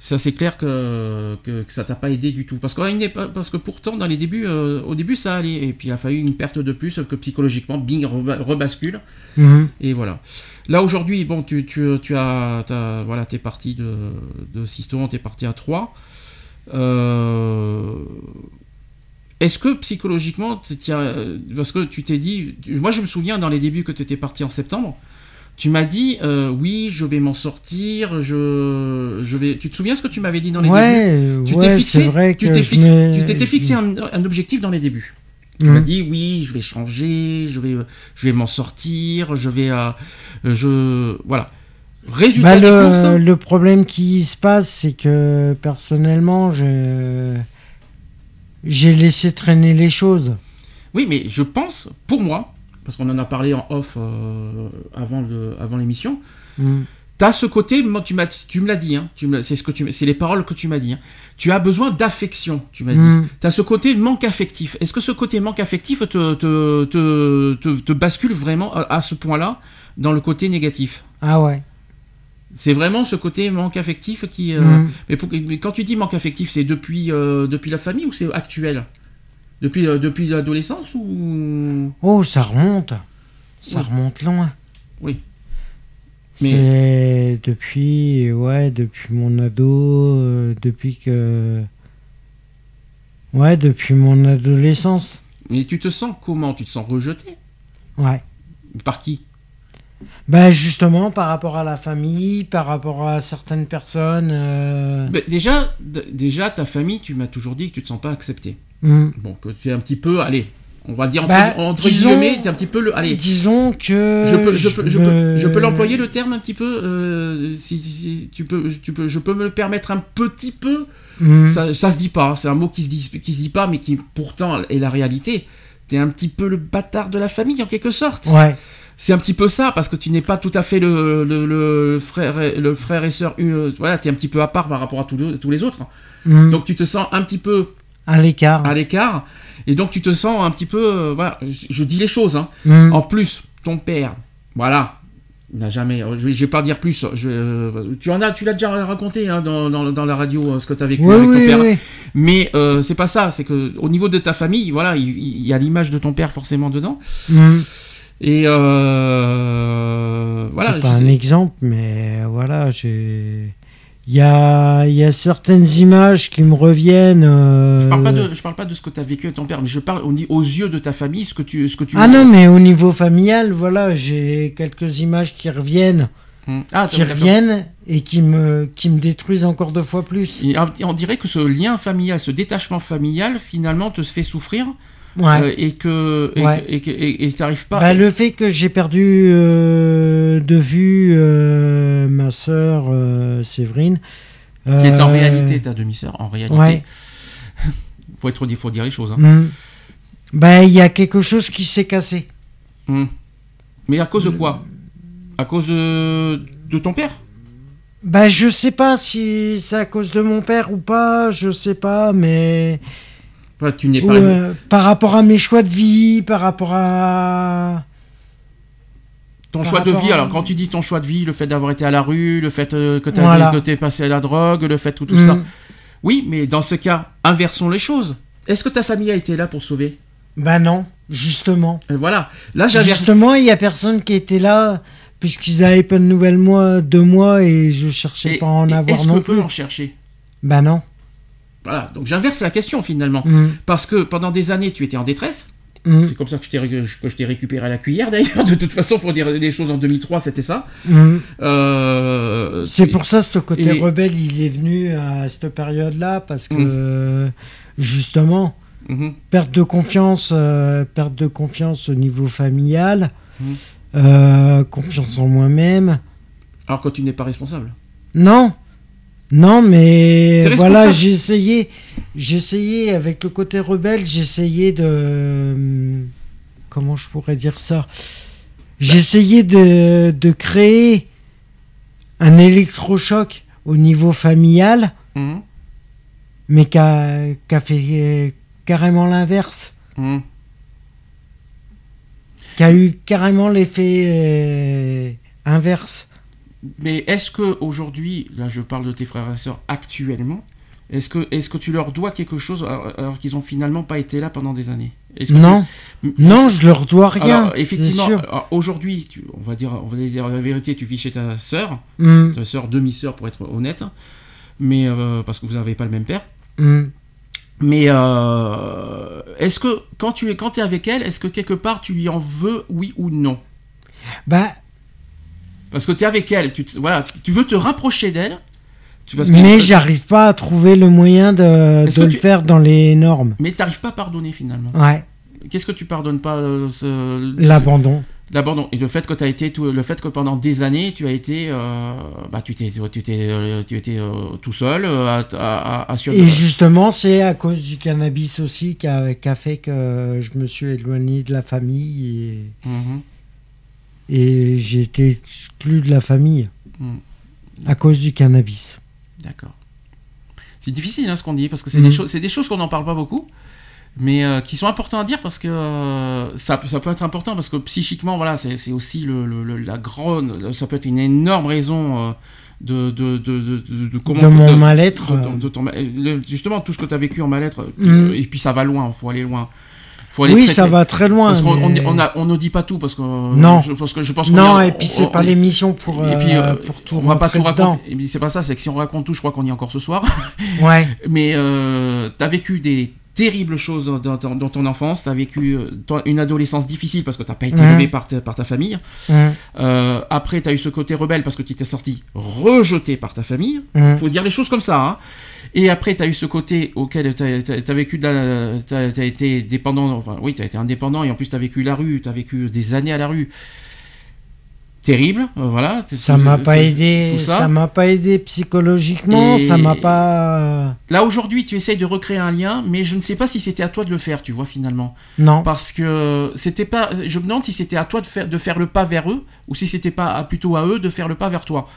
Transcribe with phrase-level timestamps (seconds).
[0.08, 2.56] Ça, c'est clair que, que, que ça t'a pas aidé du tout.
[2.56, 5.68] Parce, qu'à une parce que pourtant, dans les débuts, euh, au début, ça allait.
[5.68, 9.02] Et puis, il a fallu une perte de plus, que psychologiquement, bing, reba- rebascule.
[9.36, 9.68] Mhm.
[9.82, 10.22] Et voilà.
[10.70, 13.96] Là, aujourd'hui, bon, tu, tu, tu as, t'as- voilà, t'es parti de,
[14.54, 15.94] de Siston, t'es parti à 3.
[19.40, 21.16] Est-ce que psychologiquement, as-
[21.56, 24.18] parce que tu t'es dit, moi je me souviens dans les débuts que tu étais
[24.18, 24.98] parti en septembre,
[25.58, 29.58] tu m'as dit, euh, oui, je vais m'en sortir, je, je vais.
[29.58, 30.80] Tu te souviens ce que tu m'avais dit dans les débuts?
[30.80, 33.96] Ouais, Tu ouais, t'es fixé, c'est vrai tu que t'es fixé- tu t'étais fixé un,
[34.14, 35.16] un objectif dans les débuts.
[35.60, 35.74] Tu Mhm.
[35.74, 37.76] m'as dit oui, je vais changer, je vais,
[38.16, 39.90] je vais m'en sortir, je vais, euh,
[40.44, 41.50] je, voilà.
[42.08, 47.36] Résultat Bah, courses, le, le problème qui se passe, c'est que personnellement, je-
[48.64, 50.36] j'ai laissé traîner les choses.
[50.94, 52.54] Oui, mais je pense, pour moi,
[52.88, 56.20] parce qu'on en a parlé en off euh, avant le, avant l'émission,
[56.58, 56.84] Mm.
[57.20, 59.72] T'as ce côté, moi, tu m'as, tu me l'as dit, hein, tu c'est ce que
[59.72, 60.94] tu, c'est les paroles que tu m'as dit.
[60.94, 61.00] hein.
[61.36, 63.22] Tu as besoin d'affection, tu m'as Mm.
[63.24, 63.28] dit.
[63.40, 64.78] T'as ce côté manque affectif.
[64.80, 69.02] Est-ce que ce côté manque affectif te, te, te, te- te bascule vraiment à, à
[69.02, 69.60] ce point-là
[69.98, 71.04] dans le côté négatif?
[71.22, 71.62] Ah ouais.
[72.56, 74.54] C'est vraiment ce côté manque affectif qui.
[74.54, 74.90] euh, Mm.
[75.10, 78.12] mais, pour- mais quand tu dis manque affectif, c'est depuis, euh, depuis la famille ou
[78.14, 78.86] c'est actuel?
[79.62, 81.94] Depuis, euh, depuis l'adolescence ou?
[82.02, 82.94] Oh, ça remonte.
[83.60, 84.52] Ça remonte loin.
[85.02, 85.20] Oui.
[86.42, 91.64] Mais depuis, ouais, depuis mon ado, euh, depuis que.
[93.34, 95.22] Ouais, depuis mon adolescence.
[95.50, 96.54] mais tu te sens comment?
[96.54, 97.38] Tu te sens rejeté?
[97.98, 98.22] Ouais.
[98.84, 99.22] par qui?
[100.28, 104.30] Bah justement, par rapport à la famille, par rapport à certaines personnes.
[104.32, 108.12] euh, Mais déjà, déjà, ta famille, tu m'as toujours dit que tu te sens pas
[108.12, 108.58] accepté.
[108.84, 109.10] hmm.
[109.18, 110.48] Bon, que tu es un petit peu, allez,
[110.88, 113.16] on va dire entre, Bah, entre disons- guillemets, tu es un petit peu le, allez,
[113.16, 114.24] Disons que.
[114.28, 117.80] je peux, je peux, je me- peux, l'employer le terme un petit peu, euh, si,
[117.80, 120.86] si- si tu peux, tu peux, je peux me le permettre un petit peu.
[121.20, 121.48] Hmm.
[121.48, 123.66] Ça, ça se dit pas, c'est un mot qui se dit, qui se dit pas,
[123.66, 125.48] mais qui pourtant est la réalité.
[125.88, 128.28] T'es un petit peu le bâtard de la famille en quelque sorte.
[128.28, 128.56] Ouais.
[129.00, 131.46] C'est un petit peu ça parce que tu n'es pas tout à fait le, le,
[131.46, 133.36] le frère, et- le frère et sœur.
[133.40, 135.62] euh, voilà, t'es un petit peu à part par rapport à tous les, tous les
[135.64, 135.82] autres.
[136.26, 136.50] Hmm.
[136.50, 137.68] Donc tu te sens un petit peu
[138.08, 138.66] à l'écart.
[138.66, 139.26] à l'écart
[139.68, 142.36] et donc tu te sens un petit peu euh, voilà je, je dis les choses
[142.38, 142.48] hein.
[142.66, 142.92] Hmm.
[142.94, 144.16] en plus ton père
[144.56, 144.96] voilà
[145.54, 148.46] il n'a jamais je vais, je vais pas dire plus je, tu en as tu
[148.46, 151.04] l'as déjà raconté hein, dans, dans, dans la radio euh, ce que tu as vécu
[151.04, 151.78] Oui, avec ton oui, père oui.
[152.16, 155.46] mais euh, c'est pas ça c'est que au niveau de ta famille voilà il, il
[155.46, 157.00] y a l'image de ton père forcément dedans
[157.30, 157.60] Hmm.
[158.22, 158.44] Et
[159.18, 163.54] euh, voilà pas un exemple, mais voilà, j'ai.
[164.10, 167.26] Il y a, il y a certaines images qui me reviennent.
[167.26, 169.36] euh, je parle pas de je parle pas de ce que tu as vécu avec
[169.36, 171.68] ton père mais je parle on dit aux yeux de ta famille ce que tu
[171.68, 176.08] ce que tu Ah non, mais au niveau familial, voilà, j'ai quelques images qui reviennent,
[176.48, 176.64] Hum.
[176.72, 180.42] ah qui reviennent et qui me, qui me détruisent encore deux fois plus.
[180.42, 184.66] Et on on dirait que ce lien familial, ce détachement familial, finalement, te fait souffrir
[185.18, 185.42] Ouais.
[185.42, 186.80] euh, et que et Ouais.
[186.80, 187.80] que- et t'arrives pas.
[187.80, 192.86] Bah, le fait que j'ai perdu euh, de vue euh, ma sœur
[193.44, 194.00] Séverine.
[194.66, 196.60] qui est en réalité ta demi-sœur, en réalité.
[196.60, 196.84] Ouais.
[198.20, 199.14] faut être faut dire les choses.
[199.18, 199.44] hein.
[200.34, 202.28] Bah, il y a quelque chose qui s'est cassé.
[202.90, 203.08] Hum.
[203.88, 204.66] Mais à cause de quoi?
[205.38, 207.12] À cause de, de ton père?
[208.04, 211.76] Bah, je sais pas si c'est à cause de mon père ou pas, je sais
[211.76, 212.80] pas, mais
[213.60, 214.14] Enfin, Tu n'es ou, pas.
[214.14, 217.84] euh, par rapport à mes choix de vie, par rapport à
[219.52, 221.34] Ton par choix de vie, à- alors quand tu dis ton choix de vie, le
[221.34, 223.52] fait d'avoir été à la rue, le fait euh, que tu Voilà.
[223.66, 225.38] es passé à la drogue, le fait tout, tout ça.
[226.04, 228.16] Oui, mais dans ce cas, inversons les choses.
[228.48, 229.98] Est-ce que ta famille a été là pour sauver?
[230.36, 231.80] Bah non, justement.
[231.90, 232.30] Et Voilà.
[232.54, 232.86] Là, j'avais.
[232.90, 234.84] Justement, il y a personne qui était là
[235.20, 238.70] puisqu'ils avaient pas de nouvelles moi de moi et je cherchais Et- pas à en
[238.72, 239.42] avoir Est-ce non qu'on peut plus.
[239.42, 239.96] en chercher?
[240.44, 240.82] Bah non.
[241.68, 243.24] Voilà, donc j'inverse la question finalement.
[243.26, 243.48] Hmm.
[243.66, 245.48] Parce que pendant des années, tu étais en détresse.
[245.86, 246.06] Hmm.
[246.08, 248.46] C'est comme ça que je t'ai ré- récupéré à la cuillère d'ailleurs.
[248.46, 250.66] De toute façon, faut dire les choses en 2003, c'était ça.
[250.88, 251.18] Hmm.
[251.42, 256.48] Euh, C'est pour ça ce côté et- rebelle, il est venu à cette période-là parce
[256.48, 256.56] que
[257.28, 257.32] Mm.
[257.78, 258.56] justement,
[258.90, 259.14] Mhm.
[259.30, 263.46] perte de confiance, euh, perte de confiance au niveau familial, Mm.
[263.96, 266.00] euh, confiance en moi-même.
[266.68, 267.74] Alors que tu n'es pas responsable.
[268.16, 268.54] Non,
[269.32, 276.08] non, mais voilà, j'ai essayé, avec le côté rebelle, j'ai essayé de, hum,
[276.70, 277.88] comment je pourrais dire ça,
[278.80, 281.08] j'ai essayé de, de créer
[282.20, 285.42] un électrochoc au niveau familial Mhm.
[286.50, 288.34] mais qui a, fait
[288.66, 289.74] carrément l'inverse.
[289.98, 290.22] Hum.
[292.56, 295.12] Qui a eu carrément l'effet euh,
[295.46, 296.07] inverse.
[296.80, 300.44] Mais est-ce que aujourd'hui, là je parle de tes frères et sœurs actuellement,
[300.90, 304.00] est-ce que, est que tu leur dois quelque chose alors, alors qu'ils ont finalement pas
[304.00, 304.92] été là pendant des années?
[305.32, 305.66] Non,
[306.04, 307.40] tu- non, je leur dois rien.
[307.46, 311.12] Alors, effectivement, alors, aujourd'hui, on va dire, on va dire la vérité, tu vis chez
[311.12, 313.84] ta sœur, Hum, ta sœur demi-sœur pour être honnête,
[314.60, 316.22] mais euh, parce que vous n'avez pas le même père.
[316.60, 316.92] hum.
[317.60, 321.82] Mais euh, est-ce que quand tu es quand es avec elle, est-ce que quelque part
[321.82, 323.40] tu lui en veux, oui ou non?
[324.28, 324.52] Bah,
[325.72, 328.38] Parce que tu es avec elle, tu, te- voilà, tu veux te rapprocher d'elle.
[329.30, 333.36] mais j'arrive pas à trouver le moyen de, de le tu- faire dans les normes.
[333.40, 334.72] Mais t'arrives pas à pardonner finalement.
[334.74, 335.04] Ouais,
[335.50, 338.04] Qu'est-ce que tu pardonnes pas euh, ce- l'abandon.
[338.34, 340.92] L'abandon et le fait que tu as été tout, le fait que pendant des années
[340.94, 341.94] tu as été euh,
[342.30, 346.92] bah tu t'es tu t'es euh, tu étais euh, tout seul à à, Et justement,
[346.92, 351.32] c'est à cause du cannabis aussi qui a, fait que je me suis éloigné de
[351.32, 352.68] la famille et,
[354.10, 357.00] et j'ai été exclu de la famille Mhm.
[357.66, 358.80] à cause du cannabis.
[359.24, 359.54] D'accord.
[360.62, 361.84] C'est difficile hein, ce qu'on dit parce que c'est Mhm.
[361.90, 363.28] des choses c'est des choses qu'on n'en parle pas beaucoup
[364.00, 367.02] mais euh, qui sont importantes à dire parce que euh, ça, peut- ça peut être
[367.02, 369.26] important parce que psychiquement voilà c'est aussi le,
[369.58, 372.12] la grande ça peut être une énorme raison euh,
[372.62, 375.14] de, de, de, de, comment de mon mal-être.
[375.74, 378.14] le- justement tout ce que tu as vécu en mal-être euh, Mhm.
[378.14, 379.50] et puis ça va loin faut aller loin
[380.18, 381.28] faut aller oui, très, ça très- va très loin.
[381.28, 383.62] parce qu'on on, mais- on a- on ne dit pas tout parce que Non.
[383.62, 386.42] je que je pense Non, et puis c'est pas on- l'émission pour, et puis, euh,
[386.42, 387.78] euh, pour tout on va pas tout raconter.
[387.88, 389.50] Et puis, c'est pas ça c'est que si on raconte tout je crois qu'on y
[389.50, 390.04] est encore ce soir
[390.62, 395.04] Ouais, mais euh, tu as vécu des terribles choses dans, dans- dans- dans ton enfance,
[395.04, 397.70] tu as vécu euh, ton- une adolescence difficile parce que tu pas été Mhm.
[397.70, 398.78] élevé par ta, par ta famille.
[399.60, 403.14] Euh, après, tu as eu ce côté rebelle parce que tu t'es sorti rejeté par
[403.14, 403.62] ta famille.
[403.76, 403.98] hum.
[403.98, 404.80] faut dire les choses comme ça.
[404.80, 404.98] hein.
[405.54, 409.92] Et après, tu as eu ce côté auquel tu as, vécu, tu as, été dépendant,
[409.92, 412.10] enfin oui, tu as été indépendant et en plus tu as vécu la rue, tu
[412.10, 413.30] as vécu des années à la rue.
[414.84, 415.86] Terrible, euh, voilà.
[415.92, 417.40] Ça m'a pas aidé, ça.
[417.40, 420.78] ça m'a pas aidé psychologiquement, Et- ça m'a pas.
[420.90, 423.64] Là aujourd'hui, tu essayes de recréer un lien, mais je ne sais pas si c'était
[423.64, 424.96] à toi de le faire, tu vois finalement.
[425.20, 425.44] Non.
[425.44, 426.92] Parce que c'était pas.
[427.06, 429.26] Je me demande si c'était à toi de faire, de faire le pas vers eux
[429.50, 431.68] ou si c'était pas à- plutôt à eux de faire le pas vers toi.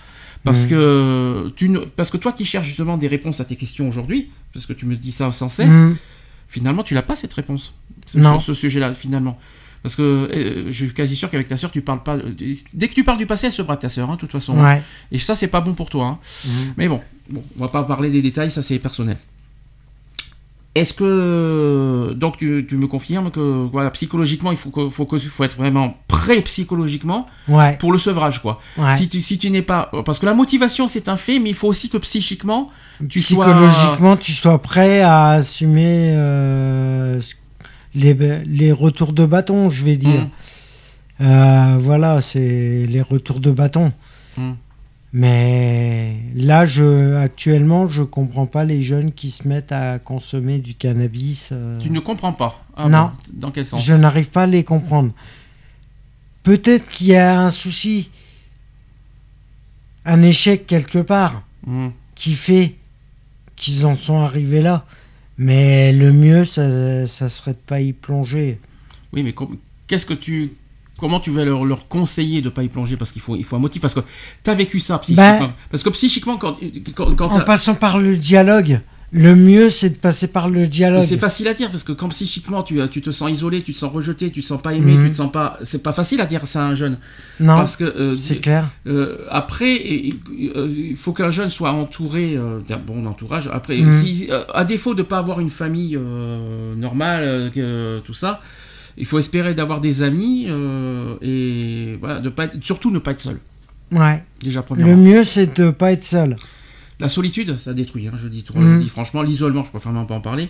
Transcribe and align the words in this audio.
Parce 0.44 0.62
Mhm. 0.64 0.68
que 0.70 1.52
tu 1.56 1.68
ne, 1.68 1.80
parce 1.80 2.10
que 2.10 2.16
toi 2.16 2.32
qui 2.32 2.44
cherches 2.44 2.66
justement 2.66 2.96
des 2.96 3.08
réponses 3.08 3.40
à 3.40 3.44
tes 3.44 3.56
questions 3.56 3.86
aujourd'hui, 3.88 4.30
parce 4.54 4.64
que 4.66 4.72
tu 4.72 4.86
me 4.86 4.96
dis 4.96 5.12
ça 5.12 5.30
sans 5.32 5.48
cesse, 5.50 5.68
Hum, 5.70 5.96
finalement 6.48 6.82
tu 6.82 6.94
n'as 6.94 7.02
pas 7.02 7.14
cette 7.16 7.32
réponse 7.34 7.74
Non. 8.14 8.38
sur 8.40 8.54
ce 8.54 8.54
sujet-là 8.54 8.92
finalement. 8.94 9.38
Parce 9.82 9.96
que 9.96 10.02
euh, 10.02 10.66
je 10.70 10.84
suis 10.84 10.92
quasi 10.94 11.16
sûr 11.16 11.30
qu'avec 11.30 11.48
ta 11.48 11.56
sœur 11.56 11.70
tu 11.70 11.80
parles 11.82 12.02
pas. 12.02 12.18
Dès 12.74 12.88
que 12.88 12.94
tu 12.94 13.04
parles 13.04 13.18
du 13.18 13.26
passé, 13.26 13.46
elle 13.46 13.52
se 13.52 13.62
braque 13.62 13.80
ta 13.80 13.88
sœur, 13.88 14.10
hein, 14.10 14.14
de 14.14 14.20
toute 14.20 14.32
façon. 14.32 14.58
hein. 14.58 14.64
Ouais. 14.76 14.82
Et 15.12 15.18
ça 15.18 15.34
c'est 15.34 15.46
pas 15.48 15.60
bon 15.60 15.74
pour 15.74 15.88
toi. 15.90 16.06
hein. 16.06 16.18
Mhm. 16.46 16.74
Mais 16.76 16.88
bon, 16.88 17.00
bon, 17.30 17.42
on 17.58 17.60
va 17.62 17.68
pas 17.68 17.84
parler 17.84 18.10
des 18.10 18.20
détails, 18.22 18.50
ça 18.50 18.62
c'est 18.62 18.78
personnel. 18.78 19.18
Est-ce 20.76 20.94
que 20.94 22.12
donc 22.14 22.36
tu, 22.36 22.64
tu 22.68 22.76
me 22.76 22.86
confirmes 22.86 23.32
que 23.32 23.66
voilà 23.72 23.90
psychologiquement 23.90 24.52
il 24.52 24.56
faut 24.56 24.70
que, 24.70 24.88
faut 24.88 25.05
que 25.05 25.18
faut 25.18 25.42
être 25.42 25.56
vraiment 25.56 25.97
prêt 26.06 26.40
psychologiquement 26.42 27.26
Ouais. 27.48 27.76
pour 27.80 27.90
le 27.90 27.98
sevrage 27.98 28.40
quoi. 28.40 28.60
ouais. 28.78 28.94
Si 28.97 29.09
tu 29.09 29.20
si 29.20 29.36
tu 29.36 29.51
n'es 29.51 29.62
pas 29.62 29.90
parce 30.05 30.20
que 30.20 30.26
la 30.26 30.34
motivation 30.34 30.86
c'est 30.86 31.09
un 31.09 31.16
fait 31.16 31.40
mais 31.40 31.48
il 31.51 31.56
faut 31.56 31.66
aussi 31.66 31.88
que 31.88 31.98
psychiquement 31.98 32.68
tu 33.09 33.18
sois- 33.20 33.47
Psychologiquement, 33.47 34.16
tu 34.16 34.32
sois 34.32 34.62
prêt 34.62 35.01
à 35.01 35.30
assumer 35.30 36.12
euh, 36.14 37.20
les, 37.97 38.14
les 38.47 38.70
retours 38.70 39.12
de 39.12 39.26
bâton, 39.26 39.70
je 39.70 39.82
vais 39.82 39.97
dire. 39.97 40.20
Mm. 40.20 40.30
Euh, 41.22 41.76
voilà, 41.80 42.20
c'est 42.20 42.86
les 42.88 43.02
retours 43.02 43.40
de 43.40 43.51
bâton. 43.51 43.92
Mm. 44.36 44.52
Mais 45.12 46.16
là, 46.36 46.64
je, 46.66 47.16
actuellement, 47.16 47.88
je 47.88 48.02
comprends 48.04 48.46
pas 48.46 48.64
les 48.64 48.82
jeunes 48.82 49.10
qui 49.12 49.30
se 49.32 49.48
mettent 49.48 49.72
à 49.72 49.98
consommer 49.98 50.58
du 50.60 50.74
cannabis. 50.74 51.48
euh, 51.52 51.76
tu 51.78 51.90
ne 51.90 51.98
comprends 52.00 52.32
pas. 52.32 52.64
Ah 52.76 52.88
Non. 52.88 53.06
bon, 53.06 53.10
dans 53.32 53.50
quel 53.50 53.66
sens? 53.66 53.84
Je 53.84 53.92
n'arrive 53.92 54.30
pas 54.30 54.44
à 54.44 54.46
les 54.46 54.62
comprendre. 54.62 55.12
Peut-être 56.44 56.88
qu'il 56.88 57.08
y 57.08 57.16
a 57.16 57.40
un 57.40 57.50
souci, 57.50 58.10
un 60.04 60.22
échec 60.22 60.66
quelque 60.66 60.98
part, 60.98 61.42
Mm. 61.66 61.88
qui 62.14 62.34
fait 62.34 62.74
qu'ils 63.56 63.84
en 63.84 63.94
sont 63.96 64.20
arrivés 64.20 64.62
là. 64.62 64.86
Mais 65.36 65.92
le 65.92 66.10
mieux, 66.12 66.44
ça, 66.46 67.06
ça 67.06 67.28
serait 67.28 67.52
de 67.52 67.58
pas 67.58 67.80
y 67.80 67.92
plonger. 67.92 68.58
Oui 69.12 69.22
mais 69.22 69.34
qu'est-ce 69.86 70.06
que 70.06 70.14
tu 70.14 70.52
Comment 71.01 71.18
tu 71.18 71.31
vas 71.31 71.44
leur, 71.47 71.64
leur 71.64 71.89
conseiller 71.89 72.40
de 72.43 72.47
ne 72.47 72.51
pas 72.51 72.62
y 72.62 72.68
plonger 72.68 72.97
Parce 72.98 73.10
qu'il 73.10 73.22
faut, 73.22 73.35
il 73.35 73.44
faut 73.44 73.56
un 73.56 73.60
motif. 73.60 73.81
Parce 73.81 73.94
que 73.94 74.01
tu 74.44 74.51
as 74.51 74.55
vécu 74.55 74.78
ça 74.81 74.98
psychiquement. 74.98 75.39
Ben- 75.40 75.52
parce 75.70 75.82
que 75.82 75.89
psychiquement, 75.90 76.36
quand, 76.36 76.56
quand, 76.94 77.14
quand 77.16 77.28
En 77.32 77.40
passant 77.40 77.74
par 77.74 77.98
le 77.98 78.16
dialogue, 78.16 78.81
le 79.12 79.35
mieux, 79.35 79.70
c'est 79.70 79.90
de 79.90 79.97
passer 79.97 80.28
par 80.28 80.48
le 80.48 80.68
dialogue. 80.68 81.05
C'est 81.05 81.18
facile 81.18 81.48
à 81.48 81.55
dire 81.55 81.68
parce 81.70 81.82
que 81.82 81.90
quand 81.90 82.09
psychiquement 82.10 82.62
tu, 82.62 82.78
tu 82.93 83.01
te 83.01 83.10
sens 83.10 83.28
isolé, 83.28 83.60
tu 83.60 83.72
te 83.72 83.78
sens 83.78 83.93
rejeté, 83.93 84.31
tu 84.31 84.40
te 84.40 84.47
sens 84.47 84.62
pas 84.62 84.72
aimé, 84.72 84.93
Mhm. 84.93 85.06
tu 85.06 85.10
te 85.10 85.16
sens 85.16 85.32
pas. 85.32 85.59
C'est 85.64 85.82
pas 85.82 85.90
facile 85.90 86.20
à 86.20 86.27
dire 86.27 86.47
ça 86.47 86.60
à 86.64 86.68
un 86.68 86.74
jeune. 86.77 86.97
Non, 87.40 87.56
parce 87.56 87.74
que 87.77 87.82
euh, 87.82 88.14
c'est 88.14 88.36
clair. 88.40 88.68
euh, 88.86 89.24
après, 89.31 89.74
euh, 90.55 90.68
il 90.90 90.97
faut 90.97 91.12
qu'un 91.12 91.31
jeune 91.31 91.51
soit 91.51 91.72
entouré 91.72 92.35
euh, 92.36 92.60
d'un 92.68 92.77
bon 92.77 93.05
entourage. 93.06 93.51
Après, 93.52 93.78
Mhm. 93.78 93.98
si, 94.01 94.28
à 94.55 94.64
défaut 94.64 94.94
de 94.94 95.02
pas 95.02 95.18
avoir 95.18 95.40
une 95.40 95.51
famille 95.51 95.98
normale, 96.77 97.51
tout 98.05 98.14
ça, 98.14 98.40
il 99.01 99.06
faut 99.06 99.18
espérer 99.18 99.55
d'avoir 99.55 99.81
des 99.81 100.02
amis 100.02 100.47
euh, 100.48 101.16
et 101.22 101.97
voilà, 102.01 102.20
de 102.20 102.28
pas 102.28 102.44
être- 102.44 102.62
surtout 102.62 102.90
ne 102.93 102.98
pas 103.01 103.10
être 103.12 103.20
seul. 103.20 103.39
Ouais. 103.90 104.22
Déjà 104.43 104.64
Le 104.77 104.94
mieux, 104.94 105.24
c'est 105.24 105.56
de 105.59 105.70
pas 105.70 105.90
être 105.93 106.05
seul. 106.05 106.36
La 107.01 107.09
solitude, 107.09 107.56
ça 107.59 107.72
détruit. 107.72 108.06
hein, 108.09 108.12
je, 108.16 108.28
dis, 108.28 108.44
je 108.47 108.59
Mhm. 108.59 108.81
dis 108.81 108.89
franchement, 108.89 109.22
l'isolement, 109.22 109.64
je 109.64 109.70
préfère 109.70 109.90
même 109.93 110.06
pas 110.06 110.14
en 110.14 110.20
parler. 110.20 110.48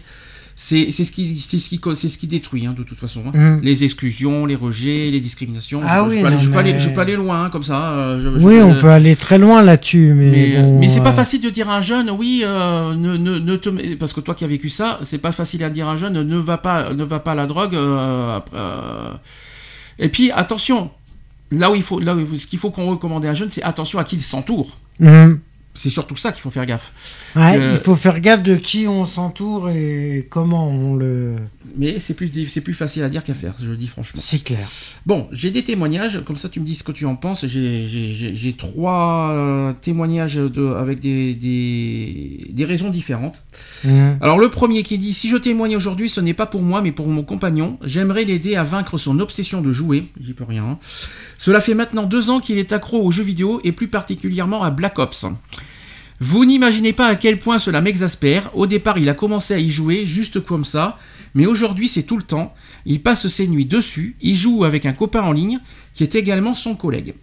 C'est 0.62 0.90
ce 0.92 1.10
qui, 1.10 1.42
c'est 1.48 1.58
ce 1.58 1.70
qui, 1.70 1.80
c'est 1.94 2.08
ce 2.10 2.18
qui 2.18 2.26
détruit 2.26 2.66
hein, 2.66 2.74
de 2.76 2.82
toute 2.82 2.98
façon. 2.98 3.22
hein. 3.26 3.32
Mhm. 3.34 3.60
Les 3.62 3.82
exclusions, 3.82 4.44
les 4.44 4.54
rejets, 4.54 5.08
les 5.10 5.18
discriminations. 5.20 5.80
Ah 5.82 6.04
je, 6.04 6.10
oui, 6.10 6.20
peux 6.20 6.26
aller, 6.26 6.36
non, 6.36 6.42
je 6.42 6.50
peux 6.50 6.58
aller- 6.58 6.72
mais- 6.74 6.78
je 6.78 6.88
peux 6.90 7.00
aller 7.00 7.16
loin 7.16 7.44
hein, 7.46 7.50
comme 7.50 7.64
ça. 7.64 7.92
euh, 7.92 8.20
je- 8.20 8.28
Oui, 8.44 8.56
peux- 8.58 8.62
on 8.64 8.74
peut 8.74 8.90
aller 8.90 9.16
très 9.16 9.38
loin 9.38 9.62
là-dessus, 9.62 10.12
mais, 10.14 10.30
Mais, 10.30 10.56
euh, 10.58 10.62
bon, 10.62 10.78
mais 10.80 10.90
c'est 10.90 11.00
pas 11.02 11.10
euh, 11.10 11.12
facile 11.14 11.40
de 11.40 11.48
dire 11.48 11.70
à 11.70 11.78
un 11.78 11.80
jeune, 11.80 12.10
oui, 12.10 12.42
ne, 12.44 12.94
ne, 12.94 13.38
ne 13.38 13.56
te 13.56 13.70
parce 13.94 14.12
que 14.12 14.20
toi 14.20 14.34
qui 14.34 14.44
as 14.44 14.48
vécu 14.48 14.68
ça, 14.68 15.00
c'est 15.02 15.16
pas 15.18 15.32
facile 15.32 15.64
à 15.64 15.70
dire 15.70 15.88
à 15.88 15.92
un 15.92 15.96
jeune, 15.96 16.22
ne 16.22 16.36
va 16.36 16.58
pas, 16.58 16.92
ne 16.92 17.04
va 17.04 17.20
pas 17.20 17.32
à 17.32 17.36
la 17.36 17.46
drogue. 17.46 17.74
Et 19.98 20.08
puis 20.08 20.30
attention, 20.30 20.90
là 21.50 21.70
où 21.70 21.74
il 21.74 21.82
faut, 21.82 22.00
là 22.00 22.14
où, 22.14 22.36
ce 22.36 22.46
qu'il 22.46 22.58
faut 22.58 22.70
qu'on 22.70 22.90
recommande 22.90 23.24
à 23.24 23.30
un 23.30 23.34
jeune, 23.34 23.50
c'est 23.50 23.62
attention 23.62 23.98
à 23.98 24.04
qui 24.04 24.16
il 24.16 24.22
s'entoure. 24.22 24.76
mhm. 24.98 25.40
C'est 25.74 25.88
surtout 25.88 26.16
ça 26.16 26.32
qu'il 26.32 26.42
faut 26.42 26.50
faire 26.50 26.66
gaffe. 26.66 26.92
Ouais, 27.36 27.56
Euh, 27.56 27.72
Il 27.74 27.78
faut 27.78 27.94
faire 27.94 28.20
gaffe 28.20 28.42
de 28.42 28.56
qui 28.56 28.86
on 28.88 29.04
s'entoure 29.06 29.70
et 29.70 30.26
comment 30.28 30.68
on 30.68 30.96
le. 30.96 31.36
Mais 31.76 32.00
c'est 32.00 32.14
plus, 32.14 32.28
c'est 32.48 32.60
plus 32.60 32.74
facile 32.74 33.04
à 33.04 33.08
dire 33.08 33.22
qu'à 33.22 33.34
faire, 33.34 33.54
je 33.62 33.66
le 33.70 33.76
dis 33.76 33.86
franchement. 33.86 34.20
C'est 34.22 34.42
clair. 34.42 34.68
Bon, 35.06 35.28
j'ai 35.30 35.52
des 35.52 35.62
témoignages, 35.62 36.22
comme 36.24 36.36
ça 36.36 36.48
tu 36.48 36.58
me 36.60 36.64
dis 36.66 36.74
ce 36.74 36.82
que 36.82 36.90
tu 36.92 37.06
en 37.06 37.14
penses. 37.14 37.46
J'ai- 37.46 38.54
trois 38.58 39.30
euh, 39.30 39.72
témoignages 39.80 40.34
de, 40.34 40.66
avec 40.74 40.98
des, 41.00 41.34
des, 41.34 42.48
des 42.50 42.64
raisons 42.64 42.90
différentes. 42.90 43.44
Mhm. 43.84 44.18
Alors 44.20 44.38
le 44.38 44.50
premier 44.50 44.82
qui 44.82 44.98
dit, 44.98 45.14
si 45.14 45.28
je 45.28 45.36
témoigne 45.36 45.76
aujourd'hui, 45.76 46.08
ce 46.08 46.20
n'est 46.20 46.34
pas 46.34 46.46
pour 46.46 46.62
moi, 46.62 46.82
mais 46.82 46.92
pour 46.92 47.06
mon 47.06 47.22
compagnon. 47.22 47.78
J'aimerais 47.82 48.24
l'aider 48.24 48.56
à 48.56 48.64
vaincre 48.64 48.98
son 48.98 49.20
obsession 49.20 49.60
de 49.62 49.70
jouer. 49.70 50.06
J'y 50.20 50.32
peux 50.34 50.44
rien. 50.44 50.64
hein. 50.64 50.78
Cela 51.38 51.60
fait 51.60 51.74
maintenant 51.74 52.02
deux 52.04 52.28
ans 52.28 52.40
qu'il 52.40 52.58
est 52.58 52.72
accro 52.72 53.00
aux 53.02 53.10
jeux 53.12 53.22
vidéo 53.22 53.60
et 53.64 53.70
plus 53.72 53.88
particulièrement 53.88 54.62
à 54.64 54.70
Black 54.70 54.98
Ops. 54.98 55.26
Vous 56.22 56.44
n'imaginez 56.44 56.92
pas 56.92 57.06
à 57.06 57.16
quel 57.16 57.38
point 57.38 57.58
cela 57.58 57.80
m'exaspère. 57.80 58.50
Au 58.54 58.66
départ, 58.66 58.98
il 58.98 59.08
a 59.08 59.14
commencé 59.14 59.54
à 59.54 59.58
y 59.58 59.70
jouer 59.70 60.04
juste 60.04 60.40
comme 60.40 60.66
ça, 60.66 60.98
mais 61.34 61.46
aujourd'hui, 61.46 61.88
c'est 61.88 62.02
tout 62.02 62.18
le 62.18 62.22
temps. 62.22 62.54
Il 62.84 63.00
passe 63.00 63.26
ses 63.28 63.48
nuits 63.48 63.64
dessus. 63.64 64.16
Il 64.20 64.36
joue 64.36 64.64
avec 64.64 64.84
un 64.84 64.92
copain 64.92 65.22
en 65.22 65.32
ligne 65.32 65.60
qui 65.94 66.02
est 66.02 66.14
également 66.14 66.54
son 66.54 66.76
collègue. 66.76 67.14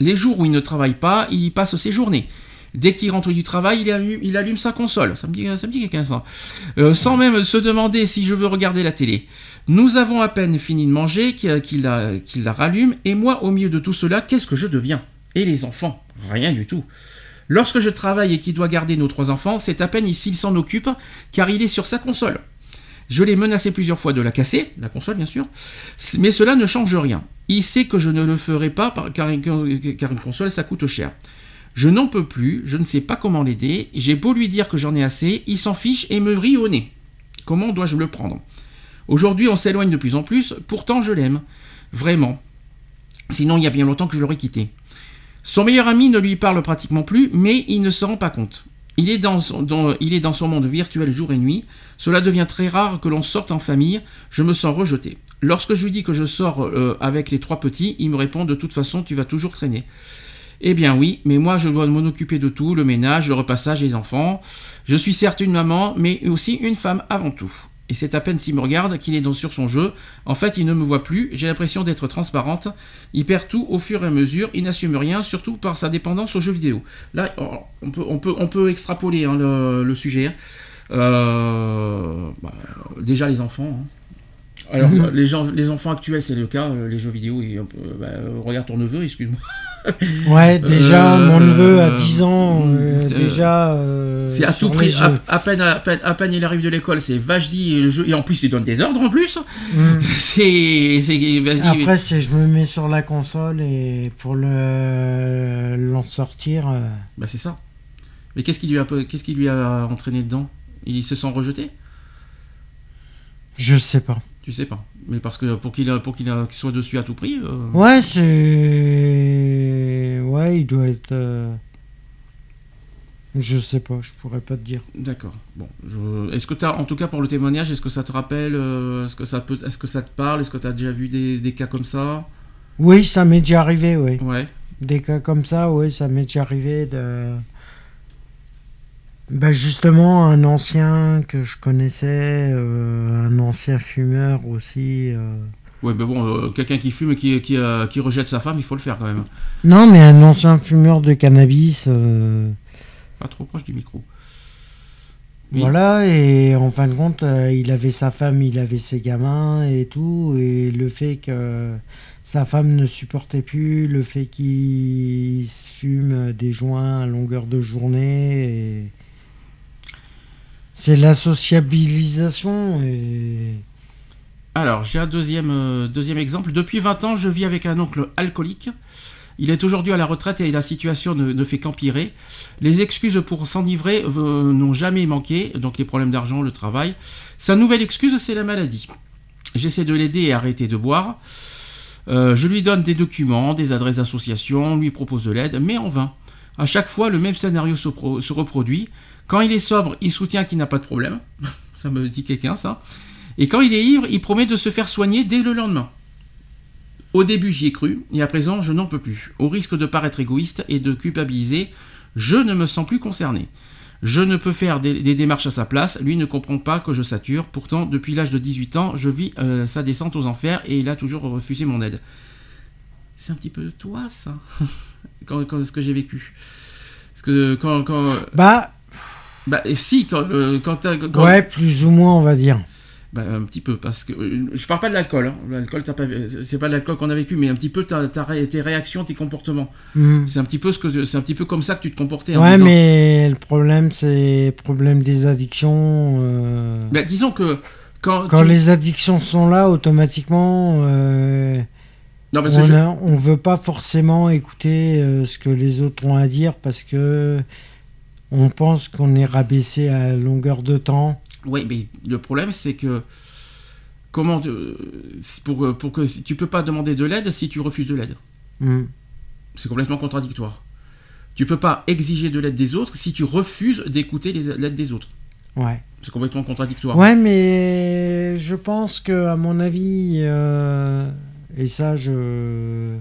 Les 0.00 0.16
jours 0.16 0.40
où 0.40 0.44
il 0.44 0.50
ne 0.50 0.58
travaille 0.58 0.94
pas, 0.94 1.28
il 1.30 1.44
y 1.44 1.50
passe 1.50 1.76
ses 1.76 1.92
journées. 1.92 2.26
Dès 2.74 2.94
qu'il 2.94 3.10
rentre 3.12 3.30
du 3.30 3.44
travail, 3.44 3.82
il 4.22 4.36
allume, 4.36 4.56
sa 4.56 4.72
console. 4.72 5.16
Ça 5.16 5.28
me 5.28 5.34
dit, 5.34 5.46
ça 5.56 5.66
me 5.66 5.72
quelqu'un. 5.72 6.02
Euh, 6.78 6.94
sans 6.94 7.16
même 7.16 7.44
se 7.44 7.58
demander 7.58 8.06
si 8.06 8.24
je 8.24 8.34
veux 8.34 8.46
regarder 8.46 8.82
la 8.82 8.92
télé. 8.92 9.28
Nous 9.68 9.96
avons 9.96 10.20
à 10.20 10.28
peine 10.28 10.58
fini 10.58 10.86
de 10.86 10.90
manger 10.90 11.34
qu'il 11.34 11.82
la 11.82 12.52
rallume, 12.52 12.96
et 13.04 13.14
moi, 13.14 13.44
au 13.44 13.52
milieu 13.52 13.68
de 13.68 13.78
tout 13.78 13.92
cela, 13.92 14.20
qu'est-ce 14.20 14.46
que 14.46 14.56
je 14.56 14.66
deviens? 14.66 15.02
Et 15.36 15.44
les 15.44 15.64
enfants? 15.64 16.02
Rien 16.30 16.52
du 16.52 16.66
tout. 16.66 16.84
Lorsque 17.54 17.80
je 17.80 17.90
travaille 17.90 18.32
et 18.32 18.38
qu'il 18.38 18.54
doit 18.54 18.66
garder 18.66 18.96
nos 18.96 19.08
trois 19.08 19.28
enfants, 19.28 19.58
c'est 19.58 19.82
à 19.82 19.88
peine 19.88 20.10
s'il 20.14 20.36
s'en 20.36 20.56
occupe, 20.56 20.88
car 21.32 21.50
il 21.50 21.60
est 21.60 21.68
sur 21.68 21.84
sa 21.84 21.98
console. 21.98 22.40
Je 23.10 23.24
l'ai 23.24 23.36
menacé 23.36 23.72
plusieurs 23.72 23.98
fois 23.98 24.14
de 24.14 24.22
la 24.22 24.32
casser, 24.32 24.72
la 24.78 24.88
console 24.88 25.16
bien 25.16 25.26
sûr, 25.26 25.46
mais 26.18 26.30
cela 26.30 26.56
ne 26.56 26.64
change 26.64 26.96
rien. 26.96 27.22
Il 27.48 27.62
sait 27.62 27.84
que 27.84 27.98
je 27.98 28.08
ne 28.08 28.22
le 28.22 28.38
ferai 28.38 28.70
pas 28.70 28.94
car 29.12 29.28
une 29.28 29.42
console 30.24 30.50
ça 30.50 30.62
coûte 30.62 30.86
cher. 30.86 31.12
Je 31.74 31.90
n'en 31.90 32.06
peux 32.06 32.24
plus, 32.24 32.62
je 32.64 32.78
ne 32.78 32.84
sais 32.84 33.02
pas 33.02 33.16
comment 33.16 33.42
l'aider, 33.42 33.90
j'ai 33.94 34.14
beau 34.14 34.32
lui 34.32 34.48
dire 34.48 34.66
que 34.66 34.78
j'en 34.78 34.94
ai 34.94 35.04
assez, 35.04 35.42
il 35.46 35.58
s'en 35.58 35.74
fiche 35.74 36.06
et 36.08 36.20
me 36.20 36.34
rit 36.38 36.56
au 36.56 36.68
nez. 36.68 36.90
Comment 37.44 37.74
dois-je 37.74 37.98
le 37.98 38.06
prendre? 38.06 38.40
Aujourd'hui 39.08 39.48
on 39.48 39.56
s'éloigne 39.56 39.90
de 39.90 39.98
plus 39.98 40.14
en 40.14 40.22
plus, 40.22 40.54
pourtant 40.68 41.02
je 41.02 41.12
l'aime. 41.12 41.42
Vraiment. 41.92 42.40
Sinon 43.28 43.58
il 43.58 43.64
y 43.64 43.66
a 43.66 43.70
bien 43.70 43.84
longtemps 43.84 44.08
que 44.08 44.16
je 44.16 44.22
l'aurais 44.22 44.36
quitté. 44.36 44.70
Son 45.42 45.64
meilleur 45.64 45.88
ami 45.88 46.08
ne 46.08 46.18
lui 46.18 46.36
parle 46.36 46.62
pratiquement 46.62 47.02
plus, 47.02 47.30
mais 47.32 47.64
il 47.68 47.80
ne 47.80 47.90
se 47.90 48.04
rend 48.04 48.16
pas 48.16 48.30
compte. 48.30 48.64
Il 48.96 49.08
est 49.08 49.18
dans 49.18 49.40
son, 49.40 50.48
monde 50.48 50.66
virtuel 50.66 51.12
jour 51.12 51.32
et 51.32 51.38
nuit. 51.38 51.64
Cela 51.96 52.20
devient 52.20 52.46
très 52.48 52.68
rare 52.68 53.00
que 53.00 53.08
l'on 53.08 53.22
sorte 53.22 53.50
en 53.50 53.58
famille. 53.58 54.00
Je 54.30 54.42
me 54.42 54.52
sens 54.52 54.76
rejeté. 54.76 55.18
Lorsque 55.40 55.74
je 55.74 55.84
lui 55.84 55.90
dis 55.90 56.02
que 56.02 56.12
je 56.12 56.24
sors 56.24 56.64
euh, 56.64 56.96
avec 57.00 57.30
les 57.30 57.40
trois 57.40 57.58
petits, 57.58 57.96
il 57.98 58.10
me 58.10 58.16
répond 58.16 58.44
de 58.44 58.54
toute 58.54 58.72
façon 58.72 59.02
tu 59.02 59.14
vas 59.14 59.24
toujours 59.24 59.52
traîner. 59.52 59.84
Eh 60.60 60.74
bien 60.74 60.94
oui, 60.96 61.20
mais 61.24 61.38
moi 61.38 61.58
je 61.58 61.68
dois 61.68 61.86
m'en 61.86 62.06
occuper 62.06 62.38
de 62.38 62.48
tout, 62.48 62.76
le 62.76 62.84
ménage, 62.84 63.28
le 63.28 63.34
repassage, 63.34 63.82
les 63.82 63.96
enfants. 63.96 64.40
Je 64.84 64.94
suis 64.94 65.14
certes 65.14 65.40
une 65.40 65.52
maman, 65.52 65.94
mais 65.96 66.20
aussi 66.28 66.54
une 66.54 66.76
femme 66.76 67.02
avant 67.10 67.32
tout. 67.32 67.52
Et 67.92 67.94
c'est 67.94 68.14
à 68.14 68.20
peine 68.22 68.38
s'il 68.38 68.54
me 68.54 68.60
regarde 68.62 68.96
qu'il 68.96 69.14
est 69.14 69.20
dans, 69.20 69.34
sur 69.34 69.52
son 69.52 69.68
jeu. 69.68 69.92
En 70.24 70.34
fait, 70.34 70.56
il 70.56 70.64
ne 70.64 70.72
me 70.72 70.82
voit 70.82 71.04
plus, 71.04 71.28
j'ai 71.34 71.46
l'impression 71.46 71.82
d'être 71.82 72.06
transparente. 72.08 72.68
Il 73.12 73.26
perd 73.26 73.48
tout 73.48 73.66
au 73.68 73.78
fur 73.78 74.02
et 74.02 74.06
à 74.06 74.10
mesure, 74.10 74.48
il 74.54 74.64
n'assume 74.64 74.96
rien, 74.96 75.22
surtout 75.22 75.58
par 75.58 75.76
sa 75.76 75.90
dépendance 75.90 76.34
aux 76.34 76.40
jeux 76.40 76.52
vidéo. 76.52 76.82
Là, 77.12 77.34
oh, 77.36 77.58
on 77.82 77.90
peut, 77.90 78.04
on 78.08 78.18
peut, 78.18 78.34
on 78.38 78.48
peut 78.48 78.70
extrapoler 78.70 79.26
hein, 79.26 79.36
le, 79.36 79.84
le 79.84 79.94
sujet. 79.94 80.28
hein. 80.28 80.32
Euh, 80.90 82.28
bah, 82.42 82.54
déjà 82.98 83.28
les 83.28 83.42
enfants. 83.42 83.78
hein. 83.82 83.86
Alors, 84.72 84.88
Mhm. 84.90 85.10
les, 85.12 85.26
gens, 85.26 85.50
les 85.50 85.68
enfants 85.68 85.90
actuels, 85.90 86.22
c'est 86.22 86.34
le 86.34 86.46
cas, 86.46 86.68
euh, 86.70 86.88
les 86.88 86.98
jeux 86.98 87.10
vidéo, 87.10 87.42
euh, 87.42 87.62
bah, 88.00 88.06
regarde 88.42 88.66
ton 88.66 88.78
neveu, 88.78 89.02
excuse-moi. 89.04 89.38
Ouais, 90.28 90.58
déjà, 90.58 91.16
Euh, 91.16 91.26
mon 91.26 91.40
neveu 91.40 91.80
à 91.80 91.90
10 91.90 92.22
ans, 92.22 92.62
euh, 92.66 93.02
euh, 93.04 93.08
déjà. 93.08 93.72
euh, 93.74 94.28
C'est 94.30 94.44
à 94.44 94.52
tout 94.52 94.70
prix, 94.70 94.94
à, 95.28 95.38
peine, 95.40 95.60
à, 95.60 95.74
peine, 95.76 95.98
à 96.04 96.14
peine 96.14 96.32
il 96.32 96.44
arrive 96.44 96.62
de 96.62 96.68
l'école, 96.68 97.00
c'est 97.00 97.18
vache-dit, 97.18 97.74
et, 97.74 97.80
le 97.82 97.90
jeu- 97.90 98.08
et 98.08 98.14
en 98.14 98.22
plus 98.22 98.42
il 98.42 98.50
donne 98.50 98.64
des 98.64 98.80
ordres 98.80 99.00
en 99.00 99.10
plus. 99.10 99.38
Mm. 99.74 100.00
C'est. 100.16 101.00
Après, 101.66 101.96
c'est 101.96 102.20
je 102.20 102.30
me 102.30 102.46
mets 102.46 102.64
sur 102.64 102.88
la 102.88 103.02
console 103.02 103.60
et 103.60 104.12
pour 104.18 104.34
le 104.36 105.76
l'en 105.76 106.04
sortir. 106.04 106.68
euh, 106.68 106.80
Bah 107.18 107.26
c'est 107.28 107.38
ça. 107.38 107.58
Mais 108.36 108.42
qu'est-ce 108.42 108.60
qui 108.60 108.66
lui 108.68 108.78
a, 108.78 108.86
qu'est-ce 109.08 109.24
qui 109.24 109.32
lui 109.34 109.48
a 109.48 109.86
entraîné 109.90 110.22
dedans? 110.22 110.48
Il 110.86 111.02
se 111.04 111.14
sent 111.14 111.30
rejeté? 111.34 111.70
Je 113.58 113.76
sais 113.76 114.00
pas. 114.00 114.18
Tu 114.42 114.52
sais 114.52 114.66
pas. 114.66 114.84
Mais 115.08 115.20
parce 115.20 115.38
que 115.38 115.54
pour 115.54 115.72
qu'il 115.72 115.90
pour 116.02 116.16
qu'il 116.16 116.30
soit 116.50 116.72
dessus 116.72 116.98
à 116.98 117.02
tout 117.04 117.14
prix. 117.14 117.38
euh, 117.42 117.70
Ouais, 117.72 118.02
c'est. 118.02 120.20
Ouais, 120.24 120.60
il 120.60 120.66
doit 120.66 120.88
être. 120.88 121.12
euh, 121.12 121.54
Je 123.36 123.58
sais 123.58 123.80
pas, 123.80 123.98
je 124.02 124.10
pourrais 124.20 124.40
pas 124.40 124.56
te 124.56 124.62
dire. 124.62 124.82
D'accord. 124.94 125.34
Bon. 125.56 125.68
je- 125.86 126.32
Est-ce 126.34 126.46
que 126.46 126.54
tu 126.54 126.64
as, 126.64 126.76
en 126.78 126.84
tout 126.84 126.96
cas 126.96 127.08
pour 127.08 127.22
le 127.22 127.28
témoignage, 127.28 127.70
est-ce 127.70 127.80
que 127.80 127.88
ça 127.88 128.02
te 128.02 128.12
rappelle 128.12 128.54
euh, 128.54 129.06
Est-ce 129.06 129.16
que 129.16 129.24
ça 129.24 129.40
peut, 129.40 129.58
est-ce 129.64 129.78
que 129.78 129.86
ça 129.86 130.02
te 130.02 130.10
parle 130.10 130.40
Est-ce 130.40 130.50
que 130.50 130.58
tu 130.58 130.66
as 130.66 130.72
déjà 130.72 130.90
vu 130.90 131.08
des, 131.08 131.38
des 131.38 131.52
cas 131.52 131.66
comme 131.66 131.84
ça? 131.84 132.28
Oui, 132.78 133.04
ça 133.04 133.24
m'est 133.24 133.40
déjà 133.40 133.60
arrivé, 133.60 133.96
oui. 133.96 134.18
Ouais. 134.20 134.48
Des 134.80 135.00
cas 135.00 135.20
comme 135.20 135.44
ça, 135.44 135.70
oui, 135.70 135.90
ça 135.92 136.08
m'est 136.08 136.22
déjà 136.24 136.42
arrivé 136.42 136.86
de. 136.86 137.28
Bah 139.32 139.50
justement, 139.50 140.26
un 140.26 140.44
ancien 140.44 141.22
que 141.26 141.42
je 141.42 141.56
connaissais, 141.58 142.50
euh, 142.52 143.28
un 143.28 143.38
ancien 143.38 143.78
fumeur 143.78 144.46
aussi. 144.46 145.10
euh. 145.10 145.36
Ouais, 145.82 145.94
mais 145.96 146.04
bon, 146.04 146.26
euh, 146.26 146.50
quelqu'un 146.50 146.76
qui 146.76 146.90
fume 146.90 147.12
et 147.12 147.16
qui, 147.16 147.40
qui, 147.40 147.56
euh, 147.56 147.86
qui 147.86 148.00
rejette 148.00 148.28
sa 148.28 148.40
femme, 148.40 148.58
il 148.58 148.62
faut 148.62 148.74
le 148.74 148.82
faire 148.82 148.98
quand 148.98 149.06
même. 149.06 149.24
Non, 149.64 149.90
mais 149.90 150.00
un 150.00 150.22
ancien 150.22 150.58
fumeur 150.58 151.00
de 151.00 151.14
cannabis. 151.14 151.88
Pas 153.18 153.28
trop 153.28 153.44
proche 153.44 153.64
du 153.64 153.72
micro. 153.72 154.02
Oui. 155.50 155.60
Voilà, 155.60 156.06
et 156.06 156.54
en 156.54 156.70
fin 156.70 156.86
de 156.86 156.92
compte, 156.92 157.24
il 157.50 157.70
avait 157.72 157.90
sa 157.90 158.10
femme, 158.10 158.42
il 158.42 158.58
avait 158.58 158.78
ses 158.78 159.00
gamins 159.00 159.66
et 159.66 159.86
tout, 159.86 160.36
et 160.38 160.70
le 160.70 160.88
fait 160.88 161.16
que 161.16 161.72
sa 162.22 162.44
femme 162.44 162.74
ne 162.76 162.84
supportait 162.84 163.42
plus, 163.42 163.86
le 163.86 164.02
fait 164.02 164.26
qu'il 164.26 165.46
fume 165.48 166.32
des 166.32 166.52
joints 166.52 167.00
à 167.00 167.06
longueur 167.06 167.46
de 167.46 167.62
journée, 167.62 168.44
et... 168.44 168.86
c'est 170.84 170.96
la 170.96 171.14
sociabilisation, 171.14 172.82
et... 172.82 173.54
Alors, 174.56 174.82
j'ai 174.82 174.98
un 174.98 175.06
deuxième, 175.06 175.50
euh, 175.52 175.86
deuxième 175.86 176.18
exemple. 176.18 176.50
Depuis 176.50 176.80
20 176.80 177.04
ans, 177.04 177.14
je 177.14 177.28
vis 177.28 177.44
avec 177.44 177.66
un 177.66 177.78
oncle 177.78 178.08
alcoolique. 178.16 178.68
Il 179.38 179.50
est 179.50 179.62
aujourd'hui 179.62 179.92
à 179.92 179.96
la 179.96 180.06
retraite 180.06 180.40
et 180.40 180.50
la 180.50 180.60
situation 180.60 181.14
ne, 181.14 181.44
fait 181.44 181.60
qu'empirer. 181.60 182.12
Les 182.60 182.80
excuses 182.80 183.22
pour 183.24 183.46
s'enivrer 183.46 184.02
euh, 184.04 184.52
n'ont 184.52 184.72
jamais 184.72 185.06
manqué, 185.06 185.52
donc 185.54 185.78
les 185.78 185.84
problèmes 185.84 186.10
d'argent, 186.10 186.42
le 186.42 186.50
travail. 186.50 186.96
Sa 187.38 187.54
nouvelle 187.54 187.80
excuse, 187.80 188.20
c'est 188.20 188.34
la 188.34 188.42
maladie. 188.42 188.88
J'essaie 189.54 189.84
de 189.84 189.94
l'aider 189.94 190.32
à 190.32 190.38
arrêter 190.38 190.66
de 190.66 190.76
boire. 190.76 191.20
Euh, 192.08 192.34
je 192.34 192.48
lui 192.48 192.60
donne 192.60 192.82
des 192.82 192.96
documents, 192.96 193.54
des 193.54 193.70
adresses 193.70 193.96
d'associations, 193.96 194.76
lui 194.76 194.90
propose 194.90 195.22
de 195.26 195.30
l'aide, 195.30 195.60
mais 195.62 195.78
en 195.78 195.88
vain. 195.88 196.12
À 196.58 196.66
chaque 196.66 196.88
fois, 196.88 197.08
le 197.08 197.20
même 197.20 197.36
scénario 197.36 197.76
se 197.76 198.32
reproduit. 198.32 198.88
Quand 199.32 199.40
il 199.40 199.50
est 199.50 199.60
sobre, 199.60 199.96
il 200.02 200.12
soutient 200.12 200.44
qu'il 200.44 200.58
n'a 200.58 200.66
pas 200.66 200.76
de 200.78 200.84
problème. 200.84 201.18
ça 201.74 201.88
me 201.88 202.06
dit 202.10 202.22
quelqu'un, 202.22 202.54
ça. 202.54 202.82
Et 203.38 203.48
quand 203.48 203.62
il 203.62 203.72
est 203.72 203.82
ivre, 203.82 204.06
il 204.10 204.20
promet 204.20 204.44
de 204.44 204.56
se 204.56 204.68
faire 204.68 204.88
soigner 204.88 205.24
dès 205.24 205.42
le 205.42 205.54
lendemain. 205.54 205.88
Au 207.14 207.24
début, 207.24 207.50
j'y 207.50 207.68
ai 207.68 207.72
cru, 207.72 208.04
et 208.12 208.20
à 208.20 208.26
présent, 208.26 208.60
je 208.60 208.74
n'en 208.74 208.84
peux 208.84 208.98
plus. 208.98 209.32
Au 209.38 209.48
risque 209.48 209.74
de 209.74 209.86
paraître 209.86 210.20
égoïste 210.20 210.66
et 210.68 210.80
de 210.80 210.92
culpabiliser, 210.92 211.70
je 212.14 212.36
ne 212.36 212.52
me 212.52 212.66
sens 212.66 212.86
plus 212.86 212.98
concerné. 212.98 213.48
Je 214.02 214.20
ne 214.20 214.36
peux 214.36 214.52
faire 214.52 214.80
des, 214.80 215.14
démarches 215.14 215.46
à 215.46 215.50
sa 215.50 215.64
place, 215.64 215.98
lui 216.02 216.16
ne 216.16 216.26
comprend 216.26 216.58
pas 216.58 216.78
que 216.78 216.92
je 216.92 217.02
sature. 217.02 217.46
Pourtant, 217.46 217.86
depuis 217.86 218.14
l'âge 218.14 218.32
de 218.32 218.38
18 218.38 218.76
ans, 218.76 218.96
je 218.96 219.08
vis 219.08 219.32
euh, 219.38 219.64
sa 219.64 219.82
descente 219.82 220.14
aux 220.14 220.26
enfers 220.26 220.60
et 220.66 220.76
il 220.76 220.90
a 220.90 220.96
toujours 220.96 221.22
refusé 221.22 221.64
mon 221.64 221.80
aide. 221.80 222.00
C'est 223.16 223.32
un 223.32 223.36
petit 223.36 223.48
peu 223.48 223.70
toi, 223.78 224.08
ça, 224.10 224.38
quand, 225.24 225.42
quand- 225.46 225.64
ce 225.64 225.72
que 225.72 225.80
j'ai 225.80 225.94
vécu. 225.94 226.34
Parce 227.14 227.22
que 227.22 227.54
quand 227.54 227.82
Bah, 228.34 228.74
bah, 229.46 229.62
si, 229.74 230.06
quand. 230.06 230.28
euh, 230.30 230.58
quand, 230.62 230.84
ouais, 231.16 231.42
plus 231.42 231.84
ou 231.84 231.90
moins, 231.90 232.14
on 232.14 232.20
va 232.20 232.34
dire. 232.34 232.60
bah, 233.12 233.22
un 233.30 233.42
petit 233.42 233.60
peu, 233.60 233.76
parce 233.76 234.04
que 234.04 234.12
euh, 234.14 234.46
je 234.54 234.66
parle 234.66 234.80
pas 234.80 234.88
de 234.88 234.94
l'alcool. 234.94 235.26
hein. 235.26 235.34
L'alcool, 235.50 235.82
pas, 235.82 236.04
c'est 236.42 236.58
pas 236.58 236.68
de 236.68 236.72
l'alcool 236.72 236.96
qu'on 236.96 237.10
a 237.10 237.14
vécu, 237.14 237.36
mais 237.36 237.48
un 237.48 237.54
petit 237.54 237.68
peu 237.68 237.84
ta 237.84 238.00
ré- 238.24 238.48
tes 238.48 238.60
réactions, 238.62 239.04
tes 239.04 239.14
comportements. 239.14 239.70
Hmm. 239.94 240.26
C'est 240.26 240.38
un 240.38 240.44
petit 240.44 240.58
peu 240.58 240.72
ce 240.72 240.78
que, 240.78 241.04
c'est 241.04 241.16
un 241.18 241.20
petit 241.20 241.34
peu 241.34 241.44
comme 241.44 241.62
ça 241.62 241.74
que 241.74 241.82
tu 241.82 241.90
te 241.90 241.96
comportais. 241.98 242.36
Ouais, 242.36 242.52
disant- 242.54 242.64
mais 242.64 243.28
le 243.28 243.34
problème, 243.36 243.90
c'est 243.92 244.46
le 244.46 244.52
problème 244.52 245.02
des 245.02 245.26
addictions. 245.26 246.16
euh, 246.20 246.80
Bah, 246.90 247.02
disons 247.02 247.32
que 247.32 247.58
quand, 248.00 248.26
Quand 248.28 248.42
tu- 248.42 248.48
les 248.48 248.68
addictions 248.70 249.20
sont 249.20 249.48
là, 249.48 249.68
automatiquement, 249.68 250.80
euh, 250.84 251.58
non, 252.32 252.42
parce 252.42 252.56
que 252.56 252.62
on, 252.62 252.64
je- 252.64 252.74
on 253.12 253.16
veut 253.16 253.36
pas 253.36 253.56
forcément 253.58 254.30
écouter 254.30 255.00
euh, 255.02 255.24
ce 255.26 255.38
que 255.38 255.50
les 255.50 255.82
autres 255.82 256.06
ont 256.06 256.16
à 256.16 256.26
dire 256.28 256.54
parce 256.54 256.82
que 256.82 257.40
on 258.32 258.48
pense 258.48 258.88
qu'on 258.88 259.14
est 259.14 259.24
rabaissé 259.24 259.88
à 259.88 260.14
longueur 260.16 260.62
de 260.62 260.78
temps. 260.78 261.20
Oui, 261.46 261.66
mais 261.68 261.86
le 262.08 262.18
problème, 262.18 262.50
c'est 262.50 262.74
que 262.74 263.02
comment 264.10 264.40
te- 264.40 264.76
pour, 265.44 265.76
pour 265.76 265.92
que 265.92 266.06
tu 266.22 266.34
peux 266.34 266.46
pas 266.46 266.62
demander 266.62 266.94
de 266.94 267.04
l'aide 267.04 267.30
si 267.30 267.48
tu 267.48 267.60
refuses 267.60 267.86
de 267.86 267.94
l'aide. 267.94 268.16
Hmm. 268.60 268.84
C'est 269.54 269.68
complètement 269.68 269.98
contradictoire. 269.98 270.62
Tu 271.34 271.46
peux 271.46 271.56
pas 271.58 271.82
exiger 271.86 272.30
de 272.30 272.40
l'aide 272.40 272.54
des 272.54 272.74
autres 272.74 272.96
si 272.96 273.12
tu 273.12 273.24
refuses 273.24 273.84
d'écouter 273.86 274.32
l'aide 274.32 274.74
des 274.74 274.92
autres. 274.92 275.08
Ouais. 275.56 275.80
C'est 276.02 276.10
complètement 276.10 276.42
contradictoire. 276.42 276.96
Ouais, 276.96 277.14
mais 277.14 278.36
je 278.36 278.54
pense 278.56 279.00
que, 279.00 279.26
à 279.26 279.36
mon 279.36 279.60
avis, 279.60 280.20
euh, 280.24 281.10
et 281.56 281.66
ça, 281.66 281.96
je. 281.96 282.96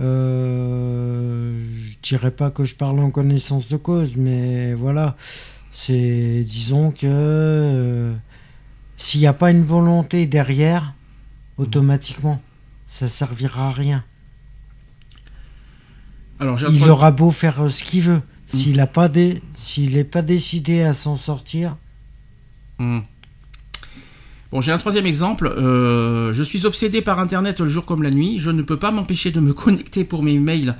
Euh, 0.00 1.62
je 1.82 1.96
dirais 2.02 2.30
pas 2.30 2.50
que 2.50 2.64
je 2.64 2.74
parle 2.74 2.98
en 3.00 3.10
connaissance 3.10 3.68
de 3.68 3.76
cause, 3.76 4.12
mais 4.16 4.74
voilà. 4.74 5.16
C'est. 5.72 6.44
Disons 6.46 6.90
que. 6.90 7.06
euh, 7.06 8.14
S'il 8.96 9.20
n'y 9.20 9.26
a 9.26 9.32
pas 9.32 9.50
une 9.50 9.64
volonté 9.64 10.26
derrière, 10.26 10.94
automatiquement, 11.58 12.40
ça 12.86 13.08
servira 13.08 13.68
à 13.68 13.72
rien. 13.72 14.04
Alors, 16.38 16.58
Il 16.70 16.80
aura 16.90 17.10
beau 17.10 17.30
faire 17.30 17.62
euh, 17.62 17.68
ce 17.70 17.82
qu'il 17.84 18.02
veut. 18.02 18.22
S'il 18.52 18.76
n'a 18.78 18.86
pas, 18.86 19.08
dé- 19.08 19.42
s'il 19.54 19.92
n'est 19.94 20.04
pas 20.04 20.22
décidé 20.22 20.82
à 20.82 20.92
s'en 20.92 21.16
sortir, 21.16 21.76
Hmm. 22.78 23.00
Bon, 24.52 24.60
j'ai 24.60 24.72
un 24.72 24.78
troisième 24.78 25.06
exemple. 25.06 25.46
Euh, 25.46 26.32
je 26.32 26.42
suis 26.42 26.66
obsédé 26.66 27.02
par 27.02 27.20
Internet 27.20 27.60
le 27.60 27.68
jour 27.68 27.84
comme 27.84 28.02
la 28.02 28.10
nuit. 28.10 28.40
Je 28.40 28.50
ne 28.50 28.62
peux 28.62 28.78
pas 28.78 28.90
m'empêcher 28.90 29.30
de 29.30 29.38
me 29.38 29.52
connecter 29.54 30.02
pour 30.02 30.24
mes 30.24 30.38
mails 30.38 30.74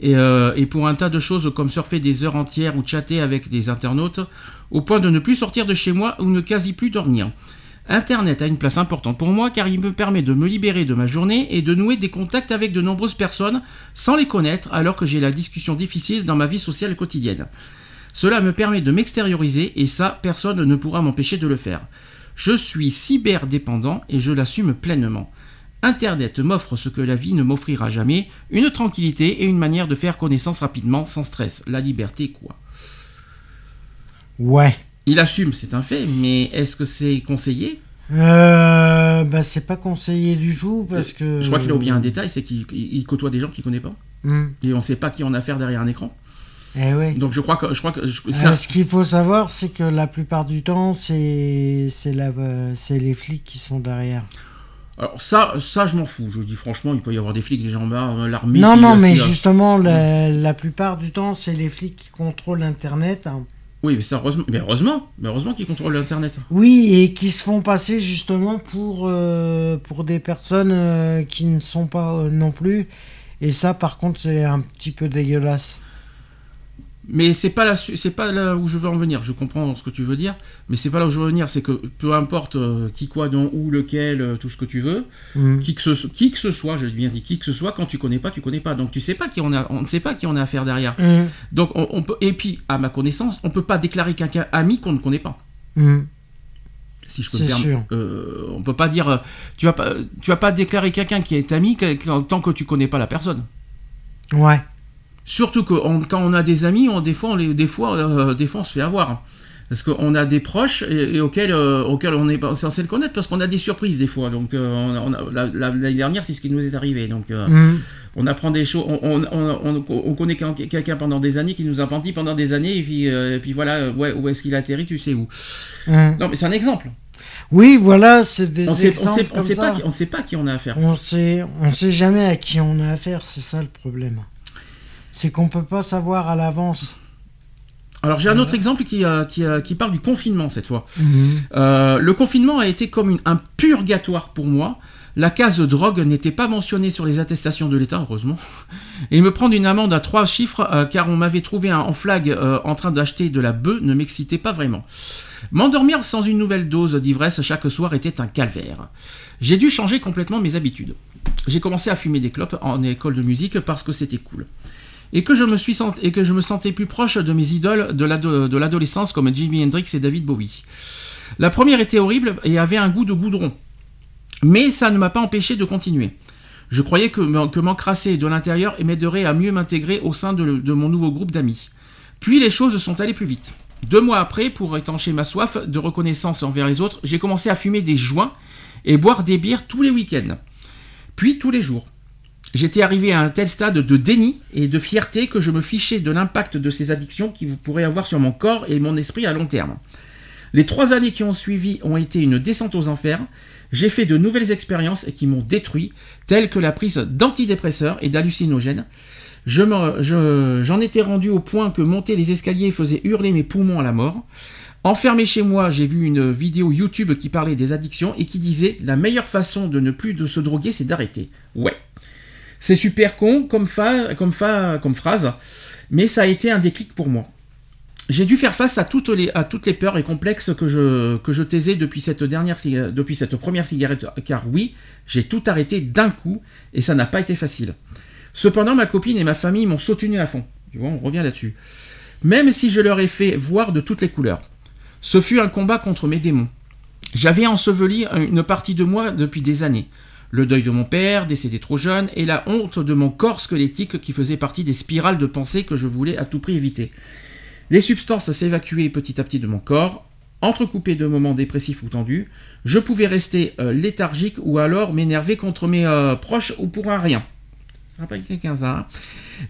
et, 0.00 0.16
euh, 0.16 0.52
et 0.54 0.66
pour 0.66 0.86
un 0.86 0.94
tas 0.94 1.08
de 1.08 1.18
choses 1.18 1.50
comme 1.54 1.70
surfer 1.70 1.98
des 1.98 2.24
heures 2.24 2.36
entières 2.36 2.76
ou 2.76 2.86
chatter 2.86 3.20
avec 3.20 3.48
des 3.48 3.70
internautes, 3.70 4.20
au 4.70 4.82
point 4.82 5.00
de 5.00 5.08
ne 5.08 5.18
plus 5.18 5.36
sortir 5.36 5.64
de 5.64 5.72
chez 5.72 5.92
moi 5.92 6.16
ou 6.18 6.24
ne 6.24 6.42
quasi 6.42 6.74
plus 6.74 6.90
dormir. 6.90 7.30
Internet 7.88 8.42
a 8.42 8.46
une 8.46 8.58
place 8.58 8.76
importante 8.76 9.16
pour 9.16 9.28
moi 9.28 9.48
car 9.48 9.68
il 9.68 9.80
me 9.80 9.92
permet 9.92 10.20
de 10.20 10.34
me 10.34 10.46
libérer 10.46 10.84
de 10.84 10.92
ma 10.92 11.06
journée 11.06 11.56
et 11.56 11.62
de 11.62 11.74
nouer 11.74 11.96
des 11.96 12.10
contacts 12.10 12.50
avec 12.50 12.72
de 12.72 12.82
nombreuses 12.82 13.14
personnes 13.14 13.62
sans 13.94 14.16
les 14.16 14.26
connaître 14.26 14.68
alors 14.72 14.96
que 14.96 15.06
j'ai 15.06 15.20
la 15.20 15.30
discussion 15.30 15.74
difficile 15.74 16.24
dans 16.24 16.36
ma 16.36 16.46
vie 16.46 16.58
sociale 16.58 16.96
quotidienne. 16.96 17.46
Cela 18.12 18.40
me 18.40 18.52
permet 18.52 18.80
de 18.82 18.90
m'extérioriser 18.90 19.80
et 19.80 19.86
ça, 19.86 20.18
personne 20.20 20.62
ne 20.62 20.76
pourra 20.76 21.00
m'empêcher 21.00 21.36
de 21.38 21.46
le 21.46 21.56
faire. 21.56 21.80
Je 22.36 22.52
suis 22.56 22.90
cyberdépendant 22.90 24.02
et 24.08 24.20
je 24.20 24.30
l'assume 24.30 24.74
pleinement. 24.74 25.32
Internet 25.82 26.38
m'offre 26.38 26.76
ce 26.76 26.88
que 26.88 27.00
la 27.00 27.14
vie 27.16 27.32
ne 27.34 27.42
m'offrira 27.42 27.88
jamais, 27.90 28.28
une 28.50 28.70
tranquillité 28.70 29.42
et 29.42 29.46
une 29.46 29.58
manière 29.58 29.88
de 29.88 29.94
faire 29.94 30.16
connaissance 30.18 30.60
rapidement, 30.60 31.04
sans 31.04 31.24
stress. 31.24 31.62
La 31.66 31.80
liberté, 31.80 32.30
quoi. 32.30 32.56
ouais. 34.38 34.76
Il 35.08 35.20
assume, 35.20 35.52
c'est 35.52 35.72
un 35.72 35.82
fait, 35.82 36.04
mais 36.04 36.44
est-ce 36.52 36.74
que 36.74 36.84
c'est 36.84 37.20
conseillé? 37.20 37.80
Euh, 38.12 39.22
bah, 39.24 39.42
c'est 39.44 39.64
pas 39.66 39.76
conseillé 39.76 40.34
du 40.34 40.56
tout 40.56 40.84
parce 40.90 41.12
que. 41.12 41.40
Je 41.40 41.46
crois 41.46 41.60
qu'il 41.60 41.70
a 41.70 41.74
oublié 41.74 41.92
un 41.92 42.00
détail, 42.00 42.28
c'est 42.28 42.42
qu'il 42.42 42.64
il- 42.72 42.96
il 42.96 43.04
côtoie 43.04 43.30
des 43.30 43.38
gens 43.38 43.48
qu'il 43.48 43.62
connaît 43.62 43.78
pas. 43.80 43.94
Hmm. 44.24 44.46
Et 44.64 44.72
on 44.72 44.78
ne 44.78 44.82
sait 44.82 44.96
pas 44.96 45.10
qui 45.10 45.22
on 45.22 45.32
a 45.32 45.38
affaire 45.38 45.58
derrière 45.58 45.80
un 45.80 45.86
écran. 45.86 46.12
Eh. 46.78 47.12
Donc 47.18 47.32
je 47.32 47.40
crois 47.40 47.56
que... 47.56 47.72
Je 47.72 47.78
crois 47.78 47.92
que 47.92 48.06
je- 48.06 48.20
Euh, 48.28 48.56
ce 48.56 48.68
qu'il 48.68 48.84
faut 48.84 49.04
savoir, 49.04 49.50
c'est 49.50 49.70
que 49.70 49.82
la 49.84 50.06
plupart 50.06 50.44
du 50.44 50.62
temps, 50.62 50.92
c'est 50.94 51.88
euh, 52.06 52.72
c'est 52.76 52.98
les 52.98 53.14
flics 53.14 53.44
qui 53.44 53.58
sont 53.58 53.80
derrière. 53.80 54.22
alors 54.98 55.20
ça, 55.20 55.54
ça 55.58 55.86
je 55.86 55.96
m'en 55.96 56.04
fous. 56.04 56.30
Je 56.30 56.42
dis 56.42 56.54
franchement, 56.54 56.92
il 56.94 57.00
peut 57.00 57.12
y 57.14 57.18
avoir 57.18 57.32
des 57.32 57.42
flics, 57.42 57.62
des 57.62 57.70
gendarmes, 57.70 58.20
euh, 58.20 58.28
l'armée... 58.28 58.60
non, 58.60 58.76
non, 58.76 58.96
mais 58.96 59.14
justement, 59.16 59.78
la, 59.78 60.28
la 60.28 60.54
plupart 60.54 60.96
du 60.98 61.10
temps, 61.10 61.34
c'est 61.34 61.52
les 61.54 61.68
flics 61.68 61.96
qui 61.96 62.10
contrôlent 62.10 62.62
Internet. 62.62 63.26
hein. 63.26 63.44
Oui, 63.82 63.94
mais 63.96 64.02
ça, 64.02 64.16
heureusement, 64.16 64.44
mais 64.50 64.58
heureusement, 64.58 65.10
mais 65.18 65.28
heureusement 65.28 65.52
qu'ils 65.52 65.66
contrôlent 65.66 65.92
l'Internet. 65.94 66.40
Oui, 66.50 66.94
et 66.94 67.12
qui 67.12 67.30
se 67.30 67.44
font 67.44 67.60
passer 67.60 68.00
justement 68.00 68.58
pour, 68.58 69.06
euh, 69.08 69.76
pour 69.76 70.02
des 70.02 70.18
personnes 70.18 70.72
euh, 70.72 71.22
qui 71.22 71.44
ne 71.44 71.60
sont 71.60 71.86
pas 71.86 72.24
non 72.30 72.50
plus. 72.50 72.88
Et 73.42 73.52
ça, 73.52 73.74
par 73.74 73.98
contre, 73.98 74.18
c'est 74.18 74.44
un 74.44 74.60
petit 74.60 74.90
peu 74.92 75.08
dégueulasse. 75.08 75.76
Mais 77.08 77.32
c'est 77.32 77.50
pas 77.50 77.64
là, 77.64 77.76
c'est 77.76 78.10
pas 78.10 78.32
là 78.32 78.56
où 78.56 78.66
je 78.66 78.78
veux 78.78 78.88
en 78.88 78.96
venir. 78.96 79.22
Je 79.22 79.30
comprends 79.30 79.74
ce 79.76 79.82
que 79.84 79.90
tu 79.90 80.02
veux 80.02 80.16
dire, 80.16 80.34
mais 80.68 80.76
c'est 80.76 80.90
pas 80.90 80.98
là 80.98 81.06
où 81.06 81.10
je 81.10 81.18
veux 81.20 81.26
en 81.26 81.28
venir. 81.28 81.48
C'est 81.48 81.62
que 81.62 81.72
peu 81.98 82.14
importe 82.14 82.56
euh, 82.56 82.88
qui, 82.92 83.06
quoi, 83.06 83.28
dont, 83.28 83.48
où, 83.52 83.70
lequel, 83.70 84.20
euh, 84.20 84.36
tout 84.36 84.48
ce 84.48 84.56
que 84.56 84.64
tu 84.64 84.80
veux, 84.80 85.04
Hmm. 85.36 85.58
qui 85.58 85.74
que 85.76 85.82
ce, 85.82 86.06
qui 86.08 86.32
que 86.32 86.38
ce 86.38 86.50
soit, 86.50 86.76
je 86.76 86.86
bien 86.86 87.08
dit 87.08 87.22
qui 87.22 87.38
que 87.38 87.44
ce 87.44 87.52
soit, 87.52 87.70
quand 87.72 87.86
tu 87.86 87.98
connais 87.98 88.18
pas, 88.18 88.32
tu 88.32 88.40
connais 88.40 88.58
pas. 88.60 88.74
Donc 88.74 88.90
tu 88.90 89.00
sais 89.00 89.14
pas 89.14 89.28
qui 89.28 89.40
on 89.40 89.52
a, 89.52 89.66
on 89.70 89.82
ne 89.82 89.86
sait 89.86 90.00
pas 90.00 90.14
qui 90.14 90.26
on 90.26 90.34
a 90.34 90.42
affaire 90.42 90.64
derrière. 90.64 90.94
Hmm. 90.98 91.26
Donc 91.52 91.70
on, 91.76 91.86
on 91.90 92.02
peut, 92.02 92.16
et 92.20 92.32
puis 92.32 92.58
à 92.68 92.76
ma 92.78 92.88
connaissance, 92.88 93.38
on 93.44 93.50
peut 93.50 93.62
pas 93.62 93.78
déclarer 93.78 94.14
quelqu'un 94.14 94.46
ami 94.50 94.80
qu'on 94.80 94.92
ne 94.92 94.98
connaît 94.98 95.20
pas. 95.20 95.38
Hmm. 95.76 96.00
Si 97.06 97.22
je 97.22 97.30
peux 97.30 97.38
me 97.38 97.46
permettre. 97.46 97.82
Euh, 97.92 98.48
on 98.50 98.62
peut 98.62 98.74
pas 98.74 98.88
dire, 98.88 99.22
tu 99.56 99.66
vas 99.66 99.72
pas, 99.72 99.94
tu 100.20 100.30
vas 100.30 100.36
pas 100.36 100.50
déclarer 100.50 100.90
quelqu'un 100.90 101.20
qui 101.20 101.36
est 101.36 101.52
ami 101.52 101.76
tant 102.28 102.40
que 102.40 102.50
tu 102.50 102.64
connais 102.64 102.88
pas 102.88 102.98
la 102.98 103.06
personne. 103.06 103.44
Ouais. 104.32 104.60
Surtout 105.26 105.64
que 105.64 105.74
on- 105.74 106.00
quand 106.00 106.22
on 106.22 106.32
a 106.32 106.42
des 106.42 106.64
amis, 106.64 106.88
on, 106.88 107.00
des, 107.00 107.12
fois, 107.12 107.30
on 107.30 107.34
les, 107.36 107.52
des, 107.52 107.66
fois, 107.66 107.96
euh, 107.96 108.32
des 108.34 108.46
fois, 108.46 108.60
on 108.60 108.64
se 108.64 108.72
fait 108.72 108.80
avoir. 108.80 109.22
Parce 109.68 109.82
qu'on 109.82 110.14
a 110.14 110.24
des 110.26 110.38
proches 110.38 110.84
et, 110.88 111.16
et 111.16 111.20
auxquels, 111.20 111.50
euh, 111.50 111.82
auxquels 111.82 112.14
on 112.14 112.28
est 112.28 112.40
censé 112.54 112.82
le 112.82 112.86
connaître 112.88 113.12
parce 113.12 113.26
qu'on 113.26 113.40
a 113.40 113.48
des 113.48 113.58
surprises 113.58 113.98
des 113.98 114.06
fois. 114.06 114.30
Donc, 114.30 114.54
euh, 114.54 114.96
l'année 115.52 115.94
dernière, 115.94 116.22
c'est 116.22 116.34
ce 116.34 116.40
qui 116.40 116.48
nous 116.50 116.64
est 116.64 116.74
arrivé. 116.76 117.08
Donc, 117.08 117.32
euh, 117.32 117.48
Hmm. 117.48 117.80
on 118.14 118.28
apprend 118.28 118.52
des 118.52 118.64
choses. 118.64 118.84
On, 118.86 119.00
on, 119.02 119.24
on- 119.32 119.84
on- 119.88 120.02
on 120.06 120.14
connaît 120.14 120.36
quel- 120.36 120.68
quelqu'un 120.68 120.94
pendant 120.94 121.18
des 121.18 121.36
années 121.36 121.54
qui 121.54 121.64
nous 121.64 121.80
a 121.80 121.86
menti 121.90 122.12
pendant 122.12 122.36
des 122.36 122.52
années. 122.52 122.76
Et 122.78 122.82
puis, 122.84 123.06
et 123.06 123.40
puis 123.42 123.52
voilà, 123.52 123.90
ouais, 123.90 124.12
où 124.12 124.28
est-ce 124.28 124.42
qu'il 124.42 124.54
a 124.54 124.58
atterri, 124.58 124.86
tu 124.86 124.98
sais 124.98 125.14
où. 125.14 125.26
Hmm. 125.88 126.14
Non, 126.20 126.28
mais 126.28 126.36
c'est 126.36 126.46
un 126.46 126.52
exemple. 126.52 126.88
Oui, 127.50 127.76
voilà, 127.80 128.24
c'est 128.24 128.46
des 128.52 128.68
On 128.68 128.74
sait, 128.74 128.86
on 128.88 128.90
exemples 128.90 129.14
sait, 129.20 129.26
on 129.32 129.34
comme 129.34 129.44
sait 129.46 129.54
ça. 129.56 129.62
pas, 129.62 129.76
qui- 129.76 129.82
on 129.84 129.90
sait 129.90 130.06
pas 130.06 130.22
qui 130.22 130.36
on 130.36 130.46
a 130.46 130.54
affaire. 130.54 130.78
On 130.78 130.94
sait, 130.94 131.44
on 131.60 131.72
sait 131.72 131.90
jamais 131.90 132.24
à 132.24 132.36
qui 132.36 132.60
on 132.60 132.78
a 132.78 132.92
affaire, 132.92 133.22
c'est 133.26 133.40
ça 133.40 133.60
le 133.60 133.68
problème. 133.68 134.20
C'est 135.16 135.30
qu'on 135.30 135.48
peut 135.48 135.62
pas 135.62 135.82
savoir 135.82 136.28
à 136.28 136.36
l'avance. 136.36 136.94
Alors, 138.02 138.18
j'ai 138.18 138.28
un 138.28 138.38
autre 138.38 138.52
exemple 138.52 138.84
qui, 138.84 139.02
euh, 139.02 139.24
qui, 139.24 139.44
euh, 139.44 139.62
qui 139.62 139.74
parle 139.74 139.92
du 139.92 139.98
confinement 139.98 140.50
cette 140.50 140.66
fois. 140.66 140.84
Mhm. 141.00 141.40
Euh, 141.56 141.98
le 141.98 142.12
confinement 142.12 142.58
a 142.58 142.66
été 142.66 142.90
comme 142.90 143.08
une- 143.10 143.20
un 143.24 143.40
purgatoire 143.56 144.34
pour 144.34 144.44
moi. 144.44 144.78
La 145.16 145.30
case 145.30 145.58
drogue 145.62 146.00
n'était 146.00 146.30
pas 146.32 146.48
mentionnée 146.48 146.90
sur 146.90 147.06
les 147.06 147.18
attestations 147.18 147.70
de 147.70 147.78
l'État, 147.78 147.98
heureusement. 148.06 148.36
Et 149.10 149.22
me 149.22 149.32
prendre 149.32 149.54
une 149.54 149.64
amende 149.64 149.94
à 149.94 150.00
trois 150.00 150.26
chiffres, 150.26 150.68
euh, 150.70 150.84
car 150.84 151.08
on 151.08 151.16
m'avait 151.16 151.40
trouvé 151.40 151.70
un- 151.70 151.78
en 151.78 151.92
flag 151.92 152.28
euh, 152.28 152.58
en 152.64 152.74
train 152.74 152.90
d'acheter 152.90 153.30
de 153.30 153.40
la 153.40 153.52
bœuf, 153.52 153.80
ne 153.80 153.94
m'excitait 153.94 154.36
pas 154.36 154.52
vraiment. 154.52 154.84
M'endormir 155.50 156.04
sans 156.04 156.20
une 156.20 156.36
nouvelle 156.36 156.68
dose 156.68 156.94
d'ivresse 156.96 157.40
chaque 157.40 157.70
soir 157.70 157.94
était 157.94 158.20
un 158.20 158.26
calvaire. 158.26 158.88
J'ai 159.40 159.56
dû 159.56 159.70
changer 159.70 159.98
complètement 160.00 160.40
mes 160.40 160.54
habitudes. 160.56 160.94
J'ai 161.48 161.60
commencé 161.60 161.88
à 161.88 161.96
fumer 161.96 162.20
des 162.20 162.30
clopes 162.30 162.58
en 162.60 162.82
école 162.82 163.14
de 163.14 163.22
musique 163.22 163.58
parce 163.60 163.82
que 163.82 163.92
c'était 163.92 164.18
cool. 164.18 164.44
Et 165.12 165.24
que, 165.24 165.34
je 165.34 165.44
me 165.44 165.56
suis 165.56 165.78
et 166.02 166.12
que 166.12 166.24
je 166.24 166.32
me 166.32 166.40
sentais 166.40 166.72
plus 166.72 166.86
proche 166.86 167.16
de 167.16 167.32
mes 167.32 167.48
idoles 167.52 167.96
de 167.96 168.04
l'ado- 168.04 168.48
de 168.48 168.58
l'adolescence 168.58 169.12
comme 169.12 169.32
Jimi 169.32 169.62
Hendrix 169.62 169.86
et 169.94 170.00
David 170.00 170.24
Bowie. 170.24 170.64
La 171.38 171.50
première 171.50 171.80
était 171.80 171.98
horrible 171.98 172.36
et 172.44 172.58
avait 172.58 172.76
un 172.76 172.88
goût 172.88 173.04
de 173.04 173.12
goudron. 173.12 173.52
Mais 174.42 174.70
ça 174.70 174.90
ne 174.90 174.98
m'a 174.98 175.10
pas 175.10 175.20
empêché 175.20 175.56
de 175.56 175.64
continuer. 175.64 176.10
Je 176.68 176.82
croyais 176.82 177.10
que, 177.10 177.46
que 177.46 177.60
m'encrasser 177.60 178.16
de 178.16 178.26
l'intérieur 178.26 178.74
m'aiderait 178.84 179.24
à 179.24 179.32
mieux 179.32 179.52
m'intégrer 179.52 180.00
au 180.00 180.12
sein 180.12 180.32
de, 180.32 180.56
de 180.58 180.72
mon 180.72 180.88
nouveau 180.88 181.12
groupe 181.12 181.30
d'amis. 181.30 181.70
Puis 182.20 182.40
les 182.40 182.50
choses 182.50 182.76
sont 182.82 183.00
allées 183.00 183.14
plus 183.14 183.26
vite. 183.26 183.54
Deux 183.88 184.00
mois 184.00 184.18
après, 184.18 184.50
pour 184.50 184.76
étancher 184.76 185.12
ma 185.12 185.22
soif 185.22 185.56
de 185.56 185.78
reconnaissance 185.78 186.42
envers 186.42 186.66
les 186.66 186.80
autres, 186.80 186.98
j'ai 187.04 187.18
commencé 187.18 187.48
à 187.50 187.54
fumer 187.54 187.82
des 187.82 187.96
joints 187.96 188.32
et 188.84 188.96
boire 188.96 189.22
des 189.22 189.38
bières 189.38 189.66
tous 189.66 189.82
les 189.82 189.90
week-ends. 189.90 190.36
Puis 191.14 191.38
tous 191.38 191.50
les 191.50 191.62
jours. 191.62 191.86
J'étais 192.56 192.80
arrivé 192.80 193.12
à 193.12 193.20
un 193.20 193.28
tel 193.28 193.50
stade 193.50 193.74
de 193.74 193.96
déni 193.98 194.40
et 194.54 194.66
de 194.66 194.78
fierté 194.78 195.26
que 195.26 195.40
je 195.40 195.50
me 195.50 195.60
fichais 195.60 196.00
de 196.00 196.10
l'impact 196.10 196.56
de 196.56 196.70
ces 196.70 196.90
addictions 196.90 197.28
qui 197.28 197.44
pourraient 197.44 197.84
avoir 197.84 198.06
sur 198.06 198.18
mon 198.18 198.32
corps 198.32 198.64
et 198.66 198.80
mon 198.80 198.96
esprit 198.96 199.26
à 199.26 199.34
long 199.34 199.44
terme. 199.44 199.76
Les 200.54 200.64
trois 200.64 200.94
années 200.94 201.10
qui 201.10 201.22
ont 201.22 201.34
suivi 201.34 201.80
ont 201.82 201.98
été 201.98 202.22
une 202.22 202.38
descente 202.38 202.74
aux 202.74 202.88
enfers. 202.88 203.20
J'ai 203.72 203.90
fait 203.90 204.06
de 204.06 204.16
nouvelles 204.16 204.52
expériences 204.52 205.04
qui 205.14 205.26
m'ont 205.26 205.42
détruit, 205.42 205.92
telles 206.26 206.48
que 206.48 206.58
la 206.58 206.72
prise 206.72 206.96
d'antidépresseurs 206.96 207.98
et 208.00 208.08
d'hallucinogènes. 208.08 208.86
J'en 209.44 210.80
étais 210.80 211.02
rendu 211.02 211.28
au 211.28 211.40
point 211.40 211.68
que 211.70 211.82
monter 211.82 212.16
les 212.16 212.32
escaliers 212.32 212.70
faisait 212.70 213.02
hurler 213.04 213.32
mes 213.32 213.42
poumons 213.42 213.80
à 213.80 213.82
la 213.82 213.92
mort. 213.92 214.26
Enfermé 214.82 215.26
chez 215.26 215.42
moi, 215.42 215.68
j'ai 215.68 215.86
vu 215.86 216.06
une 216.06 216.30
vidéo 216.30 216.72
YouTube 216.72 217.18
qui 217.18 217.28
parlait 217.28 217.54
des 217.54 217.72
addictions 217.72 218.14
et 218.16 218.24
qui 218.24 218.38
disait 218.38 218.78
la 218.82 218.96
meilleure 218.96 219.26
façon 219.26 219.68
de 219.68 219.78
ne 219.78 219.90
plus 219.90 220.26
se 220.26 220.40
droguer, 220.40 220.72
c'est 220.72 220.84
d'arrêter. 220.84 221.28
Ouais. 221.54 221.76
C'est 222.60 222.76
super 222.76 223.16
con 223.16 223.44
comme, 223.44 223.66
fa- 223.66 224.14
comme, 224.14 224.32
fa- 224.32 224.78
comme 224.78 224.94
phrase, 224.94 225.32
mais 225.90 226.06
ça 226.06 226.22
a 226.22 226.26
été 226.26 226.50
un 226.50 226.58
déclic 226.58 226.94
pour 226.94 227.08
moi. 227.08 227.24
J'ai 228.08 228.24
dû 228.24 228.36
faire 228.36 228.54
face 228.54 228.78
à 228.78 228.84
toutes 228.84 229.08
les, 229.08 229.32
peurs 229.72 229.98
et 229.98 230.04
complexes 230.04 230.54
que 230.54 230.68
je, 230.68 231.42
taisais 231.42 231.74
depuis 231.74 232.00
cette 232.00 232.24
première 232.26 233.66
cigarette, 233.66 234.06
car 234.24 234.44
oui, 234.48 234.74
j'ai 235.06 235.24
tout 235.24 235.42
arrêté 235.46 235.80
d'un 235.80 236.10
coup 236.10 236.40
et 236.72 236.82
ça 236.82 236.94
n'a 236.94 237.06
pas 237.06 237.20
été 237.20 237.34
facile. 237.34 237.74
Cependant, 238.32 238.74
ma 238.76 238.86
copine 238.86 239.18
et 239.18 239.24
ma 239.24 239.34
famille 239.34 239.66
m'ont 239.66 239.78
soutenu 239.78 240.20
à 240.20 240.26
fond. 240.26 240.44
Tu 240.70 240.78
vois, 240.78 240.90
on 240.90 240.98
revient 240.98 241.22
là-dessus. 241.22 241.56
Même 242.22 242.52
si 242.52 242.70
je 242.70 242.80
leur 242.80 243.00
ai 243.00 243.08
fait 243.08 243.36
voir 243.36 243.72
de 243.72 243.80
toutes 243.80 244.02
les 244.02 244.08
couleurs. 244.08 244.42
Ce 245.00 245.20
fut 245.20 245.40
un 245.40 245.48
combat 245.48 245.78
contre 245.78 246.06
mes 246.06 246.18
démons. 246.18 246.48
J'avais 247.14 247.46
enseveli 247.46 248.06
une 248.14 248.42
partie 248.42 248.74
de 248.74 248.84
moi 248.84 249.10
depuis 249.10 249.42
des 249.42 249.62
années. 249.62 249.88
Le 250.30 250.46
deuil 250.46 250.62
de 250.62 250.70
mon 250.70 250.84
père, 250.84 251.26
décédé 251.26 251.58
trop 251.58 251.76
jeune, 251.76 252.08
et 252.14 252.24
la 252.24 252.42
honte 252.48 252.78
de 252.78 252.94
mon 252.94 253.10
corps 253.10 253.40
squelettique 253.40 254.00
qui 254.00 254.12
faisait 254.12 254.36
partie 254.36 254.64
des 254.64 254.72
spirales 254.72 255.18
de 255.18 255.26
pensée 255.26 255.64
que 255.64 255.76
je 255.76 255.86
voulais 255.86 256.16
à 256.16 256.24
tout 256.24 256.40
prix 256.40 256.56
éviter. 256.56 256.90
Les 257.70 257.80
substances 257.80 258.30
s'évacuaient 258.30 258.90
petit 258.90 259.20
à 259.20 259.24
petit 259.24 259.38
de 259.38 259.46
mon 259.46 259.58
corps, 259.58 260.06
entrecoupées 260.40 260.94
de 260.94 261.06
moments 261.06 261.34
dépressifs 261.34 261.82
ou 261.82 261.88
tendus. 261.88 262.28
Je 262.64 262.78
pouvais 262.78 263.06
rester 263.06 263.54
euh, 263.60 263.72
léthargique 263.72 264.36
ou 264.38 264.58
alors 264.58 264.92
m'énerver 264.92 265.36
contre 265.36 265.66
mes 265.66 265.86
euh, 265.86 266.14
proches 266.14 266.54
ou 266.58 266.66
pour 266.68 266.90
un 266.90 266.98
rien. 266.98 267.24
Hein? 267.98 268.86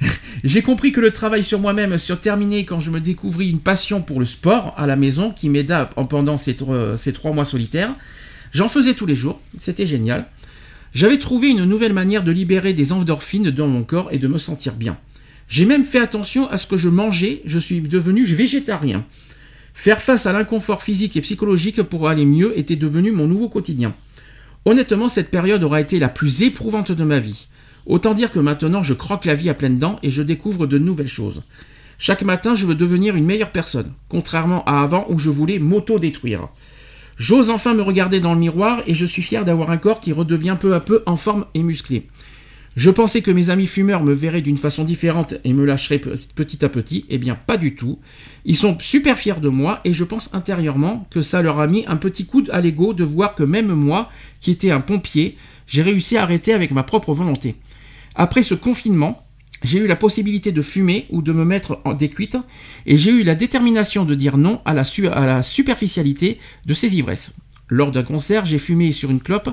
J'ai 0.44 0.62
compris 0.62 0.92
que 0.92 1.00
le 1.00 1.10
travail 1.10 1.42
sur 1.42 1.58
moi-même 1.58 1.98
se 1.98 2.12
terminait 2.12 2.64
quand 2.64 2.80
je 2.80 2.90
me 2.90 3.00
découvris 3.00 3.50
une 3.50 3.60
passion 3.60 4.02
pour 4.02 4.20
le 4.20 4.26
sport 4.26 4.74
à 4.76 4.86
la 4.86 4.96
maison 4.96 5.32
qui 5.32 5.48
m'aida 5.48 5.86
pendant 5.86 6.36
ces, 6.36 6.56
ces 6.96 7.12
trois 7.12 7.32
mois 7.32 7.44
solitaires. 7.44 7.94
J'en 8.52 8.68
faisais 8.68 8.94
tous 8.94 9.06
les 9.06 9.16
jours, 9.16 9.40
c'était 9.58 9.86
génial. 9.86 10.26
J'avais 10.96 11.18
trouvé 11.18 11.50
une 11.50 11.66
nouvelle 11.66 11.92
manière 11.92 12.24
de 12.24 12.32
libérer 12.32 12.72
des 12.72 12.90
endorphines 12.90 13.50
dans 13.50 13.66
mon 13.66 13.82
corps 13.82 14.08
et 14.12 14.18
de 14.18 14.28
me 14.28 14.38
sentir 14.38 14.72
bien. 14.72 14.96
J'ai 15.46 15.66
même 15.66 15.84
fait 15.84 15.98
attention 15.98 16.48
à 16.48 16.56
ce 16.56 16.66
que 16.66 16.78
je 16.78 16.88
mangeais, 16.88 17.42
je 17.44 17.58
suis 17.58 17.82
devenu 17.82 18.24
végétarien. 18.24 19.04
Faire 19.74 20.00
face 20.00 20.24
à 20.24 20.32
l'inconfort 20.32 20.82
physique 20.82 21.14
et 21.14 21.20
psychologique 21.20 21.82
pour 21.82 22.08
aller 22.08 22.24
mieux 22.24 22.58
était 22.58 22.76
devenu 22.76 23.12
mon 23.12 23.26
nouveau 23.26 23.50
quotidien. 23.50 23.94
Honnêtement, 24.64 25.10
cette 25.10 25.30
période 25.30 25.62
aura 25.62 25.82
été 25.82 25.98
la 25.98 26.08
plus 26.08 26.40
éprouvante 26.40 26.92
de 26.92 27.04
ma 27.04 27.18
vie. 27.18 27.46
Autant 27.84 28.14
dire 28.14 28.30
que 28.30 28.38
maintenant 28.38 28.82
je 28.82 28.94
croque 28.94 29.26
la 29.26 29.34
vie 29.34 29.50
à 29.50 29.54
pleines 29.54 29.78
dents 29.78 29.98
et 30.02 30.10
je 30.10 30.22
découvre 30.22 30.66
de 30.66 30.78
nouvelles 30.78 31.08
choses. 31.08 31.42
Chaque 31.98 32.22
matin, 32.22 32.54
je 32.54 32.64
veux 32.64 32.74
devenir 32.74 33.16
une 33.16 33.26
meilleure 33.26 33.52
personne, 33.52 33.92
contrairement 34.08 34.64
à 34.64 34.80
avant 34.80 35.04
où 35.10 35.18
je 35.18 35.28
voulais 35.28 35.58
m'auto-détruire. 35.58 36.48
J'ose 37.16 37.50
enfin 37.50 37.74
me 37.74 37.82
regarder 37.82 38.20
dans 38.20 38.34
le 38.34 38.40
miroir 38.40 38.82
et 38.86 38.94
je 38.94 39.06
suis 39.06 39.22
fier 39.22 39.44
d'avoir 39.44 39.70
un 39.70 39.78
corps 39.78 40.00
qui 40.00 40.12
redevient 40.12 40.56
peu 40.60 40.74
à 40.74 40.80
peu 40.80 41.02
en 41.06 41.16
forme 41.16 41.46
et 41.54 41.62
musclé. 41.62 42.06
Je 42.76 42.90
pensais 42.90 43.22
que 43.22 43.30
mes 43.30 43.48
amis 43.48 43.66
fumeurs 43.66 44.04
me 44.04 44.12
verraient 44.12 44.42
d'une 44.42 44.58
façon 44.58 44.84
différente 44.84 45.32
et 45.44 45.54
me 45.54 45.64
lâcheraient 45.64 45.98
pe- 45.98 46.18
petit 46.34 46.62
à 46.62 46.68
petit. 46.68 47.06
Eh 47.08 47.16
bien, 47.16 47.34
pas 47.34 47.56
du 47.56 47.74
tout. 47.74 47.98
Ils 48.44 48.56
sont 48.56 48.76
super 48.78 49.18
fiers 49.18 49.40
de 49.40 49.48
moi 49.48 49.80
et 49.84 49.94
je 49.94 50.04
pense 50.04 50.28
intérieurement 50.34 51.06
que 51.10 51.22
ça 51.22 51.40
leur 51.40 51.58
a 51.58 51.66
mis 51.66 51.86
un 51.86 51.96
petit 51.96 52.26
coup 52.26 52.44
à 52.50 52.60
de 52.60 53.04
voir 53.04 53.34
que 53.34 53.42
même 53.44 53.72
moi, 53.72 54.10
qui 54.40 54.50
étais 54.50 54.70
un 54.70 54.82
pompier, 54.82 55.38
j'ai 55.66 55.80
réussi 55.80 56.18
à 56.18 56.22
arrêter 56.22 56.52
avec 56.52 56.70
ma 56.70 56.82
propre 56.82 57.14
volonté. 57.14 57.54
Après 58.14 58.42
ce 58.42 58.54
confinement, 58.54 59.25
j'ai 59.62 59.78
eu 59.78 59.86
la 59.86 59.96
possibilité 59.96 60.52
de 60.52 60.62
fumer 60.62 61.06
ou 61.10 61.22
de 61.22 61.32
me 61.32 61.44
mettre 61.44 61.80
en 61.84 61.94
décuite 61.94 62.36
et 62.84 62.98
j'ai 62.98 63.10
eu 63.10 63.22
la 63.22 63.34
détermination 63.34 64.04
de 64.04 64.14
dire 64.14 64.36
non 64.36 64.60
à 64.64 64.74
la, 64.74 65.42
superficialité 65.42 66.38
de 66.66 66.74
ces 66.74 66.94
ivresses. 66.96 67.32
Lors 67.68 67.90
d'un 67.90 68.02
concert, 68.02 68.46
j'ai 68.46 68.58
fumé 68.58 68.92
sur 68.92 69.10
une 69.10 69.20
clope 69.20 69.50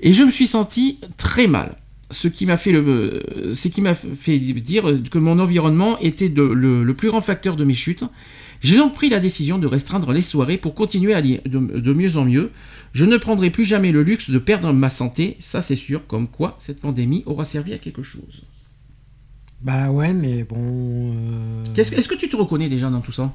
et 0.00 0.12
je 0.12 0.22
me 0.22 0.30
suis 0.30 0.46
senti 0.46 1.00
très 1.16 1.46
mal. 1.46 1.76
Ce 2.10 2.26
qui 2.26 2.44
m'a 2.44 2.56
fait, 2.56 2.74
fait 3.94 4.38
dire 4.38 4.84
que 5.10 5.18
mon 5.18 5.38
environnement 5.38 5.98
était 6.00 6.28
le, 6.28 6.92
plus 6.92 7.08
grand 7.08 7.20
facteur 7.20 7.56
de 7.56 7.64
mes 7.64 7.74
chutes. 7.74 8.04
J'ai 8.62 8.76
donc 8.76 8.94
pris 8.94 9.08
la 9.08 9.20
décision 9.20 9.58
de 9.58 9.66
restreindre 9.66 10.12
les 10.12 10.20
soirées 10.20 10.58
pour 10.58 10.74
continuer 10.74 11.14
à 11.14 11.22
de, 11.22 11.40
de 11.46 11.92
mieux 11.92 12.16
en 12.16 12.24
mieux. 12.24 12.50
Je 12.92 13.04
ne 13.04 13.16
prendrai 13.16 13.50
plus 13.50 13.64
jamais 13.64 13.92
le 13.92 14.02
luxe 14.02 14.28
de 14.28 14.38
perdre 14.38 14.72
ma 14.72 14.90
santé, 14.90 15.36
ça 15.38 15.60
c'est 15.62 15.76
sûr, 15.76 16.06
comme 16.06 16.28
quoi 16.28 16.56
cette 16.58 16.80
pandémie 16.80 17.22
aura 17.26 17.44
servi 17.44 17.72
à 17.72 17.78
quelque 17.78 18.02
chose. 18.02 18.42
Bah 19.60 19.90
ouais, 19.90 20.12
mais 20.12 20.42
bon. 20.44 20.56
euh, 21.14 21.64
Qu'est-ce 21.74 21.90
que- 21.90 21.96
Est-ce 21.96 22.08
que 22.08 22.14
tu 22.14 22.28
te 22.28 22.36
reconnais 22.36 22.68
déjà 22.68 22.88
dans 22.88 23.00
tout 23.00 23.12
ça? 23.12 23.32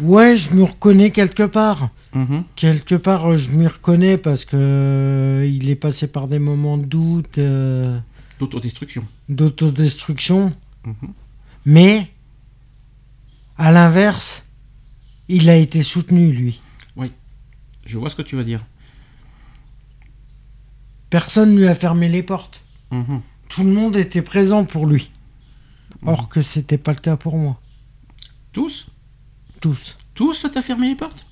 Ouais, 0.00 0.36
je 0.36 0.52
me 0.52 0.62
reconnais 0.64 1.10
quelque 1.10 1.44
part. 1.44 1.90
Mhm. 2.14 2.44
Quelque 2.56 2.94
part, 2.96 3.30
euh, 3.32 3.36
je 3.36 3.48
m'y 3.50 3.66
reconnais 3.66 4.18
parce 4.18 4.44
que 4.44 4.56
euh, 4.56 5.46
il 5.50 5.70
est 5.70 5.76
passé 5.76 6.06
par 6.06 6.28
des 6.28 6.38
moments 6.38 6.76
de 6.78 6.84
doute, 6.84 7.38
euh, 7.38 7.98
L'autodestruction. 8.40 9.04
d'autodestruction. 9.28 10.52
Mhm. 10.84 10.94
Mais, 11.64 12.08
à 13.56 13.72
l'inverse, 13.72 14.42
il 15.28 15.48
a 15.48 15.56
été 15.56 15.82
soutenu, 15.82 16.32
lui. 16.32 16.60
Je 17.84 17.98
vois 17.98 18.10
ce 18.10 18.16
que 18.16 18.22
tu 18.22 18.34
veux 18.34 18.42
dire. 18.42 18.66
Personne 21.08 21.56
lui 21.56 21.68
a 21.68 21.74
fermé 21.76 22.08
les 22.08 22.24
portes. 22.24 22.60
Mhm. 22.90 23.20
Tout 23.48 23.64
le 23.64 23.70
monde 23.70 23.96
était 23.96 24.22
présent 24.22 24.64
pour 24.64 24.86
lui. 24.86 25.10
Or 26.04 26.28
que 26.28 26.42
c'était 26.42 26.78
pas 26.78 26.92
le 26.92 26.98
cas 26.98 27.16
pour 27.16 27.36
moi. 27.36 27.60
Tous? 28.52 28.86
Tous. 29.60 29.96
Tous 30.14 30.46
t'as 30.52 30.62
fermé 30.62 30.88
les 30.88 30.94
portes? 30.94 31.26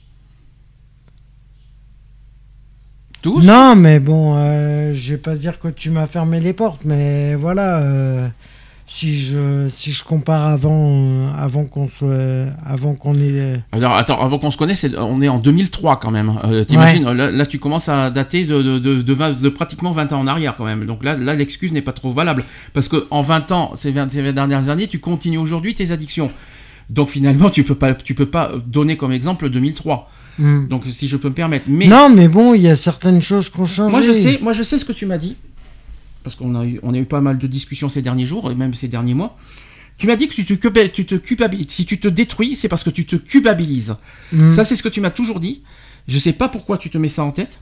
Tous? 3.22 3.44
Non, 3.44 3.74
mais 3.74 4.00
bon, 4.00 4.34
euh, 4.36 4.92
je 4.94 5.14
vais 5.14 5.20
pas 5.20 5.34
dire 5.36 5.58
que 5.58 5.68
tu 5.68 5.90
m'as 5.90 6.06
fermé 6.06 6.40
les 6.40 6.52
portes, 6.52 6.84
mais 6.84 7.34
voilà. 7.34 7.78
euh, 7.78 8.28
si 8.86 9.18
je 9.18 9.68
si 9.70 9.92
je 9.92 10.04
compare 10.04 10.46
avant 10.46 10.88
euh, 10.90 11.32
avant 11.38 11.64
qu'on 11.64 11.88
soit 11.88 12.46
avant 12.66 12.94
qu'on 12.94 13.14
ait 13.14 13.60
Alors 13.72 13.94
attends, 13.96 14.20
avant 14.22 14.38
qu'on 14.38 14.50
se 14.50 14.58
connaisse, 14.58 14.86
on 14.98 15.22
est 15.22 15.28
en 15.28 15.38
2003 15.38 15.98
quand 16.00 16.10
même. 16.10 16.38
Euh, 16.44 16.64
T'imagines, 16.64 17.10
là, 17.10 17.30
là, 17.30 17.46
tu 17.46 17.58
commences 17.58 17.88
à 17.88 18.10
dater 18.10 18.44
de, 18.44 18.60
de, 18.62 18.78
de, 18.78 19.00
de 19.02 19.12
vingt- 19.14 19.40
de 19.40 19.48
pratiquement 19.48 19.92
20 19.92 20.12
ans 20.12 20.20
en 20.20 20.26
arrière 20.26 20.54
quand 20.56 20.66
même. 20.66 20.84
Donc 20.84 21.02
là, 21.02 21.16
là 21.16 21.34
l'excuse 21.34 21.72
n'est 21.72 21.82
pas 21.82 21.92
trop 21.92 22.12
valable. 22.12 22.44
Parce 22.74 22.88
que 22.88 23.06
en 23.10 23.22
20 23.22 23.52
ans, 23.52 23.72
ces 23.74 23.90
20, 23.90 24.12
ces 24.12 24.20
20 24.22 24.32
dernières 24.32 24.68
années, 24.68 24.86
tu 24.86 24.98
continues 24.98 25.38
aujourd'hui 25.38 25.74
tes 25.74 25.90
addictions. 25.90 26.30
Donc 26.90 27.08
finalement, 27.08 27.48
tu 27.48 27.64
peux 27.64 27.74
pas, 27.74 27.94
tu 27.94 28.14
peux 28.14 28.26
pas 28.26 28.52
donner 28.66 28.98
comme 28.98 29.12
exemple 29.12 29.48
2003. 29.48 30.10
Hmm. 30.38 30.66
Donc 30.68 30.82
si 30.90 31.08
je 31.08 31.16
peux 31.16 31.28
me 31.30 31.34
permettre. 31.34 31.66
Mais 31.70 31.86
Non, 31.86 32.10
mais 32.14 32.28
bon, 32.28 32.52
il 32.52 32.60
y 32.62 32.68
a 32.68 32.76
certaines 32.76 33.22
choses 33.22 33.48
qui 33.48 33.60
ont 33.60 33.64
changé. 33.66 33.90
moi 33.90 34.02
je 34.02 34.12
sais, 34.12 34.38
moi 34.42 34.52
je 34.52 34.62
sais 34.62 34.78
ce 34.78 34.84
que 34.84 34.92
tu 34.92 35.06
m'as 35.06 35.16
dit. 35.16 35.36
Parce 36.24 36.34
qu'on 36.34 36.54
a 36.56 36.64
eu, 36.64 36.80
on 36.82 36.92
a 36.94 36.98
eu 36.98 37.04
pas 37.04 37.20
mal 37.20 37.38
de 37.38 37.46
discussions 37.46 37.88
ces 37.88 38.02
derniers 38.02 38.26
jours 38.26 38.50
et 38.50 38.54
même 38.56 38.74
ces 38.74 38.88
derniers 38.88 39.14
mois. 39.14 39.38
Tu 39.98 40.08
m'as 40.08 40.16
dit 40.16 40.26
que 40.26 40.34
tu 40.34 40.44
te, 40.44 40.54
culpa- 40.54 40.88
tu 40.88 41.04
te 41.06 41.14
culpabilises. 41.14 41.68
Si 41.70 41.86
tu 41.86 42.00
te 42.00 42.08
détruis, 42.08 42.56
c'est 42.56 42.66
parce 42.68 42.82
que 42.82 42.90
tu 42.90 43.06
te 43.06 43.14
culpabilises. 43.14 43.94
Hmm. 44.32 44.50
Ça, 44.50 44.64
c'est 44.64 44.74
ce 44.74 44.82
que 44.82 44.88
tu 44.88 45.00
m'as 45.00 45.10
toujours 45.10 45.38
dit. 45.38 45.62
Je 46.08 46.18
sais 46.18 46.32
pas 46.32 46.48
pourquoi 46.48 46.78
tu 46.78 46.90
te 46.90 46.98
mets 46.98 47.08
ça 47.08 47.22
en 47.24 47.30
tête. 47.30 47.60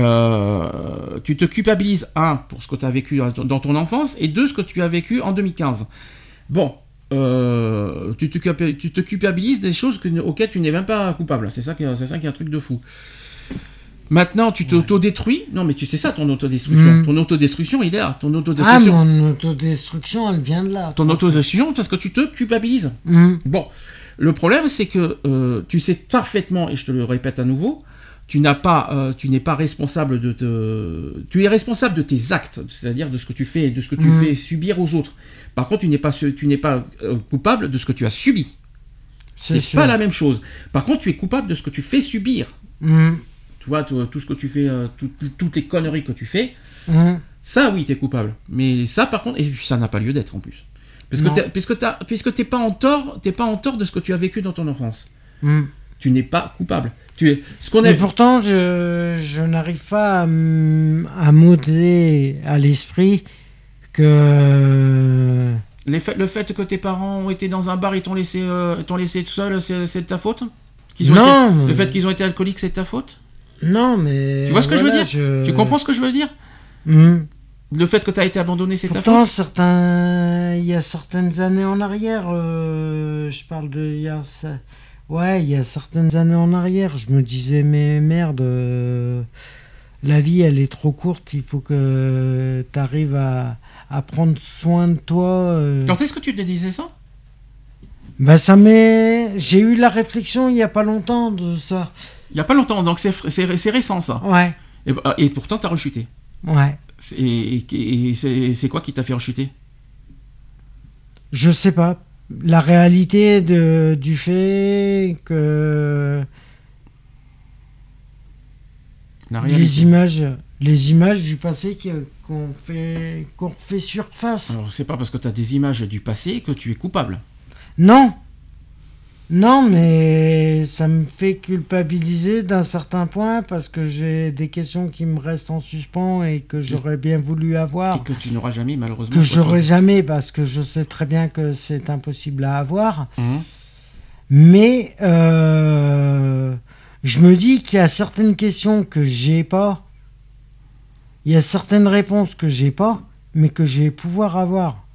Euh, 0.00 1.20
tu 1.24 1.36
te 1.36 1.44
culpabilises, 1.44 2.08
un, 2.16 2.36
pour 2.36 2.62
ce 2.62 2.68
que 2.68 2.76
tu 2.76 2.84
as 2.84 2.90
vécu 2.90 3.18
dans 3.44 3.60
ton- 3.60 3.74
enfance, 3.76 4.14
et 4.18 4.28
deux, 4.28 4.46
ce 4.46 4.52
que 4.54 4.60
tu 4.62 4.82
as 4.82 4.88
vécu 4.88 5.20
en 5.22 5.32
2015. 5.32 5.86
Bon, 6.50 6.74
euh, 7.12 8.12
tu, 8.18 8.28
te, 8.28 8.38
culpa- 8.38 8.72
tu 8.76 8.90
te 8.90 9.00
culpabilises 9.00 9.60
des 9.60 9.72
choses 9.72 9.98
que- 9.98 10.08
auxquelles 10.20 10.50
tu 10.50 10.60
n'es 10.60 10.70
même 10.70 10.84
pas 10.86 11.12
coupable. 11.14 11.50
C'est 11.50 11.62
ça, 11.62 11.74
qui 11.74 11.84
c'est 11.94 12.06
ça 12.06 12.18
qui 12.18 12.26
est 12.26 12.28
un 12.28 12.32
truc 12.32 12.48
de 12.50 12.58
fou. 12.58 12.80
Maintenant, 14.08 14.52
tu 14.52 14.66
t'auto-détruis. 14.66 15.44
Non, 15.52 15.64
mais 15.64 15.74
tu 15.74 15.84
sais 15.86 15.96
ça, 15.96 16.12
ton 16.12 16.28
autodestruction. 16.28 16.92
Mm. 16.92 17.06
Ton 17.06 17.16
autodestruction, 17.16 17.82
il 17.82 17.94
est 17.94 17.98
là. 17.98 18.16
Ton 18.20 18.32
Ah, 18.34 18.38
autodestruction. 18.38 19.04
mon 19.04 19.30
autodestruction, 19.30 20.32
elle 20.32 20.40
vient 20.40 20.62
de 20.64 20.70
là. 20.72 20.92
ton 20.94 21.08
autodestruction, 21.08 21.72
parce 21.72 21.88
que 21.88 21.96
tu 21.96 22.12
te 22.12 22.24
culpabilises. 22.26 22.92
Hmm. 23.04 23.34
Bon, 23.44 23.66
le 24.18 24.32
problème 24.32 24.68
c'est 24.68 24.86
que 24.86 25.18
euh, 25.26 25.62
tu 25.68 25.80
sais 25.80 25.94
parfaitement, 25.94 26.68
et 26.70 26.76
je 26.76 26.84
te 26.84 26.92
le 26.92 27.02
répète 27.04 27.38
à 27.40 27.44
nouveau, 27.44 27.82
tu 28.28 28.40
n'as 28.40 28.54
pas, 28.54 28.88
euh, 28.92 29.12
tu 29.16 29.28
n'es 29.28 29.40
pas 29.40 29.54
responsable 29.54 30.20
de 30.20 30.32
te, 30.32 31.12
tu 31.30 31.44
es 31.44 31.48
responsable 31.48 31.94
de 31.94 32.02
tes 32.02 32.32
actes, 32.32 32.60
c'est-à-dire 32.68 33.10
de 33.10 33.18
ce 33.18 33.26
que 33.26 33.32
tu 33.32 33.44
fais, 33.44 33.70
de 33.70 33.80
ce 33.80 33.88
que 33.88 33.94
tu 33.96 34.08
Mhm. 34.08 34.20
fais 34.24 34.34
subir 34.34 34.80
aux 34.80 34.94
autres. 34.94 35.12
Par 35.54 35.68
contre, 35.68 35.80
tu 35.82 35.88
n'es 35.88 35.98
pas, 35.98 36.10
tu 36.12 36.46
n'es 36.46 36.56
pas 36.58 36.84
euh, 37.02 37.16
coupable 37.30 37.70
de 37.70 37.78
ce 37.78 37.86
que 37.86 37.92
tu 37.92 38.06
as 38.06 38.10
subi. 38.10 38.54
C'est 39.36 39.62
pas 39.74 39.86
la 39.86 39.98
même 39.98 40.10
chose. 40.12 40.40
Par 40.72 40.84
contre, 40.84 41.00
tu 41.00 41.10
es 41.10 41.14
coupable 41.16 41.46
de 41.48 41.54
ce 41.54 41.62
que 41.62 41.70
tu 41.70 41.82
fais 41.82 42.00
subir. 42.00 42.46
Tu 43.66 43.70
vois, 43.70 43.82
tout, 43.82 44.06
tout 44.06 44.20
ce 44.20 44.26
que 44.26 44.32
tu 44.34 44.46
fais, 44.46 44.68
euh, 44.68 44.86
tout- 44.96 45.10
toutes 45.36 45.56
les 45.56 45.64
conneries 45.64 46.04
que 46.04 46.12
tu 46.12 46.24
fais, 46.24 46.54
Hmm. 46.86 47.14
ça, 47.42 47.72
oui, 47.74 47.84
t'es 47.84 47.96
coupable. 47.96 48.34
Mais 48.48 48.86
ça, 48.86 49.06
par 49.06 49.22
contre, 49.22 49.40
et 49.40 49.52
ça 49.60 49.76
n'a 49.76 49.88
pas 49.88 49.98
lieu 49.98 50.12
d'être 50.12 50.36
en 50.36 50.38
plus. 50.38 50.64
Parce 51.10 51.20
que 51.20 51.26
Non. 51.26 51.34
t'es- 51.34 51.48
puisque 52.06 52.32
t'es 52.32 52.44
pas 52.44 52.58
en 52.58 52.70
tort, 52.70 53.18
t'es 53.20 53.32
pas 53.32 53.44
en 53.44 53.56
tort 53.56 53.76
de 53.76 53.84
ce 53.84 53.90
que 53.90 53.98
tu 53.98 54.12
as 54.12 54.16
vécu 54.16 54.40
dans 54.40 54.52
ton 54.52 54.68
enfance. 54.68 55.10
Hmm. 55.42 55.62
Tu 55.98 56.12
n'es 56.12 56.22
pas 56.22 56.54
coupable. 56.56 56.92
Tu 57.16 57.28
es 57.30 57.42
ce 57.58 57.70
qu'on 57.70 57.82
Mais 57.82 57.90
est. 57.90 57.94
pourtant, 57.96 58.40
je, 58.40 59.18
je 59.20 59.42
n'arrive 59.42 59.82
pas 59.88 60.20
à, 60.20 60.24
m- 60.26 61.08
à 62.44 62.58
l'esprit 62.58 63.24
que. 63.92 65.54
les 65.86 66.00
faits- 66.00 66.16
le 66.18 66.26
fait 66.26 66.52
que 66.54 66.62
tes 66.62 66.78
parents 66.78 67.18
ont 67.18 67.30
été 67.30 67.48
dans 67.48 67.68
un 67.70 67.76
bar 67.76 67.94
et 67.94 68.00
t'ont 68.02 68.14
laissé, 68.14 68.40
euh, 68.42 68.82
t'ont 68.82 68.96
laissé 68.96 69.22
tout 69.24 69.30
seul, 69.30 69.60
c'est, 69.60 69.86
de 70.02 70.06
ta 70.06 70.18
faute? 70.18 70.42
Ont 70.42 70.48
Non, 71.00 71.58
été- 71.60 71.68
Le 71.68 71.74
fait 71.74 71.90
qu'ils 71.90 72.06
ont 72.06 72.10
été 72.10 72.24
alcooliques, 72.24 72.58
c'est 72.58 72.70
de 72.70 72.74
ta 72.74 72.84
faute? 72.84 73.18
Non, 73.62 73.96
mais. 73.96 74.44
Tu 74.46 74.52
vois 74.52 74.62
ce 74.62 74.68
que 74.68 74.76
je 74.76 74.84
veux 74.84 74.90
dire 74.90 75.06
Tu 75.44 75.52
comprends 75.52 75.78
ce 75.78 75.84
que 75.84 75.92
je 75.92 76.00
veux 76.00 76.12
dire 76.12 76.28
Hmm. 76.84 77.24
Le 77.72 77.86
fait 77.86 78.04
que 78.04 78.12
tu 78.12 78.20
as 78.20 78.24
été 78.24 78.38
abandonné, 78.38 78.76
c'est 78.76 78.86
ta 78.86 79.02
faute 79.02 79.26
certains, 79.26 80.54
il 80.54 80.64
y 80.64 80.72
a 80.74 80.80
certaines 80.80 81.40
années 81.40 81.64
en 81.64 81.80
arrière, 81.80 82.26
euh, 82.28 83.28
je 83.32 83.44
parle 83.44 83.68
de, 83.68 83.80
il 83.80 84.02
y 84.02 84.08
a, 84.08 84.22
ouais, 85.08 85.42
il 85.42 85.48
y 85.50 85.56
a 85.56 85.64
certaines 85.64 86.14
années 86.14 86.36
en 86.36 86.54
arrière, 86.54 86.96
je 86.96 87.10
me 87.10 87.22
disais 87.22 87.64
mais 87.64 88.00
merde, 88.00 88.40
euh, 88.40 89.20
la 90.04 90.20
vie, 90.20 90.42
elle 90.42 90.60
est 90.60 90.70
trop 90.70 90.92
courte. 90.92 91.32
Il 91.32 91.42
faut 91.42 91.58
que 91.58 92.64
tu 92.72 92.78
arrives 92.78 93.16
à, 93.16 93.56
à 93.90 94.00
prendre 94.00 94.38
soin 94.38 94.86
de 94.86 94.94
toi. 94.94 95.26
euh. 95.26 95.84
Quand 95.88 96.00
est-ce 96.00 96.12
que 96.12 96.20
tu 96.20 96.36
te 96.36 96.42
disais 96.42 96.70
ça 96.70 96.90
Bah, 98.20 98.38
ça 98.38 98.54
m'est. 98.54 99.36
J'ai 99.38 99.58
eu 99.58 99.74
la 99.74 99.88
réflexion 99.88 100.48
il 100.48 100.54
n'y 100.54 100.62
a 100.62 100.68
pas 100.68 100.84
longtemps 100.84 101.32
de 101.32 101.56
ça. 101.56 101.90
Il 102.30 102.34
n'y 102.34 102.40
a 102.40 102.44
pas 102.44 102.54
longtemps, 102.54 102.82
donc 102.82 102.98
c'est 102.98 103.12
c'est 103.30 103.70
récent 103.70 104.00
ça. 104.00 104.20
Ouais, 104.24 104.54
Et, 104.86 104.92
bah, 104.92 105.14
et 105.18 105.30
pourtant, 105.30 105.58
t'as 105.58 105.68
rechuté. 105.68 106.06
ouais. 106.44 106.76
Et, 107.16 107.56
et- 107.70 108.08
et 108.10 108.54
c'est 108.54 108.68
quoi 108.68 108.80
qui 108.80 108.92
t'a 108.92 109.02
fait 109.02 109.12
rechuter? 109.14 109.50
Je 111.32 111.50
sais 111.50 111.72
pas. 111.72 112.02
La 112.42 112.60
réalité 112.60 113.40
de, 113.42 113.96
du 114.00 114.16
fait 114.16 115.16
que 115.24 116.24
les 119.44 119.82
images, 119.82 120.24
les 120.60 120.90
images 120.90 121.22
du 121.22 121.36
passé 121.36 121.76
qu'on 122.26 122.48
fait, 122.64 123.26
qu'on 123.36 123.50
fait 123.56 123.78
surface. 123.80 124.50
Alors, 124.50 124.72
c'est 124.72 124.84
pas 124.84 124.96
parce 124.96 125.10
que 125.10 125.18
t'as 125.18 125.30
des 125.32 125.54
images 125.54 125.82
du 125.82 126.00
passé 126.00 126.40
que 126.40 126.52
tu 126.52 126.70
es 126.72 126.74
coupable. 126.76 127.20
Non. 127.78 128.14
Non, 129.28 129.68
mais 129.68 130.64
ça 130.66 130.86
me 130.86 131.04
fait 131.04 131.36
culpabiliser 131.36 132.44
d'un 132.44 132.62
certain 132.62 133.06
point 133.06 133.42
parce 133.42 133.68
que 133.68 133.86
j'ai 133.86 134.30
des 134.30 134.48
questions 134.48 134.88
qui 134.88 135.04
me 135.04 135.18
restent 135.18 135.50
en 135.50 135.60
suspens 135.60 136.22
et 136.22 136.40
que 136.40 136.62
j'aurais 136.62 136.96
bien 136.96 137.18
voulu 137.18 137.56
avoir. 137.56 137.96
Et 137.96 138.00
que 138.00 138.12
tu 138.12 138.30
n'auras 138.30 138.52
jamais, 138.52 138.76
malheureusement. 138.76 139.16
Que 139.16 139.22
j'aurais 139.22 139.40
retrouvé. 139.40 139.62
jamais 139.62 140.02
parce 140.04 140.30
que 140.30 140.44
je 140.44 140.62
sais 140.62 140.84
très 140.84 141.06
bien 141.06 141.26
que 141.26 141.54
c'est 141.54 141.90
impossible 141.90 142.44
à 142.44 142.58
avoir. 142.58 143.08
Mhm. 143.18 143.40
Mais 144.30 144.94
euh, 145.02 146.54
je 147.02 147.20
me 147.20 147.34
dis 147.34 147.62
qu'il 147.62 147.78
y 147.78 147.82
a 147.82 147.88
certaines 147.88 148.36
questions 148.36 148.84
que 148.84 149.04
j'ai 149.04 149.42
pas. 149.42 149.84
Il 151.24 151.32
y 151.32 151.36
a 151.36 151.42
certaines 151.42 151.88
réponses 151.88 152.36
que 152.36 152.48
j'ai 152.48 152.70
pas, 152.70 153.02
mais 153.34 153.48
que 153.48 153.66
je 153.66 153.82
vais 153.82 153.90
pouvoir 153.90 154.36
avoir. 154.36 154.85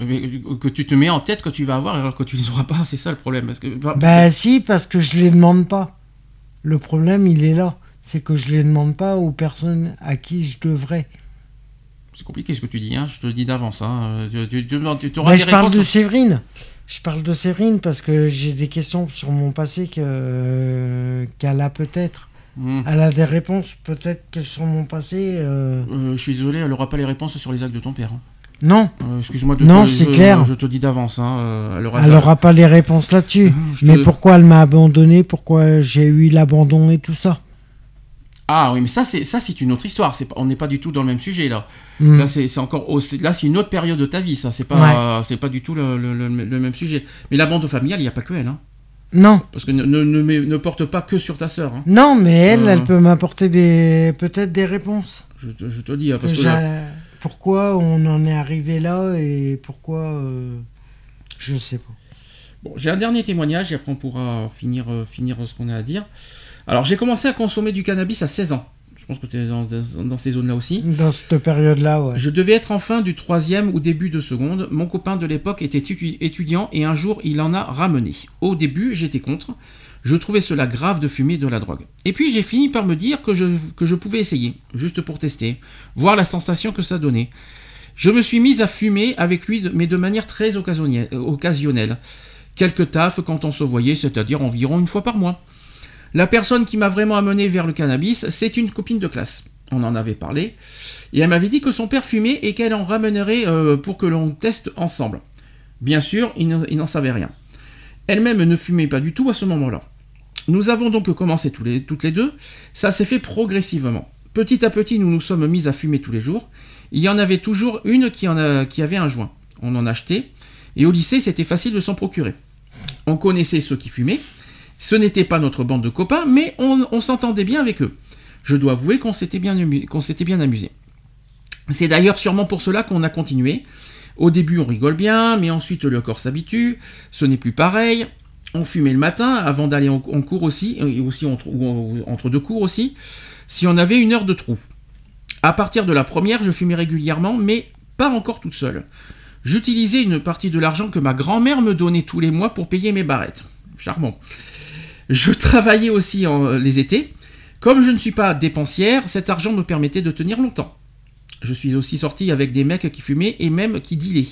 Mais 0.00 0.20
que 0.60 0.68
tu 0.68 0.86
te 0.86 0.94
mets 0.94 1.10
en 1.10 1.20
tête 1.20 1.42
que 1.42 1.48
tu 1.48 1.64
vas 1.64 1.76
avoir 1.76 1.94
alors 1.96 2.14
que 2.14 2.22
tu 2.22 2.36
les 2.36 2.48
auras 2.50 2.64
pas, 2.64 2.84
c'est 2.84 2.96
ça 2.96 3.10
le 3.10 3.16
problème. 3.16 3.46
Parce 3.46 3.58
que, 3.58 3.68
bah, 3.74 3.94
Ben 3.96 4.30
si, 4.30 4.60
parce 4.60 4.86
que 4.86 5.00
je 5.00 5.16
les 5.16 5.30
demande 5.30 5.66
pas. 5.68 5.98
Le 6.62 6.78
problème, 6.78 7.26
il 7.26 7.44
est 7.44 7.54
là. 7.54 7.76
C'est 8.02 8.20
que 8.22 8.36
je 8.36 8.48
les 8.48 8.62
demande 8.64 8.96
pas 8.96 9.16
aux 9.16 9.32
personnes 9.32 9.94
à 10.00 10.16
qui 10.16 10.44
je 10.44 10.58
devrais. 10.60 11.06
c'est 12.14 12.24
compliqué 12.24 12.54
ce 12.54 12.60
que 12.60 12.66
tu 12.66 12.80
dis, 12.80 12.96
hein, 12.96 13.06
je 13.12 13.20
te 13.20 13.26
le 13.26 13.32
dis 13.32 13.44
d'avance. 13.44 13.82
Hein. 13.82 14.26
Tu, 14.30 14.48
tu, 14.48 14.66
tu, 14.66 14.80
tu- 15.00 15.10
tu 15.12 15.18
auras 15.20 15.32
des 15.32 15.38
je 15.38 15.46
parle 15.46 15.72
de 15.72 15.82
Séverine. 15.82 16.40
Je 16.86 17.00
parle 17.02 17.22
de 17.22 17.34
Séverine 17.34 17.80
parce 17.80 18.00
que 18.00 18.28
j'ai 18.28 18.54
des 18.54 18.68
questions 18.68 19.08
sur 19.08 19.30
mon 19.30 19.52
passé 19.52 19.88
que 19.88 21.26
qu'elle 21.38 21.60
a 21.60 21.70
peut-être. 21.70 22.28
Mhm. 22.56 22.82
Elle 22.86 23.00
a 23.00 23.10
des 23.10 23.24
réponses 23.24 23.76
peut-être 23.84 24.24
que 24.30 24.40
sur 24.40 24.64
mon 24.66 24.84
passé. 24.84 25.34
euh, 25.36 25.84
Euh, 25.92 26.12
je 26.16 26.20
suis 26.22 26.34
désolé, 26.34 26.58
elle 26.60 26.72
aura 26.72 26.88
pas 26.88 26.96
les 26.96 27.04
réponses 27.04 27.36
sur 27.36 27.52
les 27.52 27.62
actes 27.62 27.74
de 27.74 27.80
ton 27.80 27.92
père. 27.92 28.10
hein. 28.12 28.20
Non, 28.60 28.90
Euh, 29.00 29.18
Excuse-moi 29.20 29.54
de 29.54 29.64
Non, 29.64 29.84
te- 29.84 29.90
c'est 29.90 30.06
je- 30.06 30.10
clair. 30.10 30.44
Je 30.44 30.54
te 30.54 30.66
dis 30.66 30.80
d'avance. 30.80 31.18
Hein. 31.20 31.38
euh, 31.38 31.78
Elle 31.78 31.86
aura 31.86 32.02
elle 32.04 32.10
n'aura 32.10 32.36
pas 32.36 32.52
les 32.52 32.66
réponses 32.66 33.12
là-dessus. 33.12 33.52
Je 33.76 33.86
Mais 33.86 33.96
te- 33.96 34.02
pourquoi 34.02 34.34
elle 34.34 34.44
m'a 34.44 34.60
abandonné? 34.60 35.22
Pourquoi 35.22 35.80
j'ai 35.80 36.06
eu 36.06 36.28
l'abandon 36.28 36.90
et 36.90 36.98
tout 36.98 37.14
ça? 37.14 37.38
Ah 38.50 38.72
oui, 38.72 38.80
mais 38.80 38.86
ça 38.86 39.04
c'est 39.04 39.24
ça 39.24 39.40
c'est 39.40 39.60
une 39.60 39.72
autre 39.72 39.84
histoire. 39.86 40.14
C'est 40.14 40.24
pas, 40.24 40.34
on 40.38 40.46
n'est 40.46 40.56
pas 40.56 40.66
du 40.68 40.80
tout 40.80 40.90
dans 40.90 41.02
le 41.02 41.06
même 41.08 41.18
sujet 41.18 41.48
là. 41.48 41.66
Hmm. 42.00 42.18
Là 42.18 42.26
c'est 42.26 42.48
c'est 42.48 42.60
encore 42.60 42.86
oh, 42.88 42.98
c'est- 42.98 43.20
là 43.20 43.32
c'est 43.34 43.46
une 43.46 43.58
autre 43.58 43.68
période 43.68 43.98
de 43.98 44.06
ta 44.06 44.20
vie. 44.20 44.36
Ça 44.36 44.50
c'est 44.50 44.64
pas 44.64 45.20
c'est 45.22 45.36
pas 45.36 45.50
du 45.50 45.60
tout 45.60 45.74
le, 45.74 45.98
le- 45.98 46.14
le- 46.16 46.28
le 46.44 46.58
même 46.60 46.74
sujet. 46.74 47.04
Mais 47.30 47.36
la 47.36 47.44
bande 47.46 47.66
familiale, 47.68 48.00
il 48.00 48.04
n'y 48.04 48.08
a 48.08 48.12
pas 48.12 48.22
que 48.22 48.32
elle. 48.34 48.48
Hein. 48.48 48.58
Non, 49.12 49.40
Parce 49.52 49.64
que 49.64 49.70
ne, 49.70 49.84
ne, 49.84 50.02
ne, 50.04 50.22
mets- 50.22 50.40
ne 50.44 50.56
porte 50.58 50.84
pas 50.84 51.00
que 51.00 51.16
sur 51.16 51.36
ta 51.38 51.48
sœur. 51.48 51.72
Hein. 51.74 51.82
non, 51.86 52.14
mais 52.20 52.32
elle, 52.36 52.64
Euh. 52.64 52.72
elle 52.72 52.84
peut 52.84 52.98
m'apporter 53.00 53.48
des 53.48 54.12
peut-être 54.18 54.52
des 54.52 54.64
réponses. 54.66 55.24
Je, 55.42 55.48
te- 55.50 55.70
je 55.70 55.80
te 55.82 55.92
dis 55.92 56.12
hein, 56.12 56.18
parce 56.20 56.32
Que 56.32 56.38
que 56.38 56.44
là- 56.44 56.60
j'ai- 56.60 56.84
Pourquoi 57.20 57.76
on 57.76 58.04
en 58.06 58.24
est 58.26 58.32
arrivé 58.32 58.80
là 58.80 59.14
et 59.18 59.58
pourquoi 59.62 60.00
euh, 60.00 60.58
je 61.40 61.56
sais 61.56 61.78
pas. 61.78 61.92
Bon, 62.62 62.72
j'ai 62.76 62.90
un 62.90 62.96
dernier 62.96 63.22
témoignage 63.22 63.72
et 63.72 63.76
après 63.76 63.92
on 63.92 63.96
pourra 63.96 64.48
finir, 64.54 64.86
euh, 64.88 65.04
finir 65.04 65.36
ce 65.46 65.54
qu'on 65.54 65.68
a 65.68 65.76
à 65.76 65.82
dire. 65.82 66.06
Alors, 66.66 66.84
j'ai 66.84 66.96
commencé 66.96 67.28
à 67.28 67.32
consommer 67.32 67.72
du 67.72 67.82
cannabis 67.82 68.20
à 68.22 68.26
16 68.26 68.52
ans. 68.52 68.66
Je 68.96 69.06
pense 69.06 69.18
que 69.20 69.26
tu 69.26 69.38
es 69.38 69.46
dans, 69.46 69.64
dans- 69.64 70.04
dans 70.04 70.16
ces 70.16 70.32
zones-là 70.32 70.54
aussi. 70.54 70.80
Dans 70.82 71.12
cette 71.12 71.38
période-là, 71.38 72.02
ouais. 72.02 72.12
Je 72.16 72.28
devais 72.30 72.52
être 72.52 72.72
en 72.72 72.78
fin 72.80 73.00
du 73.00 73.14
troisième 73.14 73.72
ou 73.74 73.80
début 73.80 74.10
de 74.10 74.20
seconde. 74.20 74.68
Mon 74.70 74.86
copain 74.86 75.16
de 75.16 75.24
l'époque 75.24 75.62
était 75.62 75.78
étu- 75.78 76.18
étudiant 76.20 76.68
et 76.72 76.84
un 76.84 76.94
jour 76.94 77.20
il 77.24 77.40
en 77.40 77.54
a 77.54 77.62
ramené. 77.62 78.12
Au 78.40 78.54
début, 78.54 78.94
j'étais 78.94 79.20
contre. 79.20 79.52
Je 80.02 80.16
trouvais 80.16 80.40
cela 80.40 80.66
grave 80.66 81.00
de 81.00 81.08
fumer 81.08 81.38
de 81.38 81.46
la 81.48 81.60
drogue. 81.60 81.86
Et 82.04 82.12
puis 82.12 82.32
j'ai 82.32 82.42
fini 82.42 82.68
par 82.68 82.86
me 82.86 82.96
dire 82.96 83.22
que 83.22 83.34
je, 83.34 83.94
pouvais 83.94 84.20
essayer, 84.20 84.54
juste 84.74 85.00
pour 85.00 85.18
tester, 85.18 85.60
voir 85.96 86.16
la 86.16 86.24
sensation 86.24 86.72
que 86.72 86.82
ça 86.82 86.98
donnait. 86.98 87.30
Je 87.94 88.10
me 88.10 88.22
suis 88.22 88.40
mise 88.40 88.60
à 88.60 88.66
fumer 88.66 89.14
avec 89.16 89.46
lui, 89.46 89.68
mais 89.74 89.86
de 89.86 89.96
manière 89.96 90.26
très 90.26 90.56
occasionnelle. 90.56 91.08
euh. 91.12 91.94
Quelques 92.54 92.90
tafs 92.90 93.20
quand 93.24 93.44
on 93.44 93.52
se 93.52 93.64
voyait, 93.64 93.94
c'est-à-dire 93.94 94.42
environ 94.42 94.78
une 94.78 94.86
fois 94.86 95.02
par 95.02 95.16
mois. 95.16 95.42
La 96.14 96.26
personne 96.26 96.64
qui 96.64 96.76
m'a 96.76 96.88
vraiment 96.88 97.16
amené 97.16 97.48
vers 97.48 97.66
le 97.66 97.72
cannabis, 97.72 98.28
c'est 98.30 98.56
une 98.56 98.70
copine 98.70 98.98
de 98.98 99.08
classe. 99.08 99.44
On 99.70 99.82
en 99.84 99.94
avait 99.94 100.14
parlé. 100.14 100.54
Et 101.12 101.20
elle 101.20 101.28
m'avait 101.28 101.48
dit 101.48 101.60
que 101.60 101.72
son 101.72 101.88
père 101.88 102.04
fumait 102.04 102.38
et 102.42 102.54
qu'elle 102.54 102.74
en 102.74 102.84
ramènerait 102.84 103.46
euh, 103.46 103.76
pour 103.76 103.98
que 103.98 104.06
l'on 104.06 104.30
teste 104.30 104.70
ensemble. 104.76 105.20
Bien 105.80 106.00
sûr, 106.00 106.32
il 106.36 106.48
n'en 106.48 106.86
savait 106.86 107.12
rien. 107.12 107.30
Elle-même 108.08 108.42
ne 108.42 108.56
fumait 108.56 108.88
pas 108.88 109.00
du 109.00 109.12
tout 109.12 109.30
à 109.30 109.34
ce 109.34 109.44
moment-là. 109.44 109.80
Nous 110.48 110.70
avons 110.70 110.90
donc 110.90 111.12
commencé 111.14 111.52
toutes 111.52 112.02
les 112.02 112.10
deux. 112.10 112.32
Ça 112.74 112.90
s'est 112.90 113.04
fait 113.04 113.18
progressivement. 113.18 114.10
Petit 114.32 114.64
à 114.64 114.70
petit, 114.70 114.98
nous 114.98 115.10
nous 115.10 115.20
sommes 115.20 115.46
mis 115.46 115.68
à 115.68 115.72
fumer 115.72 116.00
tous 116.00 116.10
les 116.10 116.20
jours. 116.20 116.48
Il 116.90 117.00
y 117.00 117.08
en 117.08 117.18
avait 117.18 117.38
toujours 117.38 117.80
une 117.84 118.10
qui, 118.10 118.26
avait 118.26 118.96
un 118.96 119.08
joint. 119.08 119.30
On 119.62 119.76
en 119.76 119.86
achetait. 119.86 120.30
Et 120.76 120.86
au 120.86 120.90
lycée, 120.90 121.20
c'était 121.20 121.44
facile 121.44 121.74
de 121.74 121.80
s'en 121.80 121.94
procurer. 121.94 122.34
On 123.06 123.16
connaissait 123.16 123.60
ceux 123.60 123.76
qui 123.76 123.90
fumaient. 123.90 124.20
Ce 124.78 124.94
n'était 124.94 125.24
pas 125.24 125.38
notre 125.38 125.64
bande 125.64 125.82
de 125.82 125.88
copains, 125.88 126.24
mais 126.24 126.54
on, 126.58 127.00
s'entendait 127.00 127.44
bien 127.44 127.60
avec 127.60 127.82
eux. 127.82 127.96
Je 128.42 128.56
dois 128.56 128.72
avouer 128.72 128.98
qu'on 128.98 129.12
s'était 129.12 129.38
bien 129.38 129.58
amusé. 129.58 130.70
C'est 131.70 131.88
d'ailleurs 131.88 132.18
sûrement 132.18 132.46
pour 132.46 132.62
cela 132.62 132.82
qu'on 132.82 133.02
a 133.02 133.10
continué. 133.10 133.64
Au 134.18 134.30
début, 134.30 134.58
on 134.58 134.64
rigole 134.64 134.94
bien, 134.94 135.36
mais 135.38 135.50
ensuite 135.50 135.84
le 135.84 136.00
corps 136.00 136.18
s'habitue. 136.20 136.78
Ce 137.10 137.24
n'est 137.24 137.36
plus 137.36 137.52
pareil. 137.52 138.06
On 138.54 138.64
fumait 138.64 138.92
le 138.92 138.98
matin 138.98 139.34
avant 139.34 139.68
d'aller 139.68 139.88
en, 139.88 140.00
cours 140.00 140.42
aussi, 140.42 140.76
et 140.78 141.00
aussi 141.00 141.24
entre, 141.26 141.46
ou 141.48 142.02
en- 142.06 142.12
entre 142.12 142.28
deux 142.30 142.40
cours 142.40 142.62
aussi, 142.62 142.94
si 143.46 143.66
on 143.66 143.76
avait 143.76 144.00
une 144.00 144.12
heure 144.12 144.24
de 144.24 144.32
trou. 144.32 144.58
À 145.42 145.52
partir 145.52 145.84
de 145.86 145.92
la 145.92 146.02
première, 146.02 146.42
je 146.42 146.50
fumais 146.50 146.74
régulièrement, 146.74 147.34
mais 147.36 147.68
pas 147.96 148.08
encore 148.08 148.40
toute 148.40 148.54
seule. 148.54 148.84
J'utilisais 149.44 150.02
une 150.02 150.18
partie 150.20 150.50
de 150.50 150.58
l'argent 150.58 150.88
que 150.88 150.98
ma 150.98 151.14
grand-mère 151.14 151.60
me 151.62 151.74
donnait 151.74 152.02
tous 152.02 152.20
les 152.20 152.30
mois 152.30 152.54
pour 152.54 152.68
payer 152.68 152.90
mes 152.92 153.04
barrettes. 153.04 153.44
Charmant. 153.76 154.18
Je 155.10 155.30
travaillais 155.30 155.90
aussi 155.90 156.26
en- 156.26 156.52
les 156.52 156.78
étés. 156.78 157.12
Comme 157.60 157.82
je 157.82 157.90
ne 157.90 157.98
suis 157.98 158.12
pas 158.12 158.34
dépensière, 158.34 159.08
cet 159.08 159.30
argent 159.30 159.52
me 159.52 159.62
permettait 159.62 160.02
de 160.02 160.10
tenir 160.10 160.40
longtemps. 160.40 160.77
Je 161.42 161.54
suis 161.54 161.74
aussi 161.74 161.98
sorti 161.98 162.30
avec 162.30 162.52
des 162.52 162.64
mecs 162.64 162.90
qui 162.90 163.00
fumaient 163.00 163.36
et 163.38 163.50
même 163.50 163.80
qui 163.80 163.96
dealaient. 163.96 164.26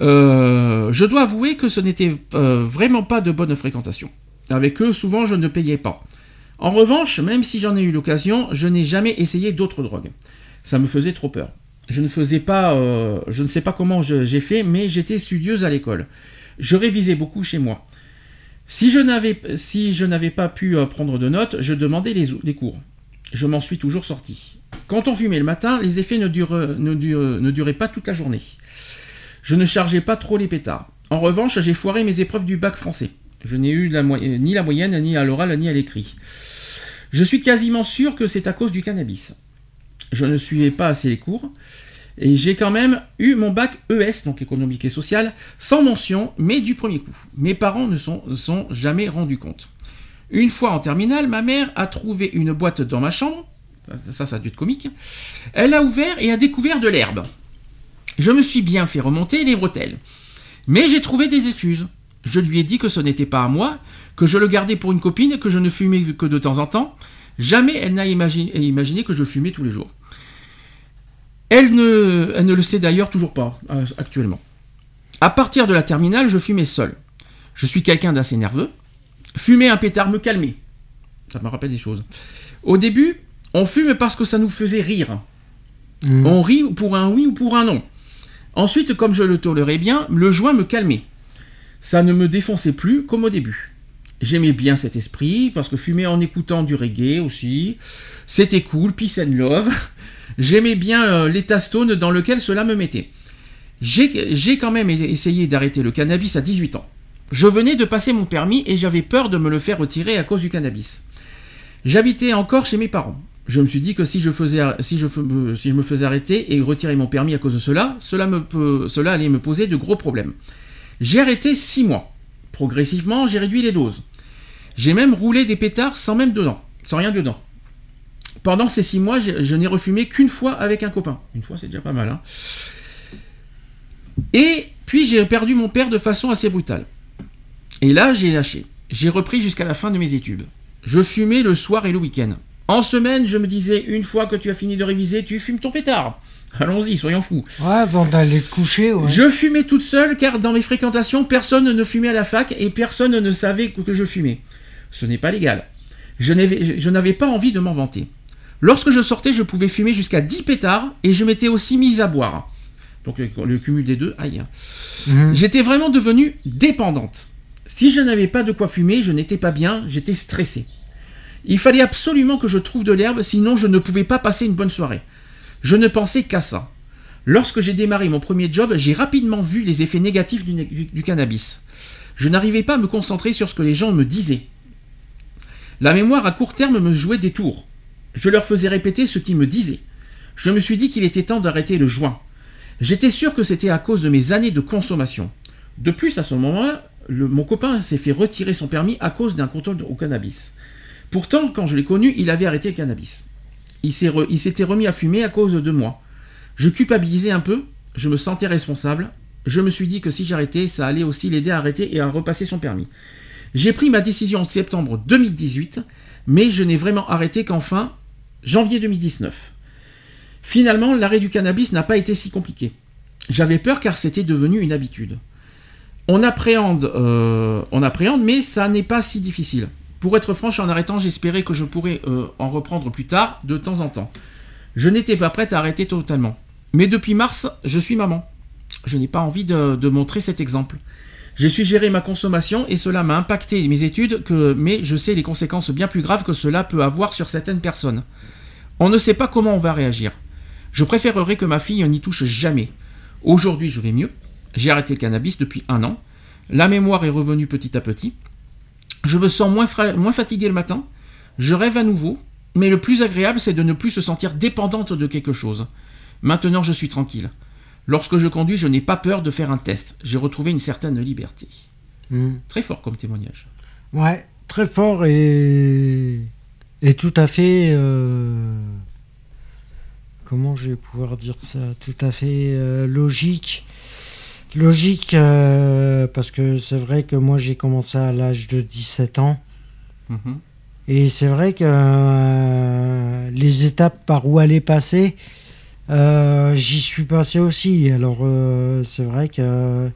Euh, 0.00 0.92
je 0.92 1.04
dois 1.04 1.22
avouer 1.22 1.56
que 1.56 1.68
ce 1.68 1.80
n'était 1.80 2.16
euh, 2.34 2.64
vraiment 2.64 3.02
pas 3.02 3.20
de 3.20 3.30
bonne 3.30 3.54
fréquentation. 3.56 4.10
Avec 4.50 4.80
eux, 4.80 4.92
souvent, 4.92 5.26
je 5.26 5.34
ne 5.34 5.48
payais 5.48 5.78
pas. 5.78 6.04
En 6.58 6.70
revanche, 6.70 7.20
même 7.20 7.42
si 7.42 7.60
j'en 7.60 7.76
ai 7.76 7.82
eu 7.82 7.92
l'occasion, 7.92 8.48
je 8.52 8.66
n'ai 8.68 8.84
jamais 8.84 9.14
essayé 9.18 9.52
d'autres 9.52 9.82
drogues. 9.82 10.10
Ça 10.62 10.78
me 10.78 10.86
faisait 10.86 11.12
trop 11.12 11.28
peur. 11.28 11.52
Je 11.88 12.02
ne 12.02 12.08
faisais 12.08 12.40
pas, 12.40 12.74
euh, 12.74 13.20
je 13.28 13.42
ne 13.42 13.48
sais 13.48 13.60
pas 13.60 13.72
comment 13.72 14.02
j'ai 14.02 14.40
fait, 14.40 14.62
mais 14.62 14.88
j'étais 14.88 15.18
studieuse 15.18 15.64
à 15.64 15.70
l'école. 15.70 16.06
Je 16.58 16.76
révisais 16.76 17.14
beaucoup 17.14 17.42
chez 17.42 17.58
moi. 17.58 17.86
Si 18.66 18.90
je 18.90 18.98
n'avais, 18.98 20.30
pas 20.30 20.48
pu 20.48 20.76
prendre 20.90 21.18
de 21.18 21.28
notes, 21.28 21.56
je 21.60 21.72
demandais 21.72 22.12
les, 22.12 22.26
les 22.42 22.54
cours. 22.54 22.78
Je 23.32 23.46
m'en 23.46 23.60
suis 23.60 23.78
toujours 23.78 24.04
sorti. 24.04 24.57
Quand 24.88 25.06
on 25.06 25.14
fumait 25.14 25.38
le 25.38 25.44
matin, 25.44 25.80
les 25.80 25.98
effets 25.98 26.18
ne, 26.18 26.28
duraient 27.50 27.72
pas 27.74 27.88
toute 27.88 28.06
la 28.06 28.14
journée. 28.14 28.40
Je 29.42 29.54
ne 29.54 29.66
chargeais 29.66 30.00
pas 30.00 30.16
trop 30.16 30.38
les 30.38 30.48
pétards. 30.48 30.90
En 31.10 31.20
revanche, 31.20 31.60
j'ai 31.60 31.74
foiré 31.74 32.04
mes 32.04 32.20
épreuves 32.20 32.46
du 32.46 32.56
bac 32.56 32.74
français. 32.74 33.10
Je 33.44 33.56
n'ai 33.56 33.70
eu 33.70 33.88
ni 33.88 34.54
la 34.54 34.62
moyenne, 34.62 35.00
ni 35.00 35.16
à 35.16 35.24
l'oral, 35.24 35.56
ni 35.58 35.68
à 35.68 35.72
l'écrit. 35.72 36.16
Je 37.10 37.22
suis 37.22 37.42
quasiment 37.42 37.84
sûr 37.84 38.14
que 38.14 38.26
c'est 38.26 38.46
à 38.46 38.52
cause 38.54 38.72
du 38.72 38.82
cannabis. 38.82 39.34
Je 40.10 40.24
ne 40.24 40.36
suivais 40.36 40.70
pas 40.70 40.88
assez 40.88 41.08
les 41.08 41.18
cours. 41.18 41.52
Et 42.16 42.34
j'ai 42.34 42.56
quand 42.56 42.70
même 42.70 43.02
eu 43.18 43.34
mon 43.34 43.50
bac 43.50 43.78
ES, 43.90 44.24
donc 44.24 44.42
économique 44.42 44.84
et 44.84 44.90
social, 44.90 45.34
sans 45.58 45.82
mention, 45.82 46.32
mais 46.38 46.60
du 46.60 46.74
premier 46.74 46.98
coup. 46.98 47.16
Mes 47.36 47.54
parents 47.54 47.86
ne 47.86 47.96
sont, 47.96 48.22
sont 48.34 48.66
jamais 48.70 49.08
rendus 49.08 49.38
compte. 49.38 49.68
Une 50.30 50.50
fois 50.50 50.72
en 50.72 50.80
terminale, 50.80 51.28
ma 51.28 51.42
mère 51.42 51.70
a 51.76 51.86
trouvé 51.86 52.30
une 52.32 52.52
boîte 52.52 52.82
dans 52.82 53.00
ma 53.00 53.10
chambre. 53.10 53.48
Ça, 54.12 54.26
ça 54.26 54.36
a 54.36 54.38
dû 54.38 54.48
être 54.48 54.56
comique. 54.56 54.88
Elle 55.52 55.74
a 55.74 55.82
ouvert 55.82 56.16
et 56.18 56.30
a 56.30 56.36
découvert 56.36 56.80
de 56.80 56.88
l'herbe. 56.88 57.24
Je 58.18 58.30
me 58.30 58.42
suis 58.42 58.62
bien 58.62 58.86
fait 58.86 59.00
remonter 59.00 59.44
les 59.44 59.56
bretelles. 59.56 59.98
Mais 60.66 60.88
j'ai 60.88 61.00
trouvé 61.00 61.28
des 61.28 61.46
excuses. 61.46 61.86
Je 62.24 62.40
lui 62.40 62.58
ai 62.58 62.64
dit 62.64 62.78
que 62.78 62.88
ce 62.88 63.00
n'était 63.00 63.26
pas 63.26 63.44
à 63.44 63.48
moi, 63.48 63.78
que 64.16 64.26
je 64.26 64.38
le 64.38 64.48
gardais 64.48 64.76
pour 64.76 64.92
une 64.92 65.00
copine, 65.00 65.38
que 65.38 65.50
je 65.50 65.58
ne 65.58 65.70
fumais 65.70 66.02
que 66.12 66.26
de 66.26 66.38
temps 66.38 66.58
en 66.58 66.66
temps. 66.66 66.96
Jamais 67.38 67.76
elle 67.76 67.94
n'a 67.94 68.06
imaginé, 68.06 69.04
que 69.04 69.14
je 69.14 69.24
fumais 69.24 69.52
tous 69.52 69.62
les 69.62 69.70
jours. 69.70 69.88
Elle 71.48 71.74
ne, 71.74 72.32
elle 72.34 72.44
ne 72.44 72.54
le 72.54 72.62
sait 72.62 72.78
d'ailleurs 72.78 73.08
toujours 73.08 73.32
pas 73.32 73.58
euh, 73.70 73.86
actuellement. 73.96 74.40
À 75.20 75.30
partir 75.30 75.66
de 75.66 75.72
la 75.72 75.82
terminale, 75.82 76.28
je 76.28 76.38
fumais 76.38 76.64
seul. 76.64 76.94
Je 77.54 77.66
suis 77.66 77.82
quelqu'un 77.82 78.12
d'assez 78.12 78.36
nerveux. 78.36 78.70
Fumer 79.36 79.68
un 79.68 79.76
pétard 79.76 80.10
me 80.10 80.18
calmait. 80.18 80.56
Ça 81.32 81.40
me 81.40 81.48
rappelle 81.48 81.70
des 81.70 81.78
choses. 81.78 82.04
Au 82.62 82.76
début, 82.76 83.20
on 83.54 83.66
fume 83.66 83.94
parce 83.94 84.16
que 84.16 84.24
ça 84.24 84.38
nous 84.38 84.48
faisait 84.48 84.82
rire. 84.82 85.20
Mhm. 86.06 86.26
On 86.26 86.42
rit 86.42 86.64
pour 86.74 86.96
un 86.96 87.10
oui 87.10 87.26
ou 87.26 87.32
pour 87.32 87.56
un 87.56 87.64
non. 87.64 87.82
Ensuite, 88.54 88.94
comme 88.94 89.14
je 89.14 89.22
le 89.22 89.38
tolérais 89.38 89.78
bien, 89.78 90.06
le 90.10 90.30
joint 90.30 90.52
me 90.52 90.64
calmait. 90.64 91.02
Ça 91.80 92.02
ne 92.02 92.12
me 92.12 92.28
défonçait 92.28 92.72
plus 92.72 93.04
comme 93.04 93.24
au 93.24 93.30
début. 93.30 93.72
J'aimais 94.20 94.52
bien 94.52 94.74
cet 94.74 94.96
esprit, 94.96 95.50
parce 95.50 95.68
que 95.68 95.76
fumer 95.76 96.06
en 96.06 96.20
écoutant 96.20 96.64
du 96.64 96.74
reggae 96.74 97.20
aussi, 97.20 97.76
c'était 98.26 98.62
cool, 98.62 98.92
peace 98.92 99.20
and 99.20 99.30
love. 99.32 99.68
J'aimais 100.38 100.74
bien 100.74 101.04
euh, 101.04 101.28
l'état 101.28 101.60
stone 101.60 101.94
dans 101.94 102.10
lequel 102.10 102.40
cela 102.40 102.64
me 102.64 102.74
mettait. 102.74 103.10
J'ai 103.80 104.34
j'ai 104.34 104.58
quand 104.58 104.72
même 104.72 104.90
essayé 104.90 105.46
d'arrêter 105.46 105.84
le 105.84 105.92
cannabis 105.92 106.34
à 106.34 106.40
18 106.40 106.76
ans. 106.76 106.86
Je 107.30 107.46
venais 107.46 107.76
de 107.76 107.84
passer 107.84 108.12
mon 108.12 108.24
permis 108.24 108.64
et 108.66 108.76
j'avais 108.76 109.02
peur 109.02 109.30
de 109.30 109.38
me 109.38 109.50
le 109.50 109.60
faire 109.60 109.78
retirer 109.78 110.16
à 110.16 110.24
cause 110.24 110.40
du 110.40 110.50
cannabis. 110.50 111.02
J'habitais 111.84 112.32
encore 112.32 112.66
chez 112.66 112.76
mes 112.76 112.88
parents. 112.88 113.20
Je 113.48 113.62
me 113.62 113.66
suis 113.66 113.80
dit 113.80 113.94
que 113.94 114.04
si 114.04 114.20
je, 114.20 114.30
faisais, 114.30 114.62
si, 114.80 114.98
je, 114.98 115.06
me 115.06 115.82
faisais 115.82 116.04
arrêter 116.04 116.54
et 116.54 116.60
retirer 116.60 116.94
mon 116.96 117.06
permis 117.06 117.34
à 117.34 117.38
cause 117.38 117.54
de 117.54 117.58
cela, 117.58 117.96
cela, 117.98 118.24
allait 119.10 119.28
me 119.30 119.38
poser 119.38 119.66
de 119.66 119.74
gros 119.74 119.96
problèmes. 119.96 120.34
J'ai 121.00 121.20
arrêté 121.20 121.54
6 121.54 121.84
mois. 121.84 122.14
Progressivement, 122.52 123.26
j'ai 123.26 123.38
réduit 123.38 123.62
les 123.62 123.72
doses. 123.72 124.02
J'ai 124.76 124.92
même 124.92 125.14
roulé 125.14 125.46
des 125.46 125.56
pétards 125.56 125.96
sans 125.96 126.14
même 126.14 126.34
dedans, 126.34 126.62
sans 126.84 126.98
rien 126.98 127.10
dedans. 127.10 127.40
Pendant 128.42 128.68
ces 128.68 128.82
6 128.82 129.00
mois, 129.00 129.18
je 129.18 129.56
n'ai 129.56 129.66
refumé 129.66 130.06
qu'une 130.06 130.28
fois 130.28 130.52
avec 130.52 130.82
un 130.82 130.90
copain. 130.90 131.18
Une 131.34 131.42
fois, 131.42 131.56
c'est 131.56 131.68
déjà 131.68 131.80
pas 131.80 131.94
mal. 131.94 132.08
hein. 132.10 132.20
Et 134.34 134.66
puis 134.84 135.06
j'ai 135.06 135.24
perdu 135.24 135.54
mon 135.54 135.68
père 135.70 135.88
de 135.88 135.98
façon 135.98 136.28
assez 136.30 136.50
brutale. 136.50 136.84
Et 137.80 137.92
là, 137.92 138.12
j'ai 138.12 138.30
lâché. 138.30 138.66
J'ai 138.90 139.08
repris 139.08 139.40
jusqu'à 139.40 139.64
la 139.64 139.74
fin 139.74 139.90
de 139.90 139.98
mes 139.98 140.12
études. 140.14 140.44
Je 140.84 141.02
fumais 141.02 141.42
le 141.42 141.54
soir 141.54 141.86
et 141.86 141.92
le 141.92 141.98
week-end. 141.98 142.36
En 142.68 142.82
semaine, 142.82 143.26
je 143.26 143.38
me 143.38 143.46
disais, 143.46 143.82
une 143.88 144.02
fois 144.04 144.26
que 144.26 144.36
tu 144.36 144.50
as 144.50 144.54
fini 144.54 144.76
de 144.76 144.84
réviser, 144.84 145.24
tu 145.24 145.38
fumes 145.38 145.58
ton 145.58 145.70
pétard. 145.70 146.20
Allons-y, 146.60 146.96
soyons 146.96 147.22
fous. 147.22 147.44
Ouais, 147.60 147.66
avant 147.72 148.04
d'aller 148.04 148.40
coucher, 148.40 148.92
ouais. 148.92 149.08
Je 149.10 149.28
fumais 149.28 149.64
toute 149.64 149.82
seule 149.82 150.16
car 150.16 150.38
dans 150.38 150.52
mes 150.52 150.62
fréquentations, 150.62 151.24
personne 151.24 151.64
ne 151.72 151.84
fumait 151.84 152.08
à 152.08 152.12
la 152.12 152.24
fac 152.24 152.54
et 152.58 152.70
personne 152.70 153.18
ne 153.18 153.32
savait 153.32 153.70
que 153.70 153.92
je 153.92 154.04
fumais. 154.04 154.40
Ce 154.90 155.04
n'est 155.06 155.18
pas 155.18 155.30
légal. 155.30 155.64
Je 156.18 156.32
n'avais 156.90 157.12
pas 157.12 157.26
envie 157.28 157.52
de 157.52 157.60
m'en 157.60 157.74
vanter. 157.74 158.08
Lorsque 158.60 158.90
je 158.90 159.02
sortais, 159.02 159.32
je 159.32 159.42
pouvais 159.42 159.68
fumer 159.68 159.92
jusqu'à 159.92 160.20
10 160.20 160.42
pétards 160.42 160.94
et 161.04 161.12
je 161.12 161.24
m'étais 161.24 161.48
aussi 161.48 161.76
mise 161.76 162.00
à 162.00 162.06
boire. 162.06 162.50
Donc 163.04 163.18
le, 163.18 163.28
le 163.44 163.58
cumul 163.58 163.84
des 163.84 163.96
deux, 163.96 164.14
aïe. 164.18 164.40
hein. 164.40 164.46
Mhm. 165.06 165.34
J'étais 165.34 165.62
vraiment 165.62 165.90
devenue 165.90 166.36
dépendante. 166.44 167.28
Si 167.66 167.92
je 167.92 168.00
n'avais 168.00 168.26
pas 168.26 168.42
de 168.42 168.52
quoi 168.52 168.66
fumer, 168.68 169.02
je 169.02 169.12
n'étais 169.12 169.36
pas 169.36 169.52
bien, 169.52 169.84
j'étais 169.86 170.14
stressé. 170.14 170.66
Il 171.44 171.58
fallait 171.58 171.80
absolument 171.80 172.38
que 172.38 172.48
je 172.48 172.58
trouve 172.58 172.84
de 172.84 172.92
l'herbe, 172.92 173.22
sinon 173.22 173.56
je 173.56 173.66
ne 173.66 173.78
pouvais 173.78 174.04
pas 174.04 174.18
passer 174.18 174.46
une 174.46 174.54
bonne 174.54 174.70
soirée. 174.70 175.00
Je 175.62 175.76
ne 175.76 175.88
pensais 175.88 176.24
qu'à 176.24 176.40
ça. 176.40 176.70
Lorsque 177.24 177.60
j'ai 177.60 177.74
démarré 177.74 178.08
mon 178.08 178.20
premier 178.20 178.50
job, 178.50 178.72
j'ai 178.76 178.92
rapidement 178.92 179.42
vu 179.42 179.62
les 179.62 179.82
effets 179.82 180.00
négatifs 180.00 180.44
du, 180.44 181.02
cannabis. 181.02 181.60
Je 182.16 182.28
n'arrivais 182.28 182.62
pas 182.62 182.74
à 182.74 182.78
me 182.78 182.86
concentrer 182.86 183.32
sur 183.32 183.48
ce 183.48 183.54
que 183.54 183.62
les 183.62 183.74
gens 183.74 183.92
me 183.92 184.04
disaient. 184.04 184.46
La 185.80 185.94
mémoire 185.94 186.26
à 186.26 186.32
court 186.32 186.54
terme 186.54 186.78
me 186.78 186.94
jouait 186.94 187.18
des 187.18 187.30
tours. 187.30 187.66
Je 188.14 188.30
leur 188.30 188.44
faisais 188.44 188.68
répéter 188.68 189.06
ce 189.06 189.18
qu'ils 189.18 189.36
me 189.36 189.46
disaient. 189.46 189.80
Je 190.36 190.50
me 190.50 190.58
suis 190.58 190.76
dit 190.76 190.88
qu'il 190.88 191.04
était 191.04 191.24
temps 191.24 191.40
d'arrêter 191.40 191.78
le 191.78 191.86
joint. 191.86 192.18
J'étais 192.80 193.10
sûr 193.10 193.34
que 193.34 193.42
c'était 193.42 193.70
à 193.70 193.78
cause 193.78 194.02
de 194.02 194.08
mes 194.08 194.32
années 194.32 194.50
de 194.50 194.60
consommation. 194.60 195.30
De 195.78 195.90
plus, 195.90 196.18
à 196.18 196.22
ce 196.22 196.34
moment-là, 196.34 196.90
mon 197.08 197.44
copain 197.44 197.80
s'est 197.80 197.98
fait 197.98 198.12
retirer 198.12 198.54
son 198.54 198.68
permis 198.68 198.96
à 199.00 199.10
cause 199.10 199.36
d'un 199.36 199.48
contrôle 199.48 199.82
au 199.82 199.94
cannabis. 199.94 200.52
Pourtant, 201.10 201.48
quand 201.48 201.66
je 201.66 201.76
l'ai 201.76 201.84
connu, 201.84 202.14
il 202.16 202.30
avait 202.30 202.46
arrêté 202.46 202.70
le 202.70 202.74
cannabis. 202.74 203.24
Il 203.82 203.92
s'était 203.92 204.64
remis 204.64 204.86
à 204.86 204.92
fumer 204.92 205.22
à 205.22 205.28
cause 205.28 205.54
de 205.54 205.70
moi. 205.70 206.00
Je 206.56 206.68
culpabilisais 206.68 207.30
un 207.30 207.40
peu, 207.40 207.64
je 207.94 208.08
me 208.08 208.16
sentais 208.16 208.46
responsable. 208.46 209.10
Je 209.46 209.60
me 209.60 209.70
suis 209.70 209.86
dit 209.86 210.00
que 210.00 210.10
si 210.10 210.24
j'arrêtais, 210.24 210.66
ça 210.66 210.86
allait 210.86 211.04
aussi 211.04 211.30
l'aider 211.30 211.50
à 211.50 211.58
arrêter 211.58 211.94
et 211.94 212.00
à 212.00 212.08
repasser 212.08 212.44
son 212.44 212.58
permis. 212.58 212.88
J'ai 213.54 213.72
pris 213.72 213.88
ma 213.88 214.00
décision 214.00 214.40
en 214.40 214.44
septembre 214.44 215.02
2018, 215.06 215.80
mais 216.26 216.50
je 216.50 216.64
n'ai 216.64 216.76
vraiment 216.76 217.08
arrêté 217.08 217.44
qu'en 217.44 217.60
fin 217.60 217.92
janvier 218.42 218.80
2019. 218.80 219.52
Finalement, 220.42 220.94
l'arrêt 220.94 221.20
du 221.20 221.30
cannabis 221.30 221.72
n'a 221.72 221.82
pas 221.82 221.96
été 221.96 222.14
si 222.14 222.30
compliqué. 222.30 222.72
J'avais 223.30 223.58
peur 223.58 223.80
car 223.80 223.96
c'était 223.96 224.22
devenu 224.22 224.60
une 224.60 224.72
habitude. 224.72 225.18
On 226.08 226.22
appréhende, 226.22 226.84
euh, 226.84 227.62
on 227.70 227.82
appréhende, 227.82 228.22
mais 228.22 228.42
ça 228.42 228.68
n'est 228.68 228.82
pas 228.82 229.02
si 229.02 229.20
difficile. 229.20 229.68
Pour 230.00 230.16
être 230.16 230.34
franche, 230.34 230.60
en 230.60 230.68
arrêtant, 230.68 230.98
j'espérais 230.98 231.42
que 231.42 231.54
je 231.54 231.64
pourrais 231.64 232.00
euh, 232.06 232.26
en 232.38 232.50
reprendre 232.50 232.90
plus 232.90 233.06
tard, 233.06 233.40
de 233.44 233.58
temps 233.58 233.80
en 233.80 233.88
temps. 233.88 234.10
Je 234.76 234.88
n'étais 234.88 235.16
pas 235.16 235.30
prête 235.30 235.52
à 235.52 235.58
arrêter 235.58 235.86
totalement. 235.86 236.38
Mais 236.72 236.86
depuis 236.86 237.14
mars, 237.14 237.48
je 237.64 237.80
suis 237.80 237.96
maman. 237.96 238.28
Je 238.84 238.98
n'ai 238.98 239.08
pas 239.08 239.20
envie 239.20 239.44
de, 239.44 239.88
montrer 239.88 240.20
cet 240.20 240.40
exemple. 240.40 240.76
J'ai 241.34 241.48
su 241.48 241.64
gérer 241.64 241.90
ma 241.90 242.00
consommation 242.00 242.66
et 242.68 242.76
cela 242.76 243.02
m'a 243.02 243.16
impacté 243.16 243.66
mes 243.68 243.84
études, 243.84 244.24
mais 244.56 244.84
je 244.84 244.96
sais 244.96 245.14
les 245.14 245.22
conséquences 245.22 245.70
bien 245.70 245.88
plus 245.88 246.02
graves 246.02 246.24
que 246.24 246.32
cela 246.32 246.64
peut 246.64 246.82
avoir 246.82 247.12
sur 247.12 247.28
certaines 247.28 247.60
personnes. 247.60 248.02
On 248.80 248.88
ne 248.88 248.98
sait 248.98 249.14
pas 249.14 249.28
comment 249.28 249.54
on 249.54 249.58
va 249.58 249.72
réagir. 249.72 250.12
Je 250.72 250.84
préférerais 250.84 251.36
que 251.36 251.44
ma 251.44 251.58
fille 251.58 251.82
n'y 251.88 252.00
touche 252.00 252.24
jamais. 252.24 252.70
Aujourd'hui, 253.22 253.68
je 253.68 253.80
vais 253.80 253.92
mieux. 253.92 254.10
J'ai 254.54 254.70
arrêté 254.70 254.94
le 254.94 255.00
cannabis 255.00 255.38
depuis 255.38 255.64
un 255.68 255.82
an. 255.84 256.00
La 256.50 256.68
mémoire 256.68 257.04
est 257.04 257.10
revenue 257.10 257.46
petit 257.46 257.76
à 257.76 257.80
petit. 257.80 258.14
Je 259.04 259.18
me 259.18 259.28
sens 259.28 259.50
moins, 259.50 259.66
fra- 259.66 259.92
moins 259.94 260.12
fatigué 260.12 260.48
le 260.48 260.54
matin. 260.54 260.84
Je 261.38 261.54
rêve 261.54 261.76
à 261.76 261.84
nouveau. 261.84 262.18
Mais 262.54 262.70
le 262.70 262.80
plus 262.80 263.02
agréable, 263.02 263.38
c'est 263.38 263.52
de 263.52 263.62
ne 263.62 263.72
plus 263.72 263.90
se 263.90 264.00
sentir 264.00 264.34
dépendante 264.34 264.92
de 264.92 265.06
quelque 265.06 265.32
chose. 265.32 265.66
Maintenant, 266.22 266.62
je 266.62 266.72
suis 266.72 266.88
tranquille. 266.88 267.30
Lorsque 267.86 268.16
je 268.18 268.26
conduis, 268.26 268.56
je 268.56 268.66
n'ai 268.66 268.80
pas 268.80 268.96
peur 268.96 269.22
de 269.22 269.30
faire 269.30 269.50
un 269.52 269.58
test. 269.58 269.94
J'ai 270.02 270.18
retrouvé 270.18 270.50
une 270.50 270.58
certaine 270.60 270.98
liberté. 271.00 271.46
Mhm. 272.10 272.40
Très 272.48 272.62
fort 272.62 272.80
comme 272.82 272.96
témoignage. 272.96 273.46
Ouais, 273.92 274.26
très 274.48 274.66
fort 274.66 275.04
et, 275.04 276.20
et 276.82 276.94
tout 276.94 277.14
à 277.16 277.26
fait. 277.26 277.70
euh, 277.72 278.58
Comment 280.24 280.56
je 280.56 280.70
vais 280.70 280.76
pouvoir 280.76 281.16
dire 281.16 281.34
ça? 281.42 281.58
Tout 281.80 281.94
à 282.04 282.10
fait 282.10 282.50
euh, 282.54 282.86
logique. 282.86 283.64
Logique, 284.54 285.12
euh, 285.12 286.06
parce 286.06 286.30
que 286.30 286.58
c'est 286.58 286.78
vrai 286.78 287.02
que 287.02 287.16
moi 287.16 287.36
j'ai 287.36 287.54
commencé 287.54 287.98
à 287.98 288.12
l'âge 288.12 288.46
de 288.46 288.60
17 288.60 289.18
ans. 289.18 289.38
Mhm. 290.08 290.38
Et 290.88 291.08
c'est 291.10 291.26
vrai 291.26 291.52
que 291.52 291.64
euh, 291.64 293.30
les 293.30 293.66
étapes 293.66 294.06
par 294.06 294.26
où 294.26 294.38
aller 294.38 294.60
passer, 294.60 295.16
euh, 295.90 296.54
j'y 296.54 296.80
suis 296.80 297.04
passé 297.04 297.38
aussi. 297.38 297.90
Alors 297.90 298.26
c'est 298.86 299.04
vrai 299.04 299.28
que 299.28 299.90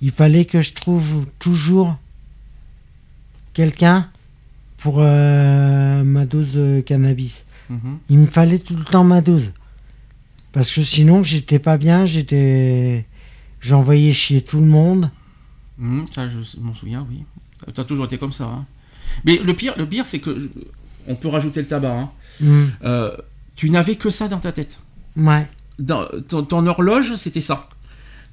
il 0.00 0.12
fallait 0.12 0.44
que 0.44 0.62
je 0.62 0.72
trouve 0.72 1.26
toujours 1.40 1.96
quelqu'un 3.52 4.08
pour 4.78 4.98
ma 4.98 6.24
dose 6.24 6.52
de 6.52 6.80
cannabis. 6.86 7.44
Mhm. 7.68 7.98
Il 8.10 8.18
me 8.18 8.26
fallait 8.26 8.60
tout 8.60 8.76
le 8.76 8.84
temps 8.84 9.04
ma 9.04 9.20
dose. 9.20 9.50
Parce 10.52 10.72
que 10.72 10.82
sinon 10.82 11.24
j'étais 11.24 11.58
pas 11.58 11.76
bien, 11.76 12.06
j'étais 12.06 13.04
j'envoyais 13.60 14.12
chier 14.12 14.42
tout 14.42 14.58
le 14.60 14.66
monde. 14.66 15.10
Mhm, 15.78 16.06
ça, 16.12 16.28
je 16.28 16.38
m'en 16.60 16.74
souviens, 16.74 17.06
oui. 17.10 17.24
Tu 17.74 17.80
as 17.80 17.84
toujours 17.84 18.06
été 18.06 18.18
comme 18.18 18.32
ça. 18.32 18.44
hein. 18.44 18.66
Mais 19.24 19.36
le 19.38 19.54
pire, 19.54 19.74
le 19.76 19.86
pire 19.86 20.06
c'est 20.06 20.18
que. 20.18 20.38
je- 20.38 20.48
On 21.08 21.14
peut 21.14 21.28
rajouter 21.28 21.60
le 21.60 21.66
tabac. 21.66 21.90
hein. 21.92 22.10
Hmm. 22.40 22.64
Euh, 22.84 23.16
tu 23.56 23.70
n'avais 23.70 23.96
que 23.96 24.10
ça 24.10 24.28
dans 24.28 24.38
ta 24.38 24.52
tête. 24.52 24.78
Ouais. 25.16 25.48
Dans, 25.78 26.06
ton, 26.28 26.42
ton 26.44 26.66
horloge, 26.66 27.16
c'était 27.16 27.40
ça. 27.40 27.68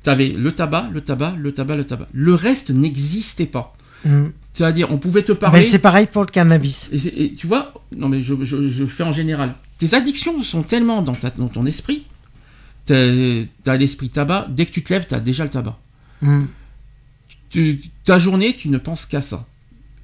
Tu 0.04 0.10
avais 0.10 0.30
le 0.30 0.52
tabac, 0.52 0.84
le 0.92 1.02
tabac, 1.02 1.34
le 1.38 1.54
tabac, 1.54 1.76
le 1.78 1.86
tabac. 1.86 2.08
Le 2.14 2.34
reste 2.34 2.70
n'existait 2.72 3.46
pas. 3.46 3.76
Hmm. 4.06 4.28
C'est-à-dire, 4.54 4.92
on 4.92 4.98
pouvait 4.98 5.24
te 5.24 5.32
Ben, 5.32 5.40
parler. 5.40 5.64
c'est 5.64 5.80
pareil 5.80 6.08
pour 6.12 6.22
le 6.24 6.28
cannabis. 6.30 6.90
et, 6.92 7.34
tu 7.34 7.48
vois, 7.48 7.74
non 7.96 8.10
mais 8.10 8.22
je, 8.22 8.36
je- 8.44 8.68
je 8.70 8.86
fais 8.86 9.04
en 9.04 9.12
général. 9.14 9.56
Tes 9.80 9.94
addictions 9.94 10.42
sont 10.42 10.62
tellement 10.64 11.02
dans, 11.02 11.16
ta- 11.16 11.32
dans 11.32 11.48
ton 11.48 11.66
esprit. 11.66 12.06
Tu 12.88 13.70
as 13.70 13.76
l'esprit 13.76 14.10
tabac. 14.10 14.48
Dès 14.50 14.66
que 14.66 14.72
tu 14.72 14.84
te 14.84 14.94
lèves, 14.94 15.06
tu 15.08 15.14
as 15.16 15.20
déjà 15.20 15.44
le 15.44 15.50
tabac. 15.50 15.78
Hmm. 16.22 16.46
Tu- 17.50 17.82
ta 18.04 18.20
journée, 18.20 18.56
tu 18.56 18.70
ne 18.70 18.78
penses 18.78 19.06
qu'à 19.06 19.22
ça. 19.22 19.46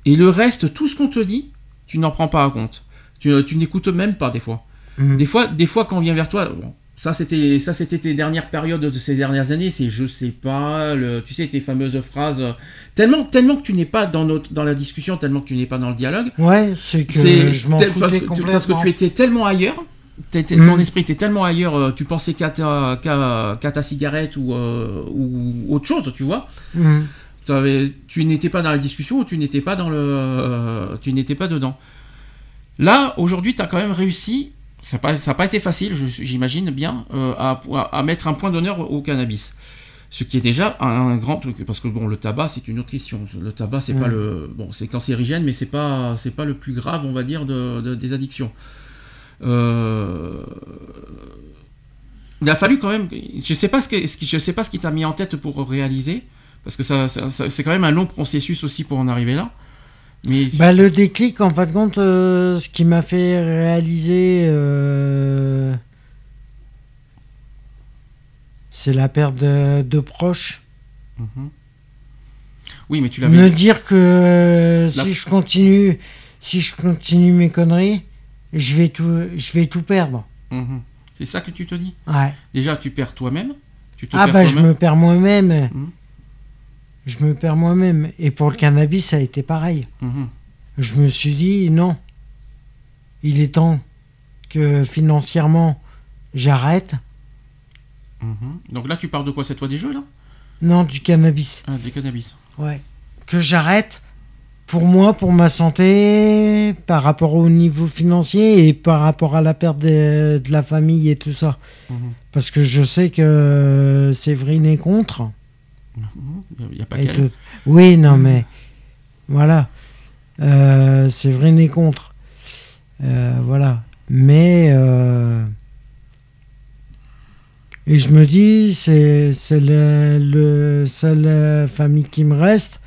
Et 0.05 0.15
le 0.15 0.29
reste, 0.29 0.73
tout 0.73 0.87
ce 0.87 0.95
qu'on 0.95 1.07
te 1.07 1.19
dit, 1.19 1.49
tu 1.87 1.97
n'en 1.97 2.11
prends 2.11 2.27
pas 2.27 2.45
en 2.45 2.49
compte. 2.51 2.83
Tu, 3.19 3.31
tu 3.45 3.55
n'écoutes 3.57 3.87
même 3.87 4.15
pas 4.15 4.29
des 4.29 4.39
fois. 4.39 4.65
Hmm. 4.97 5.17
Des 5.17 5.25
fois, 5.25 5.47
des 5.47 5.65
fois, 5.65 5.85
quand 5.85 5.97
on 5.97 6.01
vient 6.01 6.13
vers 6.13 6.29
toi, 6.29 6.49
bon, 6.49 6.73
Ça, 6.95 7.11
c'était, 7.13 7.59
ça, 7.59 7.73
c'était 7.73 7.97
tes 7.97 8.13
dernières 8.13 8.49
périodes 8.49 8.79
de 8.81 8.97
ces 8.97 9.15
dernières 9.15 9.51
années. 9.51 9.69
C'est 9.71 9.89
je 9.89 10.05
sais 10.07 10.29
pas, 10.29 10.93
le, 10.95 11.21
tu 11.25 11.33
sais, 11.33 11.47
tes 11.47 11.59
fameuses 11.59 11.99
phrases. 12.01 12.41
euh, 12.41 12.51
Tellement, 12.95 13.23
tellement 13.23 13.55
que 13.57 13.63
tu 13.63 13.73
n'es 13.73 13.85
pas 13.85 14.05
dans, 14.05 14.23
notre, 14.25 14.53
dans 14.53 14.63
la 14.63 14.73
discussion, 14.75 15.17
tellement 15.17 15.41
que 15.41 15.47
tu 15.47 15.55
n'es 15.55 15.65
pas 15.65 15.77
dans 15.77 15.89
le 15.89 15.95
dialogue. 15.95 16.31
Ouais, 16.37 16.73
c'est 16.77 17.05
que 17.05 17.19
je 17.51 17.67
m'en 17.67 17.79
foutais 17.79 18.19
complètement. 18.21 18.51
parce 18.51 18.65
que 18.67 18.81
tu 18.81 18.89
étais 18.89 19.09
tellement 19.09 19.45
ailleurs. 19.45 19.83
T'étais- 20.31 20.55
Mm. 20.55 20.67
Ton 20.67 20.79
esprit 20.79 21.01
était 21.01 21.15
tellement 21.15 21.43
ailleurs. 21.43 21.75
euh, 21.75 21.91
Tu 21.91 22.05
pensais 22.05 22.33
qu'à 22.33 22.49
ta, 22.49 22.97
ta 23.61 23.81
cigarette 23.81 24.37
ou, 24.37 24.53
euh, 24.53 25.03
ou 25.11 25.65
autre 25.75 25.85
chose, 25.87 26.11
tu 26.15 26.23
vois. 26.23 26.47
Mhm. 26.75 27.07
T'avais- 27.45 27.91
tu 28.07 28.23
n'étais 28.23 28.49
pas 28.49 28.61
dans 28.61 28.71
la 28.71 28.77
discussion 28.77 29.19
ou 29.19 29.25
tu 29.25 29.37
n'étais 29.37 29.59
pas 29.61 29.75
dans 29.75 29.89
le, 29.89 29.97
euh, 29.99 30.95
tu 31.01 31.11
n'étais 31.13 31.35
pas 31.35 31.47
dedans. 31.49 31.77
Là, 32.79 33.13
aujourd'hui, 33.17 33.53
tu 33.55 33.61
as 33.61 33.67
quand 33.67 33.77
même 33.77 33.91
réussi. 33.91 34.51
Ça 34.81 34.97
n'a 34.97 35.33
pas, 35.33 35.45
été 35.45 35.59
facile, 35.61 35.95
j'imagine 35.95 36.69
bien, 36.69 37.05
euh, 37.13 37.33
à, 37.37 38.03
mettre 38.03 38.27
un 38.27 38.33
point 38.33 38.49
d'honneur 38.51 38.79
au, 38.79 38.97
au 38.97 39.01
cannabis. 39.01 39.53
Ce 40.09 40.23
qui 40.25 40.37
est 40.37 40.41
déjà 40.41 40.75
un, 40.81 40.87
un 40.87 41.15
grand 41.17 41.37
truc, 41.37 41.65
parce 41.65 41.79
que 41.79 41.87
bon, 41.87 42.05
le 42.07 42.17
tabac, 42.17 42.49
c'est 42.49 42.67
une 42.67 42.79
autre 42.79 42.91
question. 42.91 43.21
Le 43.41 43.51
tabac, 43.51 43.81
c'est 43.81 43.93
pas 43.93 44.07
Mm. 44.07 44.11
le, 44.11 44.49
bon, 44.53 44.71
c'est 44.71 44.87
cancérigène, 44.87 45.43
mais 45.43 45.53
c'est 45.53 45.65
pas, 45.67 46.15
c'est 46.17 46.31
pas 46.35 46.45
le 46.45 46.53
plus 46.53 46.73
grave, 46.73 47.03
on 47.05 47.13
va 47.13 47.23
dire, 47.23 47.45
de, 47.45 47.81
de- 47.81 47.95
des 47.95 48.11
addictions. 48.13 48.51
Euh, 49.43 50.43
il 52.41 52.49
a 52.49 52.55
fallu 52.55 52.79
quand 52.79 52.89
même. 52.89 53.09
Je 53.43 53.53
sais 53.53 53.67
pas 53.67 53.81
ce 53.81 53.87
que, 53.89 53.97
je 54.05 54.37
sais 54.37 54.53
pas 54.53 54.63
ce 54.63 54.69
qui 54.69 54.79
t'a 54.79 54.91
mis 54.91 55.05
en 55.05 55.13
tête 55.13 55.35
pour 55.37 55.67
réaliser, 55.69 56.23
parce 56.63 56.75
que 56.75 56.83
ça, 56.83 57.07
ça- 57.07 57.29
ça- 57.29 57.49
c'est 57.49 57.63
quand 57.63 57.71
même 57.71 57.83
un 57.85 57.91
long 57.91 58.05
processus 58.05 58.63
aussi 58.63 58.83
pour 58.83 58.97
en 58.97 59.07
arriver 59.07 59.33
là. 59.35 59.51
Mais 60.25 60.45
Bah, 60.53 60.71
le 60.71 60.89
déclic, 60.89 61.41
en 61.41 61.49
fin 61.49 61.65
de 61.65 61.71
compte, 61.71 61.97
euh, 61.97 62.57
ce 62.59 62.69
qui 62.69 62.85
m'a 62.85 63.01
fait 63.01 63.41
réaliser, 63.41 64.45
euh, 64.47 65.73
c'est 68.71 68.93
la 68.93 69.09
perte 69.09 69.35
de, 69.35 69.81
de 69.81 69.99
proches. 69.99 70.61
Mhm. 71.19 71.49
oui, 72.89 73.01
mais 73.01 73.09
tu 73.09 73.21
l'avais. 73.21 73.35
Me 73.37 73.49
dire 73.49 73.85
que 73.85 73.95
euh, 73.95 74.89
La- 74.95 75.03
si 75.03 75.13
je 75.13 75.25
continue, 75.25 75.99
si 76.41 76.59
je 76.61 76.75
continue 76.75 77.31
mes 77.33 77.49
conneries, 77.49 78.01
je 78.53 78.75
vais 78.75 78.89
tout, 78.89 79.29
je 79.35 79.53
vais 79.53 79.67
tout 79.67 79.81
perdre. 79.81 80.25
Mhm. 80.51 80.81
C'est 81.15 81.25
ça 81.25 81.41
que 81.41 81.51
tu 81.51 81.65
te 81.65 81.75
dis. 81.75 81.93
Ouais. 82.07 82.33
Déjà, 82.53 82.75
tu 82.75 82.89
perds 82.89 83.13
toi-même. 83.13 83.53
Tu 83.97 84.07
te 84.07 84.15
Ah 84.15 84.25
perds 84.25 84.33
bah 84.33 84.45
je 84.45 84.57
me 84.57 84.73
perds 84.73 84.95
moi-même. 84.95 85.69
Mhm. 85.73 85.89
Je 87.05 87.25
me 87.25 87.33
perds 87.33 87.55
moi-même. 87.55 88.11
Et 88.19 88.31
pour 88.31 88.49
le 88.49 88.55
cannabis, 88.55 89.07
ça 89.07 89.17
a 89.17 89.19
été 89.19 89.43
pareil. 89.43 89.87
Mhm. 90.01 90.29
Je 90.77 90.95
me 90.95 91.07
suis 91.07 91.33
dit 91.33 91.69
non. 91.69 91.97
Il 93.23 93.41
est 93.41 93.55
temps 93.55 93.79
que 94.49 94.83
financièrement 94.83 95.81
j'arrête. 96.33 96.95
Donc 98.69 98.87
là, 98.87 98.95
tu 98.95 99.09
parles 99.09 99.25
de 99.25 99.31
quoi 99.31 99.43
cette 99.43 99.59
fois 99.59 99.67
des 99.67 99.77
jeux 99.77 99.93
là? 99.93 100.03
Non, 100.61 100.83
du 100.83 101.01
cannabis. 101.01 101.63
Ah, 101.67 101.77
des 101.77 101.91
cannabis. 101.91 102.37
Ouais. 102.57 102.79
Que 103.25 103.39
j'arrête 103.39 104.01
pour 104.73 104.87
moi, 104.87 105.13
pour 105.13 105.31
ma 105.31 105.49
santé, 105.49 106.73
par 106.87 107.03
rapport 107.03 107.35
au 107.35 107.47
niveau 107.47 107.85
financier 107.85 108.67
et 108.67 108.73
par 108.73 109.01
rapport 109.01 109.35
à 109.35 109.41
la 109.43 109.53
perte 109.53 109.77
de, 109.77 110.41
de 110.43 110.51
la 110.51 110.63
famille 110.63 111.11
et 111.11 111.15
tout 111.15 111.31
ça. 111.33 111.59
Mhm. 111.91 111.97
Parce 112.31 112.49
que 112.49 112.63
je 112.63 112.83
sais 112.83 113.11
que 113.11 114.13
Séverine 114.15 114.65
est 114.65 114.77
contre. 114.77 115.29
Mhm. 115.95 116.65
Il 116.71 116.77
n'y 116.77 116.81
a 116.81 116.85
pas 116.87 116.97
qu'elle. 116.97 117.29
Oui, 117.67 117.97
non, 117.97 118.17
mais 118.17 118.45
voilà. 119.29 119.67
Euh, 120.41 121.07
Séverine 121.11 121.59
est 121.59 121.67
contre. 121.67 122.15
Euh, 123.03 123.37
voilà. 123.45 123.83
Mais. 124.09 124.69
euh, 124.71 125.45
Et 127.85 127.99
je 127.99 128.09
me 128.09 128.25
dis, 128.25 128.73
c'est 128.73 129.33
c'est 129.33 129.59
le, 129.59 130.17
le 130.17 130.85
seule 130.87 131.67
famille 131.67 132.05
qui 132.05 132.23
me 132.23 132.33
reste. 132.35 132.79